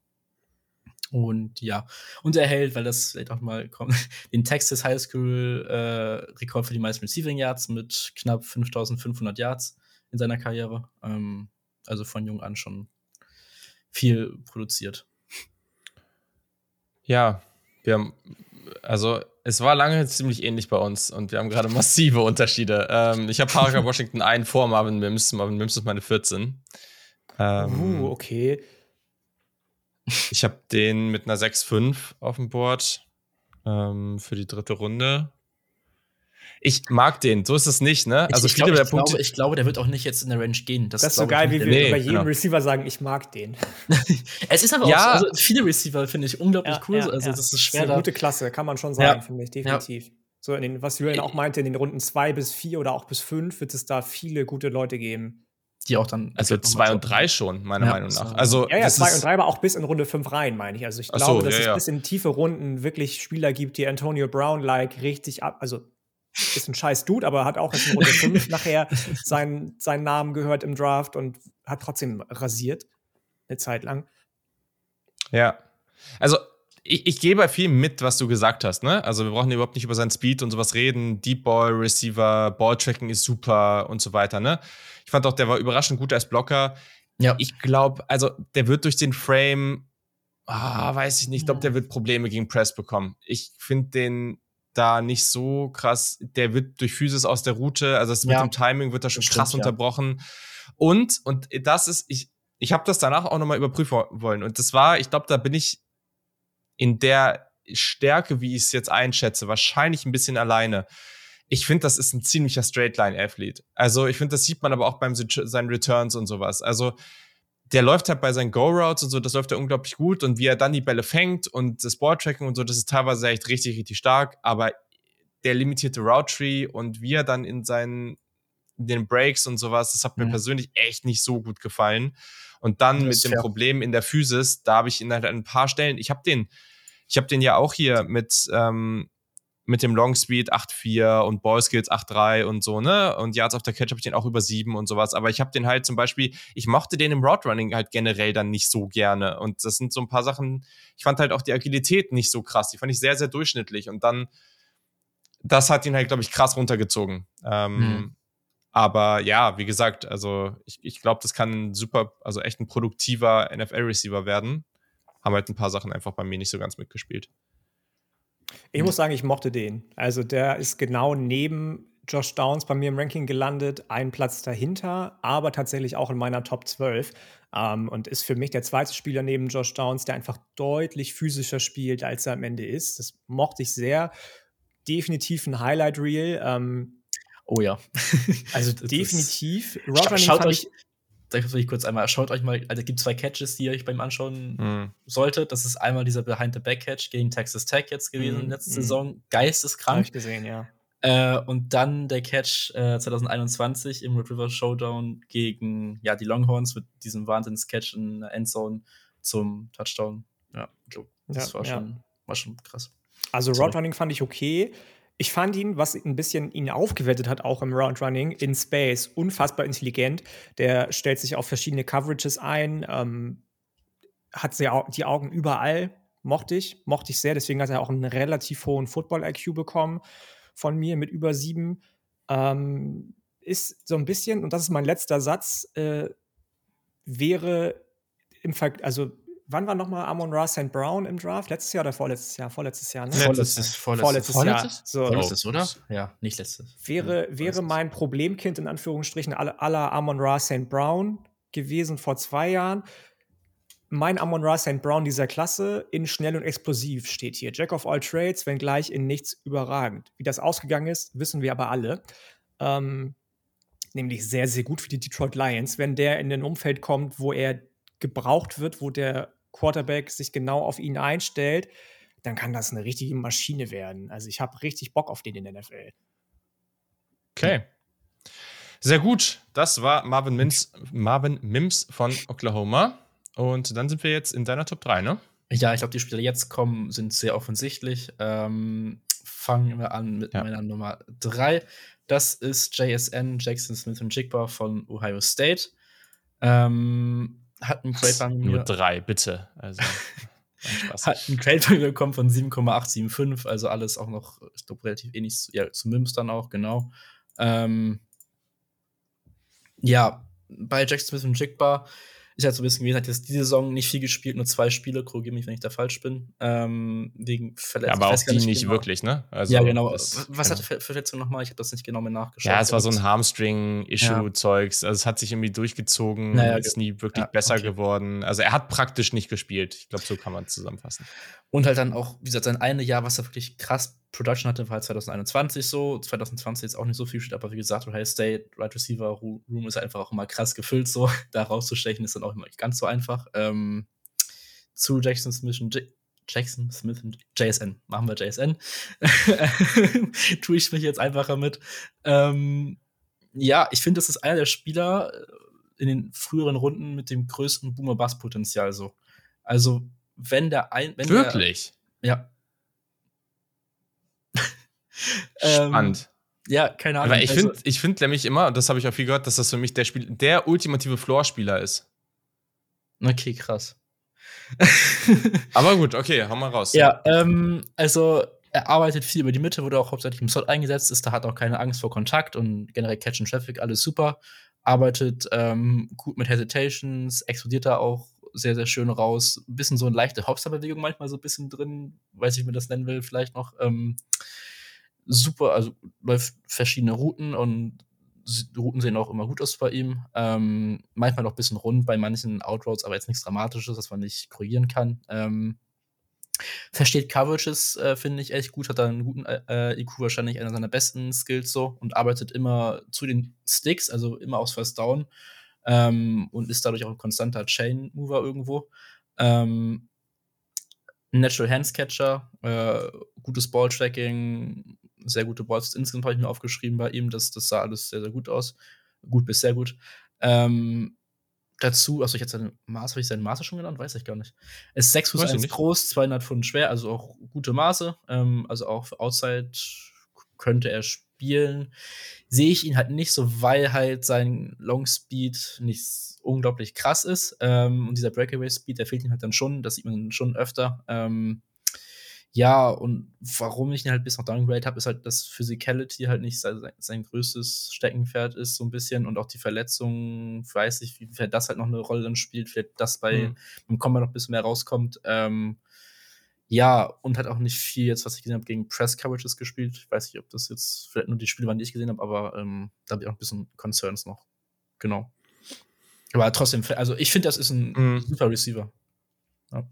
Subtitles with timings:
[1.09, 1.87] und ja,
[2.23, 3.95] und er hält, weil das vielleicht auch mal kommt,
[4.33, 9.77] den Texas High School äh, Rekord für die meisten Receiving Yards mit knapp 5500 Yards
[10.11, 10.89] in seiner Karriere.
[11.01, 11.47] Ähm,
[11.85, 12.89] also von jung an schon
[13.89, 15.07] viel produziert.
[17.05, 17.41] Ja,
[17.83, 18.13] wir haben,
[18.81, 22.87] also es war lange ziemlich ähnlich bei uns und wir haben gerade massive Unterschiede.
[22.89, 25.33] Ähm, ich habe Parker Washington einen vor Marvin Mims.
[25.33, 26.61] Marvin Mims ist meine 14.
[27.39, 28.63] Ähm, uh, okay.
[30.31, 33.05] Ich habe den mit einer 6-5 auf dem Board
[33.65, 35.31] ähm, für die dritte Runde
[36.65, 38.29] ich mag den, so ist es nicht, ne?
[38.31, 39.11] Also ich, viele glaub, der Punkte.
[39.11, 40.87] Glaube, ich glaube, der wird auch nicht jetzt in der Range gehen.
[40.87, 42.23] Das, das ist so geil, wie wir nee, bei jedem genau.
[42.23, 43.57] Receiver sagen, ich mag den.
[44.49, 45.15] es ist aber ja.
[45.15, 46.97] auch so, also viele Receiver finde ich unglaublich ja, cool.
[46.99, 47.81] Ja, also das ist schwer.
[47.81, 50.09] Das ist eine gute Klasse, kann man schon sagen, finde ich, definitiv.
[50.39, 53.05] So in den, was Julian auch meinte, in den Runden zwei bis vier oder auch
[53.05, 55.45] bis fünf wird es da viele gute Leute geben.
[55.89, 56.33] Die auch dann.
[56.37, 58.33] Also zwei und drei schon, meiner Meinung nach.
[58.35, 60.85] Also, ja, ja, zwei und drei, aber auch bis in Runde fünf rein, meine ich.
[60.85, 64.29] Also ich glaube, so, dass es bis in tiefe Runden wirklich Spieler gibt, die Antonio
[64.29, 65.81] Brown-like richtig ab, also
[66.33, 68.87] ist ein scheiß Dude, aber hat auch in Runde 5 nachher
[69.23, 72.85] seinen, seinen Namen gehört im Draft und hat trotzdem rasiert.
[73.47, 74.07] Eine Zeit lang.
[75.31, 75.59] Ja.
[76.19, 76.37] Also,
[76.83, 79.03] ich, ich gehe bei viel mit, was du gesagt hast, ne?
[79.03, 81.21] Also, wir brauchen überhaupt nicht über seinen Speed und sowas reden.
[81.21, 84.59] Deep Ball, Receiver, Balltracking ist super und so weiter, ne?
[85.05, 86.75] Ich fand auch, der war überraschend gut als Blocker.
[87.19, 87.35] Ja.
[87.37, 89.87] Ich glaube, also, der wird durch den Frame,
[90.45, 93.15] ah, weiß ich nicht, ich glaube, der wird Probleme gegen Press bekommen.
[93.25, 94.42] Ich finde den
[94.73, 96.17] da nicht so krass.
[96.19, 98.43] Der wird durch Physis aus der Route, also das ja.
[98.43, 100.17] mit dem Timing wird da schon krass stimmt, unterbrochen.
[100.17, 100.25] Ja.
[100.77, 104.43] Und, und das ist, ich, ich habe das danach auch nochmal überprüfen wollen.
[104.43, 105.81] Und das war, ich glaube, da bin ich
[106.77, 110.85] in der Stärke, wie ich es jetzt einschätze, wahrscheinlich ein bisschen alleine.
[111.49, 113.63] Ich finde, das ist ein ziemlicher Straightline-Athlet.
[113.75, 116.61] Also, ich finde, das sieht man aber auch beim seinen Returns und sowas.
[116.61, 116.93] Also,
[117.73, 120.45] der läuft halt bei seinen Go-Routes und so, das läuft ja unglaublich gut und wie
[120.45, 123.77] er dann die Bälle fängt und das Board-Tracking und so, das ist teilweise echt richtig,
[123.77, 124.71] richtig stark, aber
[125.43, 128.17] der limitierte Route-Tree und wie er dann in seinen
[128.77, 130.31] in den Breaks und sowas, das hat mir mhm.
[130.31, 132.15] persönlich echt nicht so gut gefallen.
[132.59, 133.41] Und dann mit dem fair.
[133.41, 136.21] Problem in der Physis, da habe ich ihn halt an ein paar Stellen, ich habe
[136.25, 136.49] den,
[137.07, 139.09] ich habe den ja auch hier mit, ähm,
[139.65, 143.15] mit dem Long Speed 8,4 und Ball Skills 8,3 und so, ne?
[143.15, 145.13] Und Yards auf der Catch habe ich den auch über 7 und sowas.
[145.13, 148.33] Aber ich habe den halt zum Beispiel, ich mochte den im Route Running halt generell
[148.33, 149.39] dann nicht so gerne.
[149.39, 150.65] Und das sind so ein paar Sachen,
[150.97, 152.71] ich fand halt auch die Agilität nicht so krass.
[152.71, 153.89] Die fand ich sehr, sehr durchschnittlich.
[153.89, 154.27] Und dann,
[155.43, 157.25] das hat ihn halt, glaube ich, krass runtergezogen.
[157.45, 158.15] Ähm, mhm.
[158.73, 162.67] Aber ja, wie gesagt, also ich, ich glaube, das kann ein super, also echt ein
[162.67, 164.65] produktiver NFL-Receiver werden.
[165.23, 167.29] Haben halt ein paar Sachen einfach bei mir nicht so ganz mitgespielt.
[168.71, 169.83] Ich muss sagen, ich mochte den.
[169.95, 175.17] Also der ist genau neben Josh Downs bei mir im Ranking gelandet, einen Platz dahinter,
[175.21, 177.11] aber tatsächlich auch in meiner Top 12.
[177.55, 181.59] Ähm, und ist für mich der zweite Spieler neben Josh Downs, der einfach deutlich physischer
[181.59, 182.99] spielt, als er am Ende ist.
[182.99, 184.11] Das mochte ich sehr.
[184.87, 186.41] Definitiv ein Highlight-Reel.
[186.43, 187.03] Ähm,
[187.45, 187.77] oh ja.
[188.53, 189.79] also definitiv.
[190.17, 190.67] Schaut euch,
[191.33, 193.85] will ich kurz einmal, schaut euch mal, also es gibt zwei Catches, die ihr euch
[193.85, 194.91] beim Anschauen mhm.
[195.05, 195.51] solltet.
[195.51, 198.49] Das ist einmal dieser Behind-the-Back-Catch gegen Texas Tech jetzt gewesen mhm.
[198.49, 198.75] letzte mhm.
[198.75, 199.23] Saison.
[199.29, 199.97] Geisteskrank.
[199.99, 200.67] Hab ich gesehen, ja.
[201.01, 206.75] Äh, und dann der Catch äh, 2021 im Red River Showdown gegen ja, die Longhorns
[206.75, 208.81] mit diesem Wahnsinns-Catch in der Endzone
[209.19, 210.23] zum Touchdown.
[210.53, 210.69] Ja,
[211.27, 211.73] das ja, war, ja.
[211.73, 212.93] Schon, war schon krass.
[213.31, 214.73] Also Route Running fand ich okay.
[215.17, 219.07] Ich fand ihn, was ein bisschen ihn aufgewertet hat, auch im Route Running in Space,
[219.07, 220.23] unfassbar intelligent.
[220.57, 223.43] Der stellt sich auf verschiedene Coverages ein, ähm,
[224.33, 225.91] hat sehr, die Augen überall.
[226.23, 227.35] Mochte ich, mochte ich sehr.
[227.35, 230.01] Deswegen hat er auch einen relativ hohen Football-IQ bekommen
[230.55, 231.81] von mir mit über sieben.
[232.29, 236.09] Ähm, ist so ein bisschen, und das ist mein letzter Satz, äh,
[237.05, 237.83] wäre
[238.41, 239.11] im Ver also
[239.53, 240.71] wann war nochmal Amon Ra St.
[240.71, 241.49] Brown im Draft?
[241.49, 242.49] Letztes Jahr oder vorletztes Jahr?
[242.49, 243.13] Vorletztes Jahr, ne?
[243.13, 244.81] Vorletztes, vorletztes, vorletztes, Jahr.
[244.83, 245.05] So.
[245.05, 245.67] Vorletztes, oder?
[245.89, 246.75] Ja, nicht letztes.
[246.83, 250.69] Wäre, wäre mein Problemkind in Anführungsstrichen aller Amon Ra St.
[250.69, 251.19] Brown
[251.51, 252.83] gewesen vor zwei Jahren.
[253.89, 254.81] Mein Amon Ra St.
[254.81, 257.51] Brown dieser Klasse in schnell und explosiv steht hier.
[257.53, 260.11] Jack of all trades, wenngleich in nichts überragend.
[260.17, 262.01] Wie das ausgegangen ist, wissen wir aber alle.
[262.59, 263.13] Ähm,
[263.93, 265.77] nämlich sehr, sehr gut für die Detroit Lions.
[265.77, 267.61] Wenn der in ein Umfeld kommt, wo er
[267.99, 271.69] gebraucht wird, wo der Quarterback sich genau auf ihn einstellt,
[272.23, 274.11] dann kann das eine richtige Maschine werden.
[274.11, 275.91] Also ich habe richtig Bock auf den in der NFL.
[277.37, 277.63] Okay.
[278.79, 279.41] Sehr gut.
[279.53, 282.99] Das war Marvin Mims, Marvin Mims von Oklahoma.
[283.35, 285.19] Und dann sind wir jetzt in deiner Top 3, ne?
[285.51, 288.11] Ja, ich glaube, die Spieler, die jetzt kommen, sind sehr offensichtlich.
[288.19, 290.43] Ähm, fangen wir an mit ja.
[290.43, 291.63] meiner Nummer 3.
[292.07, 295.69] Das ist JSN, Jackson Smith und Jigba von Ohio State.
[296.41, 297.93] Ähm, hat ein
[298.39, 298.51] mir.
[298.51, 299.49] Nur drei, bitte.
[299.55, 299.81] Also,
[301.05, 301.37] hat ein
[301.79, 305.89] mir bekommen von 7,875, also alles auch noch, ich glaube, relativ ähnlich zu, ja, zu
[305.89, 306.91] Mims dann auch, genau.
[307.37, 307.99] Ähm,
[309.77, 311.85] ja, bei Jack Smith und Jigba
[312.35, 314.69] ist halt so ein bisschen gewesen, hat jetzt diese Saison nicht viel gespielt, nur zwei
[314.69, 316.33] Spiele, korrigiere mich, wenn ich da falsch bin.
[316.39, 318.01] Ähm, wegen Verletzungen.
[318.01, 318.73] Ja, aber auch die nicht, nicht genau.
[318.73, 319.23] wirklich, ne?
[319.31, 319.91] Also, ja, genau.
[319.91, 320.61] Das, Was genau.
[320.61, 321.43] hatte Verletzung nochmal?
[321.43, 322.51] Ich habe das nicht genau mehr nachgeschaut.
[322.51, 324.81] Ja, es war so ein Hamstring-Issue-Zeugs.
[324.81, 324.89] Ja.
[324.89, 327.63] Also es hat sich irgendwie durchgezogen, naja, ist nie wirklich ja, besser okay.
[327.63, 328.23] geworden.
[328.23, 329.75] Also er hat praktisch nicht gespielt.
[329.75, 331.05] Ich glaube, so kann man es zusammenfassen.
[331.51, 334.69] Und halt dann auch, wie gesagt, sein eine Jahr, was er wirklich krass Production hatte,
[334.69, 335.99] war halt 2021 so.
[335.99, 339.67] 2020 ist auch nicht so viel steht, aber wie gesagt, Ohio State, Right Receiver Room
[339.67, 341.09] ist einfach auch immer krass gefüllt so.
[341.31, 343.27] Da rauszustechen ist dann auch immer nicht ganz so einfach.
[343.33, 343.87] Ähm,
[344.73, 345.83] zu Jackson Smith und J
[346.29, 347.81] Jackson Smith und JSN.
[347.87, 348.55] Machen wir JSN.
[350.41, 351.59] Tue ich mich jetzt einfacher mit.
[352.05, 352.77] Ähm,
[353.33, 357.27] ja, ich finde, das ist einer der Spieler äh, in den früheren Runden mit dem
[357.27, 358.95] größten Boomer-Bass-Potenzial so.
[359.43, 359.81] Also,
[360.15, 360.93] wenn der ein.
[360.95, 361.73] Wenn Wirklich?
[362.01, 362.32] Der, ja,
[365.37, 366.09] Spannend.
[366.09, 367.13] Ähm, ja, keine Ahnung.
[367.13, 369.27] Aber ich also, finde ich find nämlich immer, und das habe ich auch viel gehört,
[369.27, 371.89] dass das für mich der, Spiel, der ultimative Floor-Spieler ist.
[373.01, 373.75] Okay, krass.
[375.53, 376.73] Aber gut, okay, hau mal raus.
[376.73, 380.91] Ja, ähm, also er arbeitet viel über die Mitte, wurde auch hauptsächlich im Slot eingesetzt
[380.91, 384.19] ist, da hat auch keine Angst vor Kontakt und generell Catch and Traffic, alles super.
[384.61, 389.43] Arbeitet ähm, gut mit Hesitations, explodiert da auch sehr, sehr schön raus.
[389.47, 392.53] Ein bisschen so eine leichte Hopster-Bewegung manchmal so ein bisschen drin, weiß ich, wie man
[392.53, 393.53] das nennen will, vielleicht noch.
[393.59, 393.97] Ähm,
[395.05, 397.85] super, also läuft verschiedene Routen und
[398.57, 400.05] Routen sehen auch immer gut aus bei ihm.
[400.15, 403.99] Ähm, manchmal noch ein bisschen rund bei manchen Outroads, aber jetzt nichts Dramatisches, was man
[403.99, 405.01] nicht korrigieren kann.
[405.09, 405.57] Ähm,
[406.71, 410.49] versteht Coverages, äh, finde ich echt gut, hat da einen guten äh, IQ, wahrscheinlich einer
[410.49, 415.05] seiner besten Skills so und arbeitet immer zu den Sticks, also immer aufs First Down
[415.65, 418.69] ähm, und ist dadurch auch ein konstanter Chain-Mover irgendwo.
[419.17, 419.89] Ähm,
[421.11, 422.89] Natural Hands Catcher, äh,
[423.21, 425.75] gutes Ball-Tracking, sehr gute Balls.
[425.75, 428.55] Insgesamt habe ich mir aufgeschrieben bei ihm, das, das sah alles sehr, sehr gut aus.
[429.09, 429.75] Gut bis sehr gut.
[430.21, 430.97] Ähm,
[431.59, 433.79] dazu, also ich hatte seine Maße, habe ich seine Maße schon genannt?
[433.79, 434.33] Weiß ich gar nicht.
[434.73, 437.95] Es ist 6 Fuß 1 groß, 200 Pfund schwer, also auch gute Maße.
[438.07, 439.51] Ähm, also auch für Outside
[440.37, 441.73] könnte er spielen.
[442.27, 445.87] Sehe ich ihn halt nicht so, weil halt sein Long Speed nicht
[446.21, 447.37] unglaublich krass ist.
[447.39, 449.63] Ähm, und dieser Breakaway Speed, der fehlt ihm halt dann schon.
[449.63, 450.83] Das sieht man schon öfter.
[450.87, 451.41] Ähm,
[452.35, 456.23] ja, und warum ich ihn halt bis noch downgrade habe, ist halt, dass Physicality halt
[456.23, 459.05] nicht sein, sein, größtes Steckenpferd ist, so ein bisschen.
[459.05, 462.71] Und auch die Verletzungen, weiß ich, wie das halt noch eine Rolle dann spielt, vielleicht
[462.77, 463.37] das bei mhm.
[463.67, 464.99] beim Combat noch ein bisschen mehr rauskommt.
[465.03, 465.57] Ähm,
[466.47, 469.75] ja, und hat auch nicht viel jetzt, was ich gesehen habe, gegen Press Coverages gespielt.
[469.77, 472.01] Ich weiß nicht, ob das jetzt vielleicht nur die Spiele waren, die ich gesehen habe,
[472.01, 474.25] aber ähm, da habe ich auch ein bisschen Concerns noch.
[474.79, 475.11] Genau.
[476.13, 477.99] Aber trotzdem, also ich finde, das ist ein mhm.
[478.01, 478.71] super Receiver.
[479.51, 479.69] Ja.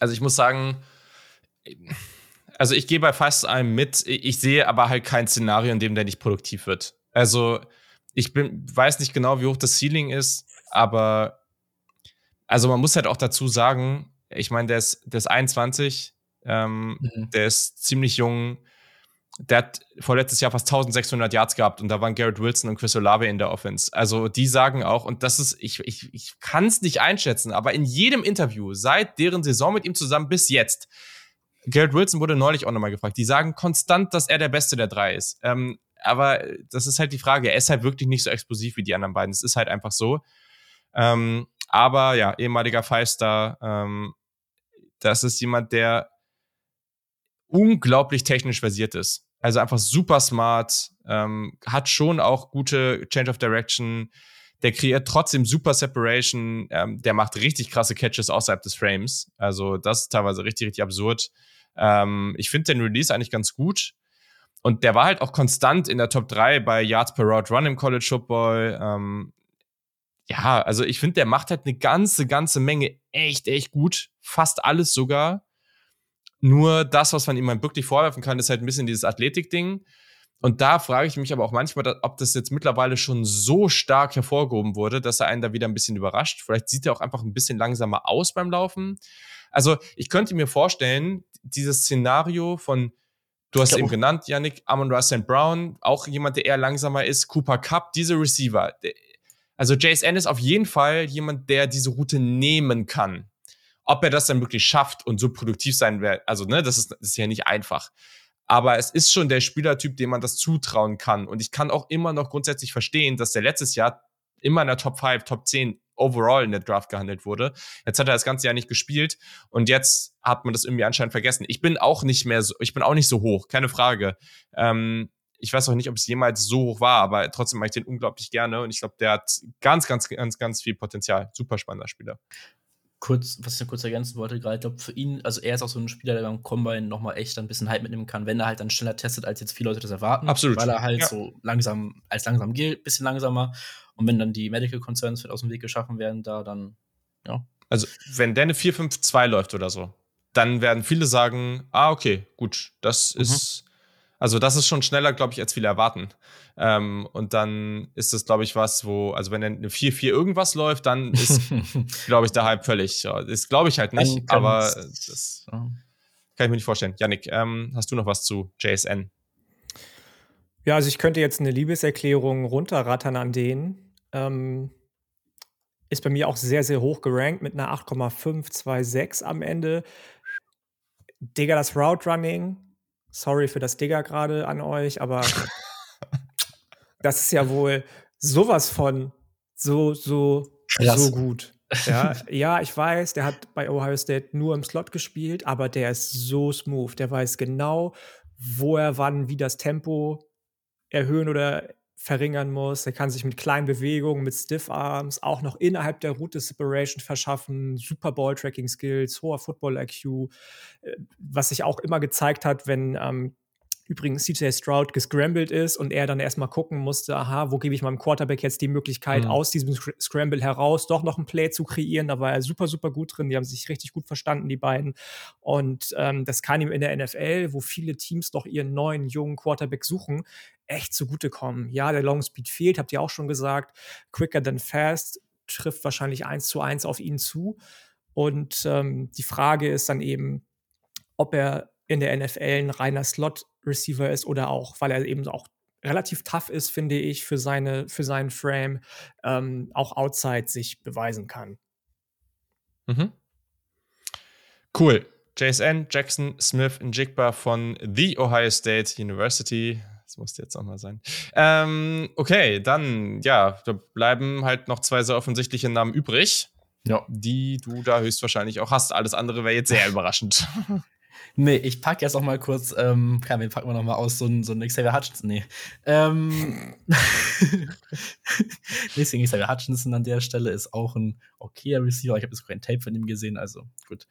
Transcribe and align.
Also 0.00 0.14
ich 0.14 0.22
muss 0.22 0.36
sagen, 0.36 0.78
also 2.58 2.74
ich 2.74 2.86
gehe 2.86 3.00
bei 3.00 3.12
fast 3.12 3.46
einem 3.46 3.74
mit. 3.74 4.04
Ich 4.06 4.40
sehe 4.40 4.66
aber 4.66 4.88
halt 4.88 5.04
kein 5.04 5.28
Szenario, 5.28 5.72
in 5.72 5.78
dem 5.78 5.94
der 5.94 6.04
nicht 6.04 6.18
produktiv 6.18 6.66
wird. 6.66 6.94
Also 7.12 7.60
ich 8.14 8.32
bin, 8.32 8.66
weiß 8.74 8.98
nicht 8.98 9.14
genau, 9.14 9.40
wie 9.40 9.46
hoch 9.46 9.56
das 9.56 9.78
Ceiling 9.78 10.10
ist. 10.10 10.46
Aber 10.70 11.38
also 12.48 12.68
man 12.68 12.80
muss 12.80 12.96
halt 12.96 13.06
auch 13.06 13.16
dazu 13.16 13.46
sagen, 13.46 14.12
ich 14.30 14.50
meine, 14.50 14.68
der 14.68 14.78
ist, 14.78 15.02
der 15.04 15.18
ist 15.18 15.30
21, 15.30 16.14
ähm, 16.44 16.98
mhm. 17.00 17.30
der 17.30 17.46
ist 17.46 17.82
ziemlich 17.84 18.16
jung. 18.16 18.58
Der 19.38 19.58
hat 19.58 19.80
vorletztes 20.00 20.40
Jahr 20.40 20.50
fast 20.50 20.66
1600 20.66 21.32
Yards 21.32 21.54
gehabt 21.54 21.80
und 21.80 21.88
da 21.88 22.00
waren 22.00 22.16
Garrett 22.16 22.40
Wilson 22.40 22.70
und 22.70 22.76
Chris 22.76 22.96
Olave 22.96 23.26
in 23.26 23.38
der 23.38 23.52
Offense. 23.52 23.92
Also 23.92 24.26
die 24.26 24.48
sagen 24.48 24.82
auch, 24.82 25.04
und 25.04 25.22
das 25.22 25.38
ist, 25.38 25.56
ich, 25.60 25.78
ich, 25.80 26.12
ich 26.12 26.40
kann 26.40 26.66
es 26.66 26.82
nicht 26.82 27.00
einschätzen, 27.00 27.52
aber 27.52 27.72
in 27.72 27.84
jedem 27.84 28.24
Interview, 28.24 28.74
seit 28.74 29.18
deren 29.20 29.44
Saison 29.44 29.74
mit 29.74 29.84
ihm 29.84 29.94
zusammen 29.94 30.28
bis 30.28 30.48
jetzt, 30.48 30.88
Garrett 31.66 31.92
Wilson 31.92 32.20
wurde 32.20 32.36
neulich 32.36 32.66
auch 32.66 32.72
nochmal 32.72 32.90
gefragt, 32.90 33.16
die 33.16 33.24
sagen 33.24 33.54
konstant, 33.54 34.14
dass 34.14 34.28
er 34.28 34.38
der 34.38 34.48
Beste 34.48 34.76
der 34.76 34.86
drei 34.86 35.14
ist. 35.14 35.38
Ähm, 35.42 35.78
aber 36.02 36.44
das 36.70 36.86
ist 36.86 36.98
halt 36.98 37.12
die 37.12 37.18
Frage, 37.18 37.50
er 37.50 37.56
ist 37.56 37.70
halt 37.70 37.82
wirklich 37.82 38.08
nicht 38.08 38.22
so 38.22 38.30
explosiv 38.30 38.76
wie 38.76 38.82
die 38.82 38.94
anderen 38.94 39.14
beiden. 39.14 39.32
Es 39.32 39.42
ist 39.42 39.56
halt 39.56 39.68
einfach 39.68 39.92
so. 39.92 40.20
Ähm, 40.94 41.46
aber 41.68 42.14
ja, 42.14 42.34
ehemaliger 42.38 42.82
Five-Star, 42.82 43.58
ähm, 43.60 44.14
das 45.00 45.24
ist 45.24 45.40
jemand, 45.40 45.72
der 45.72 46.10
unglaublich 47.48 48.24
technisch 48.24 48.60
versiert 48.60 48.94
ist. 48.94 49.26
Also 49.40 49.60
einfach 49.60 49.78
super 49.78 50.20
smart, 50.20 50.90
ähm, 51.06 51.58
hat 51.66 51.88
schon 51.88 52.20
auch 52.20 52.50
gute 52.50 53.06
Change 53.08 53.30
of 53.30 53.38
Direction, 53.38 54.10
der 54.62 54.72
kreiert 54.72 55.06
trotzdem 55.06 55.44
super 55.46 55.74
Separation, 55.74 56.66
ähm, 56.70 57.00
der 57.00 57.14
macht 57.14 57.36
richtig 57.36 57.70
krasse 57.70 57.94
Catches 57.94 58.30
außerhalb 58.30 58.60
des 58.62 58.74
Frames. 58.74 59.30
Also 59.36 59.76
das 59.76 60.02
ist 60.02 60.08
teilweise 60.08 60.44
richtig, 60.44 60.66
richtig 60.66 60.82
absurd. 60.82 61.30
Ähm, 61.76 62.34
ich 62.38 62.50
finde 62.50 62.72
den 62.72 62.82
Release 62.82 63.14
eigentlich 63.14 63.30
ganz 63.30 63.54
gut. 63.54 63.92
Und 64.62 64.82
der 64.82 64.94
war 64.94 65.04
halt 65.04 65.20
auch 65.20 65.32
konstant 65.32 65.88
in 65.88 65.98
der 65.98 66.08
Top 66.08 66.28
3 66.28 66.60
bei 66.60 66.82
Yards 66.82 67.14
per 67.14 67.24
Route 67.24 67.54
Run 67.54 67.66
im 67.66 67.76
College 67.76 68.04
Football. 68.06 68.78
Ähm, 68.82 69.32
ja, 70.28 70.60
also 70.60 70.84
ich 70.84 70.98
finde, 70.98 71.14
der 71.14 71.26
macht 71.26 71.50
halt 71.50 71.62
eine 71.64 71.76
ganze, 71.76 72.26
ganze 72.26 72.58
Menge 72.58 72.98
echt, 73.12 73.46
echt 73.46 73.70
gut. 73.70 74.10
Fast 74.20 74.64
alles 74.64 74.92
sogar. 74.92 75.44
Nur 76.40 76.84
das, 76.84 77.12
was 77.12 77.26
man 77.26 77.36
ihm 77.36 77.48
halt 77.48 77.62
wirklich 77.62 77.86
vorwerfen 77.86 78.22
kann, 78.22 78.38
ist 78.38 78.50
halt 78.50 78.60
ein 78.60 78.66
bisschen 78.66 78.86
dieses 78.86 79.04
Athletik-Ding. 79.04 79.84
Und 80.40 80.60
da 80.60 80.78
frage 80.78 81.08
ich 81.08 81.16
mich 81.16 81.32
aber 81.32 81.44
auch 81.44 81.50
manchmal, 81.50 81.98
ob 82.02 82.16
das 82.16 82.34
jetzt 82.34 82.52
mittlerweile 82.52 82.96
schon 82.96 83.24
so 83.24 83.68
stark 83.68 84.14
hervorgehoben 84.14 84.76
wurde, 84.76 85.00
dass 85.00 85.18
er 85.18 85.26
einen 85.26 85.42
da 85.42 85.52
wieder 85.52 85.66
ein 85.66 85.74
bisschen 85.74 85.96
überrascht. 85.96 86.42
Vielleicht 86.44 86.68
sieht 86.68 86.86
er 86.86 86.92
auch 86.92 87.00
einfach 87.00 87.22
ein 87.22 87.34
bisschen 87.34 87.58
langsamer 87.58 88.08
aus 88.08 88.32
beim 88.32 88.50
Laufen. 88.50 88.98
Also 89.50 89.78
ich 89.96 90.08
könnte 90.08 90.34
mir 90.36 90.46
vorstellen, 90.46 91.24
dieses 91.42 91.82
Szenario 91.82 92.56
von, 92.56 92.92
du 93.50 93.60
hast 93.60 93.76
eben 93.76 93.88
genannt, 93.88 94.28
Yannick, 94.28 94.62
Amon 94.66 94.92
Russell 94.92 95.22
Brown, 95.22 95.76
auch 95.80 96.06
jemand, 96.06 96.36
der 96.36 96.46
eher 96.46 96.56
langsamer 96.56 97.04
ist, 97.04 97.26
Cooper 97.26 97.58
Cup, 97.58 97.92
diese 97.92 98.14
Receiver. 98.14 98.74
Also 99.56 99.74
JSN 99.74 100.14
ist 100.14 100.26
auf 100.26 100.38
jeden 100.38 100.66
Fall 100.66 101.04
jemand, 101.04 101.50
der 101.50 101.66
diese 101.66 101.90
Route 101.90 102.20
nehmen 102.20 102.86
kann. 102.86 103.28
Ob 103.84 104.04
er 104.04 104.10
das 104.10 104.26
dann 104.26 104.40
wirklich 104.40 104.64
schafft 104.64 105.04
und 105.06 105.18
so 105.18 105.32
produktiv 105.32 105.76
sein 105.76 106.00
wird, 106.00 106.20
also 106.26 106.44
ne, 106.44 106.62
das 106.62 106.78
ist, 106.78 106.92
das 106.92 107.00
ist 107.00 107.16
ja 107.16 107.26
nicht 107.26 107.46
einfach. 107.46 107.90
Aber 108.48 108.78
es 108.78 108.90
ist 108.90 109.12
schon 109.12 109.28
der 109.28 109.40
Spielertyp, 109.40 109.96
dem 109.96 110.10
man 110.10 110.22
das 110.22 110.36
zutrauen 110.36 110.96
kann. 110.96 111.28
Und 111.28 111.40
ich 111.40 111.50
kann 111.50 111.70
auch 111.70 111.88
immer 111.90 112.12
noch 112.14 112.30
grundsätzlich 112.30 112.72
verstehen, 112.72 113.18
dass 113.18 113.32
der 113.32 113.42
letztes 113.42 113.74
Jahr 113.74 114.02
immer 114.40 114.62
in 114.62 114.68
der 114.68 114.78
Top 114.78 114.98
5, 114.98 115.24
Top 115.24 115.46
10 115.46 115.80
overall 115.96 116.44
in 116.44 116.52
der 116.52 116.60
Draft 116.60 116.88
gehandelt 116.90 117.26
wurde. 117.26 117.52
Jetzt 117.84 117.98
hat 117.98 118.08
er 118.08 118.14
das 118.14 118.24
ganze 118.24 118.46
Jahr 118.46 118.54
nicht 118.54 118.68
gespielt 118.68 119.18
und 119.50 119.68
jetzt 119.68 120.14
hat 120.22 120.44
man 120.44 120.52
das 120.52 120.64
irgendwie 120.64 120.84
anscheinend 120.84 121.12
vergessen. 121.12 121.44
Ich 121.48 121.60
bin 121.60 121.76
auch 121.76 122.04
nicht 122.04 122.24
mehr 122.24 122.40
so, 122.42 122.54
ich 122.60 122.72
bin 122.72 122.82
auch 122.82 122.94
nicht 122.94 123.08
so 123.08 123.20
hoch, 123.20 123.48
keine 123.48 123.68
Frage. 123.68 124.16
Ähm, 124.56 125.10
ich 125.40 125.52
weiß 125.52 125.68
auch 125.68 125.74
nicht, 125.74 125.88
ob 125.88 125.96
es 125.96 126.06
jemals 126.06 126.46
so 126.46 126.58
hoch 126.60 126.80
war, 126.80 127.02
aber 127.02 127.30
trotzdem 127.30 127.60
mache 127.60 127.66
ich 127.66 127.72
den 127.72 127.84
unglaublich 127.84 128.30
gerne 128.30 128.60
und 128.62 128.70
ich 128.70 128.80
glaube, 128.80 128.94
der 128.98 129.12
hat 129.12 129.30
ganz, 129.60 129.86
ganz, 129.86 130.08
ganz, 130.08 130.38
ganz 130.38 130.62
viel 130.62 130.74
Potenzial. 130.74 131.30
Super 131.32 131.58
spannender 131.58 131.88
Spieler 131.88 132.18
kurz, 133.00 133.38
was 133.42 133.54
ich 133.54 133.60
noch 133.60 133.68
kurz 133.68 133.84
ergänzen 133.84 134.16
wollte, 134.16 134.40
gerade, 134.40 134.56
ich 134.56 134.60
glaube, 134.60 134.78
für 134.78 134.92
ihn, 134.92 135.20
also 135.24 135.40
er 135.40 135.54
ist 135.54 135.62
auch 135.62 135.68
so 135.68 135.78
ein 135.78 135.88
Spieler, 135.88 136.14
der 136.14 136.22
beim 136.22 136.42
Combine 136.42 136.82
nochmal 136.82 137.16
echt 137.16 137.38
ein 137.38 137.46
bisschen 137.46 137.68
Hype 137.68 137.82
mitnehmen 137.82 138.06
kann, 138.06 138.26
wenn 138.26 138.40
er 138.40 138.46
halt 138.46 138.60
dann 138.60 138.70
schneller 138.70 138.96
testet, 138.96 139.24
als 139.24 139.40
jetzt 139.40 139.52
viele 139.52 139.70
Leute 139.70 139.80
das 139.80 139.90
erwarten. 139.90 140.28
Absolut. 140.28 140.56
Weil 140.58 140.68
er 140.68 140.82
halt 140.82 141.00
ja. 141.00 141.06
so 141.06 141.34
langsam, 141.42 142.02
als 142.08 142.24
langsam 142.24 142.54
gilt, 142.54 142.84
bisschen 142.84 143.04
langsamer. 143.04 143.52
Und 143.94 144.06
wenn 144.06 144.18
dann 144.18 144.32
die 144.32 144.50
Medical 144.50 144.80
Concerns 144.80 145.24
aus 145.26 145.40
dem 145.40 145.50
Weg 145.50 145.60
geschaffen 145.60 145.98
werden, 145.98 146.22
da 146.22 146.42
dann, 146.42 146.76
ja. 147.26 147.44
Also, 147.68 147.86
wenn 148.14 148.34
der 148.34 148.42
eine 148.42 148.54
4-5-2 148.54 149.26
läuft 149.26 149.54
oder 149.54 149.70
so, 149.70 149.92
dann 150.32 150.60
werden 150.60 150.82
viele 150.82 151.06
sagen, 151.06 151.68
ah, 151.70 151.90
okay, 151.90 152.26
gut, 152.36 152.72
das 152.80 153.14
mhm. 153.14 153.22
ist 153.22 153.64
also 154.18 154.38
das 154.38 154.56
ist 154.56 154.66
schon 154.66 154.82
schneller, 154.82 155.12
glaube 155.12 155.32
ich, 155.32 155.40
als 155.40 155.52
viele 155.52 155.68
erwarten. 155.68 156.08
Ähm, 156.56 157.08
und 157.12 157.34
dann 157.34 157.88
ist 157.94 158.12
das, 158.12 158.24
glaube 158.24 158.42
ich, 158.42 158.56
was, 158.56 158.84
wo, 158.84 159.12
also 159.12 159.30
wenn 159.30 159.44
eine 159.44 159.68
4-4 159.68 160.08
irgendwas 160.08 160.54
läuft, 160.54 160.86
dann 160.86 161.12
ist, 161.12 161.40
glaube 162.06 162.26
ich, 162.26 162.32
der 162.32 162.44
Hype 162.44 162.64
völlig. 162.64 163.04
Ja, 163.04 163.22
das 163.22 163.48
glaube 163.48 163.68
ich 163.68 163.78
halt 163.78 163.92
nicht, 163.92 164.28
aber 164.30 164.60
das 164.60 165.46
kann 165.46 166.44
ich 166.44 166.50
mir 166.50 166.56
nicht 166.56 166.64
vorstellen. 166.64 166.94
Yannick, 166.98 167.28
ähm, 167.30 167.72
hast 167.74 167.90
du 167.92 167.96
noch 167.96 168.06
was 168.06 168.24
zu 168.24 168.52
JSN? 168.58 169.10
Ja, 170.64 170.74
also 170.74 170.88
ich 170.88 170.98
könnte 170.98 171.20
jetzt 171.20 171.40
eine 171.40 171.50
Liebeserklärung 171.50 172.44
runterrattern 172.44 173.16
an 173.16 173.32
den. 173.32 173.94
Ähm, 174.12 174.70
ist 175.90 176.02
bei 176.02 176.10
mir 176.10 176.28
auch 176.28 176.36
sehr, 176.36 176.62
sehr 176.62 176.80
hoch 176.80 177.00
gerankt 177.00 177.42
mit 177.42 177.54
einer 177.54 177.70
8,526 177.70 179.26
am 179.26 179.42
Ende. 179.42 179.82
Digga, 181.20 181.54
das 181.54 181.74
Route 181.74 182.10
Running 182.10 182.67
Sorry 183.10 183.48
für 183.48 183.58
das 183.58 183.76
Digger 183.76 184.02
gerade 184.02 184.46
an 184.46 184.60
euch, 184.60 185.00
aber 185.00 185.22
das 187.02 187.20
ist 187.20 187.32
ja 187.32 187.48
wohl 187.48 187.84
sowas 188.18 188.70
von 188.70 189.12
so, 189.54 189.94
so, 189.94 190.46
Krass. 190.76 191.00
so 191.00 191.10
gut. 191.10 191.54
Ja, 191.84 192.14
ja, 192.30 192.60
ich 192.60 192.74
weiß, 192.74 193.12
der 193.12 193.24
hat 193.24 193.52
bei 193.54 193.68
Ohio 193.68 193.96
State 193.96 194.36
nur 194.36 194.54
im 194.54 194.62
Slot 194.62 194.92
gespielt, 194.92 195.46
aber 195.46 195.68
der 195.68 195.90
ist 195.90 196.12
so 196.12 196.50
smooth. 196.52 196.98
Der 196.98 197.10
weiß 197.10 197.36
genau, 197.36 197.94
wo 198.38 198.76
er 198.76 198.96
wann 198.96 199.28
wie 199.28 199.36
das 199.36 199.56
Tempo 199.56 200.24
erhöhen 200.90 201.28
oder 201.28 201.68
verringern 202.00 202.52
muss. 202.52 202.86
Er 202.86 202.92
kann 202.92 203.10
sich 203.10 203.24
mit 203.24 203.36
kleinen 203.36 203.66
Bewegungen, 203.66 204.22
mit 204.22 204.32
Stiff 204.32 204.70
Arms 204.70 205.20
auch 205.20 205.42
noch 205.42 205.56
innerhalb 205.56 206.00
der 206.00 206.12
Route 206.12 206.38
Separation 206.38 207.02
verschaffen. 207.02 207.76
Super 207.76 208.12
Ball 208.12 208.36
Tracking 208.36 208.68
Skills, 208.68 209.20
hoher 209.20 209.40
Football 209.40 209.76
IQ, 209.76 210.30
äh, 210.82 210.92
was 211.18 211.48
sich 211.48 211.64
auch 211.64 211.80
immer 211.80 211.98
gezeigt 211.98 212.44
hat, 212.44 212.68
wenn 212.68 212.96
ähm, 213.00 213.34
übrigens 213.88 214.24
CJ 214.24 214.52
Stroud 214.52 214.92
gescrambled 214.92 215.50
ist 215.50 215.76
und 215.76 215.92
er 215.92 216.06
dann 216.06 216.20
erstmal 216.20 216.48
gucken 216.48 216.78
musste, 216.78 217.16
aha, 217.16 217.50
wo 217.50 217.58
gebe 217.58 217.74
ich 217.74 217.82
meinem 217.82 217.98
Quarterback 217.98 218.42
jetzt 218.42 218.60
die 218.60 218.68
Möglichkeit, 218.68 219.24
mhm. 219.24 219.30
aus 219.30 219.50
diesem 219.50 219.74
Scramble 219.98 220.40
heraus 220.40 220.86
doch 220.86 221.02
noch 221.02 221.18
ein 221.18 221.26
Play 221.26 221.50
zu 221.50 221.64
kreieren. 221.64 222.06
Da 222.06 222.20
war 222.20 222.32
er 222.32 222.42
super, 222.42 222.68
super 222.68 222.92
gut 222.92 223.16
drin. 223.16 223.30
Die 223.30 223.36
haben 223.36 223.44
sich 223.44 223.68
richtig 223.68 223.92
gut 223.92 224.06
verstanden, 224.06 224.48
die 224.48 224.58
beiden. 224.58 224.94
Und 225.40 225.94
ähm, 225.96 226.24
das 226.24 226.42
kann 226.42 226.60
ihm 226.60 226.70
in 226.70 226.82
der 226.82 226.94
NFL, 226.96 227.52
wo 227.52 227.60
viele 227.60 227.96
Teams 227.96 228.30
doch 228.30 228.46
ihren 228.46 228.72
neuen, 228.72 229.08
jungen 229.08 229.36
Quarterback 229.36 229.84
suchen, 229.84 230.22
echt 230.68 230.94
zugutekommen. 230.94 231.70
Ja, 231.70 231.92
der 231.92 232.02
Long 232.02 232.22
Speed 232.22 232.48
fehlt, 232.48 232.78
habt 232.78 232.92
ihr 232.92 233.00
auch 233.00 233.10
schon 233.10 233.28
gesagt. 233.28 233.76
Quicker 234.12 234.42
than 234.42 234.58
fast 234.58 235.20
trifft 235.46 235.82
wahrscheinlich 235.82 236.26
eins 236.26 236.46
zu 236.46 236.60
eins 236.60 236.84
auf 236.84 237.00
ihn 237.00 237.18
zu. 237.18 237.58
Und 238.14 238.64
ähm, 238.66 239.10
die 239.12 239.22
Frage 239.22 239.70
ist 239.70 239.88
dann 239.88 240.00
eben, 240.00 240.46
ob 241.16 241.34
er 241.34 241.70
in 241.86 242.00
der 242.00 242.16
NFL 242.16 242.42
ein 242.42 242.70
reiner 242.70 243.02
Slot-Receiver 243.02 244.10
ist 244.10 244.26
oder 244.26 244.50
auch, 244.50 244.76
weil 244.80 244.90
er 244.90 245.04
eben 245.04 245.26
auch 245.26 245.46
relativ 245.84 246.22
tough 246.22 246.50
ist, 246.50 246.70
finde 246.70 246.98
ich, 246.98 247.24
für, 247.24 247.38
seine, 247.38 247.88
für 247.88 248.04
seinen 248.04 248.30
Frame, 248.30 248.80
ähm, 249.24 249.70
auch 249.74 249.96
outside 249.96 250.48
sich 250.48 250.82
beweisen 250.82 251.26
kann. 251.26 251.58
Mhm. 252.86 253.12
Cool. 254.78 255.06
JSN, 255.38 255.86
Jackson 255.88 256.34
Smith 256.40 256.80
Njigba 256.80 257.30
von 257.32 257.78
The 257.80 258.18
Ohio 258.18 258.50
State 258.50 259.00
University. 259.00 259.80
Das 260.08 260.16
musste 260.16 260.40
jetzt 260.40 260.56
auch 260.56 260.62
mal 260.62 260.78
sein. 260.78 261.02
Ähm, 261.34 262.08
okay, 262.16 262.60
dann, 262.60 263.20
ja, 263.20 263.58
da 263.66 263.72
bleiben 263.72 264.42
halt 264.42 264.66
noch 264.66 264.78
zwei 264.78 265.02
sehr 265.02 265.18
offensichtliche 265.18 265.68
Namen 265.68 265.92
übrig. 265.92 266.48
Ja. 266.86 267.04
Die 267.08 267.58
du 267.58 267.82
da 267.82 268.00
höchstwahrscheinlich 268.00 268.60
auch 268.60 268.70
hast. 268.70 268.94
Alles 268.94 269.12
andere 269.12 269.44
wäre 269.44 269.54
jetzt 269.54 269.68
sehr 269.68 269.86
überraschend. 269.88 270.48
Nee, 271.36 271.56
ich 271.56 271.82
packe 271.82 272.06
jetzt 272.06 272.14
auch 272.14 272.22
mal 272.22 272.38
kurz, 272.38 272.74
ähm, 272.78 273.20
kann, 273.20 273.40
wen 273.40 273.50
packen 273.50 273.68
wir 273.68 273.74
noch 273.74 273.82
mal 273.82 273.96
aus, 273.96 274.16
so 274.16 274.24
ein, 274.24 274.44
so 274.44 274.54
ein 274.54 274.66
Xavier 274.66 274.94
Hutchinson, 274.94 275.28
nee. 275.28 275.44
Ähm, 275.84 276.74
Deswegen 278.96 279.24
Xavier 279.24 279.48
Hutchinson 279.48 279.92
an 279.92 280.04
der 280.04 280.22
Stelle 280.22 280.50
ist 280.50 280.72
auch 280.72 280.96
ein 280.96 281.20
okayer 281.38 281.84
Receiver. 281.84 282.16
Ich 282.16 282.22
habe 282.22 282.32
jetzt 282.32 282.48
kein 282.48 282.62
Tape 282.62 282.80
von 282.80 282.94
ihm 282.94 283.06
gesehen, 283.06 283.36
also 283.36 283.64
gut. 283.86 284.06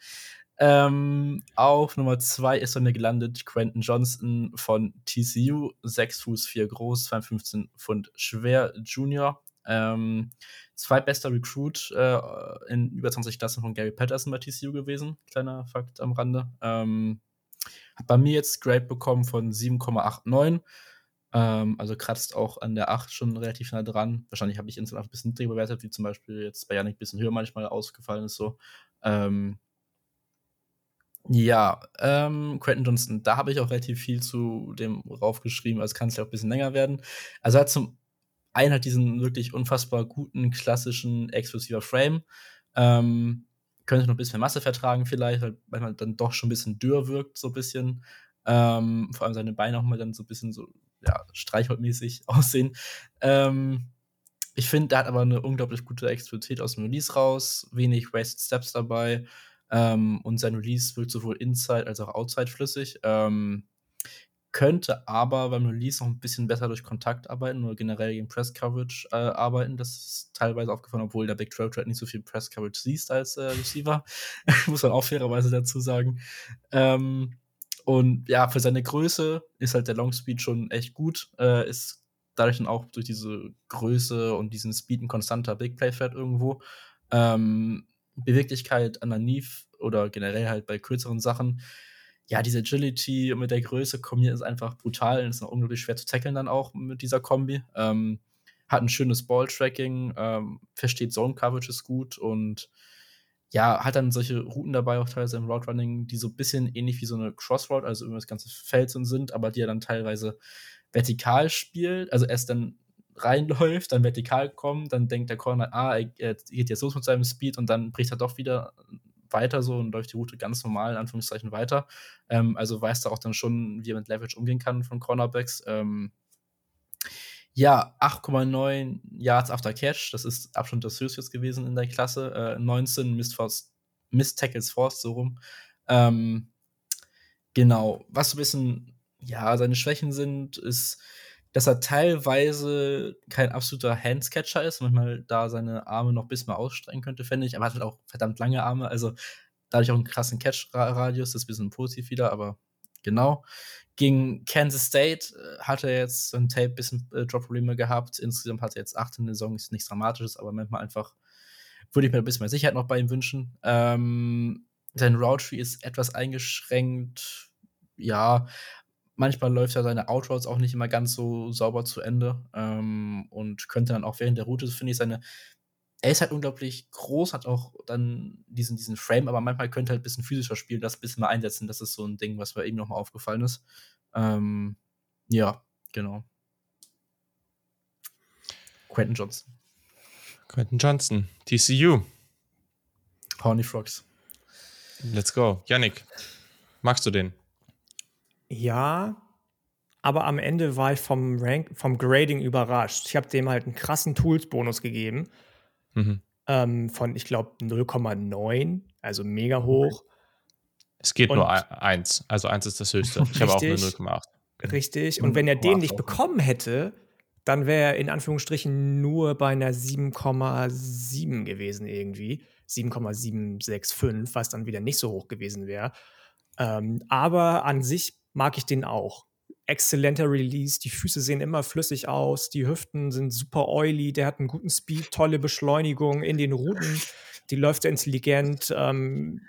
Ähm, 0.59 1.43
auf 1.55 1.97
Nummer 1.97 2.17
2 2.17 2.57
ist 2.57 2.79
mir 2.79 2.91
gelandet 2.93 3.45
Quentin 3.45 3.81
Johnson 3.81 4.51
von 4.55 4.93
TCU, 5.05 5.71
6 5.83 6.21
Fuß 6.21 6.47
4 6.47 6.67
groß, 6.67 7.05
215 7.05 7.69
Pfund 7.77 8.11
schwer, 8.15 8.73
Junior. 8.83 9.43
Ähm, 9.67 10.31
zweitbester 10.75 11.31
Recruit 11.31 11.91
äh, 11.95 12.19
in 12.69 12.89
über 12.91 13.11
20 13.11 13.37
Klassen 13.37 13.61
von 13.61 13.73
Gary 13.73 13.91
Patterson 13.91 14.31
bei 14.31 14.39
TCU 14.39 14.71
gewesen. 14.71 15.17
Kleiner 15.29 15.65
Fakt 15.65 15.99
am 15.99 16.13
Rande. 16.13 16.49
Ähm, 16.61 17.19
hat 17.95 18.07
bei 18.07 18.17
mir 18.17 18.33
jetzt 18.33 18.61
Grade 18.61 18.85
bekommen 18.85 19.25
von 19.25 19.51
7,89. 19.51 20.61
Ähm, 21.33 21.75
also 21.77 21.95
kratzt 21.97 22.35
auch 22.35 22.61
an 22.61 22.75
der 22.75 22.89
8 22.89 23.11
schon 23.13 23.35
relativ 23.35 23.73
nah 23.73 23.83
dran. 23.83 24.25
Wahrscheinlich 24.29 24.57
habe 24.57 24.69
ich 24.69 24.77
insgesamt 24.77 25.07
ein 25.07 25.11
bisschen 25.11 25.31
niedriger 25.31 25.49
bewertet, 25.49 25.83
wie 25.83 25.89
zum 25.89 26.03
Beispiel 26.03 26.43
jetzt 26.43 26.67
bei 26.67 26.75
Janik 26.75 26.95
ein 26.95 26.99
bisschen 26.99 27.19
höher 27.19 27.31
manchmal 27.31 27.67
ausgefallen 27.67 28.25
ist. 28.25 28.35
So. 28.35 28.57
Ähm, 29.03 29.59
ja, 31.29 31.79
ähm, 31.99 32.59
Quentin 32.59 32.85
Johnston, 32.85 33.23
da 33.23 33.37
habe 33.37 33.51
ich 33.51 33.59
auch 33.59 33.69
relativ 33.69 33.99
viel 33.99 34.21
zu 34.21 34.73
dem 34.77 35.01
raufgeschrieben, 35.01 35.81
also 35.81 35.93
kann 35.93 36.09
es 36.09 36.17
ja 36.17 36.23
auch 36.23 36.27
ein 36.27 36.31
bisschen 36.31 36.49
länger 36.49 36.73
werden. 36.73 37.01
Also 37.41 37.57
er 37.57 37.61
hat 37.61 37.69
zum 37.69 37.97
einen 38.53 38.71
halt 38.71 38.85
diesen 38.85 39.21
wirklich 39.21 39.53
unfassbar 39.53 40.05
guten, 40.05 40.51
klassischen, 40.51 41.29
exklusiver 41.29 41.81
Frame. 41.81 42.23
Ähm, 42.75 43.47
könnte 43.85 44.05
noch 44.07 44.13
ein 44.13 44.17
bisschen 44.17 44.39
Masse 44.39 44.61
vertragen, 44.61 45.05
vielleicht, 45.05 45.41
weil 45.41 45.57
manchmal 45.67 45.93
dann 45.95 46.17
doch 46.17 46.33
schon 46.33 46.47
ein 46.47 46.51
bisschen 46.51 46.79
dürr 46.79 47.07
wirkt, 47.07 47.37
so 47.37 47.47
ein 47.47 47.53
bisschen. 47.53 48.03
Ähm, 48.45 49.09
vor 49.13 49.25
allem 49.25 49.33
seine 49.33 49.53
Beine 49.53 49.77
auch 49.79 49.83
mal 49.83 49.97
dann 49.97 50.13
so 50.13 50.23
ein 50.23 50.27
bisschen 50.27 50.53
so, 50.53 50.67
ja, 51.05 51.25
streichholzmäßig 51.33 52.23
aussehen. 52.27 52.75
Ähm, 53.21 53.87
ich 54.55 54.69
finde, 54.69 54.89
der 54.89 54.99
hat 54.99 55.07
aber 55.07 55.21
eine 55.21 55.41
unglaublich 55.41 55.85
gute 55.85 56.09
Explosivität 56.09 56.61
aus 56.61 56.75
dem 56.75 56.85
Release 56.85 57.13
raus, 57.13 57.67
wenig 57.71 58.11
Wasted 58.11 58.39
Steps 58.39 58.71
dabei. 58.71 59.25
Ähm, 59.69 60.21
und 60.21 60.37
sein 60.39 60.55
Release 60.55 60.95
wirkt 60.95 61.11
sowohl 61.11 61.37
inside 61.37 61.87
als 61.87 61.99
auch 61.99 62.13
outside 62.15 62.47
flüssig. 62.47 62.99
Ähm, 63.03 63.67
könnte 64.57 65.07
aber 65.07 65.49
beim 65.49 65.67
Release 65.67 66.03
noch 66.03 66.09
ein 66.09 66.19
bisschen 66.19 66.47
besser 66.47 66.67
durch 66.67 66.83
Kontakt 66.83 67.29
arbeiten 67.29 67.63
oder 67.63 67.75
generell 67.75 68.13
gegen 68.13 68.27
Press 68.27 68.53
Coverage 68.53 69.07
äh, 69.11 69.15
arbeiten. 69.15 69.77
Das 69.77 69.89
ist 69.89 70.31
teilweise 70.33 70.71
aufgefallen, 70.71 71.03
obwohl 71.03 71.27
der 71.27 71.35
Big 71.35 71.53
12 71.53 71.75
Trade 71.75 71.87
nicht 71.87 71.99
so 71.99 72.05
viel 72.05 72.23
Press 72.23 72.49
Coverage 72.49 72.79
siehst 72.79 73.11
als 73.11 73.37
äh, 73.37 73.43
Receiver. 73.43 74.03
Muss 74.67 74.83
man 74.83 74.93
auch 74.93 75.03
fairerweise 75.03 75.51
dazu 75.51 75.79
sagen. 75.79 76.19
Ähm, 76.71 77.33
und 77.85 78.27
ja, 78.29 78.47
für 78.49 78.59
seine 78.59 78.81
Größe 78.81 79.43
ist 79.59 79.75
halt 79.75 79.87
der 79.87 79.95
Long 79.95 80.11
Speed 80.11 80.41
schon 80.41 80.71
echt 80.71 80.93
gut. 80.93 81.29
Äh, 81.37 81.69
ist 81.69 82.03
dadurch 82.33 82.57
dann 82.57 82.67
auch 82.67 82.85
durch 82.85 83.05
diese 83.05 83.53
Größe 83.67 84.33
und 84.33 84.53
diesen 84.53 84.73
Speed 84.73 85.03
ein 85.03 85.07
konstanter 85.07 85.55
Big 85.55 85.75
Play 85.77 85.91
Threat 85.91 86.13
irgendwo. 86.13 86.61
Ähm, 87.11 87.87
Beweglichkeit 88.17 89.01
underneath 89.03 89.65
oder 89.79 90.09
generell 90.09 90.49
halt 90.49 90.65
bei 90.65 90.79
kürzeren 90.79 91.19
Sachen. 91.19 91.61
Ja, 92.27 92.41
diese 92.41 92.59
Agility 92.59 93.33
mit 93.37 93.51
der 93.51 93.61
Größe 93.61 94.01
kombiniert 94.01 94.33
ist 94.35 94.41
einfach 94.41 94.77
brutal 94.77 95.23
und 95.23 95.29
ist 95.29 95.41
auch 95.41 95.51
unglaublich 95.51 95.81
schwer 95.81 95.95
zu 95.95 96.05
tackeln 96.05 96.35
dann 96.35 96.47
auch 96.47 96.73
mit 96.73 97.01
dieser 97.01 97.19
Kombi. 97.21 97.63
Ähm, 97.75 98.19
hat 98.67 98.81
ein 98.81 98.89
schönes 98.89 99.25
Ball-Tracking, 99.25 100.13
ähm, 100.17 100.59
versteht 100.75 101.13
Zone-Coverages 101.13 101.83
gut 101.83 102.17
und 102.17 102.69
ja, 103.53 103.83
hat 103.83 103.95
dann 103.95 104.11
solche 104.11 104.41
Routen 104.41 104.73
dabei, 104.73 104.99
auch 104.99 105.07
teilweise 105.07 105.37
im 105.37 105.49
Route 105.49 105.67
Running, 105.67 106.05
die 106.07 106.17
so 106.17 106.27
ein 106.27 106.35
bisschen 106.35 106.67
ähnlich 106.67 106.99
wie 106.99 107.05
so 107.05 107.15
eine 107.15 107.31
Crossroad, 107.31 107.85
also 107.85 108.05
über 108.05 108.15
das 108.15 108.27
ganze 108.27 108.49
Feld 108.49 108.89
sind, 108.89 109.33
aber 109.33 109.51
die 109.51 109.61
er 109.61 109.67
dann 109.67 109.79
teilweise 109.79 110.37
vertikal 110.91 111.49
spielt, 111.49 112.11
also 112.11 112.25
erst 112.25 112.49
dann 112.49 112.77
reinläuft, 113.17 113.91
dann 113.91 114.03
vertikal 114.03 114.49
kommt, 114.49 114.93
dann 114.93 115.07
denkt 115.07 115.29
der 115.29 115.37
Corner, 115.37 115.73
ah, 115.73 115.97
er, 115.97 116.35
geht 116.35 116.69
jetzt 116.69 116.81
los 116.81 116.95
mit 116.95 117.03
seinem 117.03 117.23
Speed 117.23 117.57
und 117.57 117.69
dann 117.69 117.91
bricht 117.91 118.11
er 118.11 118.17
doch 118.17 118.37
wieder 118.37 118.73
weiter 119.29 119.61
so 119.61 119.77
und 119.77 119.91
läuft 119.91 120.13
die 120.13 120.17
Route 120.17 120.37
ganz 120.37 120.63
normal, 120.63 120.91
in 120.91 120.97
Anführungszeichen, 120.97 121.51
weiter. 121.51 121.87
Ähm, 122.29 122.55
also 122.57 122.81
weiß 122.81 123.05
er 123.05 123.11
auch 123.11 123.19
dann 123.19 123.33
schon, 123.33 123.83
wie 123.83 123.91
er 123.91 123.95
mit 123.95 124.07
Leverage 124.07 124.37
umgehen 124.37 124.59
kann 124.59 124.83
von 124.83 124.99
Cornerbacks. 124.99 125.63
Ähm, 125.67 126.11
ja, 127.53 127.95
8,9 127.99 128.99
Yards 129.17 129.49
after 129.49 129.73
Catch, 129.73 130.13
das 130.13 130.25
ist 130.25 130.55
Abstand 130.55 130.83
des 130.83 130.99
Höchstes 130.99 131.31
gewesen 131.31 131.65
in 131.65 131.75
der 131.75 131.87
Klasse. 131.87 132.55
Äh, 132.57 132.59
19 132.59 133.15
Missed, 133.15 133.33
Force, 133.33 133.73
Missed 134.11 134.37
Tackles 134.37 134.69
Force, 134.69 135.01
so 135.01 135.13
rum. 135.13 135.39
Ähm, 135.87 136.51
genau, 137.53 138.05
was 138.09 138.29
so 138.29 138.35
ein 138.35 138.39
bisschen, 138.39 138.99
ja, 139.19 139.57
seine 139.57 139.75
Schwächen 139.75 140.11
sind, 140.11 140.57
ist 140.57 141.01
dass 141.57 141.65
er 141.65 141.79
teilweise 141.79 143.17
kein 143.31 143.51
absoluter 143.51 143.95
Handscatcher 143.95 144.63
ist, 144.63 144.79
manchmal 144.79 145.23
da 145.23 145.49
seine 145.49 145.87
Arme 145.87 146.13
noch 146.13 146.27
bis 146.27 146.45
mal 146.45 146.53
ausstrecken 146.53 147.01
könnte, 147.01 147.23
fände 147.23 147.47
ich, 147.47 147.55
aber 147.55 147.65
er 147.65 147.69
hat 147.69 147.73
halt 147.73 147.83
auch 147.83 147.97
verdammt 148.05 148.37
lange 148.37 148.61
Arme, 148.61 148.87
also 148.87 149.13
dadurch 149.71 149.89
auch 149.89 149.95
einen 149.95 150.03
krassen 150.03 150.37
Catch-Radius, 150.37 151.31
das 151.31 151.41
ist 151.41 151.45
ein 151.45 151.47
bisschen 151.47 151.69
positiv 151.71 152.11
wieder, 152.11 152.31
aber 152.31 152.59
genau. 153.01 153.43
Gegen 153.95 154.45
Kansas 154.45 154.85
State 154.85 155.33
äh, 155.35 155.57
hat 155.63 155.83
er 155.83 155.97
jetzt 155.97 156.35
ein 156.35 156.47
Tape 156.47 156.67
ein 156.67 156.75
bisschen 156.75 157.09
äh, 157.11 157.25
Drop-Probleme 157.25 157.75
gehabt. 157.75 158.19
Insgesamt 158.19 158.61
hat 158.61 158.75
er 158.75 158.81
jetzt 158.81 158.95
acht 158.95 159.17
in 159.17 159.25
der 159.25 159.33
Saison, 159.33 159.55
ist 159.55 159.71
nichts 159.71 159.87
Dramatisches, 159.87 160.37
aber 160.37 160.51
manchmal 160.51 160.83
einfach 160.83 161.15
würde 161.91 162.05
ich 162.05 162.13
mir 162.13 162.19
ein 162.19 162.23
bisschen 162.23 162.41
mehr 162.41 162.49
Sicherheit 162.49 162.75
noch 162.75 162.85
bei 162.85 162.99
ihm 162.99 163.09
wünschen. 163.09 163.57
Ähm, 163.63 164.67
sein 164.93 165.15
Route 165.15 165.43
Tree 165.43 165.57
ist 165.57 165.83
etwas 165.83 166.13
eingeschränkt. 166.13 167.49
Ja, 167.95 168.45
manchmal 169.17 169.51
läuft 169.51 169.75
ja 169.75 169.83
seine 169.83 170.07
Outroads 170.07 170.47
auch 170.47 170.59
nicht 170.59 170.73
immer 170.73 170.87
ganz 170.87 171.13
so 171.13 171.51
sauber 171.51 171.83
zu 171.83 172.01
Ende 172.01 172.41
ähm, 172.53 173.27
und 173.29 173.67
könnte 173.67 173.93
dann 173.93 174.05
auch 174.05 174.19
während 174.19 174.37
der 174.37 174.45
Route, 174.45 174.67
finde 174.67 174.91
ich, 174.91 174.97
seine. 174.97 175.19
Er 176.01 176.11
ist 176.11 176.21
halt 176.21 176.31
unglaublich 176.31 176.91
groß, 176.91 177.33
hat 177.33 177.47
auch 177.47 177.73
dann 177.87 178.45
diesen, 178.47 178.77
diesen 178.77 178.97
Frame, 178.97 179.27
aber 179.27 179.41
manchmal 179.41 179.69
könnte 179.71 179.91
er 179.91 179.93
halt 179.93 180.01
ein 180.01 180.03
bisschen 180.03 180.23
physischer 180.23 180.55
spielen, 180.55 180.79
das 180.79 180.95
ein 180.95 181.01
bisschen 181.01 181.21
mal 181.21 181.29
einsetzen. 181.29 181.67
Das 181.67 181.81
ist 181.81 181.93
so 181.93 182.05
ein 182.05 182.17
Ding, 182.17 182.37
was 182.37 182.55
mir 182.55 182.65
eben 182.65 182.77
nochmal 182.77 182.99
aufgefallen 182.99 183.41
ist. 183.41 183.63
Ähm, 184.13 184.77
ja, 185.27 185.65
genau. 185.93 186.23
Quentin 188.89 189.15
Johnson. 189.15 189.51
Quentin 190.47 190.77
Johnson, 190.77 191.27
TCU. 191.45 192.03
Horny 193.43 193.63
Frogs. 193.63 194.05
Let's 195.03 195.33
go. 195.33 195.63
Yannick, 195.65 196.05
magst 196.83 197.05
du 197.07 197.11
den? 197.11 197.33
Ja, 198.49 199.21
aber 200.01 200.25
am 200.25 200.39
Ende 200.39 200.77
war 200.77 200.93
ich 200.93 200.99
vom 200.99 201.37
Rank, 201.39 201.71
vom 201.75 201.97
Grading 201.97 202.39
überrascht. 202.39 203.07
Ich 203.07 203.15
habe 203.15 203.27
dem 203.27 203.49
halt 203.49 203.65
einen 203.65 203.75
krassen 203.75 204.15
Tools-Bonus 204.15 204.81
gegeben. 204.81 205.29
Mhm. 205.93 206.21
Ähm, 206.47 206.89
von, 206.89 207.15
ich 207.15 207.25
glaube, 207.25 207.51
0,9, 207.61 208.81
also 209.01 209.23
mega 209.23 209.63
hoch. 209.63 210.03
Es 210.99 211.13
geht 211.13 211.29
Und 211.29 211.37
nur 211.37 211.81
eins, 211.81 212.23
also 212.27 212.47
eins 212.47 212.65
ist 212.65 212.79
das 212.79 212.93
höchste. 212.93 213.23
Ich 213.31 213.41
habe 213.41 213.53
auch 213.53 213.61
nur 213.61 213.75
0,8. 213.75 214.23
Richtig. 214.71 215.21
Und 215.21 215.35
wenn 215.35 215.47
er 215.47 215.55
den 215.55 215.79
nicht 215.79 215.95
bekommen 215.95 216.39
hätte, 216.39 216.93
dann 217.43 217.65
wäre 217.65 217.93
er 217.93 217.95
in 217.97 218.09
Anführungsstrichen 218.09 219.01
nur 219.01 219.35
bei 219.35 219.49
einer 219.49 219.71
7,7 219.71 221.43
gewesen 221.43 221.87
irgendwie. 221.87 222.43
7,765, 222.65 224.35
was 224.35 224.49
dann 224.49 224.65
wieder 224.65 224.79
nicht 224.81 224.99
so 224.99 225.11
hoch 225.11 225.27
gewesen 225.27 225.67
wäre. 225.67 225.91
Ähm, 226.57 227.03
aber 227.07 227.65
an 227.65 227.81
sich 227.81 228.16
mag 228.37 228.55
ich 228.57 228.65
den 228.65 228.85
auch. 228.85 229.25
Exzellenter 229.65 230.29
Release, 230.29 230.79
die 230.79 230.91
Füße 230.91 231.19
sehen 231.19 231.41
immer 231.41 231.63
flüssig 231.63 232.07
aus, 232.07 232.49
die 232.49 232.67
Hüften 232.67 233.11
sind 233.11 233.31
super 233.31 233.67
oily, 233.67 234.13
der 234.13 234.27
hat 234.27 234.39
einen 234.39 234.47
guten 234.47 234.69
Speed, 234.69 235.11
tolle 235.11 235.39
Beschleunigung 235.39 236.21
in 236.21 236.37
den 236.37 236.53
Routen, 236.53 237.01
die 237.49 237.55
läuft 237.55 237.81
sehr 237.81 237.91
intelligent. 237.91 238.73
Ähm, 238.77 239.41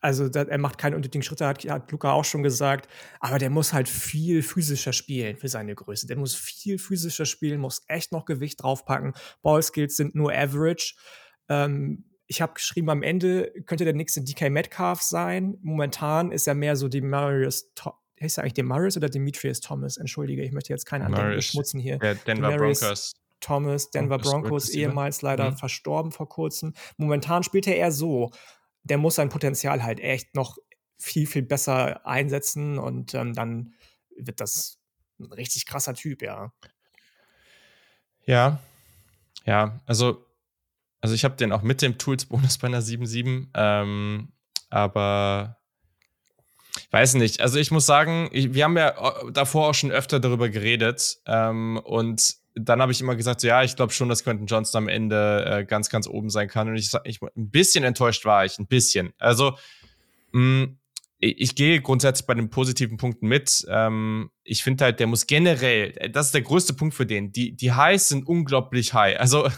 also 0.00 0.28
da, 0.28 0.42
er 0.42 0.58
macht 0.58 0.78
keine 0.78 0.94
unnötigen 0.94 1.22
Schritte, 1.22 1.46
hat, 1.46 1.64
hat 1.64 1.90
Luca 1.90 2.12
auch 2.12 2.24
schon 2.24 2.44
gesagt. 2.44 2.88
Aber 3.18 3.38
der 3.38 3.50
muss 3.50 3.72
halt 3.72 3.88
viel 3.88 4.42
physischer 4.42 4.92
spielen 4.92 5.36
für 5.36 5.48
seine 5.48 5.74
Größe. 5.74 6.06
Der 6.06 6.16
muss 6.16 6.36
viel 6.36 6.78
physischer 6.78 7.26
spielen, 7.26 7.60
muss 7.60 7.82
echt 7.88 8.12
noch 8.12 8.26
Gewicht 8.26 8.62
draufpacken. 8.62 9.14
Ballskills 9.42 9.96
sind 9.96 10.14
nur 10.14 10.32
average. 10.32 10.94
Ähm, 11.48 12.04
ich 12.26 12.42
habe 12.42 12.54
geschrieben, 12.54 12.90
am 12.90 13.02
Ende 13.02 13.52
könnte 13.66 13.84
der 13.84 13.94
nächste 13.94 14.22
DK 14.22 14.50
Metcalf 14.50 15.02
sein. 15.02 15.58
Momentan 15.62 16.32
ist 16.32 16.46
er 16.46 16.54
mehr 16.54 16.76
so 16.76 16.88
Demarius 16.88 17.72
Heißt 18.20 18.38
er 18.38 18.44
eigentlich 18.44 18.54
Demarius 18.54 18.96
oder 18.96 19.10
Demetrius 19.10 19.60
Thomas? 19.60 19.98
Entschuldige, 19.98 20.42
ich 20.42 20.52
möchte 20.52 20.72
jetzt 20.72 20.86
keinen 20.86 21.02
anderen 21.02 21.34
beschmutzen 21.34 21.78
hier. 21.78 21.98
Der 21.98 22.14
Denver 22.14 22.50
Demarius 22.50 22.80
Broncos. 22.80 23.14
Thomas, 23.40 23.90
Denver 23.90 24.18
Broncos, 24.18 24.70
ehemals 24.70 25.20
leider 25.20 25.50
mhm. 25.50 25.56
verstorben 25.56 26.12
vor 26.12 26.28
kurzem. 26.28 26.72
Momentan 26.96 27.42
spielt 27.42 27.66
er 27.66 27.76
eher 27.76 27.92
so. 27.92 28.30
Der 28.84 28.96
muss 28.96 29.16
sein 29.16 29.28
Potenzial 29.28 29.82
halt 29.82 30.00
echt 30.00 30.34
noch 30.34 30.56
viel, 30.98 31.26
viel 31.26 31.42
besser 31.42 32.06
einsetzen 32.06 32.78
und 32.78 33.12
ähm, 33.14 33.34
dann 33.34 33.74
wird 34.16 34.40
das 34.40 34.78
ein 35.18 35.30
richtig 35.32 35.66
krasser 35.66 35.92
Typ, 35.92 36.22
ja. 36.22 36.52
Ja, 38.24 38.60
ja, 39.44 39.80
also 39.86 40.25
also 41.06 41.14
ich 41.14 41.24
habe 41.24 41.36
den 41.36 41.52
auch 41.52 41.62
mit 41.62 41.82
dem 41.82 41.98
Tools-Bonus 41.98 42.58
bei 42.58 42.66
einer 42.66 42.82
7.7, 42.82 43.46
ähm, 43.54 44.32
aber 44.70 45.56
weiß 46.90 47.14
nicht. 47.14 47.40
Also 47.40 47.60
ich 47.60 47.70
muss 47.70 47.86
sagen, 47.86 48.28
ich, 48.32 48.54
wir 48.54 48.64
haben 48.64 48.76
ja 48.76 48.88
äh, 48.88 49.30
davor 49.30 49.70
auch 49.70 49.74
schon 49.74 49.92
öfter 49.92 50.18
darüber 50.18 50.48
geredet 50.48 51.18
ähm, 51.24 51.80
und 51.84 52.34
dann 52.56 52.82
habe 52.82 52.90
ich 52.90 53.00
immer 53.00 53.14
gesagt, 53.14 53.40
so, 53.40 53.46
ja, 53.46 53.62
ich 53.62 53.76
glaube 53.76 53.92
schon, 53.92 54.08
dass 54.08 54.24
Quentin 54.24 54.48
Johnston 54.48 54.82
am 54.82 54.88
Ende 54.88 55.44
äh, 55.46 55.64
ganz, 55.64 55.90
ganz 55.90 56.08
oben 56.08 56.28
sein 56.28 56.48
kann. 56.48 56.68
Und 56.68 56.74
ich, 56.74 56.90
ich 57.04 57.22
ein 57.22 57.50
bisschen 57.50 57.84
enttäuscht 57.84 58.24
war 58.24 58.44
ich, 58.44 58.58
ein 58.58 58.66
bisschen. 58.66 59.12
Also 59.18 59.56
mh, 60.32 60.40
mm, 60.64 60.78
ich, 61.18 61.40
ich 61.40 61.54
gehe 61.54 61.80
grundsätzlich 61.80 62.26
bei 62.26 62.34
den 62.34 62.50
positiven 62.50 62.96
Punkten 62.96 63.28
mit. 63.28 63.64
Ähm, 63.70 64.32
ich 64.42 64.64
finde 64.64 64.86
halt, 64.86 64.98
der 64.98 65.06
muss 65.06 65.28
generell, 65.28 65.92
das 66.10 66.26
ist 66.26 66.34
der 66.34 66.42
größte 66.42 66.74
Punkt 66.74 66.96
für 66.96 67.06
den. 67.06 67.30
Die, 67.30 67.54
die 67.54 67.72
Highs 67.72 68.08
sind 68.08 68.26
unglaublich 68.26 68.92
high. 68.92 69.20
Also 69.20 69.48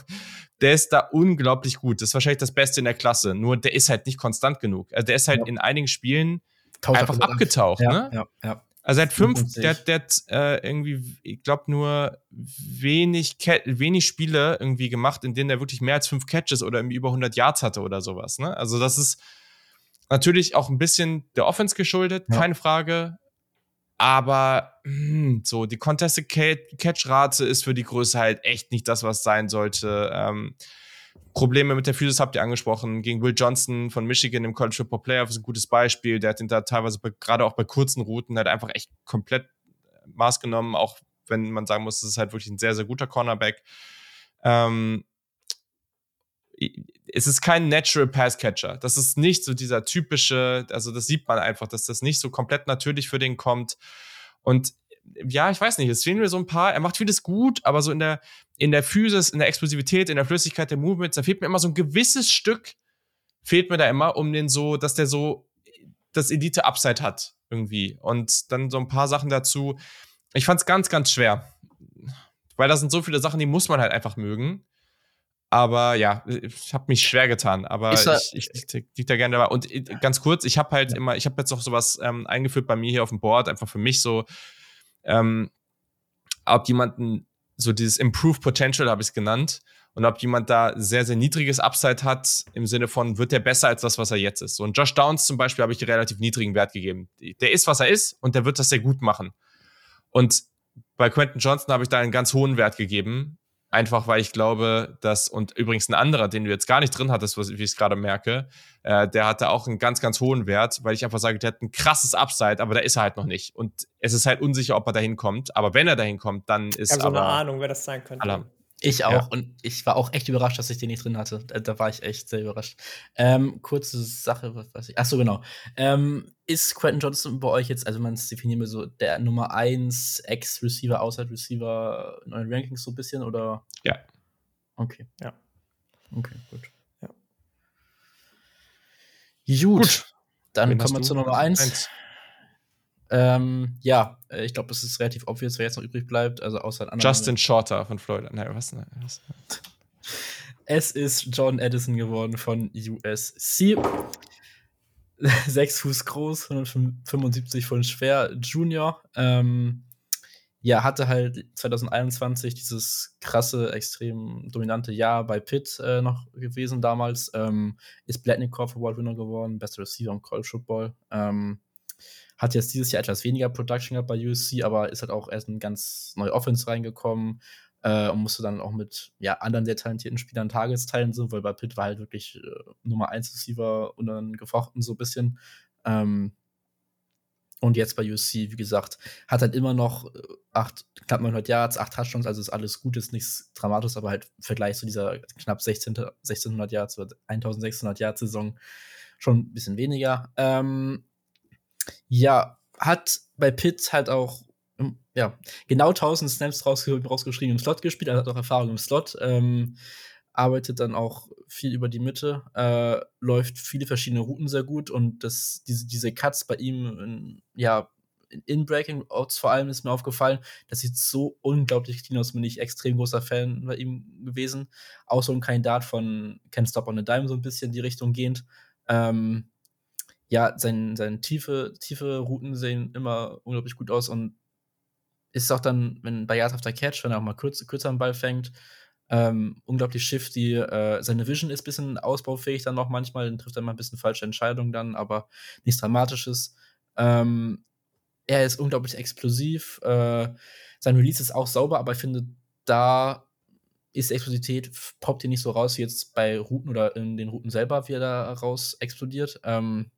der 0.60 0.74
ist 0.74 0.90
da 0.90 1.00
unglaublich 1.12 1.76
gut. 1.76 2.00
Das 2.00 2.10
ist 2.10 2.14
wahrscheinlich 2.14 2.38
das 2.38 2.52
Beste 2.52 2.80
in 2.80 2.84
der 2.84 2.94
Klasse. 2.94 3.34
Nur 3.34 3.56
der 3.56 3.74
ist 3.74 3.88
halt 3.88 4.06
nicht 4.06 4.18
konstant 4.18 4.60
genug. 4.60 4.92
Also 4.92 5.06
der 5.06 5.16
ist 5.16 5.28
halt 5.28 5.40
ja. 5.40 5.46
in 5.46 5.58
einigen 5.58 5.88
Spielen 5.88 6.40
Taucht 6.80 6.98
einfach 6.98 7.18
abgetaucht. 7.20 7.80
Ja, 7.80 7.92
ne? 7.92 8.10
ja, 8.12 8.26
ja. 8.44 8.62
Also 8.82 9.02
er 9.02 9.06
hat 9.06 9.12
fünf, 9.12 9.52
der, 9.52 9.74
der 9.74 9.96
hat 9.96 10.22
äh, 10.28 10.66
irgendwie, 10.66 11.18
ich 11.22 11.42
glaube, 11.42 11.64
nur 11.66 12.16
wenig, 12.30 13.36
wenig 13.66 14.06
Spiele 14.06 14.56
irgendwie 14.60 14.88
gemacht, 14.88 15.24
in 15.24 15.34
denen 15.34 15.50
er 15.50 15.60
wirklich 15.60 15.82
mehr 15.82 15.96
als 15.96 16.08
fünf 16.08 16.24
Catches 16.24 16.62
oder 16.62 16.78
irgendwie 16.78 16.96
über 16.96 17.08
100 17.08 17.36
Yards 17.36 17.62
hatte 17.62 17.82
oder 17.82 18.00
sowas. 18.00 18.38
Ne? 18.38 18.56
Also 18.56 18.78
das 18.80 18.96
ist 18.96 19.20
natürlich 20.08 20.54
auch 20.54 20.70
ein 20.70 20.78
bisschen 20.78 21.28
der 21.36 21.46
Offense 21.46 21.74
geschuldet, 21.74 22.24
ja. 22.30 22.38
keine 22.38 22.54
Frage. 22.54 23.18
Aber 23.98 24.74
mh, 24.84 24.92
hm, 24.92 25.42
so, 25.44 25.66
die 25.66 25.76
Contested 25.76 26.28
Catch-Rate 26.28 27.44
ist 27.44 27.64
für 27.64 27.74
die 27.74 27.82
Größe 27.82 28.18
halt 28.18 28.44
echt 28.44 28.70
nicht 28.70 28.86
das, 28.86 29.02
was 29.02 29.22
sein 29.22 29.48
sollte. 29.48 30.10
Ähm, 30.14 30.54
Probleme 31.34 31.74
mit 31.74 31.86
der 31.86 31.94
Physis 31.94 32.20
habt 32.20 32.36
ihr 32.36 32.42
angesprochen. 32.42 33.02
Gegen 33.02 33.22
Will 33.22 33.34
Johnson 33.36 33.90
von 33.90 34.06
Michigan 34.06 34.44
im 34.44 34.54
College 34.54 34.76
Football 34.76 35.02
Playoff 35.02 35.30
ist 35.30 35.38
ein 35.38 35.42
gutes 35.42 35.66
Beispiel. 35.66 36.20
Der 36.20 36.30
hat 36.30 36.40
ihn 36.40 36.48
da 36.48 36.60
teilweise 36.62 37.00
gerade 37.20 37.44
auch 37.44 37.54
bei 37.54 37.64
kurzen 37.64 38.00
Routen 38.02 38.36
halt 38.36 38.46
einfach 38.46 38.70
echt 38.72 38.90
komplett 39.04 39.44
äh, 39.44 40.08
Maß 40.14 40.40
genommen, 40.40 40.74
auch 40.76 40.98
wenn 41.26 41.50
man 41.50 41.66
sagen 41.66 41.84
muss, 41.84 42.00
das 42.00 42.10
ist 42.10 42.18
halt 42.18 42.32
wirklich 42.32 42.50
ein 42.50 42.58
sehr, 42.58 42.74
sehr 42.74 42.84
guter 42.84 43.06
Cornerback. 43.06 43.62
Ähm, 44.42 45.04
es 47.12 47.26
ist 47.26 47.40
kein 47.40 47.68
Natural 47.68 48.06
Pass 48.06 48.38
Catcher. 48.38 48.76
Das 48.76 48.96
ist 48.96 49.16
nicht 49.16 49.44
so 49.44 49.54
dieser 49.54 49.84
typische, 49.84 50.66
also 50.70 50.92
das 50.92 51.06
sieht 51.06 51.26
man 51.28 51.38
einfach, 51.38 51.68
dass 51.68 51.84
das 51.84 52.02
nicht 52.02 52.20
so 52.20 52.30
komplett 52.30 52.66
natürlich 52.66 53.08
für 53.08 53.18
den 53.18 53.36
kommt. 53.36 53.76
Und 54.42 54.74
ja, 55.26 55.50
ich 55.50 55.60
weiß 55.60 55.78
nicht, 55.78 55.88
es 55.88 56.02
fehlen 56.02 56.18
mir 56.18 56.28
so 56.28 56.36
ein 56.36 56.46
paar, 56.46 56.72
er 56.72 56.80
macht 56.80 56.96
vieles 56.96 57.22
gut, 57.22 57.64
aber 57.64 57.82
so 57.82 57.90
in 57.92 57.98
der, 57.98 58.20
in 58.58 58.70
der 58.70 58.82
Physis, 58.82 59.30
in 59.30 59.38
der 59.38 59.48
Explosivität, 59.48 60.10
in 60.10 60.16
der 60.16 60.24
Flüssigkeit 60.24 60.70
der 60.70 60.78
Movements, 60.78 61.16
da 61.16 61.22
fehlt 61.22 61.40
mir 61.40 61.46
immer 61.46 61.58
so 61.58 61.68
ein 61.68 61.74
gewisses 61.74 62.30
Stück, 62.30 62.74
fehlt 63.42 63.70
mir 63.70 63.78
da 63.78 63.88
immer, 63.88 64.16
um 64.16 64.32
den 64.32 64.48
so, 64.48 64.76
dass 64.76 64.94
der 64.94 65.06
so 65.06 65.48
das 66.12 66.30
Elite-Upside 66.30 67.02
hat, 67.02 67.34
irgendwie. 67.50 67.98
Und 68.00 68.52
dann 68.52 68.70
so 68.70 68.78
ein 68.78 68.88
paar 68.88 69.08
Sachen 69.08 69.28
dazu. 69.28 69.78
Ich 70.34 70.44
fand's 70.44 70.66
ganz, 70.66 70.88
ganz 70.88 71.10
schwer. 71.10 71.52
Weil 72.56 72.68
da 72.68 72.76
sind 72.76 72.90
so 72.90 73.02
viele 73.02 73.20
Sachen, 73.20 73.38
die 73.38 73.46
muss 73.46 73.68
man 73.68 73.80
halt 73.80 73.92
einfach 73.92 74.16
mögen. 74.16 74.64
Aber 75.50 75.94
ja, 75.94 76.24
ich 76.26 76.74
habe 76.74 76.84
mich 76.88 77.02
schwer 77.02 77.26
getan. 77.26 77.64
Aber 77.64 77.92
ich, 77.94 78.06
ich, 78.34 78.50
ich 78.54 78.72
liege 78.72 79.06
da 79.06 79.16
gerne 79.16 79.36
dabei. 79.36 79.50
Und 79.50 79.70
äh, 79.70 79.80
ganz 80.00 80.20
kurz, 80.20 80.44
ich 80.44 80.58
habe 80.58 80.70
halt 80.72 80.90
ja. 80.90 80.96
immer, 80.96 81.16
ich 81.16 81.24
habe 81.24 81.36
jetzt 81.38 81.50
noch 81.50 81.62
sowas 81.62 81.98
ähm, 82.02 82.26
eingeführt 82.26 82.66
bei 82.66 82.76
mir 82.76 82.90
hier 82.90 83.02
auf 83.02 83.08
dem 83.08 83.20
Board, 83.20 83.48
einfach 83.48 83.68
für 83.68 83.78
mich 83.78 84.02
so, 84.02 84.24
ähm, 85.04 85.50
ob 86.44 86.68
jemanden 86.68 87.26
so 87.56 87.72
dieses 87.72 87.96
Improved 87.96 88.42
Potential 88.42 88.88
habe 88.88 89.00
ich 89.02 89.08
es 89.08 89.12
genannt 89.14 89.60
und 89.94 90.04
ob 90.04 90.18
jemand 90.18 90.48
da 90.50 90.74
sehr, 90.76 91.04
sehr 91.04 91.16
niedriges 91.16 91.60
Upside 91.60 92.04
hat, 92.04 92.44
im 92.52 92.66
Sinne 92.66 92.86
von, 92.86 93.18
wird 93.18 93.32
der 93.32 93.40
besser 93.40 93.68
als 93.68 93.82
das, 93.82 93.98
was 93.98 94.10
er 94.10 94.16
jetzt 94.18 94.42
ist. 94.42 94.56
So 94.56 94.64
ein 94.64 94.72
Josh 94.72 94.94
Downs 94.94 95.26
zum 95.26 95.36
Beispiel 95.36 95.62
habe 95.62 95.72
ich 95.72 95.86
relativ 95.86 96.18
niedrigen 96.18 96.54
Wert 96.54 96.72
gegeben. 96.72 97.08
Der 97.40 97.52
ist, 97.52 97.66
was 97.66 97.80
er 97.80 97.88
ist 97.88 98.16
und 98.20 98.34
der 98.34 98.44
wird 98.44 98.58
das 98.58 98.68
sehr 98.68 98.78
gut 98.78 99.02
machen. 99.02 99.32
Und 100.10 100.42
bei 100.96 101.10
Quentin 101.10 101.40
Johnson 101.40 101.72
habe 101.72 101.82
ich 101.82 101.88
da 101.88 101.98
einen 101.98 102.12
ganz 102.12 102.32
hohen 102.34 102.56
Wert 102.56 102.76
gegeben, 102.76 103.37
Einfach 103.70 104.06
weil 104.06 104.20
ich 104.20 104.32
glaube, 104.32 104.96
dass, 105.02 105.28
und 105.28 105.52
übrigens 105.56 105.90
ein 105.90 105.94
anderer, 105.94 106.28
den 106.28 106.44
du 106.44 106.50
jetzt 106.50 106.66
gar 106.66 106.80
nicht 106.80 106.90
drin 106.90 107.10
hattest, 107.10 107.36
wie 107.36 107.52
ich 107.52 107.60
es 107.60 107.76
gerade 107.76 107.96
merke, 107.96 108.48
äh, 108.82 109.06
der 109.06 109.26
hatte 109.26 109.50
auch 109.50 109.66
einen 109.66 109.78
ganz, 109.78 110.00
ganz 110.00 110.20
hohen 110.20 110.46
Wert, 110.46 110.80
weil 110.84 110.94
ich 110.94 111.04
einfach 111.04 111.18
sage, 111.18 111.38
der 111.38 111.48
hat 111.48 111.60
ein 111.60 111.70
krasses 111.70 112.14
Upside, 112.14 112.62
aber 112.62 112.74
da 112.74 112.80
ist 112.80 112.96
er 112.96 113.02
halt 113.02 113.18
noch 113.18 113.26
nicht. 113.26 113.54
Und 113.54 113.86
es 114.00 114.14
ist 114.14 114.24
halt 114.24 114.40
unsicher, 114.40 114.74
ob 114.74 114.86
er 114.86 114.94
dahin 114.94 115.16
kommt. 115.16 115.54
Aber 115.54 115.74
wenn 115.74 115.86
er 115.86 115.96
dahin 115.96 116.16
kommt, 116.16 116.48
dann 116.48 116.68
ist. 116.68 116.90
Ich 116.90 116.92
habe 116.92 117.02
so 117.02 117.08
eine 117.08 117.20
Ahnung, 117.20 117.60
wer 117.60 117.68
das 117.68 117.84
sein 117.84 118.02
könnte. 118.04 118.22
Alarm. 118.22 118.46
Ich 118.80 119.04
auch. 119.04 119.12
Ja. 119.12 119.28
Und 119.30 119.56
ich 119.62 119.84
war 119.86 119.96
auch 119.96 120.12
echt 120.12 120.28
überrascht, 120.28 120.58
dass 120.58 120.70
ich 120.70 120.78
den 120.78 120.88
nicht 120.88 121.04
drin 121.04 121.16
hatte. 121.16 121.44
Da, 121.46 121.58
da 121.58 121.78
war 121.78 121.88
ich 121.88 122.02
echt 122.02 122.28
sehr 122.28 122.42
überrascht. 122.42 122.78
Ähm, 123.16 123.60
kurze 123.60 124.02
Sache, 124.04 124.54
was 124.54 124.72
weiß 124.72 124.88
ich. 124.90 124.98
Achso, 124.98 125.16
genau. 125.16 125.42
Ähm, 125.76 126.32
ist 126.46 126.76
Quentin 126.76 127.00
Johnson 127.00 127.40
bei 127.40 127.48
euch 127.48 127.68
jetzt, 127.68 127.86
also 127.86 127.98
man 127.98 128.14
definiert 128.14 128.60
mir 128.60 128.66
so 128.66 128.86
der 128.86 129.18
Nummer 129.18 129.52
1 129.52 130.20
Ex-Receiver, 130.20 131.00
Outside-Receiver 131.00 132.20
in 132.24 132.32
euren 132.32 132.52
Rankings 132.52 132.84
so 132.84 132.92
ein 132.92 132.94
bisschen 132.94 133.22
oder? 133.24 133.66
Ja. 133.82 133.98
Okay. 134.76 135.06
Ja. 135.20 135.32
Okay, 136.12 136.36
gut. 136.50 136.70
Ja. 137.02 137.08
Gut. 139.46 139.82
gut. 139.82 140.14
Dann 140.52 140.70
Wen 140.70 140.78
kommen 140.78 140.96
wir 140.96 141.02
zur 141.02 141.16
Nummer 141.16 141.36
1. 141.36 141.88
Ähm, 143.10 143.76
ja, 143.80 144.18
äh, 144.28 144.44
ich 144.44 144.54
glaube, 144.54 144.70
es 144.72 144.82
ist 144.82 145.00
relativ 145.00 145.24
obvious, 145.26 145.58
wer 145.58 145.66
jetzt 145.66 145.76
noch 145.76 145.84
übrig 145.84 146.06
bleibt. 146.06 146.42
Also 146.42 146.58
außer 146.58 146.90
Justin 146.98 147.36
Shorter 147.36 147.86
von 147.86 147.98
Florida. 147.98 148.30
Nein, 148.32 148.54
was? 148.54 148.72
Nein, 148.72 148.86
was? 149.02 149.20
Es 150.66 150.90
ist 150.90 151.28
John 151.32 151.58
Edison 151.58 151.96
geworden 151.96 152.36
von 152.36 152.70
USC. 152.74 153.76
Sechs 155.46 155.80
Fuß 155.80 156.04
groß, 156.04 156.50
175 156.50 157.66
von 157.66 157.82
schwer, 157.82 158.36
Junior. 158.40 159.02
Ähm, 159.16 159.84
ja, 160.60 160.84
hatte 160.84 161.08
halt 161.08 161.46
2021 161.54 162.54
dieses 162.54 163.16
krasse, 163.20 163.72
extrem 163.72 164.48
dominante 164.50 164.92
Jahr 164.92 165.26
bei 165.26 165.40
Pitt 165.40 165.80
äh, 165.82 166.02
noch 166.02 166.30
gewesen 166.32 166.82
damals. 166.82 167.30
Ähm, 167.32 167.78
ist 168.06 168.22
Blatnikov 168.22 168.76
Award 168.76 168.98
Winner 168.98 169.14
geworden, 169.14 169.58
bester 169.58 169.82
Receiver 169.82 170.12
im 170.12 170.20
College 170.20 170.48
Football. 170.50 170.94
Ähm, 171.10 171.60
hat 172.36 172.54
jetzt 172.54 172.72
dieses 172.74 172.92
Jahr 172.92 173.00
etwas 173.00 173.24
weniger 173.24 173.48
Production 173.48 173.94
gehabt 173.94 174.08
bei 174.08 174.28
USC, 174.28 174.62
aber 174.62 174.92
ist 174.92 175.02
halt 175.02 175.10
auch 175.10 175.30
erst 175.30 175.48
in 175.48 175.58
ganz 175.58 176.12
neue 176.16 176.32
Offense 176.32 176.66
reingekommen 176.66 177.40
äh, 177.82 178.08
und 178.08 178.20
musste 178.20 178.42
dann 178.42 178.60
auch 178.60 178.72
mit 178.72 179.12
ja, 179.18 179.34
anderen 179.34 179.64
sehr 179.64 179.76
talentierten 179.76 180.18
Spielern 180.18 180.48
Targets 180.48 180.86
teilen, 180.86 181.12
so, 181.12 181.30
weil 181.32 181.42
bei 181.42 181.52
Pitt 181.52 181.76
war 181.76 181.84
halt 181.84 181.98
wirklich 181.98 182.36
äh, 182.36 182.70
Nummer 182.82 183.10
1 183.10 183.32
Receiver 183.32 183.96
und 183.98 184.06
dann 184.06 184.34
gefochten 184.34 184.82
so 184.82 184.92
ein 184.92 184.98
bisschen. 184.98 185.38
Ähm, 185.84 186.32
und 187.60 187.76
jetzt 187.76 187.96
bei 187.96 188.08
USC, 188.08 188.52
wie 188.52 188.56
gesagt, 188.56 188.98
hat 189.26 189.42
halt 189.42 189.56
immer 189.56 189.74
noch 189.74 190.14
äh, 190.14 190.20
acht, 190.52 190.86
knapp 191.06 191.20
900 191.20 191.48
Yards, 191.48 191.78
acht 191.78 191.92
Touchdowns, 191.92 192.26
also 192.26 192.40
ist 192.40 192.50
alles 192.50 192.80
gut, 192.80 192.96
ist 192.96 193.12
nichts 193.12 193.52
Dramatisches, 193.54 193.96
aber 193.96 194.10
halt 194.10 194.30
im 194.36 194.42
Vergleich 194.42 194.76
zu 194.76 194.86
dieser 194.86 195.18
knapp 195.18 195.60
16, 195.60 195.96
1600 195.98 196.70
Yards 196.70 196.98
oder 196.98 197.16
1600 197.26 197.98
Yards 197.98 198.20
Saison 198.20 198.56
schon 199.18 199.38
ein 199.38 199.52
bisschen 199.52 199.76
weniger. 199.76 200.32
Ähm, 200.36 201.04
ja, 202.08 202.58
hat 202.78 203.20
bei 203.36 203.50
Pitt 203.50 203.92
halt 203.92 204.08
auch 204.08 204.42
hm, 204.78 204.98
ja, 205.14 205.38
genau 205.66 205.88
1000 205.88 206.30
Snaps 206.30 206.64
rausgeschrieben 206.64 207.52
im 207.52 207.58
Slot 207.58 207.82
gespielt, 207.82 208.08
er 208.08 208.16
hat 208.16 208.28
auch 208.28 208.36
Erfahrung 208.36 208.70
im 208.70 208.78
Slot, 208.78 209.16
ähm, 209.20 209.76
arbeitet 210.32 210.78
dann 210.78 210.94
auch 210.94 211.28
viel 211.48 211.74
über 211.74 211.88
die 211.88 211.98
Mitte, 211.98 212.44
äh, 212.54 213.00
läuft 213.20 213.58
viele 213.58 213.86
verschiedene 213.86 214.20
Routen 214.20 214.48
sehr 214.48 214.62
gut 214.62 214.90
und 214.90 215.24
das, 215.24 215.64
diese, 215.66 215.86
diese 215.86 216.12
Cuts 216.12 216.44
bei 216.44 216.54
ihm, 216.54 216.98
in, 217.00 217.42
ja, 217.54 217.90
in 218.46 218.66
Breaking 218.66 219.04
Outs 219.08 219.38
vor 219.38 219.50
allem 219.50 219.68
ist 219.68 219.84
mir 219.84 219.90
aufgefallen, 219.90 220.38
das 220.68 220.80
sieht 220.80 220.96
so 220.96 221.38
unglaublich 221.40 222.04
clean 222.04 222.20
aus, 222.20 222.32
bin 222.32 222.44
ich 222.44 222.60
extrem 222.60 222.96
großer 222.96 223.22
Fan 223.22 223.64
bei 223.64 223.76
ihm 223.76 224.04
gewesen. 224.24 224.68
So 225.20 225.32
ein 225.32 225.40
Kandidat 225.40 225.84
von 225.84 226.38
Can 226.50 226.66
Stop 226.66 226.88
on 226.88 226.98
a 226.98 227.02
Dime, 227.02 227.26
so 227.26 227.34
ein 227.34 227.42
bisschen 227.42 227.68
in 227.68 227.72
die 227.72 227.80
Richtung 227.80 228.12
gehend. 228.12 228.44
Ähm, 228.86 229.50
ja, 230.28 230.54
seine 230.58 230.96
sein 230.96 231.22
tiefe, 231.22 231.74
tiefe 231.80 232.18
Routen 232.18 232.54
sehen 232.54 232.92
immer 232.94 233.40
unglaublich 233.44 233.76
gut 233.76 233.90
aus 233.90 234.08
und 234.08 234.36
ist 235.32 235.50
auch 235.52 235.60
dann, 235.60 236.00
wenn 236.02 236.26
bei 236.26 236.36
Yards 236.36 236.54
after 236.54 236.72
Catch, 236.72 237.04
wenn 237.04 237.12
er 237.12 237.18
auch 237.18 237.22
mal 237.22 237.34
kürz, 237.34 237.66
kürzer 237.66 237.88
am 237.88 237.98
Ball 237.98 238.14
fängt, 238.14 238.52
ähm, 239.10 239.62
unglaublich 239.64 240.04
shifty. 240.04 240.54
Äh, 240.54 241.02
seine 241.02 241.26
Vision 241.26 241.50
ist 241.50 241.62
ein 241.62 241.64
bisschen 241.64 241.98
ausbaufähig 241.98 242.62
dann 242.62 242.74
noch 242.74 242.88
manchmal, 242.88 243.26
dann 243.26 243.38
trifft 243.38 243.56
er 243.56 243.62
mal 243.62 243.72
ein 243.72 243.76
bisschen 243.76 243.98
falsche 243.98 244.24
Entscheidungen 244.24 244.72
dann, 244.72 244.94
aber 244.94 245.28
nichts 245.64 245.80
Dramatisches. 245.80 246.56
Ähm, 246.96 247.64
er 248.26 248.44
ist 248.44 248.60
unglaublich 248.60 248.96
explosiv. 248.96 249.80
Äh, 249.82 250.28
sein 250.80 250.96
Release 250.96 251.22
ist 251.22 251.34
auch 251.34 251.46
sauber, 251.46 251.78
aber 251.78 251.92
ich 251.92 251.98
finde, 251.98 252.26
da 252.64 253.26
ist 253.94 254.10
die 254.10 254.14
Explosivität, 254.14 254.70
poppt 255.00 255.22
hier 255.22 255.30
nicht 255.30 255.42
so 255.42 255.50
raus 255.50 255.78
wie 255.78 255.82
jetzt 255.82 256.14
bei 256.14 256.38
Routen 256.38 256.68
oder 256.70 256.94
in 256.94 257.16
den 257.16 257.28
Routen 257.30 257.50
selber, 257.50 257.88
wie 257.88 257.94
er 257.94 258.00
da 258.00 258.32
raus 258.34 258.74
explodiert. 258.80 259.40
Ähm, 259.44 259.90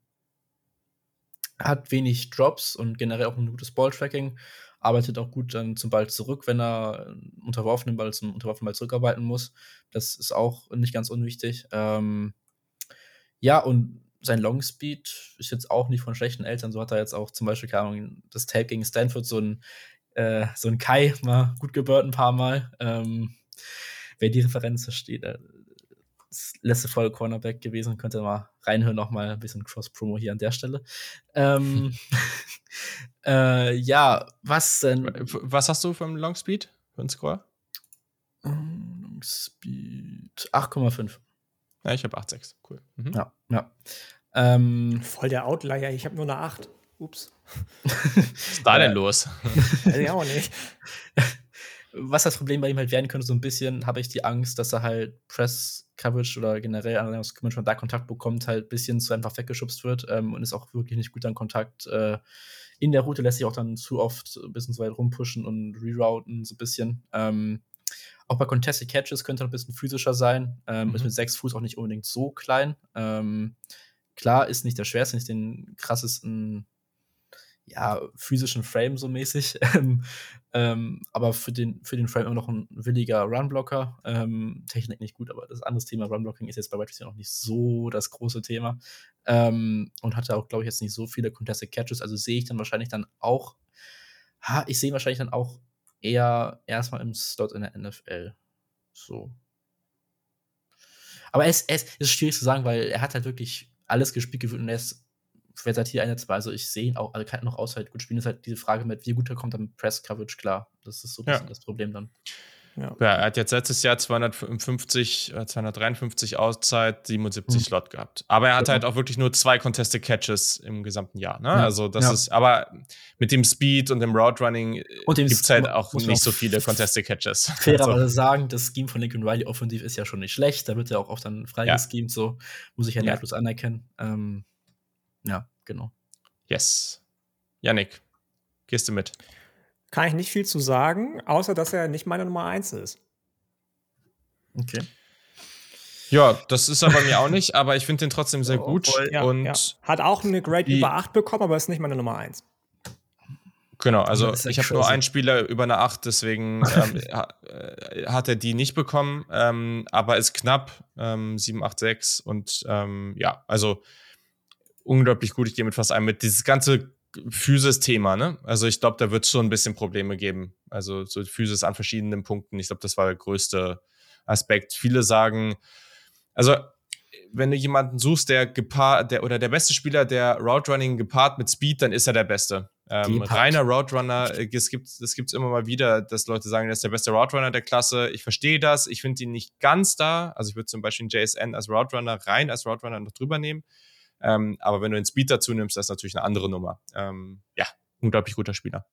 hat 1.60 1.90
wenig 1.90 2.30
Drops 2.30 2.74
und 2.76 2.98
generell 2.98 3.26
auch 3.26 3.36
ein 3.36 3.50
gutes 3.50 3.70
Balltracking, 3.70 4.38
arbeitet 4.80 5.18
auch 5.18 5.30
gut 5.30 5.54
dann 5.54 5.76
zum 5.76 5.90
Ball 5.90 6.08
zurück, 6.08 6.46
wenn 6.46 6.60
er 6.60 7.14
unterworfenen 7.44 7.96
Ball 7.96 8.12
zum 8.12 8.32
unterworfenen 8.32 8.66
Ball 8.66 8.74
zurückarbeiten 8.74 9.22
muss. 9.22 9.52
Das 9.90 10.16
ist 10.16 10.32
auch 10.32 10.70
nicht 10.70 10.94
ganz 10.94 11.10
unwichtig. 11.10 11.66
Ähm, 11.70 12.34
ja, 13.40 13.58
und 13.58 14.00
sein 14.22 14.38
Long 14.38 14.62
Speed 14.62 15.34
ist 15.38 15.50
jetzt 15.50 15.70
auch 15.70 15.88
nicht 15.88 16.02
von 16.02 16.14
schlechten 16.14 16.44
Eltern. 16.44 16.72
So 16.72 16.80
hat 16.80 16.92
er 16.92 16.98
jetzt 16.98 17.14
auch 17.14 17.30
zum 17.30 17.46
Beispiel, 17.46 17.68
keine 17.68 17.88
Ahnung, 17.88 18.22
das 18.30 18.46
Tape 18.46 18.66
gegen 18.66 18.84
Stanford 18.84 19.24
so 19.24 19.38
ein, 19.38 19.62
äh, 20.14 20.46
so 20.56 20.68
ein 20.68 20.78
Kai 20.78 21.14
mal 21.22 21.54
gut 21.58 21.72
gebürt 21.72 22.04
ein 22.04 22.10
paar 22.10 22.32
Mal. 22.32 22.70
Ähm, 22.80 23.34
wer 24.18 24.30
die 24.30 24.40
Referenz 24.40 24.84
versteht, 24.84 25.24
äh, 25.24 25.38
letzte 26.62 26.88
Folge 26.88 27.14
Cornerback 27.14 27.60
gewesen. 27.60 27.96
Könnt 27.96 28.14
ihr 28.14 28.22
mal 28.22 28.48
reinhören, 28.62 28.96
noch 28.96 29.10
mal 29.10 29.30
ein 29.30 29.40
bisschen 29.40 29.64
Cross-Promo 29.64 30.18
hier 30.18 30.32
an 30.32 30.38
der 30.38 30.52
Stelle. 30.52 30.82
Ähm, 31.34 31.96
äh, 33.26 33.74
ja, 33.74 34.26
was 34.42 34.80
denn? 34.80 35.10
Was 35.24 35.68
hast 35.68 35.84
du 35.84 35.92
vom 35.92 36.16
Long 36.16 36.34
Speed, 36.34 36.72
für 36.94 37.02
einen 37.02 37.08
Score? 37.08 37.44
Long 38.42 39.20
Speed 39.22 40.50
8,5. 40.52 41.18
Ja, 41.84 41.92
ich 41.92 42.04
habe 42.04 42.18
8,6. 42.18 42.54
Cool. 42.68 42.82
Mhm. 42.96 43.12
Ja, 43.12 43.32
ja. 43.50 43.70
Ähm, 44.34 45.00
Voll 45.02 45.28
der 45.28 45.46
Outlier, 45.46 45.90
ich 45.90 46.04
habe 46.04 46.14
nur 46.14 46.24
eine 46.24 46.36
8. 46.36 46.68
Ups. 46.98 47.32
Was 47.82 48.16
ist 48.16 48.66
da 48.66 48.78
denn 48.78 48.92
los? 48.94 49.26
Weiß 49.84 49.96
ich 49.96 50.10
auch 50.10 50.24
nicht. 50.24 50.52
Was 51.92 52.22
das 52.22 52.36
Problem 52.36 52.60
bei 52.60 52.70
ihm 52.70 52.76
halt 52.76 52.92
werden 52.92 53.08
könnte, 53.08 53.26
so 53.26 53.32
ein 53.32 53.40
bisschen, 53.40 53.86
habe 53.86 54.00
ich 54.00 54.08
die 54.08 54.24
Angst, 54.24 54.58
dass 54.58 54.72
er 54.72 54.82
halt 54.82 55.26
Press-Coverage 55.28 56.38
oder 56.38 56.60
generell 56.60 56.98
aus 57.16 57.34
schon 57.48 57.64
da 57.64 57.74
Kontakt 57.74 58.06
bekommt, 58.06 58.46
halt 58.46 58.66
ein 58.66 58.68
bisschen 58.68 59.00
zu 59.00 59.12
einfach 59.12 59.36
weggeschubst 59.36 59.82
wird 59.82 60.06
ähm, 60.08 60.34
und 60.34 60.42
ist 60.42 60.52
auch 60.52 60.72
wirklich 60.72 60.96
nicht 60.96 61.12
gut 61.12 61.26
an 61.26 61.34
Kontakt. 61.34 61.86
Äh, 61.88 62.18
in 62.78 62.92
der 62.92 63.02
Route 63.02 63.22
lässt 63.22 63.38
sich 63.38 63.44
auch 63.44 63.52
dann 63.52 63.76
zu 63.76 64.00
oft 64.00 64.36
ein 64.36 64.52
bisschen 64.52 64.74
zu 64.74 64.82
weit 64.82 64.96
rumpushen 64.96 65.44
und 65.44 65.76
rerouten, 65.82 66.44
so 66.44 66.54
ein 66.54 66.58
bisschen. 66.58 67.02
Ähm, 67.12 67.60
auch 68.28 68.38
bei 68.38 68.44
Contested 68.44 68.88
Catches 68.88 69.24
könnte 69.24 69.42
er 69.42 69.48
ein 69.48 69.50
bisschen 69.50 69.74
physischer 69.74 70.14
sein. 70.14 70.62
Ähm, 70.68 70.88
mhm. 70.88 70.94
Ist 70.94 71.04
mit 71.04 71.12
sechs 71.12 71.36
Fuß 71.36 71.54
auch 71.54 71.60
nicht 71.60 71.76
unbedingt 71.76 72.06
so 72.06 72.30
klein. 72.30 72.76
Ähm, 72.94 73.56
klar, 74.14 74.48
ist 74.48 74.64
nicht 74.64 74.78
der 74.78 74.84
schwerste, 74.84 75.16
nicht 75.16 75.28
den 75.28 75.74
krassesten 75.76 76.66
ja, 77.70 78.00
physischen 78.16 78.62
Frame 78.62 78.98
so 78.98 79.08
mäßig. 79.08 79.58
Ähm, 79.74 80.02
ähm, 80.52 81.02
aber 81.12 81.32
für 81.32 81.52
den, 81.52 81.80
für 81.84 81.96
den 81.96 82.08
Frame 82.08 82.26
immer 82.26 82.34
noch 82.34 82.48
ein 82.48 82.66
williger 82.70 83.22
Runblocker. 83.22 84.00
Ähm, 84.04 84.64
Technik 84.68 85.00
nicht 85.00 85.14
gut, 85.14 85.30
aber 85.30 85.46
das 85.46 85.62
andere 85.62 85.84
Thema 85.84 86.06
Runblocking 86.06 86.48
ist 86.48 86.56
jetzt 86.56 86.70
bei 86.70 86.78
Wide 86.78 87.04
noch 87.04 87.14
nicht 87.14 87.30
so 87.30 87.88
das 87.88 88.10
große 88.10 88.42
Thema. 88.42 88.78
Ähm, 89.26 89.92
und 90.02 90.16
hatte 90.16 90.36
auch, 90.36 90.48
glaube 90.48 90.64
ich, 90.64 90.66
jetzt 90.66 90.82
nicht 90.82 90.92
so 90.92 91.06
viele 91.06 91.30
Contested 91.30 91.70
Catches. 91.70 92.02
Also 92.02 92.16
sehe 92.16 92.38
ich 92.38 92.46
dann 92.46 92.58
wahrscheinlich 92.58 92.88
dann 92.88 93.06
auch, 93.20 93.56
ha, 94.40 94.64
ich 94.66 94.80
sehe 94.80 94.92
wahrscheinlich 94.92 95.18
dann 95.18 95.28
auch 95.28 95.60
eher 96.00 96.62
erstmal 96.66 97.00
im 97.00 97.14
Slot 97.14 97.52
in 97.52 97.60
der 97.60 97.78
NFL. 97.78 98.34
So. 98.92 99.30
Aber 101.30 101.46
es, 101.46 101.62
es 101.68 101.96
ist 101.98 102.10
schwierig 102.10 102.36
zu 102.36 102.44
sagen, 102.44 102.64
weil 102.64 102.88
er 102.88 103.00
hat 103.00 103.14
halt 103.14 103.24
wirklich 103.24 103.72
alles 103.86 104.12
gespielt 104.12 104.40
gefühlt 104.40 104.62
und 104.62 104.68
er 104.68 104.76
ist 104.76 105.06
hier 105.64 106.02
einsetzbar. 106.02 106.36
Also 106.36 106.50
ich 106.50 106.70
sehe 106.70 106.84
ihn 106.84 106.96
auch, 106.96 107.14
also 107.14 107.26
kann 107.26 107.44
noch 107.44 107.56
außer 107.56 107.76
halt 107.76 107.90
gut 107.90 108.02
spielen. 108.02 108.18
ist 108.18 108.26
halt 108.26 108.46
diese 108.46 108.56
Frage 108.56 108.84
mit, 108.84 109.06
wie 109.06 109.12
gut 109.12 109.30
er 109.30 109.36
kommt 109.36 109.54
am 109.54 109.74
Press-Coverage 109.76 110.36
klar. 110.36 110.70
Das 110.84 111.04
ist 111.04 111.14
so 111.14 111.22
ein 111.22 111.26
bisschen 111.26 111.42
ja. 111.44 111.48
das 111.48 111.60
Problem 111.60 111.92
dann. 111.92 112.10
Ja. 112.76 112.96
ja. 113.00 113.14
er 113.16 113.24
hat 113.26 113.36
jetzt 113.36 113.50
letztes 113.50 113.82
Jahr 113.82 113.98
250, 113.98 115.34
253 115.46 116.38
Outside, 116.38 116.98
77 117.04 117.54
mhm. 117.54 117.64
Slot 117.64 117.90
gehabt. 117.90 118.24
Aber 118.28 118.48
er 118.48 118.56
hat 118.56 118.68
ja. 118.68 118.72
halt 118.72 118.84
auch 118.84 118.94
wirklich 118.94 119.18
nur 119.18 119.32
zwei 119.32 119.58
Contested 119.58 120.02
Catches 120.02 120.56
im 120.56 120.82
gesamten 120.82 121.18
Jahr. 121.18 121.40
Ne? 121.40 121.48
Ja. 121.48 121.56
Also 121.56 121.88
das 121.88 122.10
ist, 122.10 122.32
aber 122.32 122.70
mit 123.18 123.32
dem 123.32 123.44
Speed 123.44 123.90
und 123.90 124.00
dem 124.00 124.14
Route 124.14 124.42
Running 124.44 124.82
gibt 125.06 125.30
es 125.30 125.50
halt 125.50 125.68
auch 125.68 125.92
nicht 125.94 126.22
so 126.22 126.32
viele 126.32 126.60
Contested 126.62 127.06
Catches. 127.06 127.52
Fairerweise 127.58 127.92
also. 127.92 128.08
sagen, 128.08 128.48
das 128.48 128.72
Scheme 128.74 128.88
von 128.88 129.00
Lincoln 129.00 129.26
Riley 129.28 129.44
offensiv 129.44 129.82
ist 129.82 129.96
ja 129.96 130.04
schon 130.04 130.20
nicht 130.20 130.32
schlecht. 130.32 130.68
Da 130.68 130.76
wird 130.76 130.90
ja 130.90 130.98
auch 130.98 131.08
oft 131.08 131.24
dann 131.24 131.46
freigeschemt, 131.46 132.10
so 132.10 132.38
muss 132.76 132.88
ich 132.88 132.94
ja 132.94 133.02
neidlos 133.02 133.32
anerkennen. 133.32 133.88
Ähm, 133.98 134.44
ja, 135.24 135.49
genau. 135.64 135.92
Yes. 136.46 137.02
Yannick, 137.60 138.00
gehst 138.66 138.88
du 138.88 138.92
mit? 138.92 139.12
kann 139.90 140.06
ich 140.06 140.14
nicht 140.14 140.30
viel 140.30 140.44
zu 140.44 140.58
sagen, 140.58 141.20
außer 141.26 141.54
dass 141.54 141.72
er 141.72 141.88
nicht 141.88 142.06
meine 142.06 142.24
Nummer 142.24 142.44
1 142.46 142.72
ist. 142.74 142.98
Okay. 144.54 144.82
Ja, 146.10 146.38
das 146.48 146.68
ist 146.68 146.82
er 146.82 146.90
bei 146.90 147.02
mir 147.02 147.20
auch 147.20 147.28
nicht, 147.28 147.54
aber 147.54 147.76
ich 147.76 147.86
finde 147.86 148.04
den 148.04 148.10
trotzdem 148.10 148.42
sehr 148.42 148.60
oh, 148.60 148.64
gut. 148.64 148.90
Ja, 149.12 149.22
und 149.22 149.44
ja. 149.44 149.52
Hat 149.82 150.00
auch 150.00 150.24
eine 150.24 150.42
Grade 150.42 150.70
über 150.70 150.94
8 150.94 151.12
bekommen, 151.12 151.42
aber 151.42 151.56
ist 151.56 151.68
nicht 151.68 151.78
meine 151.78 151.94
Nummer 151.94 152.16
1. 152.16 152.44
Genau, 153.78 154.02
also 154.02 154.34
ich 154.34 154.58
habe 154.58 154.74
nur 154.74 154.86
einen 154.86 155.02
Spieler 155.02 155.48
über 155.48 155.62
eine 155.62 155.78
8, 155.78 156.04
deswegen 156.04 156.62
ähm, 156.76 156.96
äh, 156.96 158.06
hat 158.06 158.28
er 158.28 158.36
die 158.36 158.54
nicht 158.54 158.74
bekommen, 158.74 159.24
ähm, 159.30 159.86
aber 159.90 160.18
ist 160.18 160.34
knapp, 160.34 160.72
ähm, 160.98 161.38
7, 161.38 161.62
8, 161.64 161.78
6 161.78 162.20
und 162.20 162.64
ähm, 162.68 163.14
ja, 163.16 163.44
also 163.46 163.82
unglaublich 164.84 165.32
gut. 165.32 165.48
Ich 165.48 165.54
gehe 165.54 165.64
mit 165.64 165.74
fast 165.74 165.92
einem 165.92 166.06
mit. 166.06 166.22
Dieses 166.22 166.44
ganze 166.44 166.94
Physis-Thema, 167.28 168.16
ne? 168.16 168.38
Also 168.44 168.66
ich 168.66 168.80
glaube, 168.80 168.96
da 168.98 169.10
wird 169.10 169.24
es 169.24 169.30
schon 169.30 169.46
ein 169.46 169.50
bisschen 169.50 169.74
Probleme 169.74 170.16
geben. 170.16 170.54
Also 170.70 171.04
so 171.04 171.24
Physis 171.24 171.64
an 171.64 171.74
verschiedenen 171.74 172.22
Punkten. 172.22 172.58
Ich 172.58 172.68
glaube, 172.68 172.82
das 172.82 172.96
war 172.96 173.06
der 173.06 173.16
größte 173.16 173.80
Aspekt. 174.26 174.72
Viele 174.74 175.02
sagen, 175.02 175.56
also 176.34 176.56
wenn 177.32 177.50
du 177.50 177.56
jemanden 177.56 177.98
suchst, 177.98 178.28
der 178.28 178.46
gepaart, 178.46 179.10
der 179.10 179.22
oder 179.24 179.38
der 179.38 179.48
beste 179.48 179.74
Spieler, 179.74 180.04
der 180.04 180.36
Route 180.36 180.70
Running 180.70 180.96
gepaart 180.96 181.38
mit 181.38 181.50
Speed, 181.50 181.82
dann 181.82 181.92
ist 181.92 182.06
er 182.06 182.12
der 182.12 182.24
Beste. 182.24 182.70
Ähm, 182.88 183.22
reiner 183.22 183.62
Route 183.62 183.96
Runner, 183.96 184.32
äh, 184.36 184.48
es 184.52 184.68
gibt 184.68 184.88
es 184.88 185.14
gibt's 185.14 185.32
immer 185.32 185.48
mal 185.48 185.66
wieder, 185.66 186.02
dass 186.02 186.26
Leute 186.26 186.48
sagen, 186.48 186.68
er 186.68 186.72
ist 186.72 186.82
der 186.82 186.88
beste 186.88 187.12
Route 187.12 187.36
Runner 187.36 187.50
der 187.50 187.62
Klasse. 187.62 188.10
Ich 188.10 188.22
verstehe 188.22 188.58
das. 188.58 188.86
Ich 188.86 189.00
finde 189.00 189.22
ihn 189.22 189.30
nicht 189.30 189.58
ganz 189.60 189.96
da. 189.96 190.32
Also 190.34 190.50
ich 190.50 190.56
würde 190.56 190.66
zum 190.66 190.82
Beispiel 190.82 191.04
einen 191.04 191.10
JSN 191.10 191.54
als 191.54 191.68
Route 191.68 191.96
Runner 191.96 192.18
rein 192.26 192.50
als 192.50 192.66
Route 192.66 192.82
Runner 192.82 193.00
noch 193.00 193.12
drüber 193.12 193.38
nehmen. 193.38 193.62
Ähm, 194.20 194.56
aber 194.60 194.80
wenn 194.80 194.92
du 194.92 194.98
den 194.98 195.04
Speed 195.04 195.30
dazu 195.30 195.54
nimmst, 195.54 195.76
das 195.76 195.86
ist 195.86 195.90
natürlich 195.90 196.16
eine 196.16 196.24
andere 196.24 196.48
Nummer. 196.48 196.80
Ähm, 196.94 197.40
ja, 197.56 197.66
unglaublich 198.00 198.36
guter 198.36 198.54
Spieler. 198.54 198.86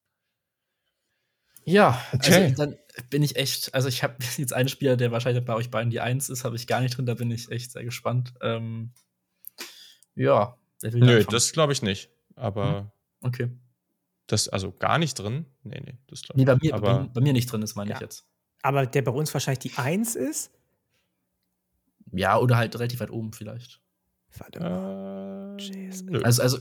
Ja, 1.66 2.02
also 2.12 2.32
okay. 2.32 2.44
also 2.46 2.66
dann 2.66 2.78
bin 3.10 3.24
ich 3.24 3.36
echt, 3.36 3.74
also 3.74 3.90
ich 3.90 4.02
habe 4.02 4.16
jetzt 4.38 4.54
einen 4.54 4.70
Spieler, 4.70 4.96
der 4.96 5.12
wahrscheinlich 5.12 5.44
bei 5.44 5.54
euch 5.54 5.70
beiden 5.70 5.92
die 5.92 6.00
Eins 6.00 6.30
ist, 6.30 6.46
habe 6.46 6.56
ich 6.56 6.66
gar 6.66 6.80
nicht 6.80 6.96
drin, 6.96 7.06
da 7.06 7.14
bin 7.14 7.30
ich 7.30 7.52
echt 7.52 7.72
sehr 7.72 7.84
gespannt. 7.84 8.34
Ähm, 8.42 8.92
ja. 10.16 10.58
Nö, 10.82 11.24
das 11.26 11.52
glaube 11.52 11.74
ich 11.74 11.82
nicht. 11.82 12.10
Aber 12.36 12.80
hm. 12.80 12.92
okay. 13.22 13.50
Das, 14.28 14.48
also 14.48 14.72
gar 14.72 14.98
nicht 14.98 15.16
drin? 15.16 15.46
Nee, 15.64 15.82
nee, 15.86 15.98
das 16.08 16.22
glaube 16.22 16.40
ich 16.40 16.46
nee, 16.46 16.54
bei 16.54 16.58
mir, 16.62 16.74
aber, 16.74 17.00
bei, 17.00 17.08
bei, 17.08 17.22
mir 17.22 17.34
nicht 17.34 17.52
drin 17.52 17.62
ist, 17.62 17.76
meine 17.76 17.90
ja. 17.90 17.96
ich 17.98 18.02
jetzt. 18.02 18.26
Aber 18.62 18.86
der 18.86 19.02
bei 19.02 19.12
uns 19.12 19.34
wahrscheinlich 19.34 19.60
die 19.60 19.78
Eins 19.78 20.16
ist? 20.16 20.52
Ja, 22.12 22.38
oder 22.38 22.58
halt 22.58 22.76
relativ 22.76 23.02
weit 23.02 23.12
oben 23.12 23.34
vielleicht. 23.34 23.82
Warte 24.40 24.60
mal. 24.60 25.58
Äh, 25.60 26.24
also, 26.24 26.42
also 26.42 26.60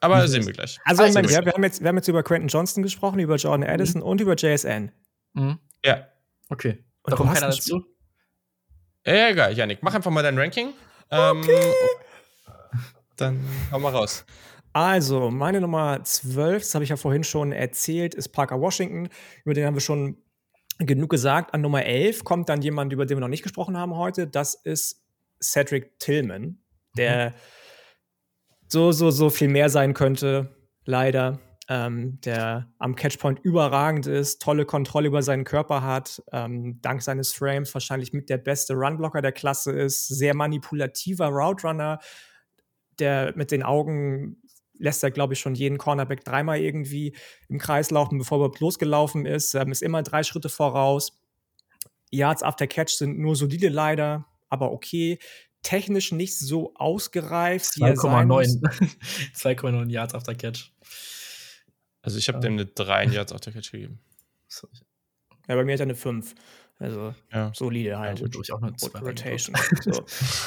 aber 0.00 0.28
sehen 0.28 0.44
wir 0.44 0.52
gleich. 0.52 0.78
Also, 0.84 1.02
also 1.02 1.18
Moment, 1.18 1.30
wir, 1.30 1.44
wir, 1.46 1.52
haben 1.52 1.62
jetzt, 1.62 1.80
wir 1.80 1.88
haben 1.88 1.96
jetzt 1.96 2.08
über 2.08 2.22
Quentin 2.22 2.48
Johnston 2.48 2.82
gesprochen, 2.82 3.18
über 3.20 3.36
Jordan 3.36 3.68
Addison 3.68 4.02
mhm. 4.02 4.06
und 4.06 4.20
über 4.20 4.36
JSN. 4.36 4.92
Mhm. 5.32 5.58
Ja. 5.84 6.08
Okay. 6.50 6.84
Und 7.02 7.12
da 7.12 7.16
kommt 7.16 7.32
keiner 7.32 7.48
dazu? 7.48 7.84
Ja, 9.06 9.28
egal, 9.28 9.54
Janik, 9.54 9.82
mach 9.82 9.94
einfach 9.94 10.10
mal 10.10 10.22
dein 10.22 10.38
Ranking. 10.38 10.72
Ähm, 11.10 11.40
okay. 11.40 11.52
Ähm, 11.52 12.80
dann 13.16 13.40
hau 13.70 13.78
mal 13.78 13.92
raus. 13.92 14.24
Also, 14.72 15.30
meine 15.30 15.60
Nummer 15.60 16.02
12, 16.02 16.62
das 16.62 16.74
habe 16.74 16.84
ich 16.84 16.90
ja 16.90 16.96
vorhin 16.96 17.22
schon 17.22 17.52
erzählt, 17.52 18.14
ist 18.14 18.30
Parker 18.30 18.60
Washington. 18.60 19.08
Über 19.44 19.54
den 19.54 19.66
haben 19.66 19.74
wir 19.74 19.80
schon 19.80 20.18
genug 20.78 21.10
gesagt. 21.10 21.54
An 21.54 21.60
Nummer 21.60 21.84
11 21.84 22.24
kommt 22.24 22.48
dann 22.48 22.60
jemand, 22.60 22.92
über 22.92 23.06
den 23.06 23.16
wir 23.16 23.20
noch 23.20 23.28
nicht 23.28 23.42
gesprochen 23.42 23.76
haben 23.76 23.94
heute. 23.94 24.26
Das 24.26 24.54
ist 24.54 25.04
Cedric 25.40 25.98
Tillman 25.98 26.63
der 26.96 27.30
mhm. 27.30 27.34
so, 28.68 28.92
so, 28.92 29.10
so 29.10 29.30
viel 29.30 29.48
mehr 29.48 29.68
sein 29.68 29.94
könnte, 29.94 30.54
leider. 30.84 31.40
Ähm, 31.66 32.20
der 32.20 32.70
am 32.78 32.94
Catchpoint 32.94 33.40
überragend 33.42 34.06
ist, 34.06 34.42
tolle 34.42 34.66
Kontrolle 34.66 35.08
über 35.08 35.22
seinen 35.22 35.44
Körper 35.44 35.82
hat, 35.82 36.22
ähm, 36.30 36.78
dank 36.82 37.00
seines 37.00 37.32
Frames 37.32 37.72
wahrscheinlich 37.72 38.12
mit 38.12 38.28
der 38.28 38.36
beste 38.36 38.74
Runblocker 38.74 39.22
der 39.22 39.32
Klasse 39.32 39.72
ist, 39.72 40.06
sehr 40.06 40.34
manipulativer 40.34 41.28
Route 41.28 41.66
Runner, 41.66 42.00
der 42.98 43.32
mit 43.34 43.50
den 43.50 43.62
Augen 43.62 44.42
lässt 44.78 45.02
er, 45.02 45.10
glaube 45.10 45.32
ich, 45.34 45.40
schon 45.40 45.54
jeden 45.54 45.78
Cornerback 45.78 46.24
dreimal 46.24 46.60
irgendwie 46.60 47.16
im 47.48 47.58
Kreis 47.58 47.90
laufen, 47.90 48.18
bevor 48.18 48.44
er 48.44 48.52
losgelaufen 48.60 49.24
ist, 49.24 49.54
ähm, 49.54 49.72
ist 49.72 49.82
immer 49.82 50.02
drei 50.02 50.22
Schritte 50.22 50.50
voraus. 50.50 51.18
Yards 52.10 52.42
after 52.42 52.66
Catch 52.66 52.90
sind 52.90 53.18
nur 53.18 53.36
solide 53.36 53.68
leider, 53.68 54.26
aber 54.50 54.72
okay 54.72 55.18
technisch 55.64 56.12
nicht 56.12 56.38
so 56.38 56.72
ausgereift. 56.74 57.66
2,9 57.66 58.60
2,9 59.34 59.88
Yards 59.90 60.14
after 60.14 60.34
Catch. 60.34 60.70
Also 62.02 62.18
ich 62.18 62.28
habe 62.28 62.38
dem 62.38 62.52
eine 62.52 62.66
3 62.66 63.06
Yards 63.06 63.32
after 63.32 63.50
Catch 63.50 63.72
gegeben. 63.72 63.98
Ja, 65.48 65.56
bei 65.56 65.64
mir 65.64 65.72
hat 65.72 65.80
er 65.80 65.84
eine 65.84 65.96
5. 65.96 66.34
Also 66.78 67.14
ja. 67.32 67.52
solide 67.54 67.98
halt. 67.98 68.20
Ja, 68.20 68.26
gut, 68.26 68.50
auch 68.50 68.62
eine 68.62 68.74
Rotation. 69.00 69.56
so. 69.80 70.04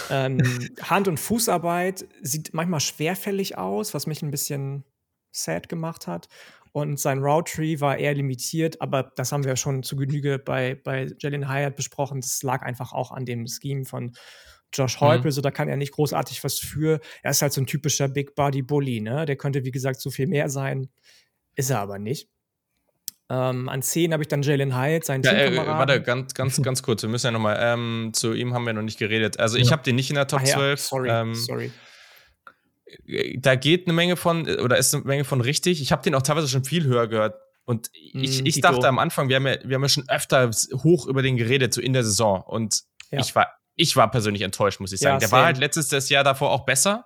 ähm, 0.09 0.41
Hand- 0.81 1.07
und 1.07 1.19
Fußarbeit 1.19 2.05
sieht 2.21 2.53
manchmal 2.53 2.79
schwerfällig 2.79 3.57
aus, 3.57 3.93
was 3.93 4.07
mich 4.07 4.21
ein 4.21 4.31
bisschen 4.31 4.83
sad 5.31 5.69
gemacht 5.69 6.07
hat. 6.07 6.27
Und 6.73 6.99
sein 6.99 7.19
Route 7.19 7.53
Tree 7.53 7.79
war 7.79 7.97
eher 7.97 8.13
limitiert, 8.13 8.81
aber 8.81 9.03
das 9.15 9.31
haben 9.31 9.43
wir 9.43 9.49
ja 9.49 9.55
schon 9.55 9.83
zu 9.83 9.95
Genüge 9.95 10.37
bei, 10.37 10.75
bei 10.75 11.07
Jalen 11.19 11.49
Hyatt 11.49 11.75
besprochen. 11.75 12.21
Das 12.21 12.43
lag 12.43 12.61
einfach 12.61 12.93
auch 12.93 13.11
an 13.11 13.25
dem 13.25 13.47
Scheme 13.47 13.85
von 13.85 14.11
Josh 14.73 14.99
Heupel, 14.99 15.27
mhm. 15.27 15.31
so 15.31 15.41
da 15.41 15.51
kann 15.51 15.69
er 15.69 15.77
nicht 15.77 15.93
großartig 15.93 16.43
was 16.43 16.59
für. 16.59 16.99
Er 17.23 17.31
ist 17.31 17.41
halt 17.41 17.53
so 17.53 17.61
ein 17.61 17.67
typischer 17.67 18.07
Big 18.07 18.35
Body 18.35 18.61
Bully, 18.61 19.01
ne? 19.01 19.25
Der 19.25 19.35
könnte, 19.35 19.63
wie 19.65 19.71
gesagt, 19.71 20.01
so 20.01 20.09
viel 20.09 20.27
mehr 20.27 20.49
sein. 20.49 20.89
Ist 21.55 21.69
er 21.69 21.79
aber 21.79 21.99
nicht. 21.99 22.29
Ähm, 23.29 23.67
an 23.67 23.81
10 23.81 24.13
habe 24.13 24.23
ich 24.23 24.29
dann 24.29 24.41
Jalen 24.41 24.77
Hyde, 24.77 25.05
seinen 25.05 25.23
ja, 25.23 25.33
äh, 25.33 25.57
Warte, 25.57 26.01
ganz, 26.01 26.33
ganz, 26.33 26.61
ganz 26.61 26.81
kurz, 26.81 27.01
wir 27.01 27.09
müssen 27.09 27.27
ja 27.27 27.31
nochmal, 27.31 27.57
ähm, 27.59 28.11
zu 28.13 28.33
ihm 28.33 28.53
haben 28.53 28.65
wir 28.65 28.71
noch 28.71 28.83
nicht 28.83 28.99
geredet. 28.99 29.37
Also 29.37 29.57
ich 29.57 29.73
habe 29.73 29.83
den 29.83 29.97
nicht 29.97 30.09
in 30.09 30.15
der 30.15 30.27
Top 30.27 30.39
Ach, 30.43 30.47
ja. 30.47 30.55
12. 30.55 30.79
Sorry, 30.79 31.09
ähm, 31.09 31.35
sorry. 31.35 31.71
Da 33.37 33.55
geht 33.55 33.85
eine 33.85 33.93
Menge 33.93 34.15
von, 34.15 34.47
oder 34.47 34.77
ist 34.77 34.95
eine 34.95 35.03
Menge 35.03 35.25
von 35.25 35.41
richtig. 35.41 35.81
Ich 35.81 35.91
habe 35.91 36.03
den 36.03 36.15
auch 36.15 36.21
teilweise 36.21 36.47
schon 36.47 36.63
viel 36.63 36.85
höher 36.85 37.07
gehört. 37.07 37.35
Und 37.65 37.89
ich, 37.91 38.41
mm, 38.41 38.45
ich 38.45 38.61
dachte 38.61 38.87
am 38.87 38.97
Anfang, 38.97 39.27
wir 39.27 39.35
haben, 39.35 39.47
ja, 39.47 39.57
wir 39.61 39.75
haben 39.75 39.81
ja 39.81 39.89
schon 39.89 40.07
öfter 40.07 40.49
hoch 40.83 41.05
über 41.05 41.21
den 41.21 41.35
geredet, 41.35 41.73
so 41.73 41.81
in 41.81 41.91
der 41.91 42.05
Saison. 42.05 42.41
Und 42.43 42.83
ja. 43.11 43.19
ich 43.19 43.35
war 43.35 43.57
ich 43.77 43.95
war 43.95 44.11
persönlich 44.11 44.41
enttäuscht, 44.41 44.79
muss 44.81 44.91
ich 44.91 44.99
sagen. 44.99 45.15
Ja, 45.15 45.19
der 45.19 45.31
war 45.31 45.45
halt 45.45 45.57
letztes 45.57 45.87
das 45.87 46.09
Jahr 46.09 46.23
davor 46.25 46.51
auch 46.51 46.65
besser. 46.65 47.05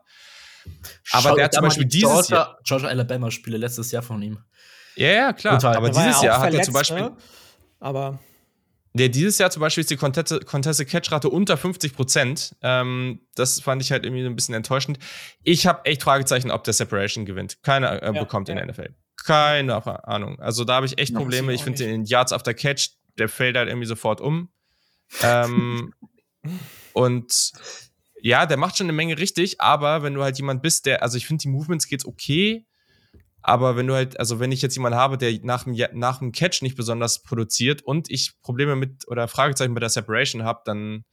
Aber 1.11 1.29
Schau 1.29 1.35
der 1.35 1.45
hat 1.45 1.53
zum 1.53 1.63
Beispiel 1.63 1.85
die 1.85 1.99
dieses 1.99 2.29
Jahr. 2.29 2.45
Georgia, 2.45 2.57
Georgia 2.63 2.89
Alabama 2.89 3.31
Spiele 3.31 3.57
letztes 3.57 3.91
Jahr 3.91 4.01
von 4.03 4.21
ihm. 4.21 4.39
Ja, 4.95 5.07
ja, 5.09 5.33
klar. 5.33 5.59
Total. 5.59 5.75
Aber 5.77 5.89
Der 5.89 6.03
dieses 6.03 6.21
ja 6.21 6.27
Jahr 6.27 6.37
auch 6.37 6.41
hat 6.41 6.47
er 6.47 6.51
verletzt, 6.51 6.65
zum 6.65 6.73
Beispiel. 6.73 7.01
Ne? 7.01 7.17
Aber 7.79 8.19
Ja, 8.93 9.07
dieses 9.07 9.37
Jahr 9.37 9.49
zum 9.49 9.61
Beispiel 9.61 9.81
ist 9.81 9.89
die 9.89 9.97
Contested 9.97 10.45
Contested 10.45 10.87
Catch-Rate 10.87 11.29
unter 11.29 11.57
50 11.57 11.93
Prozent. 11.95 12.55
Ähm, 12.61 13.21
das 13.35 13.59
fand 13.59 13.81
ich 13.81 13.91
halt 13.91 14.05
irgendwie 14.05 14.23
so 14.23 14.29
ein 14.29 14.35
bisschen 14.35 14.53
enttäuschend. 14.55 14.99
Ich 15.43 15.65
habe 15.65 15.85
echt 15.85 16.03
Fragezeichen, 16.03 16.51
ob 16.51 16.63
der 16.63 16.73
Separation 16.73 17.25
gewinnt. 17.25 17.63
Keiner 17.63 18.01
äh, 18.03 18.13
Ja, 18.13 18.23
bekommt 18.23 18.49
in 18.49 18.57
der 18.57 18.65
NFL. 18.65 18.93
Keine 19.25 19.85
Ahnung. 20.07 20.39
Also 20.39 20.63
da 20.63 20.75
habe 20.75 20.85
ich 20.85 20.97
echt 20.97 21.13
Probleme. 21.13 21.53
ich 21.53 21.63
finde 21.63 21.83
den 21.83 22.05
Yards 22.05 22.33
after 22.33 22.53
Catch, 22.53 22.89
der 23.17 23.29
fällt 23.29 23.55
halt 23.57 23.67
irgendwie 23.67 23.87
sofort 23.87 24.21
um. 24.21 24.49
Ähm, 25.23 25.93
und 26.93 27.51
ja, 28.21 28.45
der 28.45 28.57
macht 28.57 28.77
schon 28.77 28.85
eine 28.85 28.93
Menge 28.93 29.17
richtig, 29.17 29.59
aber 29.61 30.03
wenn 30.03 30.13
du 30.13 30.23
halt 30.23 30.37
jemand 30.37 30.61
bist, 30.61 30.85
der, 30.85 31.01
also 31.01 31.17
ich 31.17 31.25
finde 31.25 31.41
die 31.41 31.47
Movements 31.49 31.87
geht's 31.87 32.05
okay, 32.05 32.65
aber 33.41 33.75
wenn 33.75 33.87
du 33.87 33.95
halt, 33.95 34.19
also 34.19 34.39
wenn 34.39 34.51
ich 34.51 34.61
jetzt 34.61 34.75
jemanden 34.75 34.99
habe, 34.99 35.17
der 35.17 35.39
nach 35.43 35.63
dem, 35.63 35.75
nach 35.93 36.19
dem 36.19 36.31
Catch 36.31 36.61
nicht 36.61 36.75
besonders 36.75 37.23
produziert 37.23 37.81
und 37.81 38.09
ich 38.11 38.39
Probleme 38.41 38.75
mit 38.75 39.07
oder 39.07 39.27
Fragezeichen 39.27 39.73
bei 39.73 39.79
der 39.79 39.89
Separation 39.89 40.43
habe, 40.43 40.61
dann 40.65 41.05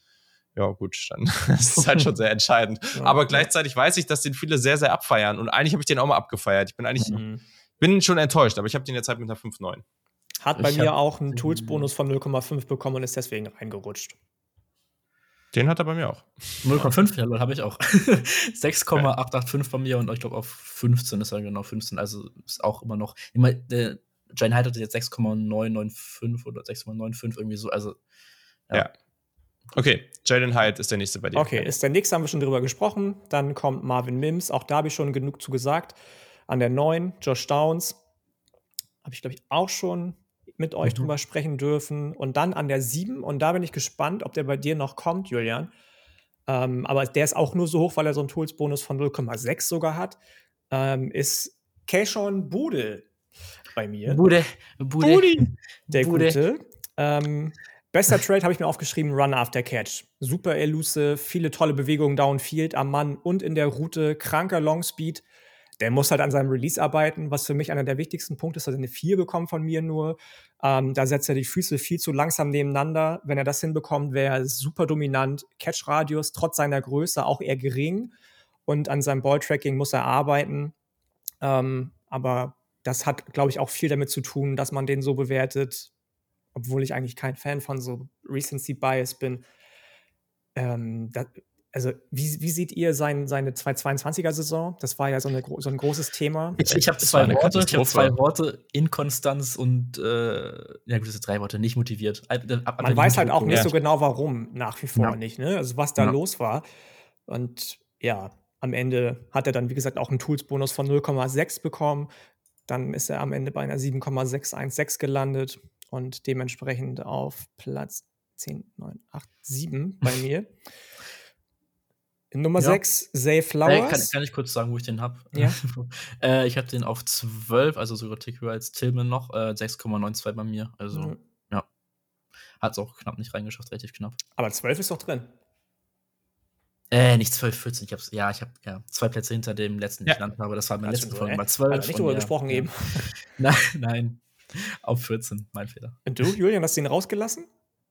ja 0.55 0.67
gut, 0.73 0.97
dann 1.11 1.23
ist 1.59 1.79
es 1.79 1.87
halt 1.87 2.03
schon 2.03 2.17
sehr 2.17 2.31
entscheidend. 2.31 2.81
Ja. 2.99 3.05
Aber 3.05 3.27
gleichzeitig 3.27 3.77
weiß 3.77 3.97
ich, 3.97 4.07
dass 4.07 4.23
den 4.23 4.35
viele 4.35 4.59
sehr, 4.59 4.77
sehr 4.77 4.93
abfeiern 4.93 5.39
und 5.39 5.49
eigentlich 5.49 5.73
habe 5.73 5.83
ich 5.83 5.87
den 5.87 5.99
auch 5.99 6.07
mal 6.07 6.17
abgefeiert. 6.17 6.71
Ich 6.71 6.77
bin 6.77 6.85
eigentlich, 6.85 7.09
mhm. 7.09 7.41
bin 7.79 8.03
schon 8.03 8.19
enttäuscht, 8.19 8.59
aber 8.59 8.67
ich 8.67 8.75
habe 8.75 8.85
den 8.85 8.95
jetzt 8.95 9.09
halt 9.09 9.19
mit 9.21 9.31
einer 9.31 9.39
5-9. 9.39 9.83
hat 10.41 10.63
bei 10.63 10.71
Ich 10.71 10.79
mir 10.79 10.95
auch 10.95 11.21
einen 11.21 11.37
Tools-Bonus 11.37 11.93
von 11.93 12.11
0,5 12.11 12.67
bekommen 12.67 12.97
und 12.97 13.03
ist 13.05 13.17
deswegen 13.17 13.47
reingerutscht. 13.47 14.17
Den 15.59 15.68
hat 15.68 15.78
er 15.78 15.85
bei 15.85 15.94
mir 15.94 16.09
auch. 16.10 16.24
0,5, 16.64 17.16
ja, 17.16 17.40
habe 17.40 17.52
ich 17.52 17.62
auch. 17.62 17.78
6,885 18.55 19.70
bei 19.72 19.78
mir 19.78 19.98
und 19.98 20.10
ich 20.12 20.20
glaube 20.20 20.36
auf 20.36 20.47
15 20.47 21.20
ist 21.20 21.32
er 21.32 21.43
genau 21.43 21.62
15. 21.62 21.98
Also 21.98 22.30
ist 22.47 22.62
auch 22.62 22.82
immer 22.82 22.97
noch. 22.97 23.14
Immer, 23.32 23.52
der 23.52 23.98
Jane 24.36 24.56
Hyde 24.56 24.68
hatte 24.68 24.80
jetzt 24.80 24.93
6,995 24.93 26.47
oder 26.47 26.62
6,95 26.62 27.39
irgendwie 27.39 27.56
so. 27.56 27.70
Also 27.70 27.97
Ja. 28.70 28.90
Okay, 29.74 30.09
Jalen 30.24 30.59
Hyde 30.59 30.80
ist 30.80 30.90
der 30.90 30.98
nächste 30.98 31.18
bei 31.18 31.30
dir. 31.30 31.39
Okay, 31.39 31.62
ist 31.64 31.82
der 31.82 31.90
nächste, 31.90 32.14
haben 32.14 32.22
wir 32.22 32.28
schon 32.28 32.40
drüber 32.40 32.60
gesprochen. 32.60 33.16
Dann 33.28 33.55
kommt 33.55 33.85
Marvin 33.85 34.18
Mims, 34.18 34.51
auch 34.51 34.64
da 34.64 34.76
habe 34.76 34.89
ich 34.89 34.94
schon 34.94 35.12
genug 35.12 35.43
zu 35.43 35.51
gesagt. 35.51 35.94
An 36.47 36.59
der 36.59 36.70
9, 36.70 37.12
Josh 37.20 37.47
Downs. 37.47 37.94
Habe 39.05 39.14
ich, 39.14 39.20
glaube 39.20 39.35
ich, 39.35 39.43
auch 39.48 39.68
schon 39.68 40.14
mit 40.59 40.74
euch 40.74 40.93
Mhm. 40.93 40.97
drüber 40.98 41.18
sprechen 41.18 41.56
dürfen. 41.56 42.14
Und 42.14 42.36
dann 42.36 42.52
an 42.52 42.68
der 42.68 42.82
7, 42.82 43.22
und 43.24 43.39
da 43.39 43.52
bin 43.52 43.62
ich 43.62 43.72
gespannt, 43.72 44.22
ob 44.24 44.35
der 44.35 44.44
bei 44.44 44.56
dir 44.56 44.74
noch 44.74 44.97
kommt, 44.97 45.28
Julian. 45.30 45.72
Ähm, 46.47 46.86
aber 46.86 47.05
der 47.05 47.24
ist 47.24 47.36
auch 47.36 47.55
nur 47.55 47.68
so 47.68 47.80
hoch, 47.80 47.97
weil 47.97 48.06
er 48.06 48.14
so 48.14 48.20
einen 48.20 48.28
Tools-Bonus 48.28 48.82
von 48.82 48.98
0,6 48.98 49.68
sogar 49.68 49.97
hat. 49.97 50.18
Ähm, 50.70 51.10
ist 51.10 51.59
Keishon 51.86 52.48
Bude 52.48 53.05
bei 53.74 53.86
mir. 53.89 54.14
Bude, 54.14 54.44
Bude. 54.78 55.47
Der 55.86 56.05
Bude. 56.05 56.26
gute. 56.26 56.59
Ähm, 56.97 57.52
bester 57.93 58.20
Trade 58.20 58.43
habe 58.43 58.52
ich 58.52 58.60
mir 58.60 58.66
aufgeschrieben, 58.66 59.12
Run 59.12 59.35
after 59.35 59.62
Catch. 59.62 60.05
Super 60.20 60.56
elusive, 60.56 61.16
viele 61.16 61.51
tolle 61.51 61.74
Bewegungen 61.74 62.16
downfield 62.16 62.74
am 62.74 62.90
Mann 62.90 63.16
und 63.16 63.43
in 63.43 63.55
der 63.55 63.66
Route, 63.66 64.16
kranker 64.16 64.60
Longspeed. 64.60 65.22
Der 65.81 65.91
muss 65.91 66.11
halt 66.11 66.21
an 66.21 66.31
seinem 66.31 66.51
Release 66.51 66.83
arbeiten, 66.83 67.31
was 67.31 67.47
für 67.47 67.55
mich 67.55 67.71
einer 67.71 67.85
der 67.85 67.99
wichtigsten 67.99 68.37
Punkte 68.37 68.59
ist, 68.59 68.67
dass 68.67 68.75
er 68.75 68.79
eine 68.79 68.89
4 68.89 69.17
bekommt 69.17 69.49
von 69.51 69.63
mir 69.63 69.81
nur. 69.81 70.17
Ähm, 70.63 70.93
da 70.93 71.07
setzt 71.07 71.29
er 71.29 71.35
die 71.37 71.45
Füße 71.45 71.79
viel 71.79 71.99
zu 72.01 72.13
langsam 72.13 72.51
nebeneinander. 72.51 73.21
Wenn 73.25 73.39
er 73.39 73.45
das 73.45 73.61
hinbekommt, 73.61 74.13
wäre 74.13 74.39
er 74.39 74.45
super 74.47 74.87
dominant. 74.87 75.45
Catch-Radius 75.61 76.33
trotz 76.33 76.57
seiner 76.57 76.81
Größe 76.81 77.25
auch 77.25 77.41
eher 77.41 77.57
gering. 77.57 78.13
Und 78.65 78.89
an 78.89 79.03
seinem 79.03 79.23
Ball-Tracking 79.23 79.77
muss 79.77 79.93
er 79.93 80.05
arbeiten. 80.05 80.75
Ähm, 81.41 81.93
aber 82.09 82.57
das 82.83 83.07
hat, 83.07 83.33
glaube 83.33 83.51
ich, 83.51 83.61
auch 83.61 83.71
viel 83.71 83.89
damit 83.89 84.11
zu 84.11 84.21
tun, 84.21 84.57
dass 84.57 84.73
man 84.73 84.87
den 84.87 85.03
so 85.03 85.15
bewertet, 85.15 85.93
obwohl 86.55 86.83
ich 86.83 86.95
eigentlich 86.95 87.17
kein 87.17 87.37
Fan 87.37 87.61
von 87.61 87.81
so 87.81 88.09
Recency 88.25 88.75
Bias 88.75 89.19
bin. 89.19 89.45
Ähm, 90.55 91.11
da, 91.13 91.25
also, 91.73 91.93
wie, 92.11 92.40
wie 92.40 92.51
seht 92.51 92.73
ihr 92.73 92.95
sein, 92.95 93.27
seine 93.27 93.51
2022er-Saison? 93.51 94.77
Das 94.81 94.99
war 94.99 95.11
ja 95.11 95.20
so, 95.20 95.28
eine, 95.28 95.43
so 95.59 95.69
ein 95.69 95.77
großes 95.77 96.11
Thema. 96.12 96.55
Ich, 96.59 96.74
ich 96.74 96.89
habe 96.89 96.99
zwei 96.99 97.28
Worte. 97.28 97.32
Ich 97.32 97.36
habe 97.45 97.51
Katastrophe. 97.53 97.90
zwei 97.90 98.16
Worte: 98.16 98.65
Inkonstanz 98.73 99.57
und 99.57 99.99
äh, 99.99 100.49
ja 100.86 100.99
gut, 100.99 101.07
das 101.07 101.12
sind 101.12 101.27
drei 101.27 101.40
Worte. 101.40 101.59
Nicht 101.59 101.77
motiviert. 101.77 102.23
Ab- 102.28 102.43
ab- 102.65 102.82
Man 102.82 102.97
weiß 102.97 103.19
halt 103.19 103.31
auch 103.31 103.43
nicht 103.43 103.62
so 103.62 103.70
genau, 103.70 104.01
warum, 104.01 104.49
nach 104.55 104.81
wie 104.82 104.86
vor 104.86 105.05
Ja. 105.05 105.16
nicht, 105.16 105.39
ne? 105.39 105.57
Also, 105.59 105.77
was 105.77 105.93
da 105.95 106.05
Ja. 106.05 106.11
los 106.11 106.40
war. 106.40 106.62
Und 107.27 107.78
ja, 108.01 108.31
am 108.61 108.73
Ende 108.73 109.28
hat 109.31 109.47
er 109.47 109.53
dann, 109.53 109.69
wie 109.70 109.74
gesagt, 109.74 109.99
auch 109.99 110.09
einen 110.09 110.19
Tools-Bonus 110.19 110.73
von 110.73 110.89
0,6 110.89 111.61
bekommen. 111.62 112.09
Dann 112.66 112.95
ist 112.95 113.11
er 113.11 113.20
am 113.20 113.32
Ende 113.32 113.51
bei 113.53 113.61
einer 113.62 113.78
7,616 113.78 114.99
gelandet 114.99 115.61
und 115.90 116.27
dementsprechend 116.27 117.05
auf 117.05 117.47
Platz 117.57 118.05
10, 118.36 118.73
9, 118.77 118.99
8, 119.11 119.28
7 119.43 119.99
bei 120.01 120.12
mir. 120.23 120.47
Nummer 122.35 122.61
Ja. 122.61 122.67
6, 122.73 123.11
Zay 123.13 123.39
Äh, 123.39 123.43
Flowers. 123.43 123.91
kann, 123.91 124.01
kann 124.13 124.23
ich 124.23 124.33
kurz 124.33 124.53
sagen, 124.53 124.71
wo 124.71 124.77
ich 124.77 124.83
den 124.83 125.01
habe? 125.01 125.19
Ja. 125.35 125.51
äh, 126.23 126.47
ich 126.47 126.57
habe 126.59 126.67
den 126.69 126.85
auf 126.85 127.05
12, 127.05 127.77
also 127.77 127.97
sogar 127.97 128.19
Tick 128.19 128.41
höher 128.41 128.53
als 128.53 128.71
Tillman 128.73 129.09
noch. 129.09 129.31
Äh, 129.33 129.55
6,92 129.55 130.33
bei 130.33 130.45
mir. 130.45 130.73
Also 130.79 131.01
Mhm. 131.01 131.19
hat 132.61 132.73
es 132.73 132.79
auch 132.79 132.97
knapp 132.99 133.17
nicht 133.19 133.33
reingeschafft, 133.33 133.71
relativ 133.71 133.93
knapp. 133.93 134.15
Aber 134.37 134.51
12 134.51 134.81
ist 134.81 134.91
doch 134.91 134.99
drin. 134.99 135.23
Äh, 136.91 137.17
nicht 137.19 137.33
12, 137.33 137.57
14. 137.57 137.85
Ich 137.87 137.93
hab's, 137.93 138.11
ja, 138.13 138.31
ich 138.31 138.41
habe 138.41 138.51
ja, 138.65 138.83
zwei 138.91 139.09
Plätze 139.09 139.33
hinter 139.35 139.55
dem 139.55 139.79
letzten, 139.79 140.05
den 140.05 140.09
Ja. 140.09 140.13
ich 140.15 140.19
genannt 140.19 140.39
habe. 140.41 140.57
Das 140.57 140.69
war 140.71 140.79
mein 140.79 140.89
Hast 140.91 140.97
letzten 141.03 141.11
du, 141.11 141.17
Folge 141.17 141.35
äh? 141.35 141.37
bei 141.37 141.45
12. 141.45 141.73
Hat 141.75 141.87
nicht 141.87 141.99
drüber 141.99 142.11
ja, 142.11 142.17
gesprochen 142.17 142.49
ja. 142.51 142.57
eben. 142.57 142.71
Nein, 143.39 143.55
nein. 143.75 144.21
Auf 144.83 145.05
14, 145.05 145.47
mein 145.53 145.69
Fehler. 145.69 145.95
Und 146.07 146.19
du, 146.19 146.25
Julian, 146.25 146.63
hast 146.65 146.77
du 146.77 146.81
ihn 146.81 146.87
rausgelassen? 146.87 147.47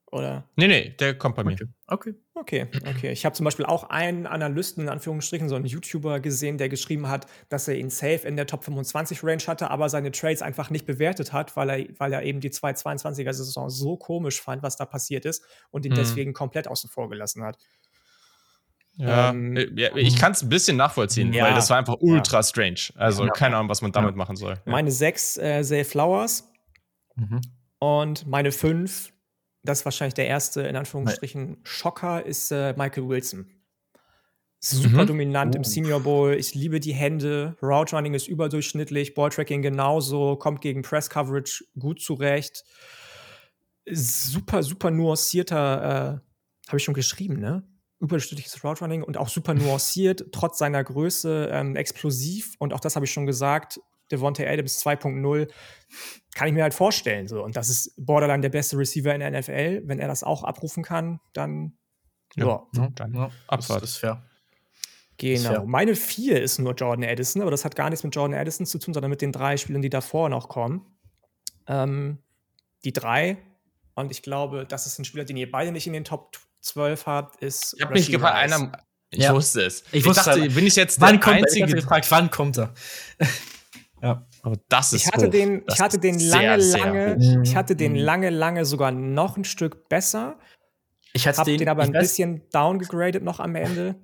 Oder? 0.09 0.45
Nee, 0.55 0.67
nee, 0.67 0.89
der 0.99 1.17
kommt 1.17 1.35
bei 1.35 1.43
mir. 1.43 1.53
Okay. 1.87 2.13
okay. 2.33 2.65
Okay, 2.65 2.67
okay. 2.89 3.11
Ich 3.11 3.25
habe 3.25 3.35
zum 3.35 3.43
Beispiel 3.43 3.65
auch 3.65 3.89
einen 3.89 4.25
Analysten, 4.25 4.83
in 4.83 4.89
Anführungsstrichen, 4.89 5.49
so 5.49 5.55
einen 5.55 5.65
YouTuber 5.65 6.21
gesehen, 6.21 6.57
der 6.57 6.69
geschrieben 6.69 7.09
hat, 7.09 7.25
dass 7.49 7.67
er 7.67 7.75
ihn 7.75 7.89
safe 7.89 8.25
in 8.25 8.37
der 8.37 8.47
Top 8.47 8.63
25 8.63 9.21
Range 9.23 9.41
hatte, 9.47 9.69
aber 9.69 9.89
seine 9.89 10.11
Trades 10.11 10.41
einfach 10.41 10.69
nicht 10.69 10.85
bewertet 10.85 11.33
hat, 11.33 11.57
weil 11.57 11.69
er, 11.69 11.85
weil 11.99 12.13
er 12.13 12.23
eben 12.23 12.39
die 12.39 12.51
222er 12.51 13.33
Saison 13.33 13.69
so 13.69 13.97
komisch 13.97 14.39
fand, 14.41 14.63
was 14.63 14.77
da 14.77 14.85
passiert 14.85 15.25
ist 15.25 15.43
und 15.71 15.85
ihn 15.85 15.91
Mhm. 15.91 15.95
deswegen 15.97 16.33
komplett 16.33 16.69
außen 16.69 16.89
vor 16.89 17.09
gelassen 17.09 17.43
hat. 17.43 17.57
Ja, 18.95 19.29
Ähm, 19.31 19.55
äh, 19.57 19.67
ja, 19.75 19.95
ich 19.95 20.15
kann 20.17 20.31
es 20.31 20.41
ein 20.41 20.49
bisschen 20.49 20.77
nachvollziehen, 20.77 21.33
Ja. 21.33 21.43
weil 21.45 21.53
das 21.53 21.69
war 21.69 21.77
einfach 21.77 21.97
ultra 21.99 22.41
strange. 22.43 22.79
Also 22.95 23.25
Ja. 23.25 23.31
keine 23.31 23.57
Ahnung, 23.57 23.69
was 23.69 23.81
man 23.81 23.91
damit 23.91 24.11
Ja. 24.11 24.17
machen 24.17 24.35
soll. 24.37 24.53
Ja. 24.53 24.71
Meine 24.71 24.89
6, 24.91 25.37
äh, 25.37 25.61
Zay 25.63 25.83
Flowers 25.83 26.49
Mhm. 27.15 27.41
und 27.79 28.25
meine 28.25 28.51
5, 28.51 29.11
das 29.67 29.79
ist 29.79 29.85
wahrscheinlich 29.85 30.13
der 30.15 30.27
erste, 30.27 30.61
in 30.61 30.75
Anführungsstrichen, 30.75 31.57
Schocker, 31.63 32.25
ist 32.25 32.51
äh, 32.51 32.73
Michael 32.77 33.07
Wilson. 33.07 33.51
Super 34.59 35.03
Mhm. 35.03 35.07
dominant 35.07 35.55
im 35.55 35.61
Oh. 35.61 35.63
Senior 35.63 35.99
Bowl. 35.99 36.33
Ich 36.33 36.55
liebe 36.55 36.79
die 36.79 36.93
Hände. 36.93 37.55
Route 37.61 37.95
Running 37.95 38.15
ist 38.15 38.27
überdurchschnittlich. 38.27 39.13
Balltracking 39.13 39.61
genauso. 39.61 40.35
Kommt 40.35 40.61
gegen 40.61 40.81
Press 40.81 41.09
Coverage 41.11 41.63
gut 41.77 42.01
zurecht. 42.01 42.63
Super, 43.89 44.63
super 44.63 44.91
nuancierter, 44.91 46.21
äh, 46.23 46.67
habe 46.67 46.77
ich 46.77 46.83
schon 46.83 46.93
geschrieben, 46.93 47.39
ne? 47.39 47.63
Überdurchschnittliches 47.99 48.63
Route 48.63 48.81
Running 48.81 49.01
und 49.01 49.17
auch 49.17 49.29
super 49.29 49.53
nuanciert, 49.53 50.25
trotz 50.31 50.57
seiner 50.57 50.83
Größe, 50.83 51.49
ähm, 51.51 51.75
explosiv. 51.75 52.55
Und 52.59 52.73
auch 52.73 52.79
das 52.81 52.95
habe 52.95 53.05
ich 53.05 53.11
schon 53.13 53.25
gesagt. 53.25 53.79
Devontae 54.11 54.47
Adams 54.47 54.83
2.0 54.85 55.49
kann 56.35 56.47
ich 56.47 56.53
mir 56.53 56.63
halt 56.63 56.73
vorstellen. 56.73 57.27
So. 57.27 57.43
Und 57.43 57.55
das 57.55 57.69
ist 57.69 57.93
Borderline 57.97 58.41
der 58.41 58.49
beste 58.49 58.77
Receiver 58.77 59.13
in 59.13 59.19
der 59.21 59.31
NFL. 59.31 59.81
Wenn 59.85 59.99
er 59.99 60.07
das 60.07 60.23
auch 60.23 60.43
abrufen 60.43 60.83
kann, 60.83 61.19
dann 61.33 61.77
Ja. 62.35 62.45
ja, 62.45 62.67
Ja, 62.75 62.89
Dann 62.95 63.13
ja, 63.13 63.31
Abfahrt. 63.47 63.81
Das 63.81 63.91
ist 63.91 63.97
fair. 63.97 64.23
Genau. 65.17 65.49
fair. 65.49 65.63
Meine 65.65 65.95
vier 65.95 66.41
ist 66.41 66.59
nur 66.59 66.73
Jordan 66.75 67.09
Addison, 67.09 67.41
aber 67.41 67.49
das 67.51 67.65
hat 67.65 67.75
gar 67.75 67.89
nichts 67.89 68.03
mit 68.03 68.13
Jordan 68.15 68.39
Addison 68.39 68.65
zu 68.67 68.77
tun, 68.77 68.93
sondern 68.93 69.09
mit 69.09 69.21
den 69.21 69.31
drei 69.31 69.57
Spielern, 69.57 69.81
die 69.81 69.89
davor 69.89 70.29
noch 70.29 70.47
kommen. 70.47 70.85
Ähm, 71.67 72.19
die 72.85 72.93
drei, 72.93 73.37
und 73.95 74.11
ich 74.11 74.21
glaube, 74.21 74.65
das 74.67 74.85
ist 74.85 74.99
ein 74.99 75.05
Spieler, 75.05 75.25
den 75.25 75.37
ihr 75.37 75.49
beide 75.51 75.71
nicht 75.71 75.87
in 75.87 75.93
den 75.93 76.03
Top 76.03 76.37
12 76.61 77.05
habt, 77.07 77.41
ist. 77.41 77.73
Ich 77.77 77.83
habe 77.83 77.93
mich 77.93 78.11
gefragt, 78.11 78.35
einer. 78.35 78.71
Ich 79.09 79.23
Ja. 79.23 79.33
wusste 79.33 79.61
es. 79.63 79.83
Ich 79.91 80.05
wusste 80.05 80.25
dachte, 80.25 80.45
es. 80.45 80.53
bin 80.53 80.67
ich 80.67 80.75
jetzt 80.75 81.01
Wann 81.01 81.13
der 81.13 81.19
kommt 81.21 81.35
er? 81.37 81.39
Ich 81.39 81.45
Einzige? 81.45 81.63
habe 81.65 81.75
gefragt, 81.75 82.11
wann 82.11 82.29
kommt 82.29 82.57
er? 82.59 82.73
Ja. 84.01 84.25
Aber 84.43 84.55
das 84.69 84.93
ist 84.93 85.05
Ich 85.05 85.11
hatte 85.13 85.27
hoch. 85.27 85.31
den, 85.31 85.65
Das 85.65 85.75
ich 85.75 85.81
hatte 85.81 85.95
ist 85.97 86.03
den 86.03 86.19
sehr, 86.19 86.41
lange, 86.57 86.61
sehr 86.63 86.79
lange, 86.85 87.15
hoch. 87.17 87.41
ich 87.43 87.55
hatte 87.55 87.75
den 87.75 87.95
lange, 87.95 88.29
lange 88.29 88.65
sogar 88.65 88.91
noch 88.91 89.37
ein 89.37 89.43
Stück 89.43 89.89
besser. 89.89 90.37
Ich 91.13 91.27
hatte 91.27 91.39
Hab 91.39 91.45
den, 91.45 91.57
den, 91.59 91.69
aber 91.69 91.83
ein 91.83 91.93
weiß- 91.93 91.99
bisschen 91.99 92.47
downgegradet 92.51 93.23
noch 93.23 93.39
am 93.39 93.55
Ende. 93.55 93.95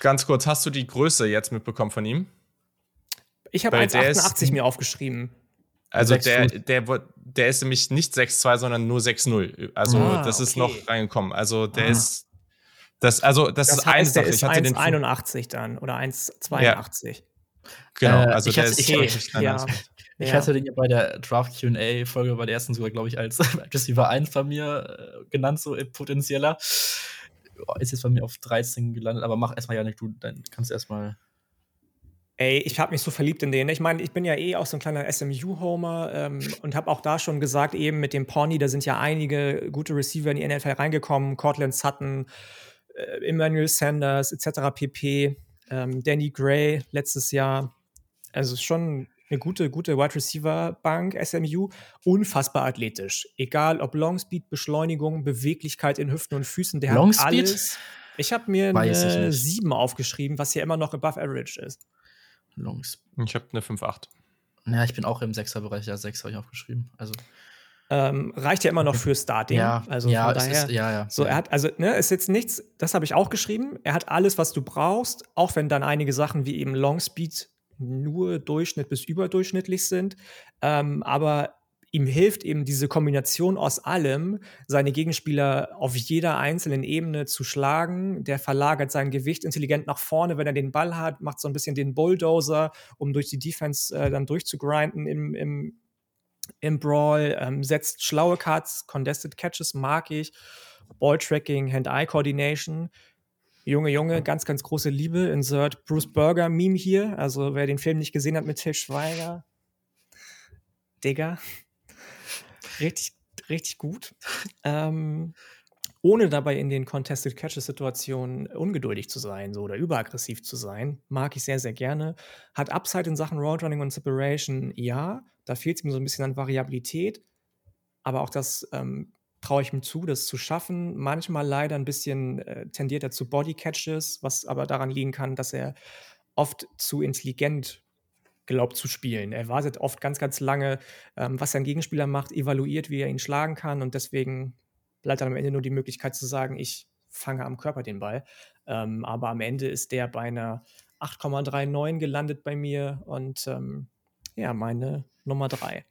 Ganz 0.00 0.26
kurz, 0.26 0.46
hast 0.46 0.66
du 0.66 0.70
die 0.70 0.86
Größe 0.86 1.26
jetzt 1.26 1.52
mitbekommen 1.52 1.90
von 1.90 2.04
ihm? 2.04 2.26
Ich 3.52 3.64
habe 3.64 3.78
Weil 3.78 3.86
der 3.86 4.10
ist- 4.10 4.18
1,88 4.26 4.52
mir 4.52 4.64
aufgeschrieben. 4.64 5.34
Also 5.90 6.14
6 6.14 6.24
der, 6.24 6.46
der, 6.48 7.06
der 7.16 7.48
ist 7.48 7.62
nämlich 7.62 7.90
nicht 7.90 8.12
6'2, 8.14 8.58
sondern 8.58 8.86
nur 8.88 8.98
6'0. 9.00 9.70
Also 9.74 9.98
Ah, 9.98 10.22
das 10.22 10.40
ist 10.40 10.56
okay. 10.56 10.58
noch 10.82 10.88
reingekommen. 10.88 11.32
Also 11.32 11.66
der 11.68 11.86
Ah. 11.86 11.90
ist 11.90 12.26
Das, 13.00 13.22
also, 13.22 13.50
das, 13.50 13.68
das 13.68 13.78
ist 13.78 13.86
eine 13.86 14.04
Sache. 14.06 14.28
Ich 14.30 14.42
hatte 14.42 14.60
1,81 14.60 15.48
dann 15.48 15.78
oder 15.78 15.96
1,82. 15.96 16.62
Ja. 16.62 17.22
Genau, 17.94 18.22
äh, 18.22 18.26
also 18.26 18.48
ich 18.50 18.56
der 18.56 18.64
hatte, 18.64 18.72
ist 18.72 18.80
ich, 18.80 18.94
deutlich 18.94 19.30
kleiner 19.30 19.56
ja. 19.58 19.66
Ich 20.18 20.30
ja. 20.30 20.34
hatte 20.34 20.54
den 20.54 20.64
ja 20.64 20.72
bei 20.74 20.88
der 20.88 21.18
Draft 21.18 21.60
QA-Folge 21.60 22.34
bei 22.36 22.46
der 22.46 22.54
ersten 22.54 22.72
sogar, 22.72 22.90
glaube 22.90 23.08
ich, 23.08 23.18
als 23.18 23.38
Receiver 23.74 24.08
1 24.08 24.30
bei 24.30 24.44
mir 24.44 25.24
äh, 25.24 25.30
genannt, 25.30 25.60
so 25.60 25.76
potenzieller. 25.92 26.56
Ist 27.80 27.92
jetzt 27.92 28.02
bei 28.02 28.08
mir 28.08 28.24
auf 28.24 28.38
13 28.38 28.94
gelandet, 28.94 29.24
aber 29.24 29.36
mach 29.36 29.54
erstmal, 29.54 29.76
Janik, 29.76 29.96
du, 29.96 30.14
dann 30.20 30.42
kannst 30.50 30.70
du 30.70 30.74
erstmal. 30.74 31.16
Ey, 32.38 32.58
ich 32.58 32.78
habe 32.80 32.92
mich 32.92 33.00
so 33.00 33.10
verliebt 33.10 33.42
in 33.42 33.52
den. 33.52 33.68
Ich 33.70 33.80
meine, 33.80 34.02
ich 34.02 34.12
bin 34.12 34.24
ja 34.26 34.36
eh 34.36 34.56
auch 34.56 34.66
so 34.66 34.76
ein 34.76 34.80
kleiner 34.80 35.10
SMU-Homer 35.10 36.10
ähm, 36.12 36.40
und 36.62 36.74
habe 36.74 36.90
auch 36.90 37.00
da 37.00 37.18
schon 37.18 37.40
gesagt, 37.40 37.74
eben 37.74 37.98
mit 37.98 38.12
dem 38.12 38.26
Pony, 38.26 38.58
da 38.58 38.68
sind 38.68 38.84
ja 38.84 38.98
einige 38.98 39.70
gute 39.70 39.94
Receiver 39.94 40.30
in 40.30 40.36
die 40.36 40.46
NFL 40.46 40.72
reingekommen. 40.72 41.38
Cortland 41.38 41.74
Sutton, 41.74 42.26
äh, 42.94 43.26
Emmanuel 43.26 43.68
Sanders 43.68 44.32
etc. 44.32 44.60
pp. 44.74 45.36
Ähm, 45.70 46.02
Danny 46.02 46.30
Gray 46.30 46.82
letztes 46.90 47.30
Jahr. 47.30 47.74
Also 48.32 48.56
schon 48.56 49.08
eine 49.28 49.38
gute, 49.38 49.70
gute 49.70 49.96
Wide 49.96 50.14
Receiver 50.14 50.78
Bank, 50.82 51.16
SMU, 51.22 51.68
unfassbar 52.04 52.64
athletisch. 52.66 53.26
Egal 53.36 53.80
ob 53.80 53.94
Longspeed, 53.94 54.48
Beschleunigung, 54.48 55.24
Beweglichkeit 55.24 55.98
in 55.98 56.12
Hüften 56.12 56.36
und 56.36 56.44
Füßen, 56.44 56.80
der 56.80 56.94
Long 56.94 57.12
hat 57.12 57.26
alles. 57.26 57.78
Ich 58.18 58.32
habe 58.32 58.50
mir 58.50 58.72
Weiß 58.72 59.04
eine 59.04 59.32
7 59.32 59.72
aufgeschrieben, 59.72 60.38
was 60.38 60.54
ja 60.54 60.62
immer 60.62 60.76
noch 60.76 60.94
above 60.94 61.20
average 61.20 61.60
ist. 61.60 61.86
Longspeed. 62.54 63.28
Ich 63.28 63.34
habe 63.34 63.46
eine 63.52 63.60
5,8. 63.60 64.04
Ja, 64.66 64.84
ich 64.84 64.94
bin 64.94 65.04
auch 65.04 65.22
im 65.22 65.32
6er-Bereich, 65.32 65.86
ja, 65.86 65.96
6 65.96 66.24
habe 66.24 66.32
ich 66.32 66.36
aufgeschrieben. 66.36 66.90
Also. 66.96 67.12
Ähm, 67.88 68.32
reicht 68.36 68.64
ja 68.64 68.70
immer 68.70 68.82
noch 68.82 68.96
für 68.96 69.14
Starting. 69.14 69.58
Ja, 69.58 69.84
also 69.88 70.08
ja, 70.08 70.24
von 70.24 70.34
daher. 70.34 70.64
Ist, 70.64 70.70
ja, 70.70 70.90
ja. 70.90 71.06
So, 71.08 71.24
er 71.24 71.36
hat, 71.36 71.52
also, 71.52 71.68
ne, 71.78 71.94
ist 71.94 72.10
jetzt 72.10 72.28
nichts, 72.28 72.62
das 72.78 72.94
habe 72.94 73.04
ich 73.04 73.14
auch 73.14 73.30
geschrieben. 73.30 73.78
Er 73.84 73.94
hat 73.94 74.08
alles, 74.08 74.38
was 74.38 74.52
du 74.52 74.62
brauchst, 74.62 75.24
auch 75.36 75.54
wenn 75.54 75.68
dann 75.68 75.82
einige 75.82 76.12
Sachen 76.12 76.46
wie 76.46 76.58
eben 76.58 76.74
Long 76.74 76.98
Speed 76.98 77.48
nur 77.78 78.38
Durchschnitt 78.38 78.88
bis 78.88 79.04
überdurchschnittlich 79.04 79.86
sind. 79.86 80.16
Ähm, 80.62 81.02
aber 81.02 81.54
ihm 81.92 82.06
hilft 82.06 82.44
eben 82.44 82.64
diese 82.64 82.88
Kombination 82.88 83.56
aus 83.56 83.78
allem, 83.78 84.40
seine 84.66 84.92
Gegenspieler 84.92 85.70
auf 85.78 85.96
jeder 85.96 86.38
einzelnen 86.38 86.82
Ebene 86.82 87.26
zu 87.26 87.44
schlagen. 87.44 88.24
Der 88.24 88.38
verlagert 88.38 88.90
sein 88.90 89.10
Gewicht 89.10 89.44
intelligent 89.44 89.86
nach 89.86 89.98
vorne, 89.98 90.36
wenn 90.36 90.46
er 90.46 90.52
den 90.52 90.72
Ball 90.72 90.96
hat, 90.96 91.20
macht 91.20 91.40
so 91.40 91.48
ein 91.48 91.52
bisschen 91.52 91.74
den 91.74 91.94
Bulldozer, 91.94 92.72
um 92.98 93.12
durch 93.12 93.28
die 93.28 93.38
Defense 93.38 93.96
äh, 93.96 94.10
dann 94.10 94.26
durchzugrinden 94.26 95.06
im, 95.06 95.34
im, 95.34 95.78
im 96.60 96.78
Brawl, 96.78 97.36
ähm, 97.38 97.62
setzt 97.62 98.02
schlaue 98.02 98.36
Cuts, 98.36 98.86
Contested 98.86 99.36
Catches 99.36 99.74
mag 99.74 100.10
ich, 100.10 100.32
Ball-Tracking, 100.98 101.72
Hand-Eye-Coordination. 101.72 102.90
Junge, 103.64 103.90
Junge, 103.90 104.22
ganz, 104.22 104.44
ganz 104.44 104.62
große 104.62 104.90
Liebe. 104.90 105.26
Insert 105.28 105.84
Bruce 105.84 106.12
Burger 106.12 106.48
Meme 106.48 106.76
hier. 106.76 107.18
Also, 107.18 107.54
wer 107.54 107.66
den 107.66 107.78
Film 107.78 107.98
nicht 107.98 108.12
gesehen 108.12 108.36
hat 108.36 108.44
mit 108.44 108.58
Til 108.58 108.74
Schweiger. 108.74 109.44
Digga. 111.02 111.38
Richtig, 112.78 113.14
richtig 113.48 113.78
gut. 113.78 114.14
Ähm, 114.62 115.34
ohne 116.02 116.28
dabei 116.28 116.56
in 116.56 116.70
den 116.70 116.84
Contested 116.84 117.36
Catches-Situationen 117.36 118.46
ungeduldig 118.46 119.08
zu 119.08 119.18
sein 119.18 119.52
so, 119.52 119.62
oder 119.62 119.74
überaggressiv 119.74 120.44
zu 120.44 120.54
sein, 120.54 121.02
mag 121.08 121.34
ich 121.34 121.42
sehr, 121.42 121.58
sehr 121.58 121.72
gerne. 121.72 122.14
Hat 122.54 122.70
Upside 122.70 123.10
in 123.10 123.16
Sachen 123.16 123.38
Roadrunning 123.38 123.80
und 123.80 123.92
Separation, 123.92 124.72
ja. 124.76 125.24
Da 125.46 125.54
fehlt 125.54 125.78
es 125.78 125.84
mir 125.84 125.92
so 125.92 125.96
ein 125.98 126.04
bisschen 126.04 126.24
an 126.24 126.36
Variabilität. 126.36 127.24
Aber 128.02 128.20
auch 128.20 128.30
das 128.30 128.68
ähm, 128.72 129.14
traue 129.40 129.62
ich 129.62 129.72
ihm 129.72 129.82
zu, 129.82 130.04
das 130.04 130.26
zu 130.26 130.36
schaffen. 130.36 130.96
Manchmal 130.96 131.46
leider 131.46 131.76
ein 131.76 131.84
bisschen 131.84 132.40
äh, 132.40 132.68
tendiert 132.68 133.02
er 133.02 133.10
zu 133.10 133.30
Bodycatches, 133.30 134.22
was 134.22 134.44
aber 134.44 134.66
daran 134.66 134.90
liegen 134.90 135.12
kann, 135.12 135.34
dass 135.36 135.52
er 135.52 135.74
oft 136.34 136.68
zu 136.76 137.00
intelligent 137.00 137.82
glaubt 138.46 138.76
zu 138.76 138.88
spielen. 138.88 139.32
Er 139.32 139.48
wartet 139.48 139.78
oft 139.78 140.00
ganz, 140.00 140.18
ganz 140.18 140.40
lange, 140.40 140.78
ähm, 141.16 141.40
was 141.40 141.52
sein 141.52 141.64
Gegenspieler 141.64 142.06
macht, 142.06 142.32
evaluiert, 142.32 142.90
wie 142.90 143.00
er 143.00 143.08
ihn 143.08 143.18
schlagen 143.18 143.54
kann 143.54 143.82
und 143.82 143.94
deswegen 143.94 144.54
bleibt 145.02 145.20
dann 145.20 145.28
am 145.28 145.36
Ende 145.36 145.50
nur 145.50 145.62
die 145.62 145.70
Möglichkeit 145.70 146.14
zu 146.14 146.26
sagen, 146.26 146.58
ich 146.58 146.88
fange 147.08 147.44
am 147.44 147.56
Körper 147.56 147.82
den 147.82 147.98
Ball. 147.98 148.24
Ähm, 148.66 149.04
aber 149.04 149.28
am 149.28 149.40
Ende 149.40 149.68
ist 149.68 149.92
der 149.92 150.08
bei 150.08 150.22
einer 150.22 150.64
8,39 151.00 151.98
gelandet 151.98 152.44
bei 152.44 152.56
mir 152.56 153.02
und 153.04 153.46
ähm, 153.46 153.88
ja, 154.36 154.54
meine 154.54 155.04
Nummer 155.24 155.48
3. 155.48 155.84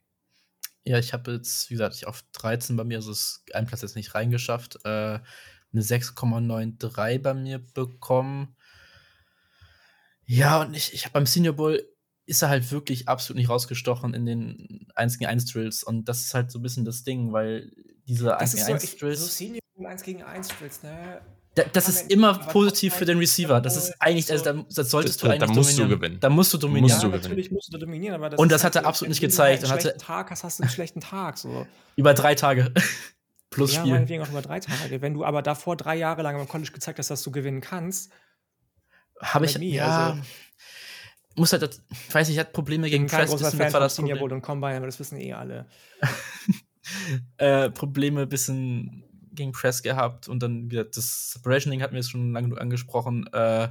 Ja, 0.84 0.98
ich 0.98 1.12
habe 1.12 1.32
jetzt, 1.32 1.68
wie 1.68 1.74
gesagt, 1.74 1.96
ich 1.96 2.06
auf 2.06 2.22
13 2.32 2.76
bei 2.76 2.84
mir, 2.84 2.98
also 2.98 3.10
ist 3.10 3.42
ein 3.52 3.66
Platz 3.66 3.82
jetzt 3.82 3.96
nicht 3.96 4.14
reingeschafft, 4.14 4.78
äh, 4.84 5.18
eine 5.72 5.82
6,93 5.82 7.18
bei 7.18 7.34
mir 7.34 7.58
bekommen. 7.58 8.56
Ja, 10.24 10.62
und 10.62 10.74
ich, 10.74 10.94
ich 10.94 11.04
habe 11.04 11.14
beim 11.14 11.26
Senior 11.26 11.54
Bowl 11.54 11.82
ist 12.24 12.42
er 12.42 12.48
halt 12.48 12.70
wirklich 12.72 13.08
absolut 13.08 13.38
nicht 13.38 13.48
rausgestochen 13.48 14.14
in 14.14 14.26
den 14.26 14.88
1 14.94 15.18
gegen 15.18 15.30
1 15.30 15.46
Drills. 15.46 15.82
Und 15.84 16.08
das 16.08 16.22
ist 16.22 16.34
halt 16.34 16.50
so 16.50 16.58
ein 16.58 16.62
bisschen 16.62 16.84
das 16.84 17.04
Ding, 17.04 17.32
weil 17.32 17.70
diese 18.06 18.36
1 18.36 18.54
gegen 18.54 18.66
1 18.66 18.96
Drills. 18.96 19.20
So 19.20 19.26
Senior 19.26 19.60
1 19.84 20.02
gegen 20.02 20.22
1 20.22 20.48
Drills, 20.48 20.82
ne? 20.82 21.20
Da, 21.56 21.64
das 21.72 21.88
ist 21.88 22.12
immer 22.12 22.34
positiv 22.34 22.92
für 22.92 23.06
den 23.06 23.16
Receiver. 23.16 23.62
Das 23.62 23.78
ist 23.78 23.94
eigentlich, 23.98 24.30
also 24.30 24.44
da, 24.44 24.64
das 24.74 24.90
solltest 24.90 25.22
du 25.22 25.26
eigentlich 25.26 25.40
da 25.40 25.46
musst 25.46 25.70
dominieren. 25.70 25.88
du 25.88 25.96
gewinnen. 25.96 26.20
Da 26.20 26.28
musst 26.28 26.52
du 26.52 26.58
dominieren. 26.58 26.82
Musst 26.82 27.02
du 27.02 27.06
ja, 27.06 27.16
natürlich 27.16 27.50
musst 27.50 27.72
du 27.72 27.78
dominieren, 27.78 28.14
aber 28.14 28.28
das 28.28 28.38
Und 28.38 28.52
das 28.52 28.62
hat 28.62 28.74
er 28.74 28.80
halt 28.80 28.88
absolut 28.88 29.08
nicht 29.08 29.22
gezeigt. 29.22 29.62
Wenn 29.62 29.68
du 29.68 29.72
einen 29.72 29.80
schlechten 29.80 30.00
Tag 30.00 30.30
hast, 30.30 30.44
hast 30.44 30.58
du 30.58 30.64
einen 30.64 30.70
schlechten 30.70 31.00
Tag. 31.00 31.38
So. 31.38 31.66
Über 31.96 32.12
drei 32.12 32.34
Tage. 32.34 32.74
Plus 33.50 33.72
ja, 33.72 33.80
Spiel. 33.80 33.92
meinetwegen 33.94 34.22
auch 34.22 34.28
über 34.28 34.42
drei 34.42 34.60
Tage. 34.60 35.00
Wenn 35.00 35.14
du 35.14 35.24
aber 35.24 35.40
davor 35.40 35.78
drei 35.78 35.96
Jahre 35.96 36.20
lang 36.20 36.38
im 36.38 36.46
College 36.46 36.72
gezeigt 36.72 36.98
hast, 36.98 37.10
dass 37.10 37.22
du 37.22 37.30
gewinnen 37.30 37.62
kannst. 37.62 38.12
Habe 39.22 39.46
ich, 39.46 39.58
me, 39.58 39.64
ja. 39.64 40.10
Also, 40.10 40.20
muss 41.36 41.52
halt, 41.52 41.62
das, 41.62 41.80
ich 41.90 42.14
weiß 42.14 42.28
nicht, 42.28 42.38
hat 42.38 42.52
Probleme 42.52 42.90
gegen 42.90 43.06
Press. 43.06 43.12
Ich 43.32 43.40
kein 43.40 43.50
großer 43.50 43.56
Fan 43.56 43.70
von 43.70 43.88
Senior 43.88 44.18
Bowl 44.18 44.30
und 44.30 44.42
Combine, 44.42 44.76
aber 44.76 44.86
das 44.86 45.00
wissen 45.00 45.18
eh 45.18 45.32
alle. 45.32 45.66
äh, 47.38 47.70
Probleme 47.70 48.26
bisschen 48.26 49.05
gegen 49.36 49.52
Press 49.52 49.82
gehabt 49.82 50.28
und 50.28 50.42
dann 50.42 50.70
wieder 50.70 50.84
das 50.84 51.32
Separation-Ding 51.32 51.82
hatten 51.82 51.92
wir 51.92 52.00
jetzt 52.00 52.10
schon 52.10 52.32
lange 52.32 52.48
genug 52.48 52.60
angesprochen. 52.60 53.26
Äh, 53.32 53.68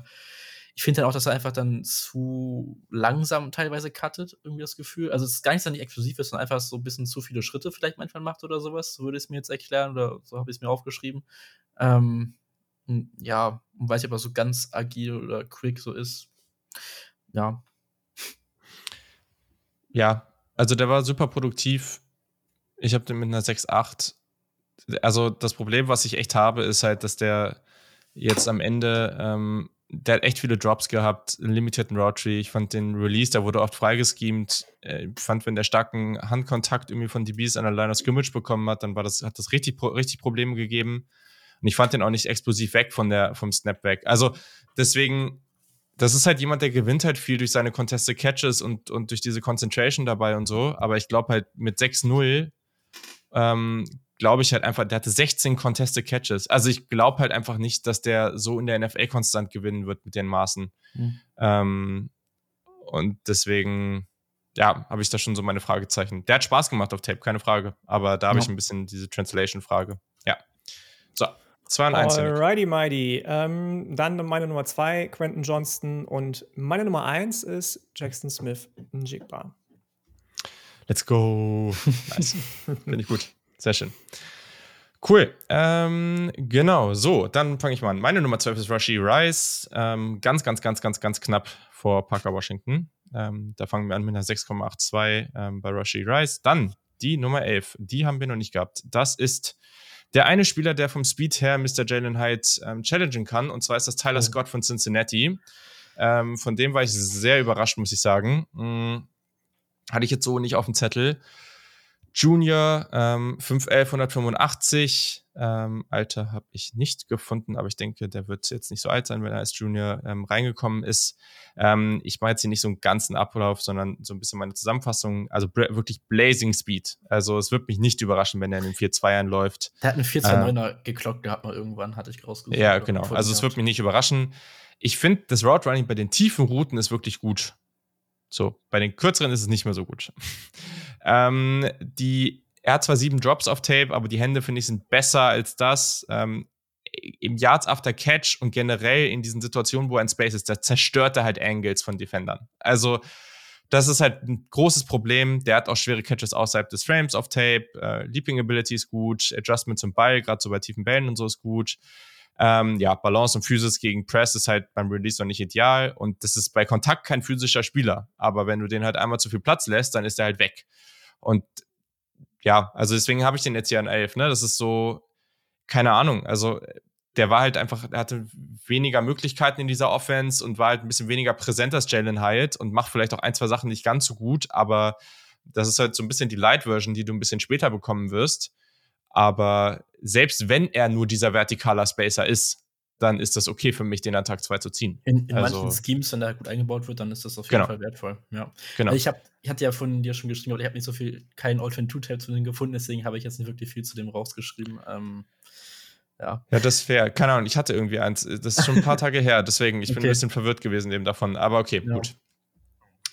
ich 0.77 0.83
finde 0.83 1.01
dann 1.01 1.09
auch, 1.09 1.13
dass 1.13 1.25
er 1.25 1.31
einfach 1.31 1.53
dann 1.53 1.85
zu 1.85 2.81
langsam 2.89 3.51
teilweise 3.51 3.91
cuttet, 3.91 4.37
irgendwie 4.43 4.61
das 4.61 4.75
Gefühl. 4.75 5.11
Also 5.11 5.23
es 5.23 5.35
ist 5.35 5.41
gar 5.41 5.53
nicht 5.53 5.63
so 5.63 5.69
nicht 5.69 5.81
explosiv 5.81 6.19
ist, 6.19 6.29
sondern 6.29 6.41
einfach 6.43 6.59
so 6.59 6.75
ein 6.75 6.83
bisschen 6.83 7.05
zu 7.05 7.21
viele 7.21 7.41
Schritte 7.41 7.71
vielleicht 7.71 7.97
manchmal 7.97 8.21
macht 8.21 8.43
oder 8.43 8.59
sowas. 8.59 8.93
So 8.93 9.05
würde 9.05 9.17
ich 9.17 9.23
es 9.23 9.29
mir 9.29 9.37
jetzt 9.37 9.49
erklären 9.49 9.91
oder 9.91 10.19
so 10.23 10.37
habe 10.37 10.51
ich 10.51 10.57
es 10.57 10.61
mir 10.61 10.69
aufgeschrieben. 10.69 11.23
Ähm, 11.77 12.35
ja, 13.17 13.63
weiß 13.79 14.03
ich, 14.03 14.07
ob 14.09 14.15
er 14.15 14.19
so 14.19 14.33
ganz 14.33 14.69
agil 14.73 15.15
oder 15.15 15.45
quick 15.45 15.79
so 15.79 15.93
ist. 15.93 16.27
Ja. 17.31 17.63
Ja, 19.89 20.27
also 20.55 20.75
der 20.75 20.89
war 20.89 21.03
super 21.03 21.27
produktiv. 21.27 22.01
Ich 22.75 22.93
habe 22.93 23.05
den 23.05 23.17
mit 23.17 23.27
einer 23.27 23.41
6,8 23.41 24.15
also 25.01 25.29
das 25.29 25.53
Problem, 25.53 25.87
was 25.87 26.05
ich 26.05 26.17
echt 26.17 26.35
habe, 26.35 26.63
ist 26.63 26.83
halt, 26.83 27.03
dass 27.03 27.15
der 27.15 27.61
jetzt 28.13 28.47
am 28.47 28.59
Ende, 28.59 29.17
ähm, 29.19 29.69
der 29.89 30.15
hat 30.15 30.23
echt 30.23 30.39
viele 30.39 30.57
Drops 30.57 30.87
gehabt, 30.87 31.37
einen 31.41 31.53
limitierten 31.53 31.97
Route 31.97 32.23
Tree. 32.23 32.39
Ich 32.39 32.51
fand 32.51 32.73
den 32.73 32.95
Release, 32.95 33.31
der 33.31 33.43
wurde 33.43 33.61
oft 33.61 33.75
freigeschemt. 33.75 34.65
Äh, 34.81 35.07
ich 35.07 35.19
fand, 35.19 35.45
wenn 35.45 35.55
der 35.55 35.63
starken 35.63 36.17
Handkontakt 36.19 36.89
irgendwie 36.91 37.07
von 37.07 37.25
DBs 37.25 37.57
an 37.57 37.65
der 37.65 37.73
Line 37.73 37.91
of 37.91 37.97
Scrimmage 37.97 38.31
bekommen 38.31 38.69
hat, 38.69 38.83
dann 38.83 38.95
war 38.95 39.03
das, 39.03 39.21
hat 39.21 39.37
das 39.37 39.51
richtig, 39.51 39.81
richtig 39.81 40.19
Probleme 40.19 40.55
gegeben. 40.55 41.07
Und 41.61 41.67
ich 41.67 41.75
fand 41.75 41.93
den 41.93 42.01
auch 42.01 42.09
nicht 42.09 42.25
explosiv 42.25 42.73
weg 42.73 42.93
von 42.93 43.09
der, 43.09 43.35
vom 43.35 43.51
Snap 43.51 43.83
weg. 43.83 44.01
Also 44.05 44.35
deswegen, 44.77 45.41
das 45.97 46.13
ist 46.13 46.25
halt 46.25 46.39
jemand, 46.39 46.61
der 46.61 46.69
gewinnt 46.69 47.05
halt 47.05 47.17
viel 47.17 47.37
durch 47.37 47.51
seine 47.51 47.71
Contested 47.71 48.17
Catches 48.17 48.61
und, 48.61 48.91
und 48.91 49.11
durch 49.11 49.21
diese 49.21 49.41
Concentration 49.41 50.05
dabei 50.05 50.35
und 50.35 50.45
so. 50.47 50.75
Aber 50.77 50.97
ich 50.97 51.07
glaube 51.07 51.33
halt 51.33 51.47
mit 51.55 51.79
6-0 51.79 52.51
ähm, 53.33 53.85
glaube 54.17 54.41
ich 54.41 54.53
halt 54.53 54.63
einfach, 54.63 54.85
der 54.85 54.97
hatte 54.97 55.09
16 55.09 55.55
Contested 55.55 56.05
Catches. 56.07 56.47
Also 56.47 56.69
ich 56.69 56.89
glaube 56.89 57.19
halt 57.19 57.31
einfach 57.31 57.57
nicht, 57.57 57.85
dass 57.87 58.01
der 58.01 58.37
so 58.37 58.59
in 58.59 58.65
der 58.65 58.79
NFL 58.79 59.07
konstant 59.07 59.51
gewinnen 59.51 59.87
wird 59.87 60.05
mit 60.05 60.15
den 60.15 60.25
Maßen. 60.25 60.71
Mhm. 60.93 61.19
Ähm, 61.37 62.09
und 62.85 63.19
deswegen, 63.27 64.07
ja, 64.55 64.87
habe 64.89 65.01
ich 65.01 65.09
da 65.09 65.17
schon 65.17 65.35
so 65.35 65.41
meine 65.41 65.59
Fragezeichen. 65.59 66.23
Der 66.25 66.35
hat 66.35 66.43
Spaß 66.43 66.69
gemacht 66.69 66.93
auf 66.93 67.01
Tape, 67.01 67.19
keine 67.19 67.39
Frage. 67.39 67.75
Aber 67.85 68.17
da 68.17 68.29
habe 68.29 68.39
ja. 68.39 68.43
ich 68.43 68.49
ein 68.49 68.55
bisschen 68.55 68.85
diese 68.85 69.09
Translation-Frage. 69.09 69.99
Ja. 70.25 70.37
So, 71.13 71.25
2 71.67 71.87
und 71.87 71.95
1. 71.95 72.17
Alrighty, 72.17 72.65
mighty. 72.65 73.23
Ähm, 73.25 73.95
dann 73.95 74.15
meine 74.25 74.47
Nummer 74.47 74.63
2, 74.63 75.09
Quentin 75.09 75.43
Johnston. 75.43 76.05
Und 76.05 76.45
meine 76.55 76.85
Nummer 76.85 77.05
1 77.05 77.43
ist 77.43 77.85
Jackson 77.95 78.29
Smith, 78.29 78.69
Njigba. 78.93 79.53
Let's 80.87 81.05
go. 81.05 81.73
Nice. 82.09 82.35
Finde 82.83 83.01
ich 83.01 83.07
gut. 83.07 83.35
Sehr 83.57 83.73
schön. 83.73 83.93
Cool. 85.07 85.35
Ähm, 85.49 86.31
genau, 86.35 86.93
so, 86.95 87.27
dann 87.27 87.59
fange 87.59 87.75
ich 87.75 87.81
mal 87.81 87.91
an. 87.91 87.99
Meine 87.99 88.21
Nummer 88.21 88.39
12 88.39 88.57
ist 88.57 88.69
Rashi 88.71 88.97
Rice. 88.97 89.69
Ähm, 89.71 90.19
ganz, 90.19 90.43
ganz, 90.43 90.61
ganz, 90.61 90.81
ganz, 90.81 90.99
ganz 90.99 91.21
knapp 91.21 91.47
vor 91.71 92.07
Parker 92.07 92.33
Washington. 92.33 92.89
Ähm, 93.13 93.53
da 93.57 93.67
fangen 93.67 93.87
wir 93.87 93.95
an 93.95 94.03
mit 94.03 94.15
einer 94.15 94.23
6,82 94.23 95.29
ähm, 95.35 95.61
bei 95.61 95.69
Rashi 95.69 96.03
Rice. 96.03 96.41
Dann 96.41 96.73
die 97.01 97.17
Nummer 97.17 97.43
11, 97.43 97.75
die 97.77 98.05
haben 98.05 98.19
wir 98.19 98.27
noch 98.27 98.35
nicht 98.35 98.53
gehabt. 98.53 98.81
Das 98.85 99.15
ist 99.15 99.57
der 100.15 100.25
eine 100.25 100.45
Spieler, 100.45 100.73
der 100.73 100.89
vom 100.89 101.03
Speed 101.03 101.41
her 101.41 101.57
Mr. 101.57 101.85
Jalen 101.85 102.19
Hyde 102.19 102.47
ähm, 102.65 102.83
challengen 102.83 103.25
kann, 103.25 103.49
und 103.49 103.61
zwar 103.61 103.77
ist 103.77 103.87
das 103.87 103.97
Tyler. 103.97 104.21
Scott 104.21 104.47
von 104.47 104.61
Cincinnati. 104.61 105.37
Ähm, 105.97 106.37
von 106.37 106.55
dem 106.55 106.73
war 106.73 106.83
ich 106.83 106.91
sehr 106.91 107.39
überrascht, 107.39 107.77
muss 107.77 107.91
ich 107.91 108.01
sagen. 108.01 108.47
Hm, 108.55 109.07
hatte 109.91 110.05
ich 110.05 110.11
jetzt 110.11 110.25
so 110.25 110.39
nicht 110.39 110.55
auf 110.55 110.65
dem 110.65 110.73
Zettel. 110.73 111.19
Junior, 112.15 112.87
ähm, 112.93 113.37
511, 113.41 113.87
185. 113.89 115.25
Ähm, 115.37 115.83
Alter 115.89 116.31
habe 116.31 116.45
ich 116.51 116.73
nicht 116.73 117.09
gefunden, 117.09 117.57
aber 117.57 117.67
ich 117.67 117.75
denke, 117.75 118.07
der 118.07 118.29
wird 118.29 118.49
jetzt 118.51 118.71
nicht 118.71 118.81
so 118.81 118.87
alt 118.87 119.05
sein, 119.05 119.21
wenn 119.21 119.33
er 119.33 119.39
als 119.39 119.59
Junior 119.59 120.01
ähm, 120.05 120.23
reingekommen 120.23 120.85
ist. 120.85 121.19
Ähm, 121.57 121.99
ich 122.05 122.21
mache 122.21 122.31
jetzt 122.31 122.41
hier 122.41 122.49
nicht 122.49 122.61
so 122.61 122.69
einen 122.69 122.79
ganzen 122.79 123.17
Ablauf, 123.17 123.61
sondern 123.61 123.97
so 124.01 124.13
ein 124.13 124.21
bisschen 124.21 124.39
meine 124.39 124.53
Zusammenfassung. 124.53 125.29
Also 125.29 125.49
wirklich 125.53 126.01
Blazing 126.07 126.53
Speed. 126.53 126.97
Also 127.09 127.37
es 127.37 127.51
wird 127.51 127.67
mich 127.67 127.79
nicht 127.79 128.01
überraschen, 128.01 128.39
wenn 128.39 128.53
er 128.53 128.59
in 128.59 128.63
den 128.63 128.73
4-2ern 128.73 129.27
läuft. 129.27 129.73
Der 129.83 129.89
hat 129.89 129.95
einen 129.95 130.05
4-2-9er 130.05 130.69
äh, 130.69 130.75
geklockt 130.85 131.21
gehabt 131.21 131.43
mal 131.43 131.53
irgendwann, 131.53 131.97
hatte 131.97 132.11
ich 132.11 132.25
rausgesucht. 132.25 132.57
Ja, 132.57 132.79
genau. 132.79 133.03
Also 133.13 133.33
es 133.33 133.43
wird 133.43 133.57
mich 133.57 133.65
nicht 133.65 133.79
überraschen. 133.79 134.33
Ich 134.79 134.97
finde, 134.97 135.23
das 135.27 135.43
Route 135.43 135.67
Running 135.67 135.85
bei 135.85 135.95
den 135.95 136.11
tiefen 136.11 136.45
Routen 136.45 136.77
ist 136.77 136.91
wirklich 136.91 137.19
gut. 137.19 137.55
So, 138.29 138.59
bei 138.69 138.79
den 138.79 138.95
kürzeren 138.95 139.31
ist 139.31 139.41
es 139.41 139.47
nicht 139.47 139.65
mehr 139.65 139.73
so 139.73 139.85
gut. 139.85 140.11
ähm, 141.05 141.69
die, 141.79 142.45
er 142.61 142.73
hat 142.73 142.83
zwar 142.83 142.97
sieben 142.97 143.19
Drops 143.19 143.47
auf 143.47 143.61
Tape, 143.61 143.93
aber 143.93 144.07
die 144.07 144.19
Hände, 144.19 144.41
finde 144.41 144.59
ich, 144.59 144.65
sind 144.65 144.89
besser 144.89 145.21
als 145.21 145.55
das. 145.55 146.05
Ähm, 146.09 146.49
Im 147.19 147.37
Yards 147.37 147.67
after 147.67 147.93
Catch 147.93 148.41
und 148.41 148.51
generell 148.51 149.09
in 149.09 149.21
diesen 149.21 149.41
Situationen, 149.41 149.89
wo 149.89 149.97
er 149.97 150.01
in 150.01 150.09
Space 150.09 150.33
ist, 150.33 150.49
da 150.49 150.61
zerstört 150.61 151.17
er 151.17 151.23
halt 151.23 151.41
Angles 151.41 151.81
von 151.81 151.97
Defendern. 151.97 152.47
Also, 152.59 153.01
das 153.69 153.87
ist 153.87 153.99
halt 153.99 154.23
ein 154.23 154.47
großes 154.51 154.85
Problem. 154.85 155.43
Der 155.43 155.55
hat 155.55 155.69
auch 155.69 155.77
schwere 155.77 156.03
Catches 156.03 156.33
außerhalb 156.33 156.69
des 156.69 156.83
Frames 156.83 157.15
auf 157.15 157.29
Tape. 157.29 157.65
Äh, 157.81 158.05
Leaping 158.07 158.39
Ability 158.39 158.75
ist 158.75 158.89
gut. 158.89 159.33
Adjustment 159.37 159.79
zum 159.79 159.93
Ball, 159.93 160.21
gerade 160.21 160.39
so 160.41 160.49
bei 160.49 160.59
tiefen 160.59 160.83
Bällen 160.83 161.07
und 161.07 161.15
so 161.15 161.25
ist 161.25 161.41
gut. 161.41 161.77
Ähm, 162.37 162.79
ja, 162.79 162.95
Balance 162.95 163.37
und 163.37 163.43
Physis 163.43 163.79
gegen 163.79 164.05
Press 164.05 164.35
ist 164.35 164.47
halt 164.47 164.73
beim 164.73 164.89
Release 164.91 165.21
noch 165.21 165.27
nicht 165.27 165.39
ideal 165.39 165.93
und 165.95 166.23
das 166.23 166.35
ist 166.35 166.49
bei 166.49 166.65
Kontakt 166.65 167.05
kein 167.05 167.21
physischer 167.21 167.63
Spieler. 167.63 168.09
Aber 168.17 168.45
wenn 168.45 168.59
du 168.59 168.67
den 168.67 168.83
halt 168.83 168.97
einmal 168.97 169.19
zu 169.19 169.29
viel 169.29 169.39
Platz 169.39 169.67
lässt, 169.67 169.95
dann 169.95 170.03
ist 170.03 170.19
er 170.19 170.25
halt 170.25 170.39
weg. 170.39 170.65
Und 171.19 171.43
ja, 172.41 172.71
also 172.73 172.93
deswegen 172.93 173.23
habe 173.23 173.37
ich 173.37 173.43
den 173.43 173.55
jetzt 173.55 173.69
hier 173.69 173.79
an 173.79 173.87
11, 173.87 174.17
ne? 174.17 174.27
Das 174.27 174.43
ist 174.43 174.57
so, 174.57 175.07
keine 175.67 175.93
Ahnung, 175.93 176.25
also 176.25 176.61
der 177.15 177.29
war 177.29 177.41
halt 177.41 177.57
einfach, 177.57 177.87
er 177.89 177.99
hatte 177.99 178.27
weniger 178.67 179.01
Möglichkeiten 179.01 179.61
in 179.61 179.67
dieser 179.67 179.89
Offense 179.89 180.43
und 180.43 180.57
war 180.57 180.69
halt 180.69 180.81
ein 180.81 180.87
bisschen 180.87 181.07
weniger 181.07 181.33
präsent 181.33 181.73
als 181.73 181.89
Jalen 181.89 182.21
Hyatt 182.21 182.57
und 182.57 182.73
macht 182.73 182.91
vielleicht 182.91 183.13
auch 183.13 183.19
ein, 183.19 183.33
zwei 183.33 183.47
Sachen 183.47 183.69
nicht 183.69 183.85
ganz 183.85 184.05
so 184.05 184.15
gut, 184.15 184.47
aber 184.49 184.97
das 185.45 185.67
ist 185.67 185.79
halt 185.79 185.95
so 185.95 186.03
ein 186.03 186.07
bisschen 186.07 186.29
die 186.29 186.35
Light-Version, 186.35 186.93
die 186.93 187.05
du 187.05 187.13
ein 187.13 187.19
bisschen 187.19 187.39
später 187.39 187.69
bekommen 187.69 188.11
wirst. 188.11 188.51
Aber 189.15 189.85
selbst 190.01 190.49
wenn 190.49 190.67
er 190.67 190.89
nur 190.89 191.07
dieser 191.07 191.31
vertikaler 191.31 191.87
Spacer 191.87 192.27
ist, 192.27 192.65
dann 192.99 193.19
ist 193.19 193.35
das 193.35 193.47
okay 193.47 193.71
für 193.71 193.83
mich, 193.83 194.01
den 194.01 194.15
an 194.15 194.23
Tag 194.23 194.43
2 194.43 194.57
zu 194.59 194.69
ziehen. 194.69 195.01
In, 195.03 195.27
in 195.27 195.35
also, 195.35 195.63
manchen 195.63 195.83
Schemes, 195.83 196.11
wenn 196.11 196.19
der 196.19 196.33
gut 196.33 196.47
eingebaut 196.47 196.87
wird, 196.87 196.99
dann 196.99 197.11
ist 197.11 197.25
das 197.25 197.37
auf 197.37 197.45
jeden 197.45 197.55
genau. 197.55 197.65
Fall 197.65 197.79
wertvoll. 197.79 198.17
Ja. 198.31 198.53
Genau. 198.77 198.91
Also 198.91 198.97
ich, 198.97 199.07
hab, 199.07 199.21
ich 199.41 199.49
hatte 199.49 199.63
ja 199.63 199.71
von 199.71 200.03
dir 200.03 200.13
schon 200.13 200.29
geschrieben, 200.29 200.51
aber 200.51 200.61
ich 200.61 200.65
habe 200.65 200.75
nicht 200.75 200.83
so 200.83 200.91
viel, 200.91 201.27
keinen 201.35 201.59
All 201.59 201.71
2 201.71 201.99
Tab 202.01 202.21
zu 202.21 202.33
dem 202.33 202.43
gefunden, 202.43 202.73
deswegen 202.73 203.05
habe 203.05 203.17
ich 203.17 203.23
jetzt 203.23 203.39
nicht 203.39 203.47
wirklich 203.47 203.69
viel 203.69 203.83
zu 203.83 203.95
dem 203.95 204.09
rausgeschrieben. 204.09 204.79
Ähm, 204.87 205.25
ja. 206.19 206.45
ja, 206.51 206.59
das 206.59 206.75
ist 206.75 206.81
fair. 206.83 207.09
Keine 207.09 207.33
Ahnung, 207.33 207.45
ich 207.45 207.57
hatte 207.57 207.73
irgendwie 207.73 207.99
eins. 207.99 208.23
Das 208.23 208.57
ist 208.57 208.65
schon 208.65 208.77
ein 208.77 208.83
paar 208.83 208.97
Tage 208.97 209.19
her, 209.19 209.43
deswegen, 209.43 209.81
ich 209.81 209.89
bin 209.89 209.97
okay. 209.97 210.07
ein 210.07 210.11
bisschen 210.11 210.29
verwirrt 210.29 210.61
gewesen 210.61 210.91
eben 210.91 211.03
davon. 211.03 211.35
Aber 211.35 211.59
okay, 211.59 211.81
ja. 211.85 211.93
gut. 211.93 212.15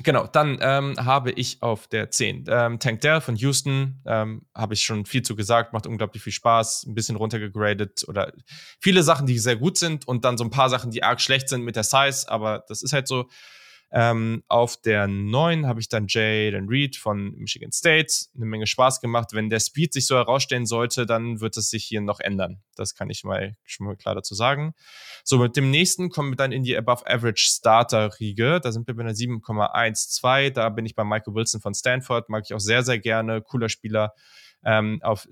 Genau, 0.03 0.27
dann 0.27 0.59
ähm, 0.61 0.97
habe 0.99 1.31
ich 1.33 1.63
auf 1.63 1.87
der 1.87 2.11
10 2.11 2.47
ähm, 2.49 2.79
Tank 2.79 3.01
Dell 3.03 3.21
von 3.21 3.37
Houston, 3.37 4.01
ähm, 4.07 4.47
habe 4.55 4.75
ich 4.75 4.83
schon 4.83 5.05
viel 5.07 5.23
zu 5.23 5.37
gesagt, 5.37 5.73
macht 5.73 5.87
unglaublich 5.87 6.23
viel 6.23 6.33
Spaß, 6.33 6.87
ein 6.87 6.95
bisschen 6.95 7.17
runtergegradet 7.17 8.05
oder 8.09 8.33
viele 8.81 9.03
Sachen, 9.03 9.27
die 9.27 9.39
sehr 9.39 9.57
gut 9.57 9.77
sind 9.77 10.09
und 10.09 10.25
dann 10.25 10.39
so 10.39 10.45
ein 10.45 10.51
paar 10.51 10.71
Sachen, 10.71 10.91
die 10.91 11.03
arg 11.03 11.21
schlecht 11.21 11.49
sind 11.49 11.63
mit 11.63 11.77
der 11.77 11.85
Size, 11.85 12.29
aber 12.29 12.65
das 12.69 12.83
ist 12.83 12.93
halt 12.93 13.07
so. 13.07 13.29
Ähm, 13.95 14.43
auf 14.49 14.81
der 14.81 15.07
9 15.07 15.67
habe 15.67 15.79
ich 15.81 15.89
dann 15.89 16.07
Jaden 16.09 16.67
Reed 16.67 16.97
von 16.97 17.35
Michigan 17.37 17.73
State. 17.73 18.13
Eine 18.35 18.47
Menge 18.47 18.67
Spaß 18.67 19.01
gemacht. 19.01 19.31
Wenn 19.33 19.51
der 19.51 19.61
Speed 19.61 19.93
sich 19.93 20.07
so 20.07 20.17
herausstellen 20.17 20.65
sollte, 20.65 21.05
dann 21.05 21.41
wird 21.41 21.59
es 21.59 21.69
sich 21.69 21.85
hier 21.85 22.01
noch 22.01 22.19
ändern. 22.19 22.63
Das 22.75 22.95
kann 22.95 23.11
ich 23.11 23.23
mal 23.23 23.55
schon 23.65 23.87
mal 23.87 23.97
klar 23.97 24.15
dazu 24.15 24.35
sagen. 24.35 24.75
So, 25.25 25.39
mit 25.39 25.57
dem 25.57 25.71
nächsten 25.71 26.09
kommen 26.09 26.33
wir 26.33 26.37
dann 26.37 26.53
in 26.53 26.63
die 26.63 26.77
Above 26.77 27.07
Average 27.07 27.45
Starter 27.47 28.19
Riege. 28.19 28.61
Da 28.63 28.73
sind 28.73 28.87
wir 28.87 28.95
bei 28.95 29.03
einer 29.03 29.13
7,12. 29.13 30.51
Da 30.51 30.71
bin 30.71 30.87
ich 30.87 30.95
bei 30.95 31.05
Michael 31.05 31.35
Wilson 31.35 31.61
von 31.61 31.75
Stanford. 31.75 32.31
Mag 32.31 32.45
ich 32.47 32.55
auch 32.55 32.61
sehr, 32.61 32.83
sehr 32.83 32.99
gerne. 32.99 33.43
Cooler 33.43 33.69
Spieler. 33.69 34.15
Ähm, 34.65 35.01
auf, 35.03 35.27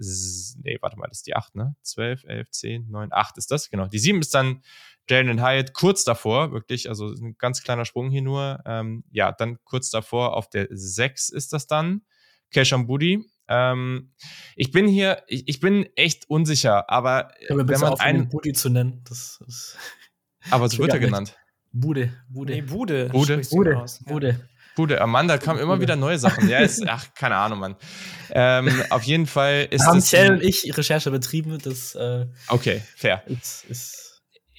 nee, 0.63 0.79
warte 0.81 0.99
mal, 0.99 1.07
das 1.07 1.19
ist 1.19 1.27
die 1.29 1.37
8, 1.37 1.55
ne? 1.55 1.77
12, 1.83 2.25
11, 2.25 2.51
10, 2.51 2.91
9, 2.91 3.13
8 3.13 3.39
ist 3.39 3.51
das, 3.53 3.71
genau. 3.71 3.87
Die 3.87 4.01
7 4.01 4.21
ist 4.21 4.35
dann 4.35 4.63
Jalen 5.11 5.43
Hyatt 5.43 5.75
kurz 5.75 6.05
davor, 6.05 6.53
wirklich, 6.53 6.89
also 6.89 7.09
ein 7.09 7.37
ganz 7.39 7.63
kleiner 7.63 7.85
Sprung 7.85 8.11
hier 8.11 8.23
nur. 8.23 8.61
Ähm, 8.65 9.05
ja, 9.11 9.33
dann 9.33 9.59
kurz 9.65 9.91
davor 9.91 10.37
auf 10.37 10.49
der 10.49 10.69
6 10.71 11.31
ist 11.31 11.53
das 11.53 11.67
dann. 11.67 12.03
Keshan 12.51 12.87
Budi. 12.87 13.25
Ähm, 13.49 14.13
ich 14.55 14.71
bin 14.71 14.87
hier, 14.87 15.23
ich, 15.27 15.49
ich, 15.49 15.61
bin 15.61 15.89
echt 15.97 16.31
unsicher, 16.31 16.89
aber 16.89 17.33
ja, 17.49 17.57
wenn 17.57 17.81
man 17.81 17.95
einen 17.99 18.29
Budi 18.29 18.53
zu 18.53 18.71
nennen, 18.71 19.03
das 19.09 19.43
ist. 19.47 19.77
Aber 20.51 20.71
so 20.71 20.79
wird 20.79 20.95
er 20.95 20.99
genannt. 20.99 21.37
Bude, 21.71 22.15
Bude. 22.29 22.55
Nee, 22.55 22.63
Bude. 22.63 23.11
Bude. 23.11 23.43
Bude. 23.51 23.85
Bude. 24.07 24.49
Bude. 24.75 25.01
Amanda 25.01 25.37
kam 25.37 25.59
immer 25.59 25.81
wieder 25.81 25.97
neue 25.97 26.19
Sachen. 26.19 26.49
Ja, 26.49 26.61
ist, 26.61 26.83
ach, 26.89 27.13
keine 27.15 27.37
Ahnung, 27.37 27.59
Mann. 27.59 27.77
Ähm, 28.31 28.83
auf 28.91 29.03
jeden 29.03 29.27
Fall 29.27 29.69
ist. 29.71 29.85
Haben 29.85 30.01
Shell 30.01 30.33
und 30.33 30.43
ich 30.43 30.75
Recherche 30.77 31.11
betrieben. 31.11 31.59
Das, 31.63 31.95
äh, 31.95 32.27
okay, 32.49 32.81
fair. 32.97 33.23
Ist, 33.27 33.65
ist 33.69 34.10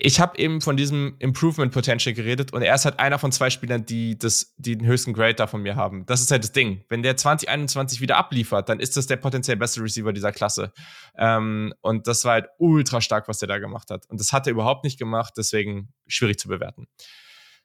ich 0.03 0.19
habe 0.19 0.39
eben 0.39 0.61
von 0.61 0.77
diesem 0.77 1.15
Improvement 1.19 1.71
Potential 1.71 2.15
geredet 2.15 2.53
und 2.53 2.63
er 2.63 2.73
ist 2.73 2.85
halt 2.85 2.99
einer 2.99 3.19
von 3.19 3.31
zwei 3.31 3.51
Spielern, 3.51 3.85
die 3.85 4.17
das, 4.17 4.55
die 4.57 4.75
den 4.75 4.87
höchsten 4.87 5.13
Grade 5.13 5.35
da 5.35 5.45
von 5.45 5.61
mir 5.61 5.75
haben. 5.75 6.07
Das 6.07 6.21
ist 6.21 6.31
halt 6.31 6.43
das 6.43 6.51
Ding. 6.51 6.83
Wenn 6.89 7.03
der 7.03 7.17
2021 7.17 8.01
wieder 8.01 8.17
abliefert, 8.17 8.67
dann 8.67 8.79
ist 8.79 8.97
das 8.97 9.05
der 9.05 9.17
potenziell 9.17 9.57
beste 9.57 9.79
Receiver 9.79 10.11
dieser 10.11 10.31
Klasse. 10.31 10.73
Ähm, 11.15 11.75
und 11.81 12.07
das 12.07 12.25
war 12.25 12.33
halt 12.33 12.47
ultra 12.57 12.99
stark, 12.99 13.27
was 13.27 13.37
der 13.37 13.47
da 13.47 13.59
gemacht 13.59 13.91
hat. 13.91 14.09
Und 14.09 14.19
das 14.19 14.33
hat 14.33 14.47
er 14.47 14.51
überhaupt 14.51 14.83
nicht 14.83 14.97
gemacht, 14.97 15.35
deswegen 15.37 15.93
schwierig 16.07 16.39
zu 16.39 16.47
bewerten. 16.47 16.87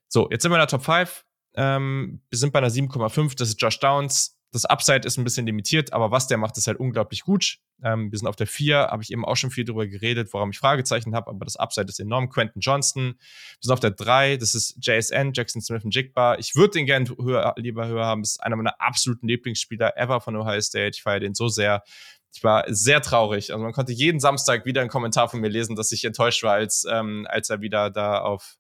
So, 0.07 0.29
jetzt 0.31 0.43
sind 0.43 0.53
wir 0.53 0.57
in 0.57 0.61
der 0.61 0.69
Top 0.69 0.85
5. 0.85 1.25
Ähm, 1.55 2.21
wir 2.29 2.39
sind 2.39 2.53
bei 2.53 2.59
einer 2.59 2.69
7,5. 2.69 3.39
Das 3.39 3.49
ist 3.49 3.63
Josh 3.63 3.81
Downs 3.81 4.36
das 4.53 4.65
Upside 4.65 5.07
ist 5.07 5.19
ein 5.19 5.25
bisschen 5.25 5.47
limitiert, 5.47 5.93
aber 5.93 6.11
was 6.11 6.29
der 6.29 6.39
macht, 6.39 6.57
ist 6.57 6.67
halt 6.67 6.79
unglaublich 6.79 7.23
gut. 7.23 7.59
Ähm, 7.83 8.11
wir 8.11 8.19
sind 8.19 8.29
auf 8.29 8.37
der 8.37 8.47
4, 8.47 8.89
habe 8.91 9.03
ich 9.03 9.13
eben 9.13 9.25
auch 9.25 9.37
schon 9.37 9.51
viel 9.51 9.65
darüber 9.65 9.87
geredet, 9.87 10.33
woran 10.33 10.51
ich 10.51 10.59
Fragezeichen 10.59 11.15
habe, 11.15 11.29
aber 11.31 11.45
das 11.45 11.57
Upside 11.57 11.89
ist 11.89 12.01
enorm. 12.01 12.31
Quentin 12.31 12.61
Johnston. 12.61 13.17
Wir 13.19 13.59
sind 13.61 13.73
auf 13.73 13.81
der 13.81 13.91
3, 13.91 14.37
das 14.37 14.55
ist 14.55 14.79
JSN, 14.81 15.33
Jackson 15.35 15.61
Smith 15.61 15.85
und 15.85 15.95
Jigba. 15.95 16.37
Ich 16.37 16.55
würde 16.55 16.71
den 16.71 16.87
gerne 16.87 17.09
höher, 17.21 17.55
lieber 17.57 17.87
höher 17.87 18.07
haben. 18.07 18.23
Das 18.23 18.33
ist 18.33 18.43
einer 18.43 18.57
meiner 18.57 18.81
absoluten 18.81 19.29
Lieblingsspieler 19.29 19.97
ever 19.97 20.21
von 20.21 20.37
Ohio 20.37 20.61
State. 20.61 20.93
Ich 20.95 21.03
feiere 21.03 21.21
den 21.21 21.35
so 21.35 21.49
sehr. 21.49 21.83
Ich 22.35 22.45
war 22.45 22.65
sehr 22.69 23.01
traurig. 23.01 23.53
Also 23.53 23.63
man 23.63 23.73
konnte 23.73 23.93
jeden 23.93 24.21
Samstag 24.21 24.65
wieder 24.67 24.81
einen 24.81 24.91
Kommentar 24.91 25.29
von 25.29 25.41
mir 25.41 25.49
lesen, 25.49 25.77
dass 25.77 25.93
ich 25.93 26.05
enttäuscht 26.05 26.43
war, 26.43 26.55
als, 26.55 26.87
ähm, 26.91 27.27
als 27.29 27.51
er 27.51 27.61
wieder 27.61 27.91
da 27.91 28.21
auf 28.21 28.57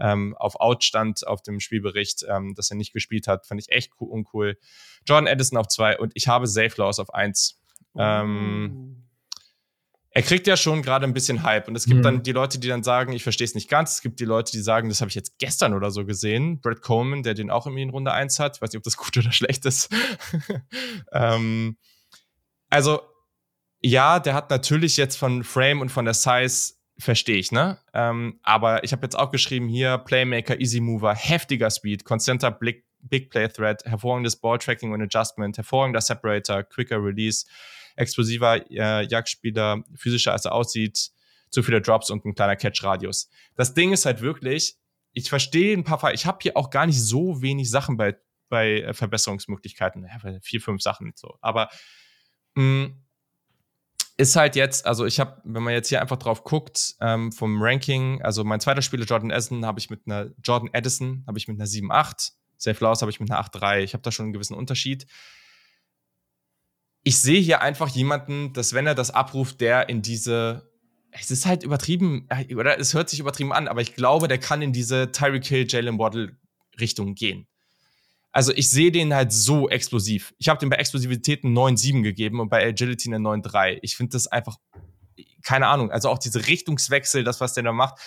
ähm, 0.00 0.36
auf 0.38 0.60
Out 0.60 0.84
stand 0.84 1.26
auf 1.26 1.42
dem 1.42 1.60
Spielbericht, 1.60 2.24
ähm, 2.28 2.54
dass 2.54 2.70
er 2.70 2.76
nicht 2.76 2.92
gespielt 2.92 3.28
hat. 3.28 3.46
Fand 3.46 3.60
ich 3.60 3.70
echt 3.70 3.92
cool, 4.00 4.08
uncool. 4.10 4.58
Jordan 5.06 5.28
Addison 5.28 5.58
auf 5.58 5.68
zwei 5.68 5.98
und 5.98 6.12
ich 6.14 6.28
habe 6.28 6.46
Safe 6.46 6.72
Laws 6.76 6.98
auf 6.98 7.12
eins. 7.14 7.60
Ähm, 7.96 9.10
er 10.12 10.22
kriegt 10.22 10.46
ja 10.48 10.56
schon 10.56 10.82
gerade 10.82 11.06
ein 11.06 11.14
bisschen 11.14 11.44
Hype. 11.44 11.68
Und 11.68 11.76
es 11.76 11.84
gibt 11.84 11.98
mhm. 11.98 12.02
dann 12.02 12.22
die 12.22 12.32
Leute, 12.32 12.58
die 12.58 12.68
dann 12.68 12.82
sagen, 12.82 13.12
ich 13.12 13.22
verstehe 13.22 13.44
es 13.44 13.54
nicht 13.54 13.68
ganz. 13.68 13.94
Es 13.94 14.02
gibt 14.02 14.18
die 14.18 14.24
Leute, 14.24 14.50
die 14.50 14.60
sagen, 14.60 14.88
das 14.88 15.00
habe 15.00 15.08
ich 15.08 15.14
jetzt 15.14 15.38
gestern 15.38 15.72
oder 15.72 15.90
so 15.92 16.04
gesehen. 16.04 16.60
Brett 16.60 16.82
Coleman, 16.82 17.22
der 17.22 17.34
den 17.34 17.50
auch 17.50 17.66
irgendwie 17.66 17.82
in 17.82 17.90
Runde 17.90 18.12
1 18.12 18.40
hat. 18.40 18.56
Ich 18.56 18.62
weiß 18.62 18.72
nicht, 18.72 18.78
ob 18.78 18.82
das 18.82 18.96
gut 18.96 19.16
oder 19.16 19.30
schlecht 19.30 19.64
ist. 19.66 19.88
ähm, 21.12 21.76
also, 22.70 23.00
ja, 23.80 24.18
der 24.18 24.34
hat 24.34 24.50
natürlich 24.50 24.96
jetzt 24.96 25.16
von 25.16 25.44
Frame 25.44 25.80
und 25.80 25.90
von 25.90 26.04
der 26.04 26.14
Size 26.14 26.74
verstehe 27.00 27.38
ich, 27.38 27.52
ne? 27.52 27.78
Ähm, 27.92 28.38
aber 28.42 28.84
ich 28.84 28.92
habe 28.92 29.02
jetzt 29.02 29.18
auch 29.18 29.30
geschrieben 29.30 29.68
hier, 29.68 29.98
Playmaker, 29.98 30.60
Easy 30.60 30.80
Mover, 30.80 31.14
heftiger 31.14 31.70
Speed, 31.70 32.04
konstanter 32.04 32.50
Blick, 32.50 32.84
Big 33.02 33.30
Play 33.30 33.48
Threat, 33.48 33.84
hervorragendes 33.84 34.36
Ball-Tracking 34.36 34.92
und 34.92 35.02
Adjustment, 35.02 35.56
hervorragender 35.56 36.00
Separator, 36.00 36.62
quicker 36.62 37.02
Release, 37.02 37.46
explosiver 37.96 38.70
äh, 38.70 39.06
Jagdspieler, 39.06 39.84
physischer 39.94 40.32
als 40.32 40.44
er 40.44 40.52
aussieht, 40.52 41.10
zu 41.50 41.62
viele 41.62 41.80
Drops 41.80 42.10
und 42.10 42.24
ein 42.24 42.34
kleiner 42.34 42.56
Catch-Radius. 42.56 43.28
Das 43.56 43.74
Ding 43.74 43.92
ist 43.92 44.06
halt 44.06 44.20
wirklich, 44.20 44.76
ich 45.12 45.28
verstehe 45.28 45.76
ein 45.76 45.84
paar 45.84 45.98
Fall, 45.98 46.14
ich 46.14 46.26
habe 46.26 46.38
hier 46.42 46.56
auch 46.56 46.70
gar 46.70 46.86
nicht 46.86 47.00
so 47.00 47.42
wenig 47.42 47.70
Sachen 47.70 47.96
bei, 47.96 48.16
bei 48.48 48.80
äh, 48.80 48.94
Verbesserungsmöglichkeiten, 48.94 50.06
vier, 50.42 50.60
fünf 50.60 50.82
Sachen 50.82 51.12
so, 51.16 51.36
aber 51.40 51.68
mh, 52.54 52.64
mm, 52.64 53.02
ist 54.20 54.36
halt 54.36 54.54
jetzt, 54.54 54.86
also 54.86 55.06
ich 55.06 55.18
habe, 55.18 55.40
wenn 55.44 55.62
man 55.62 55.72
jetzt 55.72 55.88
hier 55.88 56.00
einfach 56.00 56.18
drauf 56.18 56.44
guckt, 56.44 56.94
ähm, 57.00 57.32
vom 57.32 57.60
Ranking, 57.60 58.22
also 58.22 58.44
mein 58.44 58.60
zweiter 58.60 58.82
Spieler 58.82 59.04
Jordan 59.04 59.30
Edison 59.30 59.64
habe 59.64 59.80
ich 59.80 59.90
mit 59.90 60.02
einer 60.06 60.30
Jordan 60.44 60.70
Edison 60.72 61.24
habe 61.26 61.38
ich 61.38 61.48
mit 61.48 61.58
einer 61.58 61.66
7,8, 61.66 61.90
8 61.90 62.32
Safe 62.58 62.84
Laws 62.84 63.00
habe 63.00 63.10
ich 63.10 63.18
mit 63.18 63.30
einer 63.30 63.40
8,3. 63.40 63.78
Ich 63.80 63.94
habe 63.94 64.02
da 64.02 64.12
schon 64.12 64.24
einen 64.26 64.32
gewissen 64.34 64.54
Unterschied. 64.54 65.06
ich 67.02 67.18
sehe 67.18 67.40
hier 67.40 67.62
einfach 67.62 67.88
jemanden, 67.88 68.52
dass 68.52 68.74
wenn 68.74 68.86
er 68.86 68.94
das 68.94 69.10
abruft, 69.10 69.62
der 69.62 69.88
in 69.88 70.02
diese, 70.02 70.70
es 71.10 71.30
ist 71.30 71.46
halt 71.46 71.62
übertrieben, 71.62 72.26
äh, 72.28 72.54
oder 72.54 72.78
es 72.78 72.92
hört 72.92 73.08
sich 73.08 73.20
übertrieben 73.20 73.54
an, 73.54 73.68
aber 73.68 73.80
ich 73.80 73.94
glaube, 73.94 74.28
der 74.28 74.38
kann 74.38 74.60
in 74.60 74.74
diese 74.74 75.10
Tyreek 75.10 75.46
Hill, 75.46 75.66
Jalen 75.66 75.98
Waddle 75.98 76.36
Richtung 76.78 77.14
gehen. 77.14 77.46
Also 78.32 78.52
ich 78.52 78.70
sehe 78.70 78.92
den 78.92 79.12
halt 79.14 79.32
so 79.32 79.68
explosiv. 79.68 80.34
Ich 80.38 80.48
habe 80.48 80.60
den 80.60 80.70
bei 80.70 80.76
Explosivität 80.76 81.44
einen 81.44 81.56
9,7 81.56 82.02
gegeben 82.02 82.40
und 82.40 82.48
bei 82.48 82.64
Agility 82.64 83.12
einen 83.12 83.26
9,3. 83.26 83.78
Ich 83.82 83.96
finde 83.96 84.12
das 84.12 84.28
einfach, 84.28 84.56
keine 85.42 85.66
Ahnung, 85.66 85.90
also 85.90 86.08
auch 86.08 86.18
diese 86.18 86.46
Richtungswechsel, 86.46 87.24
das, 87.24 87.40
was 87.40 87.54
der 87.54 87.64
da 87.64 87.72
macht. 87.72 87.98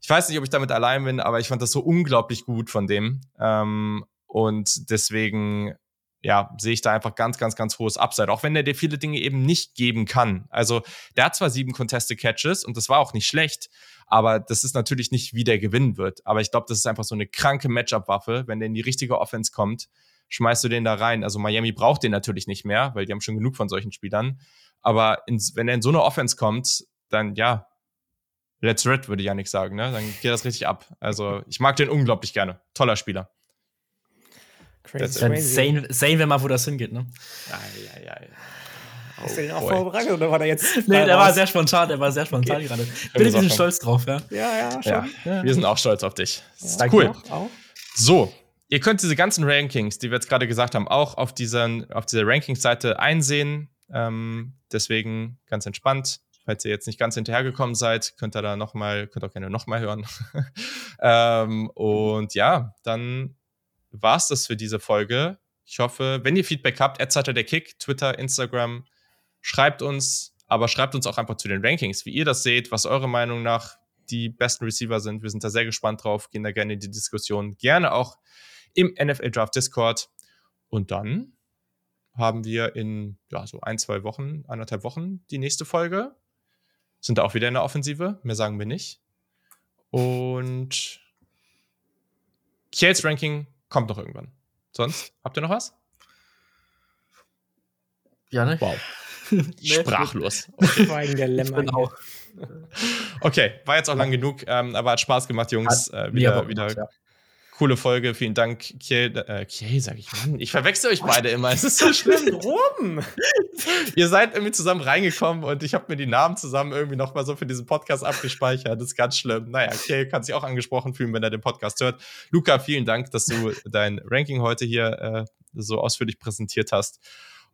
Ich 0.00 0.08
weiß 0.08 0.28
nicht, 0.28 0.38
ob 0.38 0.44
ich 0.44 0.50
damit 0.50 0.72
allein 0.72 1.04
bin, 1.04 1.20
aber 1.20 1.40
ich 1.40 1.48
fand 1.48 1.60
das 1.60 1.72
so 1.72 1.80
unglaublich 1.80 2.46
gut 2.46 2.70
von 2.70 2.86
dem. 2.86 3.20
Ähm, 3.38 4.04
und 4.26 4.90
deswegen 4.90 5.74
ja, 6.22 6.54
sehe 6.58 6.72
ich 6.72 6.82
da 6.82 6.92
einfach 6.92 7.14
ganz, 7.14 7.38
ganz, 7.38 7.56
ganz 7.56 7.78
hohes 7.78 7.96
Upside. 7.96 8.30
Auch 8.30 8.42
wenn 8.42 8.54
der 8.54 8.62
dir 8.62 8.74
viele 8.74 8.98
Dinge 8.98 9.18
eben 9.18 9.42
nicht 9.42 9.74
geben 9.74 10.04
kann. 10.04 10.46
Also, 10.50 10.82
der 11.16 11.26
hat 11.26 11.36
zwar 11.36 11.50
sieben 11.50 11.72
Contested 11.72 12.20
Catches 12.20 12.64
und 12.64 12.76
das 12.76 12.88
war 12.88 12.98
auch 12.98 13.14
nicht 13.14 13.26
schlecht, 13.26 13.70
aber 14.06 14.38
das 14.38 14.64
ist 14.64 14.74
natürlich 14.74 15.10
nicht, 15.10 15.34
wie 15.34 15.44
der 15.44 15.58
gewinnen 15.58 15.96
wird. 15.96 16.26
Aber 16.26 16.40
ich 16.40 16.50
glaube, 16.50 16.66
das 16.68 16.78
ist 16.78 16.86
einfach 16.86 17.04
so 17.04 17.14
eine 17.14 17.26
kranke 17.26 17.68
Matchup-Waffe. 17.68 18.44
Wenn 18.46 18.60
der 18.60 18.66
in 18.66 18.74
die 18.74 18.80
richtige 18.82 19.18
Offense 19.18 19.50
kommt, 19.50 19.88
schmeißt 20.28 20.62
du 20.64 20.68
den 20.68 20.84
da 20.84 20.94
rein. 20.94 21.24
Also, 21.24 21.38
Miami 21.38 21.72
braucht 21.72 22.02
den 22.02 22.12
natürlich 22.12 22.46
nicht 22.46 22.66
mehr, 22.66 22.92
weil 22.94 23.06
die 23.06 23.12
haben 23.12 23.22
schon 23.22 23.36
genug 23.36 23.56
von 23.56 23.68
solchen 23.68 23.92
Spielern. 23.92 24.40
Aber 24.82 25.22
in, 25.26 25.38
wenn 25.54 25.68
er 25.68 25.74
in 25.74 25.82
so 25.82 25.88
eine 25.88 26.02
Offense 26.02 26.36
kommt, 26.36 26.84
dann 27.08 27.34
ja, 27.34 27.66
let's 28.60 28.86
red, 28.86 29.08
würde 29.08 29.22
ich 29.22 29.26
ja 29.26 29.34
nicht 29.34 29.50
sagen, 29.50 29.76
ne? 29.76 29.90
Dann 29.90 30.04
geht 30.20 30.30
das 30.30 30.44
richtig 30.44 30.66
ab. 30.66 30.84
Also, 31.00 31.42
ich 31.48 31.60
mag 31.60 31.76
den 31.76 31.88
unglaublich 31.88 32.34
gerne. 32.34 32.60
Toller 32.74 32.96
Spieler. 32.96 33.30
Crazy. 34.82 35.20
Dann 35.20 35.36
sehen, 35.36 35.86
sehen 35.90 36.18
wir 36.18 36.26
mal, 36.26 36.42
wo 36.42 36.48
das 36.48 36.64
hingeht, 36.64 36.92
ne? 36.92 37.06
Ja, 37.48 37.58
ja, 38.00 38.20
ja. 38.22 38.26
Hast 39.22 39.36
du 39.36 39.42
den 39.42 39.50
auch 39.50 39.62
oh, 39.62 39.68
vorbereitet 39.68 40.12
oder 40.12 40.30
war 40.30 40.38
der 40.38 40.48
jetzt? 40.48 40.88
nee, 40.88 41.04
der 41.04 41.16
war 41.16 41.32
sehr 41.32 41.46
spontan, 41.46 41.88
der 41.88 42.00
war 42.00 42.10
sehr 42.10 42.24
spontan 42.24 42.56
okay. 42.56 42.66
gerade. 42.66 42.84
Bin 42.84 42.92
ich 43.12 43.18
ein 43.18 43.24
bisschen 43.24 43.50
stolz 43.50 43.78
drauf, 43.78 44.06
ja. 44.06 44.20
Ja, 44.30 44.58
ja, 44.58 44.82
schon. 44.82 45.10
Ja. 45.24 45.42
Wir 45.42 45.54
sind 45.54 45.64
auch 45.64 45.76
stolz 45.76 46.02
auf 46.02 46.14
dich. 46.14 46.42
Ja, 46.60 46.86
cool. 46.92 47.08
Auch, 47.08 47.30
auch. 47.30 47.50
So, 47.94 48.32
ihr 48.68 48.80
könnt 48.80 49.02
diese 49.02 49.16
ganzen 49.16 49.44
Rankings, 49.44 49.98
die 49.98 50.10
wir 50.10 50.16
jetzt 50.16 50.28
gerade 50.28 50.46
gesagt 50.46 50.74
haben, 50.74 50.88
auch 50.88 51.16
auf, 51.18 51.34
diesen, 51.34 51.90
auf 51.92 52.06
dieser 52.06 52.26
Rankings-Seite 52.26 52.98
einsehen. 52.98 53.68
Ähm, 53.92 54.54
deswegen 54.72 55.38
ganz 55.46 55.66
entspannt. 55.66 56.20
Falls 56.46 56.64
ihr 56.64 56.70
jetzt 56.70 56.86
nicht 56.86 56.98
ganz 56.98 57.14
hinterhergekommen 57.14 57.74
seid, 57.74 58.14
könnt 58.16 58.34
ihr 58.34 58.42
da 58.42 58.56
nochmal, 58.56 59.06
könnt 59.06 59.24
auch 59.24 59.32
gerne 59.32 59.50
nochmal 59.50 59.80
hören. 59.80 60.06
ähm, 61.02 61.68
und 61.74 62.34
ja, 62.34 62.74
dann 62.82 63.36
war 63.90 64.16
es 64.16 64.28
das 64.28 64.46
für 64.46 64.56
diese 64.56 64.80
Folge. 64.80 65.38
Ich 65.64 65.78
hoffe, 65.78 66.20
wenn 66.22 66.36
ihr 66.36 66.44
Feedback 66.44 66.80
habt, 66.80 67.00
Adseite 67.00 67.34
der 67.34 67.44
Kick, 67.44 67.78
Twitter, 67.78 68.18
Instagram, 68.18 68.84
schreibt 69.40 69.82
uns, 69.82 70.34
aber 70.46 70.68
schreibt 70.68 70.94
uns 70.94 71.06
auch 71.06 71.18
einfach 71.18 71.36
zu 71.36 71.48
den 71.48 71.64
Rankings, 71.64 72.04
wie 72.06 72.10
ihr 72.10 72.24
das 72.24 72.42
seht, 72.42 72.72
was 72.72 72.86
eure 72.86 73.08
Meinung 73.08 73.42
nach 73.42 73.76
die 74.10 74.28
besten 74.28 74.64
Receiver 74.64 75.00
sind. 75.00 75.22
Wir 75.22 75.30
sind 75.30 75.44
da 75.44 75.50
sehr 75.50 75.64
gespannt 75.64 76.04
drauf, 76.04 76.30
gehen 76.30 76.42
da 76.42 76.52
gerne 76.52 76.74
in 76.74 76.80
die 76.80 76.90
Diskussion, 76.90 77.56
gerne 77.56 77.92
auch 77.92 78.18
im 78.74 78.94
NFL 79.00 79.30
Draft 79.30 79.54
Discord. 79.54 80.10
Und 80.68 80.90
dann 80.90 81.32
haben 82.14 82.44
wir 82.44 82.74
in 82.76 83.18
ja, 83.30 83.46
so 83.46 83.60
ein, 83.60 83.78
zwei 83.78 84.02
Wochen, 84.02 84.44
anderthalb 84.48 84.84
Wochen 84.84 85.24
die 85.30 85.38
nächste 85.38 85.64
Folge. 85.64 86.16
Sind 87.00 87.18
da 87.18 87.22
auch 87.22 87.34
wieder 87.34 87.48
in 87.48 87.54
der 87.54 87.62
Offensive, 87.62 88.20
mehr 88.22 88.34
sagen 88.34 88.58
wir 88.58 88.66
nicht. 88.66 89.00
Und 89.90 91.00
Kiels 92.72 93.04
Ranking 93.04 93.46
Kommt 93.70 93.88
noch 93.88 93.96
irgendwann. 93.96 94.30
Sonst, 94.72 95.14
habt 95.24 95.38
ihr 95.38 95.40
noch 95.40 95.50
was? 95.50 95.74
Ja, 98.28 98.44
ne? 98.44 98.60
Wow. 98.60 98.76
Sprachlos. 99.62 100.48
Okay. 102.32 103.18
okay, 103.22 103.52
war 103.64 103.76
jetzt 103.76 103.90
auch 103.90 103.96
lang 103.96 104.12
genug, 104.12 104.44
ähm, 104.46 104.76
aber 104.76 104.92
hat 104.92 105.00
Spaß 105.00 105.26
gemacht, 105.26 105.50
Jungs. 105.50 105.88
Äh, 105.88 106.14
wieder, 106.14 106.46
wieder 106.46 106.72
ja. 106.72 106.88
Coole 107.60 107.76
Folge. 107.76 108.14
Vielen 108.14 108.32
Dank, 108.32 108.60
Kiel. 108.80 109.14
Äh, 109.26 109.44
Kiel, 109.44 109.82
sag 109.82 109.98
ich, 109.98 110.10
Mann. 110.14 110.40
Ich 110.40 110.50
verwechsel 110.50 110.90
euch 110.90 111.02
beide 111.02 111.28
immer. 111.28 111.52
Es 111.52 111.62
ist 111.62 111.76
so 111.76 111.92
schlimm. 111.92 112.32
Warum? 112.32 113.00
Ihr 113.96 114.08
seid 114.08 114.32
irgendwie 114.32 114.52
zusammen 114.52 114.80
reingekommen 114.80 115.44
und 115.44 115.62
ich 115.62 115.74
habe 115.74 115.84
mir 115.88 115.96
die 115.96 116.06
Namen 116.06 116.38
zusammen 116.38 116.72
irgendwie 116.72 116.96
nochmal 116.96 117.26
so 117.26 117.36
für 117.36 117.44
diesen 117.44 117.66
Podcast 117.66 118.02
abgespeichert. 118.02 118.80
Das 118.80 118.88
ist 118.88 118.96
ganz 118.96 119.18
schlimm. 119.18 119.50
Naja, 119.50 119.72
Kiel 119.72 120.08
kann 120.08 120.22
sich 120.22 120.34
auch 120.34 120.42
angesprochen 120.42 120.94
fühlen, 120.94 121.12
wenn 121.12 121.22
er 121.22 121.28
den 121.28 121.42
Podcast 121.42 121.78
hört. 121.82 122.00
Luca, 122.30 122.58
vielen 122.60 122.86
Dank, 122.86 123.10
dass 123.10 123.26
du 123.26 123.52
dein 123.66 124.00
Ranking 124.06 124.40
heute 124.40 124.64
hier 124.64 124.98
äh, 124.98 125.24
so 125.52 125.82
ausführlich 125.82 126.18
präsentiert 126.18 126.72
hast. 126.72 126.98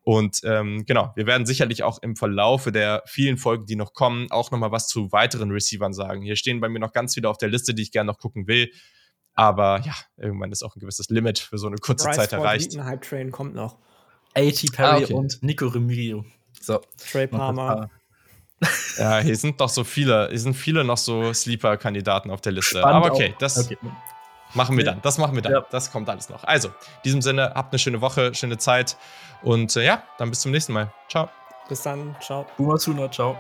Und 0.02 0.38
ähm, 0.44 0.84
genau, 0.86 1.10
wir 1.16 1.26
werden 1.26 1.46
sicherlich 1.46 1.82
auch 1.82 2.00
im 2.00 2.14
Verlaufe 2.14 2.70
der 2.70 3.02
vielen 3.06 3.38
Folgen, 3.38 3.66
die 3.66 3.74
noch 3.74 3.92
kommen, 3.92 4.30
auch 4.30 4.52
nochmal 4.52 4.70
was 4.70 4.86
zu 4.86 5.10
weiteren 5.10 5.50
Receivern 5.50 5.92
sagen. 5.92 6.22
Hier 6.22 6.36
stehen 6.36 6.60
bei 6.60 6.68
mir 6.68 6.78
noch 6.78 6.92
ganz 6.92 7.14
viele 7.14 7.28
auf 7.28 7.38
der 7.38 7.48
Liste, 7.48 7.74
die 7.74 7.82
ich 7.82 7.90
gerne 7.90 8.12
noch 8.12 8.20
gucken 8.20 8.46
will. 8.46 8.70
Aber 9.36 9.80
ja, 9.84 9.94
irgendwann 10.16 10.50
ist 10.50 10.62
auch 10.62 10.74
ein 10.74 10.80
gewisses 10.80 11.10
Limit 11.10 11.38
für 11.38 11.58
so 11.58 11.66
eine 11.66 11.76
kurze 11.76 12.06
Bryce 12.06 12.16
Zeit 12.16 12.32
erreicht. 12.32 12.76
Ein 12.76 12.84
Hype 12.84 13.02
Train 13.02 13.30
kommt 13.30 13.54
noch. 13.54 13.76
A.T. 14.34 14.68
Perry 14.72 15.02
ah, 15.02 15.04
okay. 15.04 15.12
und 15.12 15.42
Nico 15.42 15.66
Remigio. 15.66 16.24
So. 16.60 16.80
Trey 17.10 17.26
Palmer. 17.26 17.90
ja, 18.98 19.18
hier 19.18 19.36
sind 19.36 19.60
doch 19.60 19.68
so 19.68 19.84
viele, 19.84 20.28
hier 20.30 20.40
sind 20.40 20.54
viele 20.54 20.84
noch 20.84 20.96
so 20.96 21.32
Sleeper-Kandidaten 21.32 22.30
auf 22.30 22.40
der 22.40 22.52
Liste. 22.52 22.78
Spannend 22.78 23.04
Aber 23.04 23.14
okay, 23.14 23.34
das 23.38 23.58
okay. 23.58 23.76
machen 24.54 24.76
wir 24.76 24.84
dann. 24.84 25.00
Das 25.02 25.18
machen 25.18 25.34
wir 25.34 25.42
dann. 25.42 25.52
Ja. 25.52 25.66
Das 25.70 25.92
kommt 25.92 26.08
alles 26.08 26.30
noch. 26.30 26.44
Also, 26.44 26.68
in 26.68 26.74
diesem 27.04 27.22
Sinne, 27.22 27.52
habt 27.54 27.72
eine 27.72 27.78
schöne 27.78 28.00
Woche, 28.00 28.34
schöne 28.34 28.56
Zeit 28.56 28.96
und 29.42 29.76
äh, 29.76 29.84
ja, 29.84 30.02
dann 30.18 30.30
bis 30.30 30.40
zum 30.40 30.52
nächsten 30.52 30.72
Mal. 30.72 30.92
Ciao. 31.08 31.28
Bis 31.68 31.82
dann. 31.82 32.16
Ciao. 32.20 32.46
Boomer 32.56 32.78
Suna, 32.78 33.10
ciao. 33.10 33.36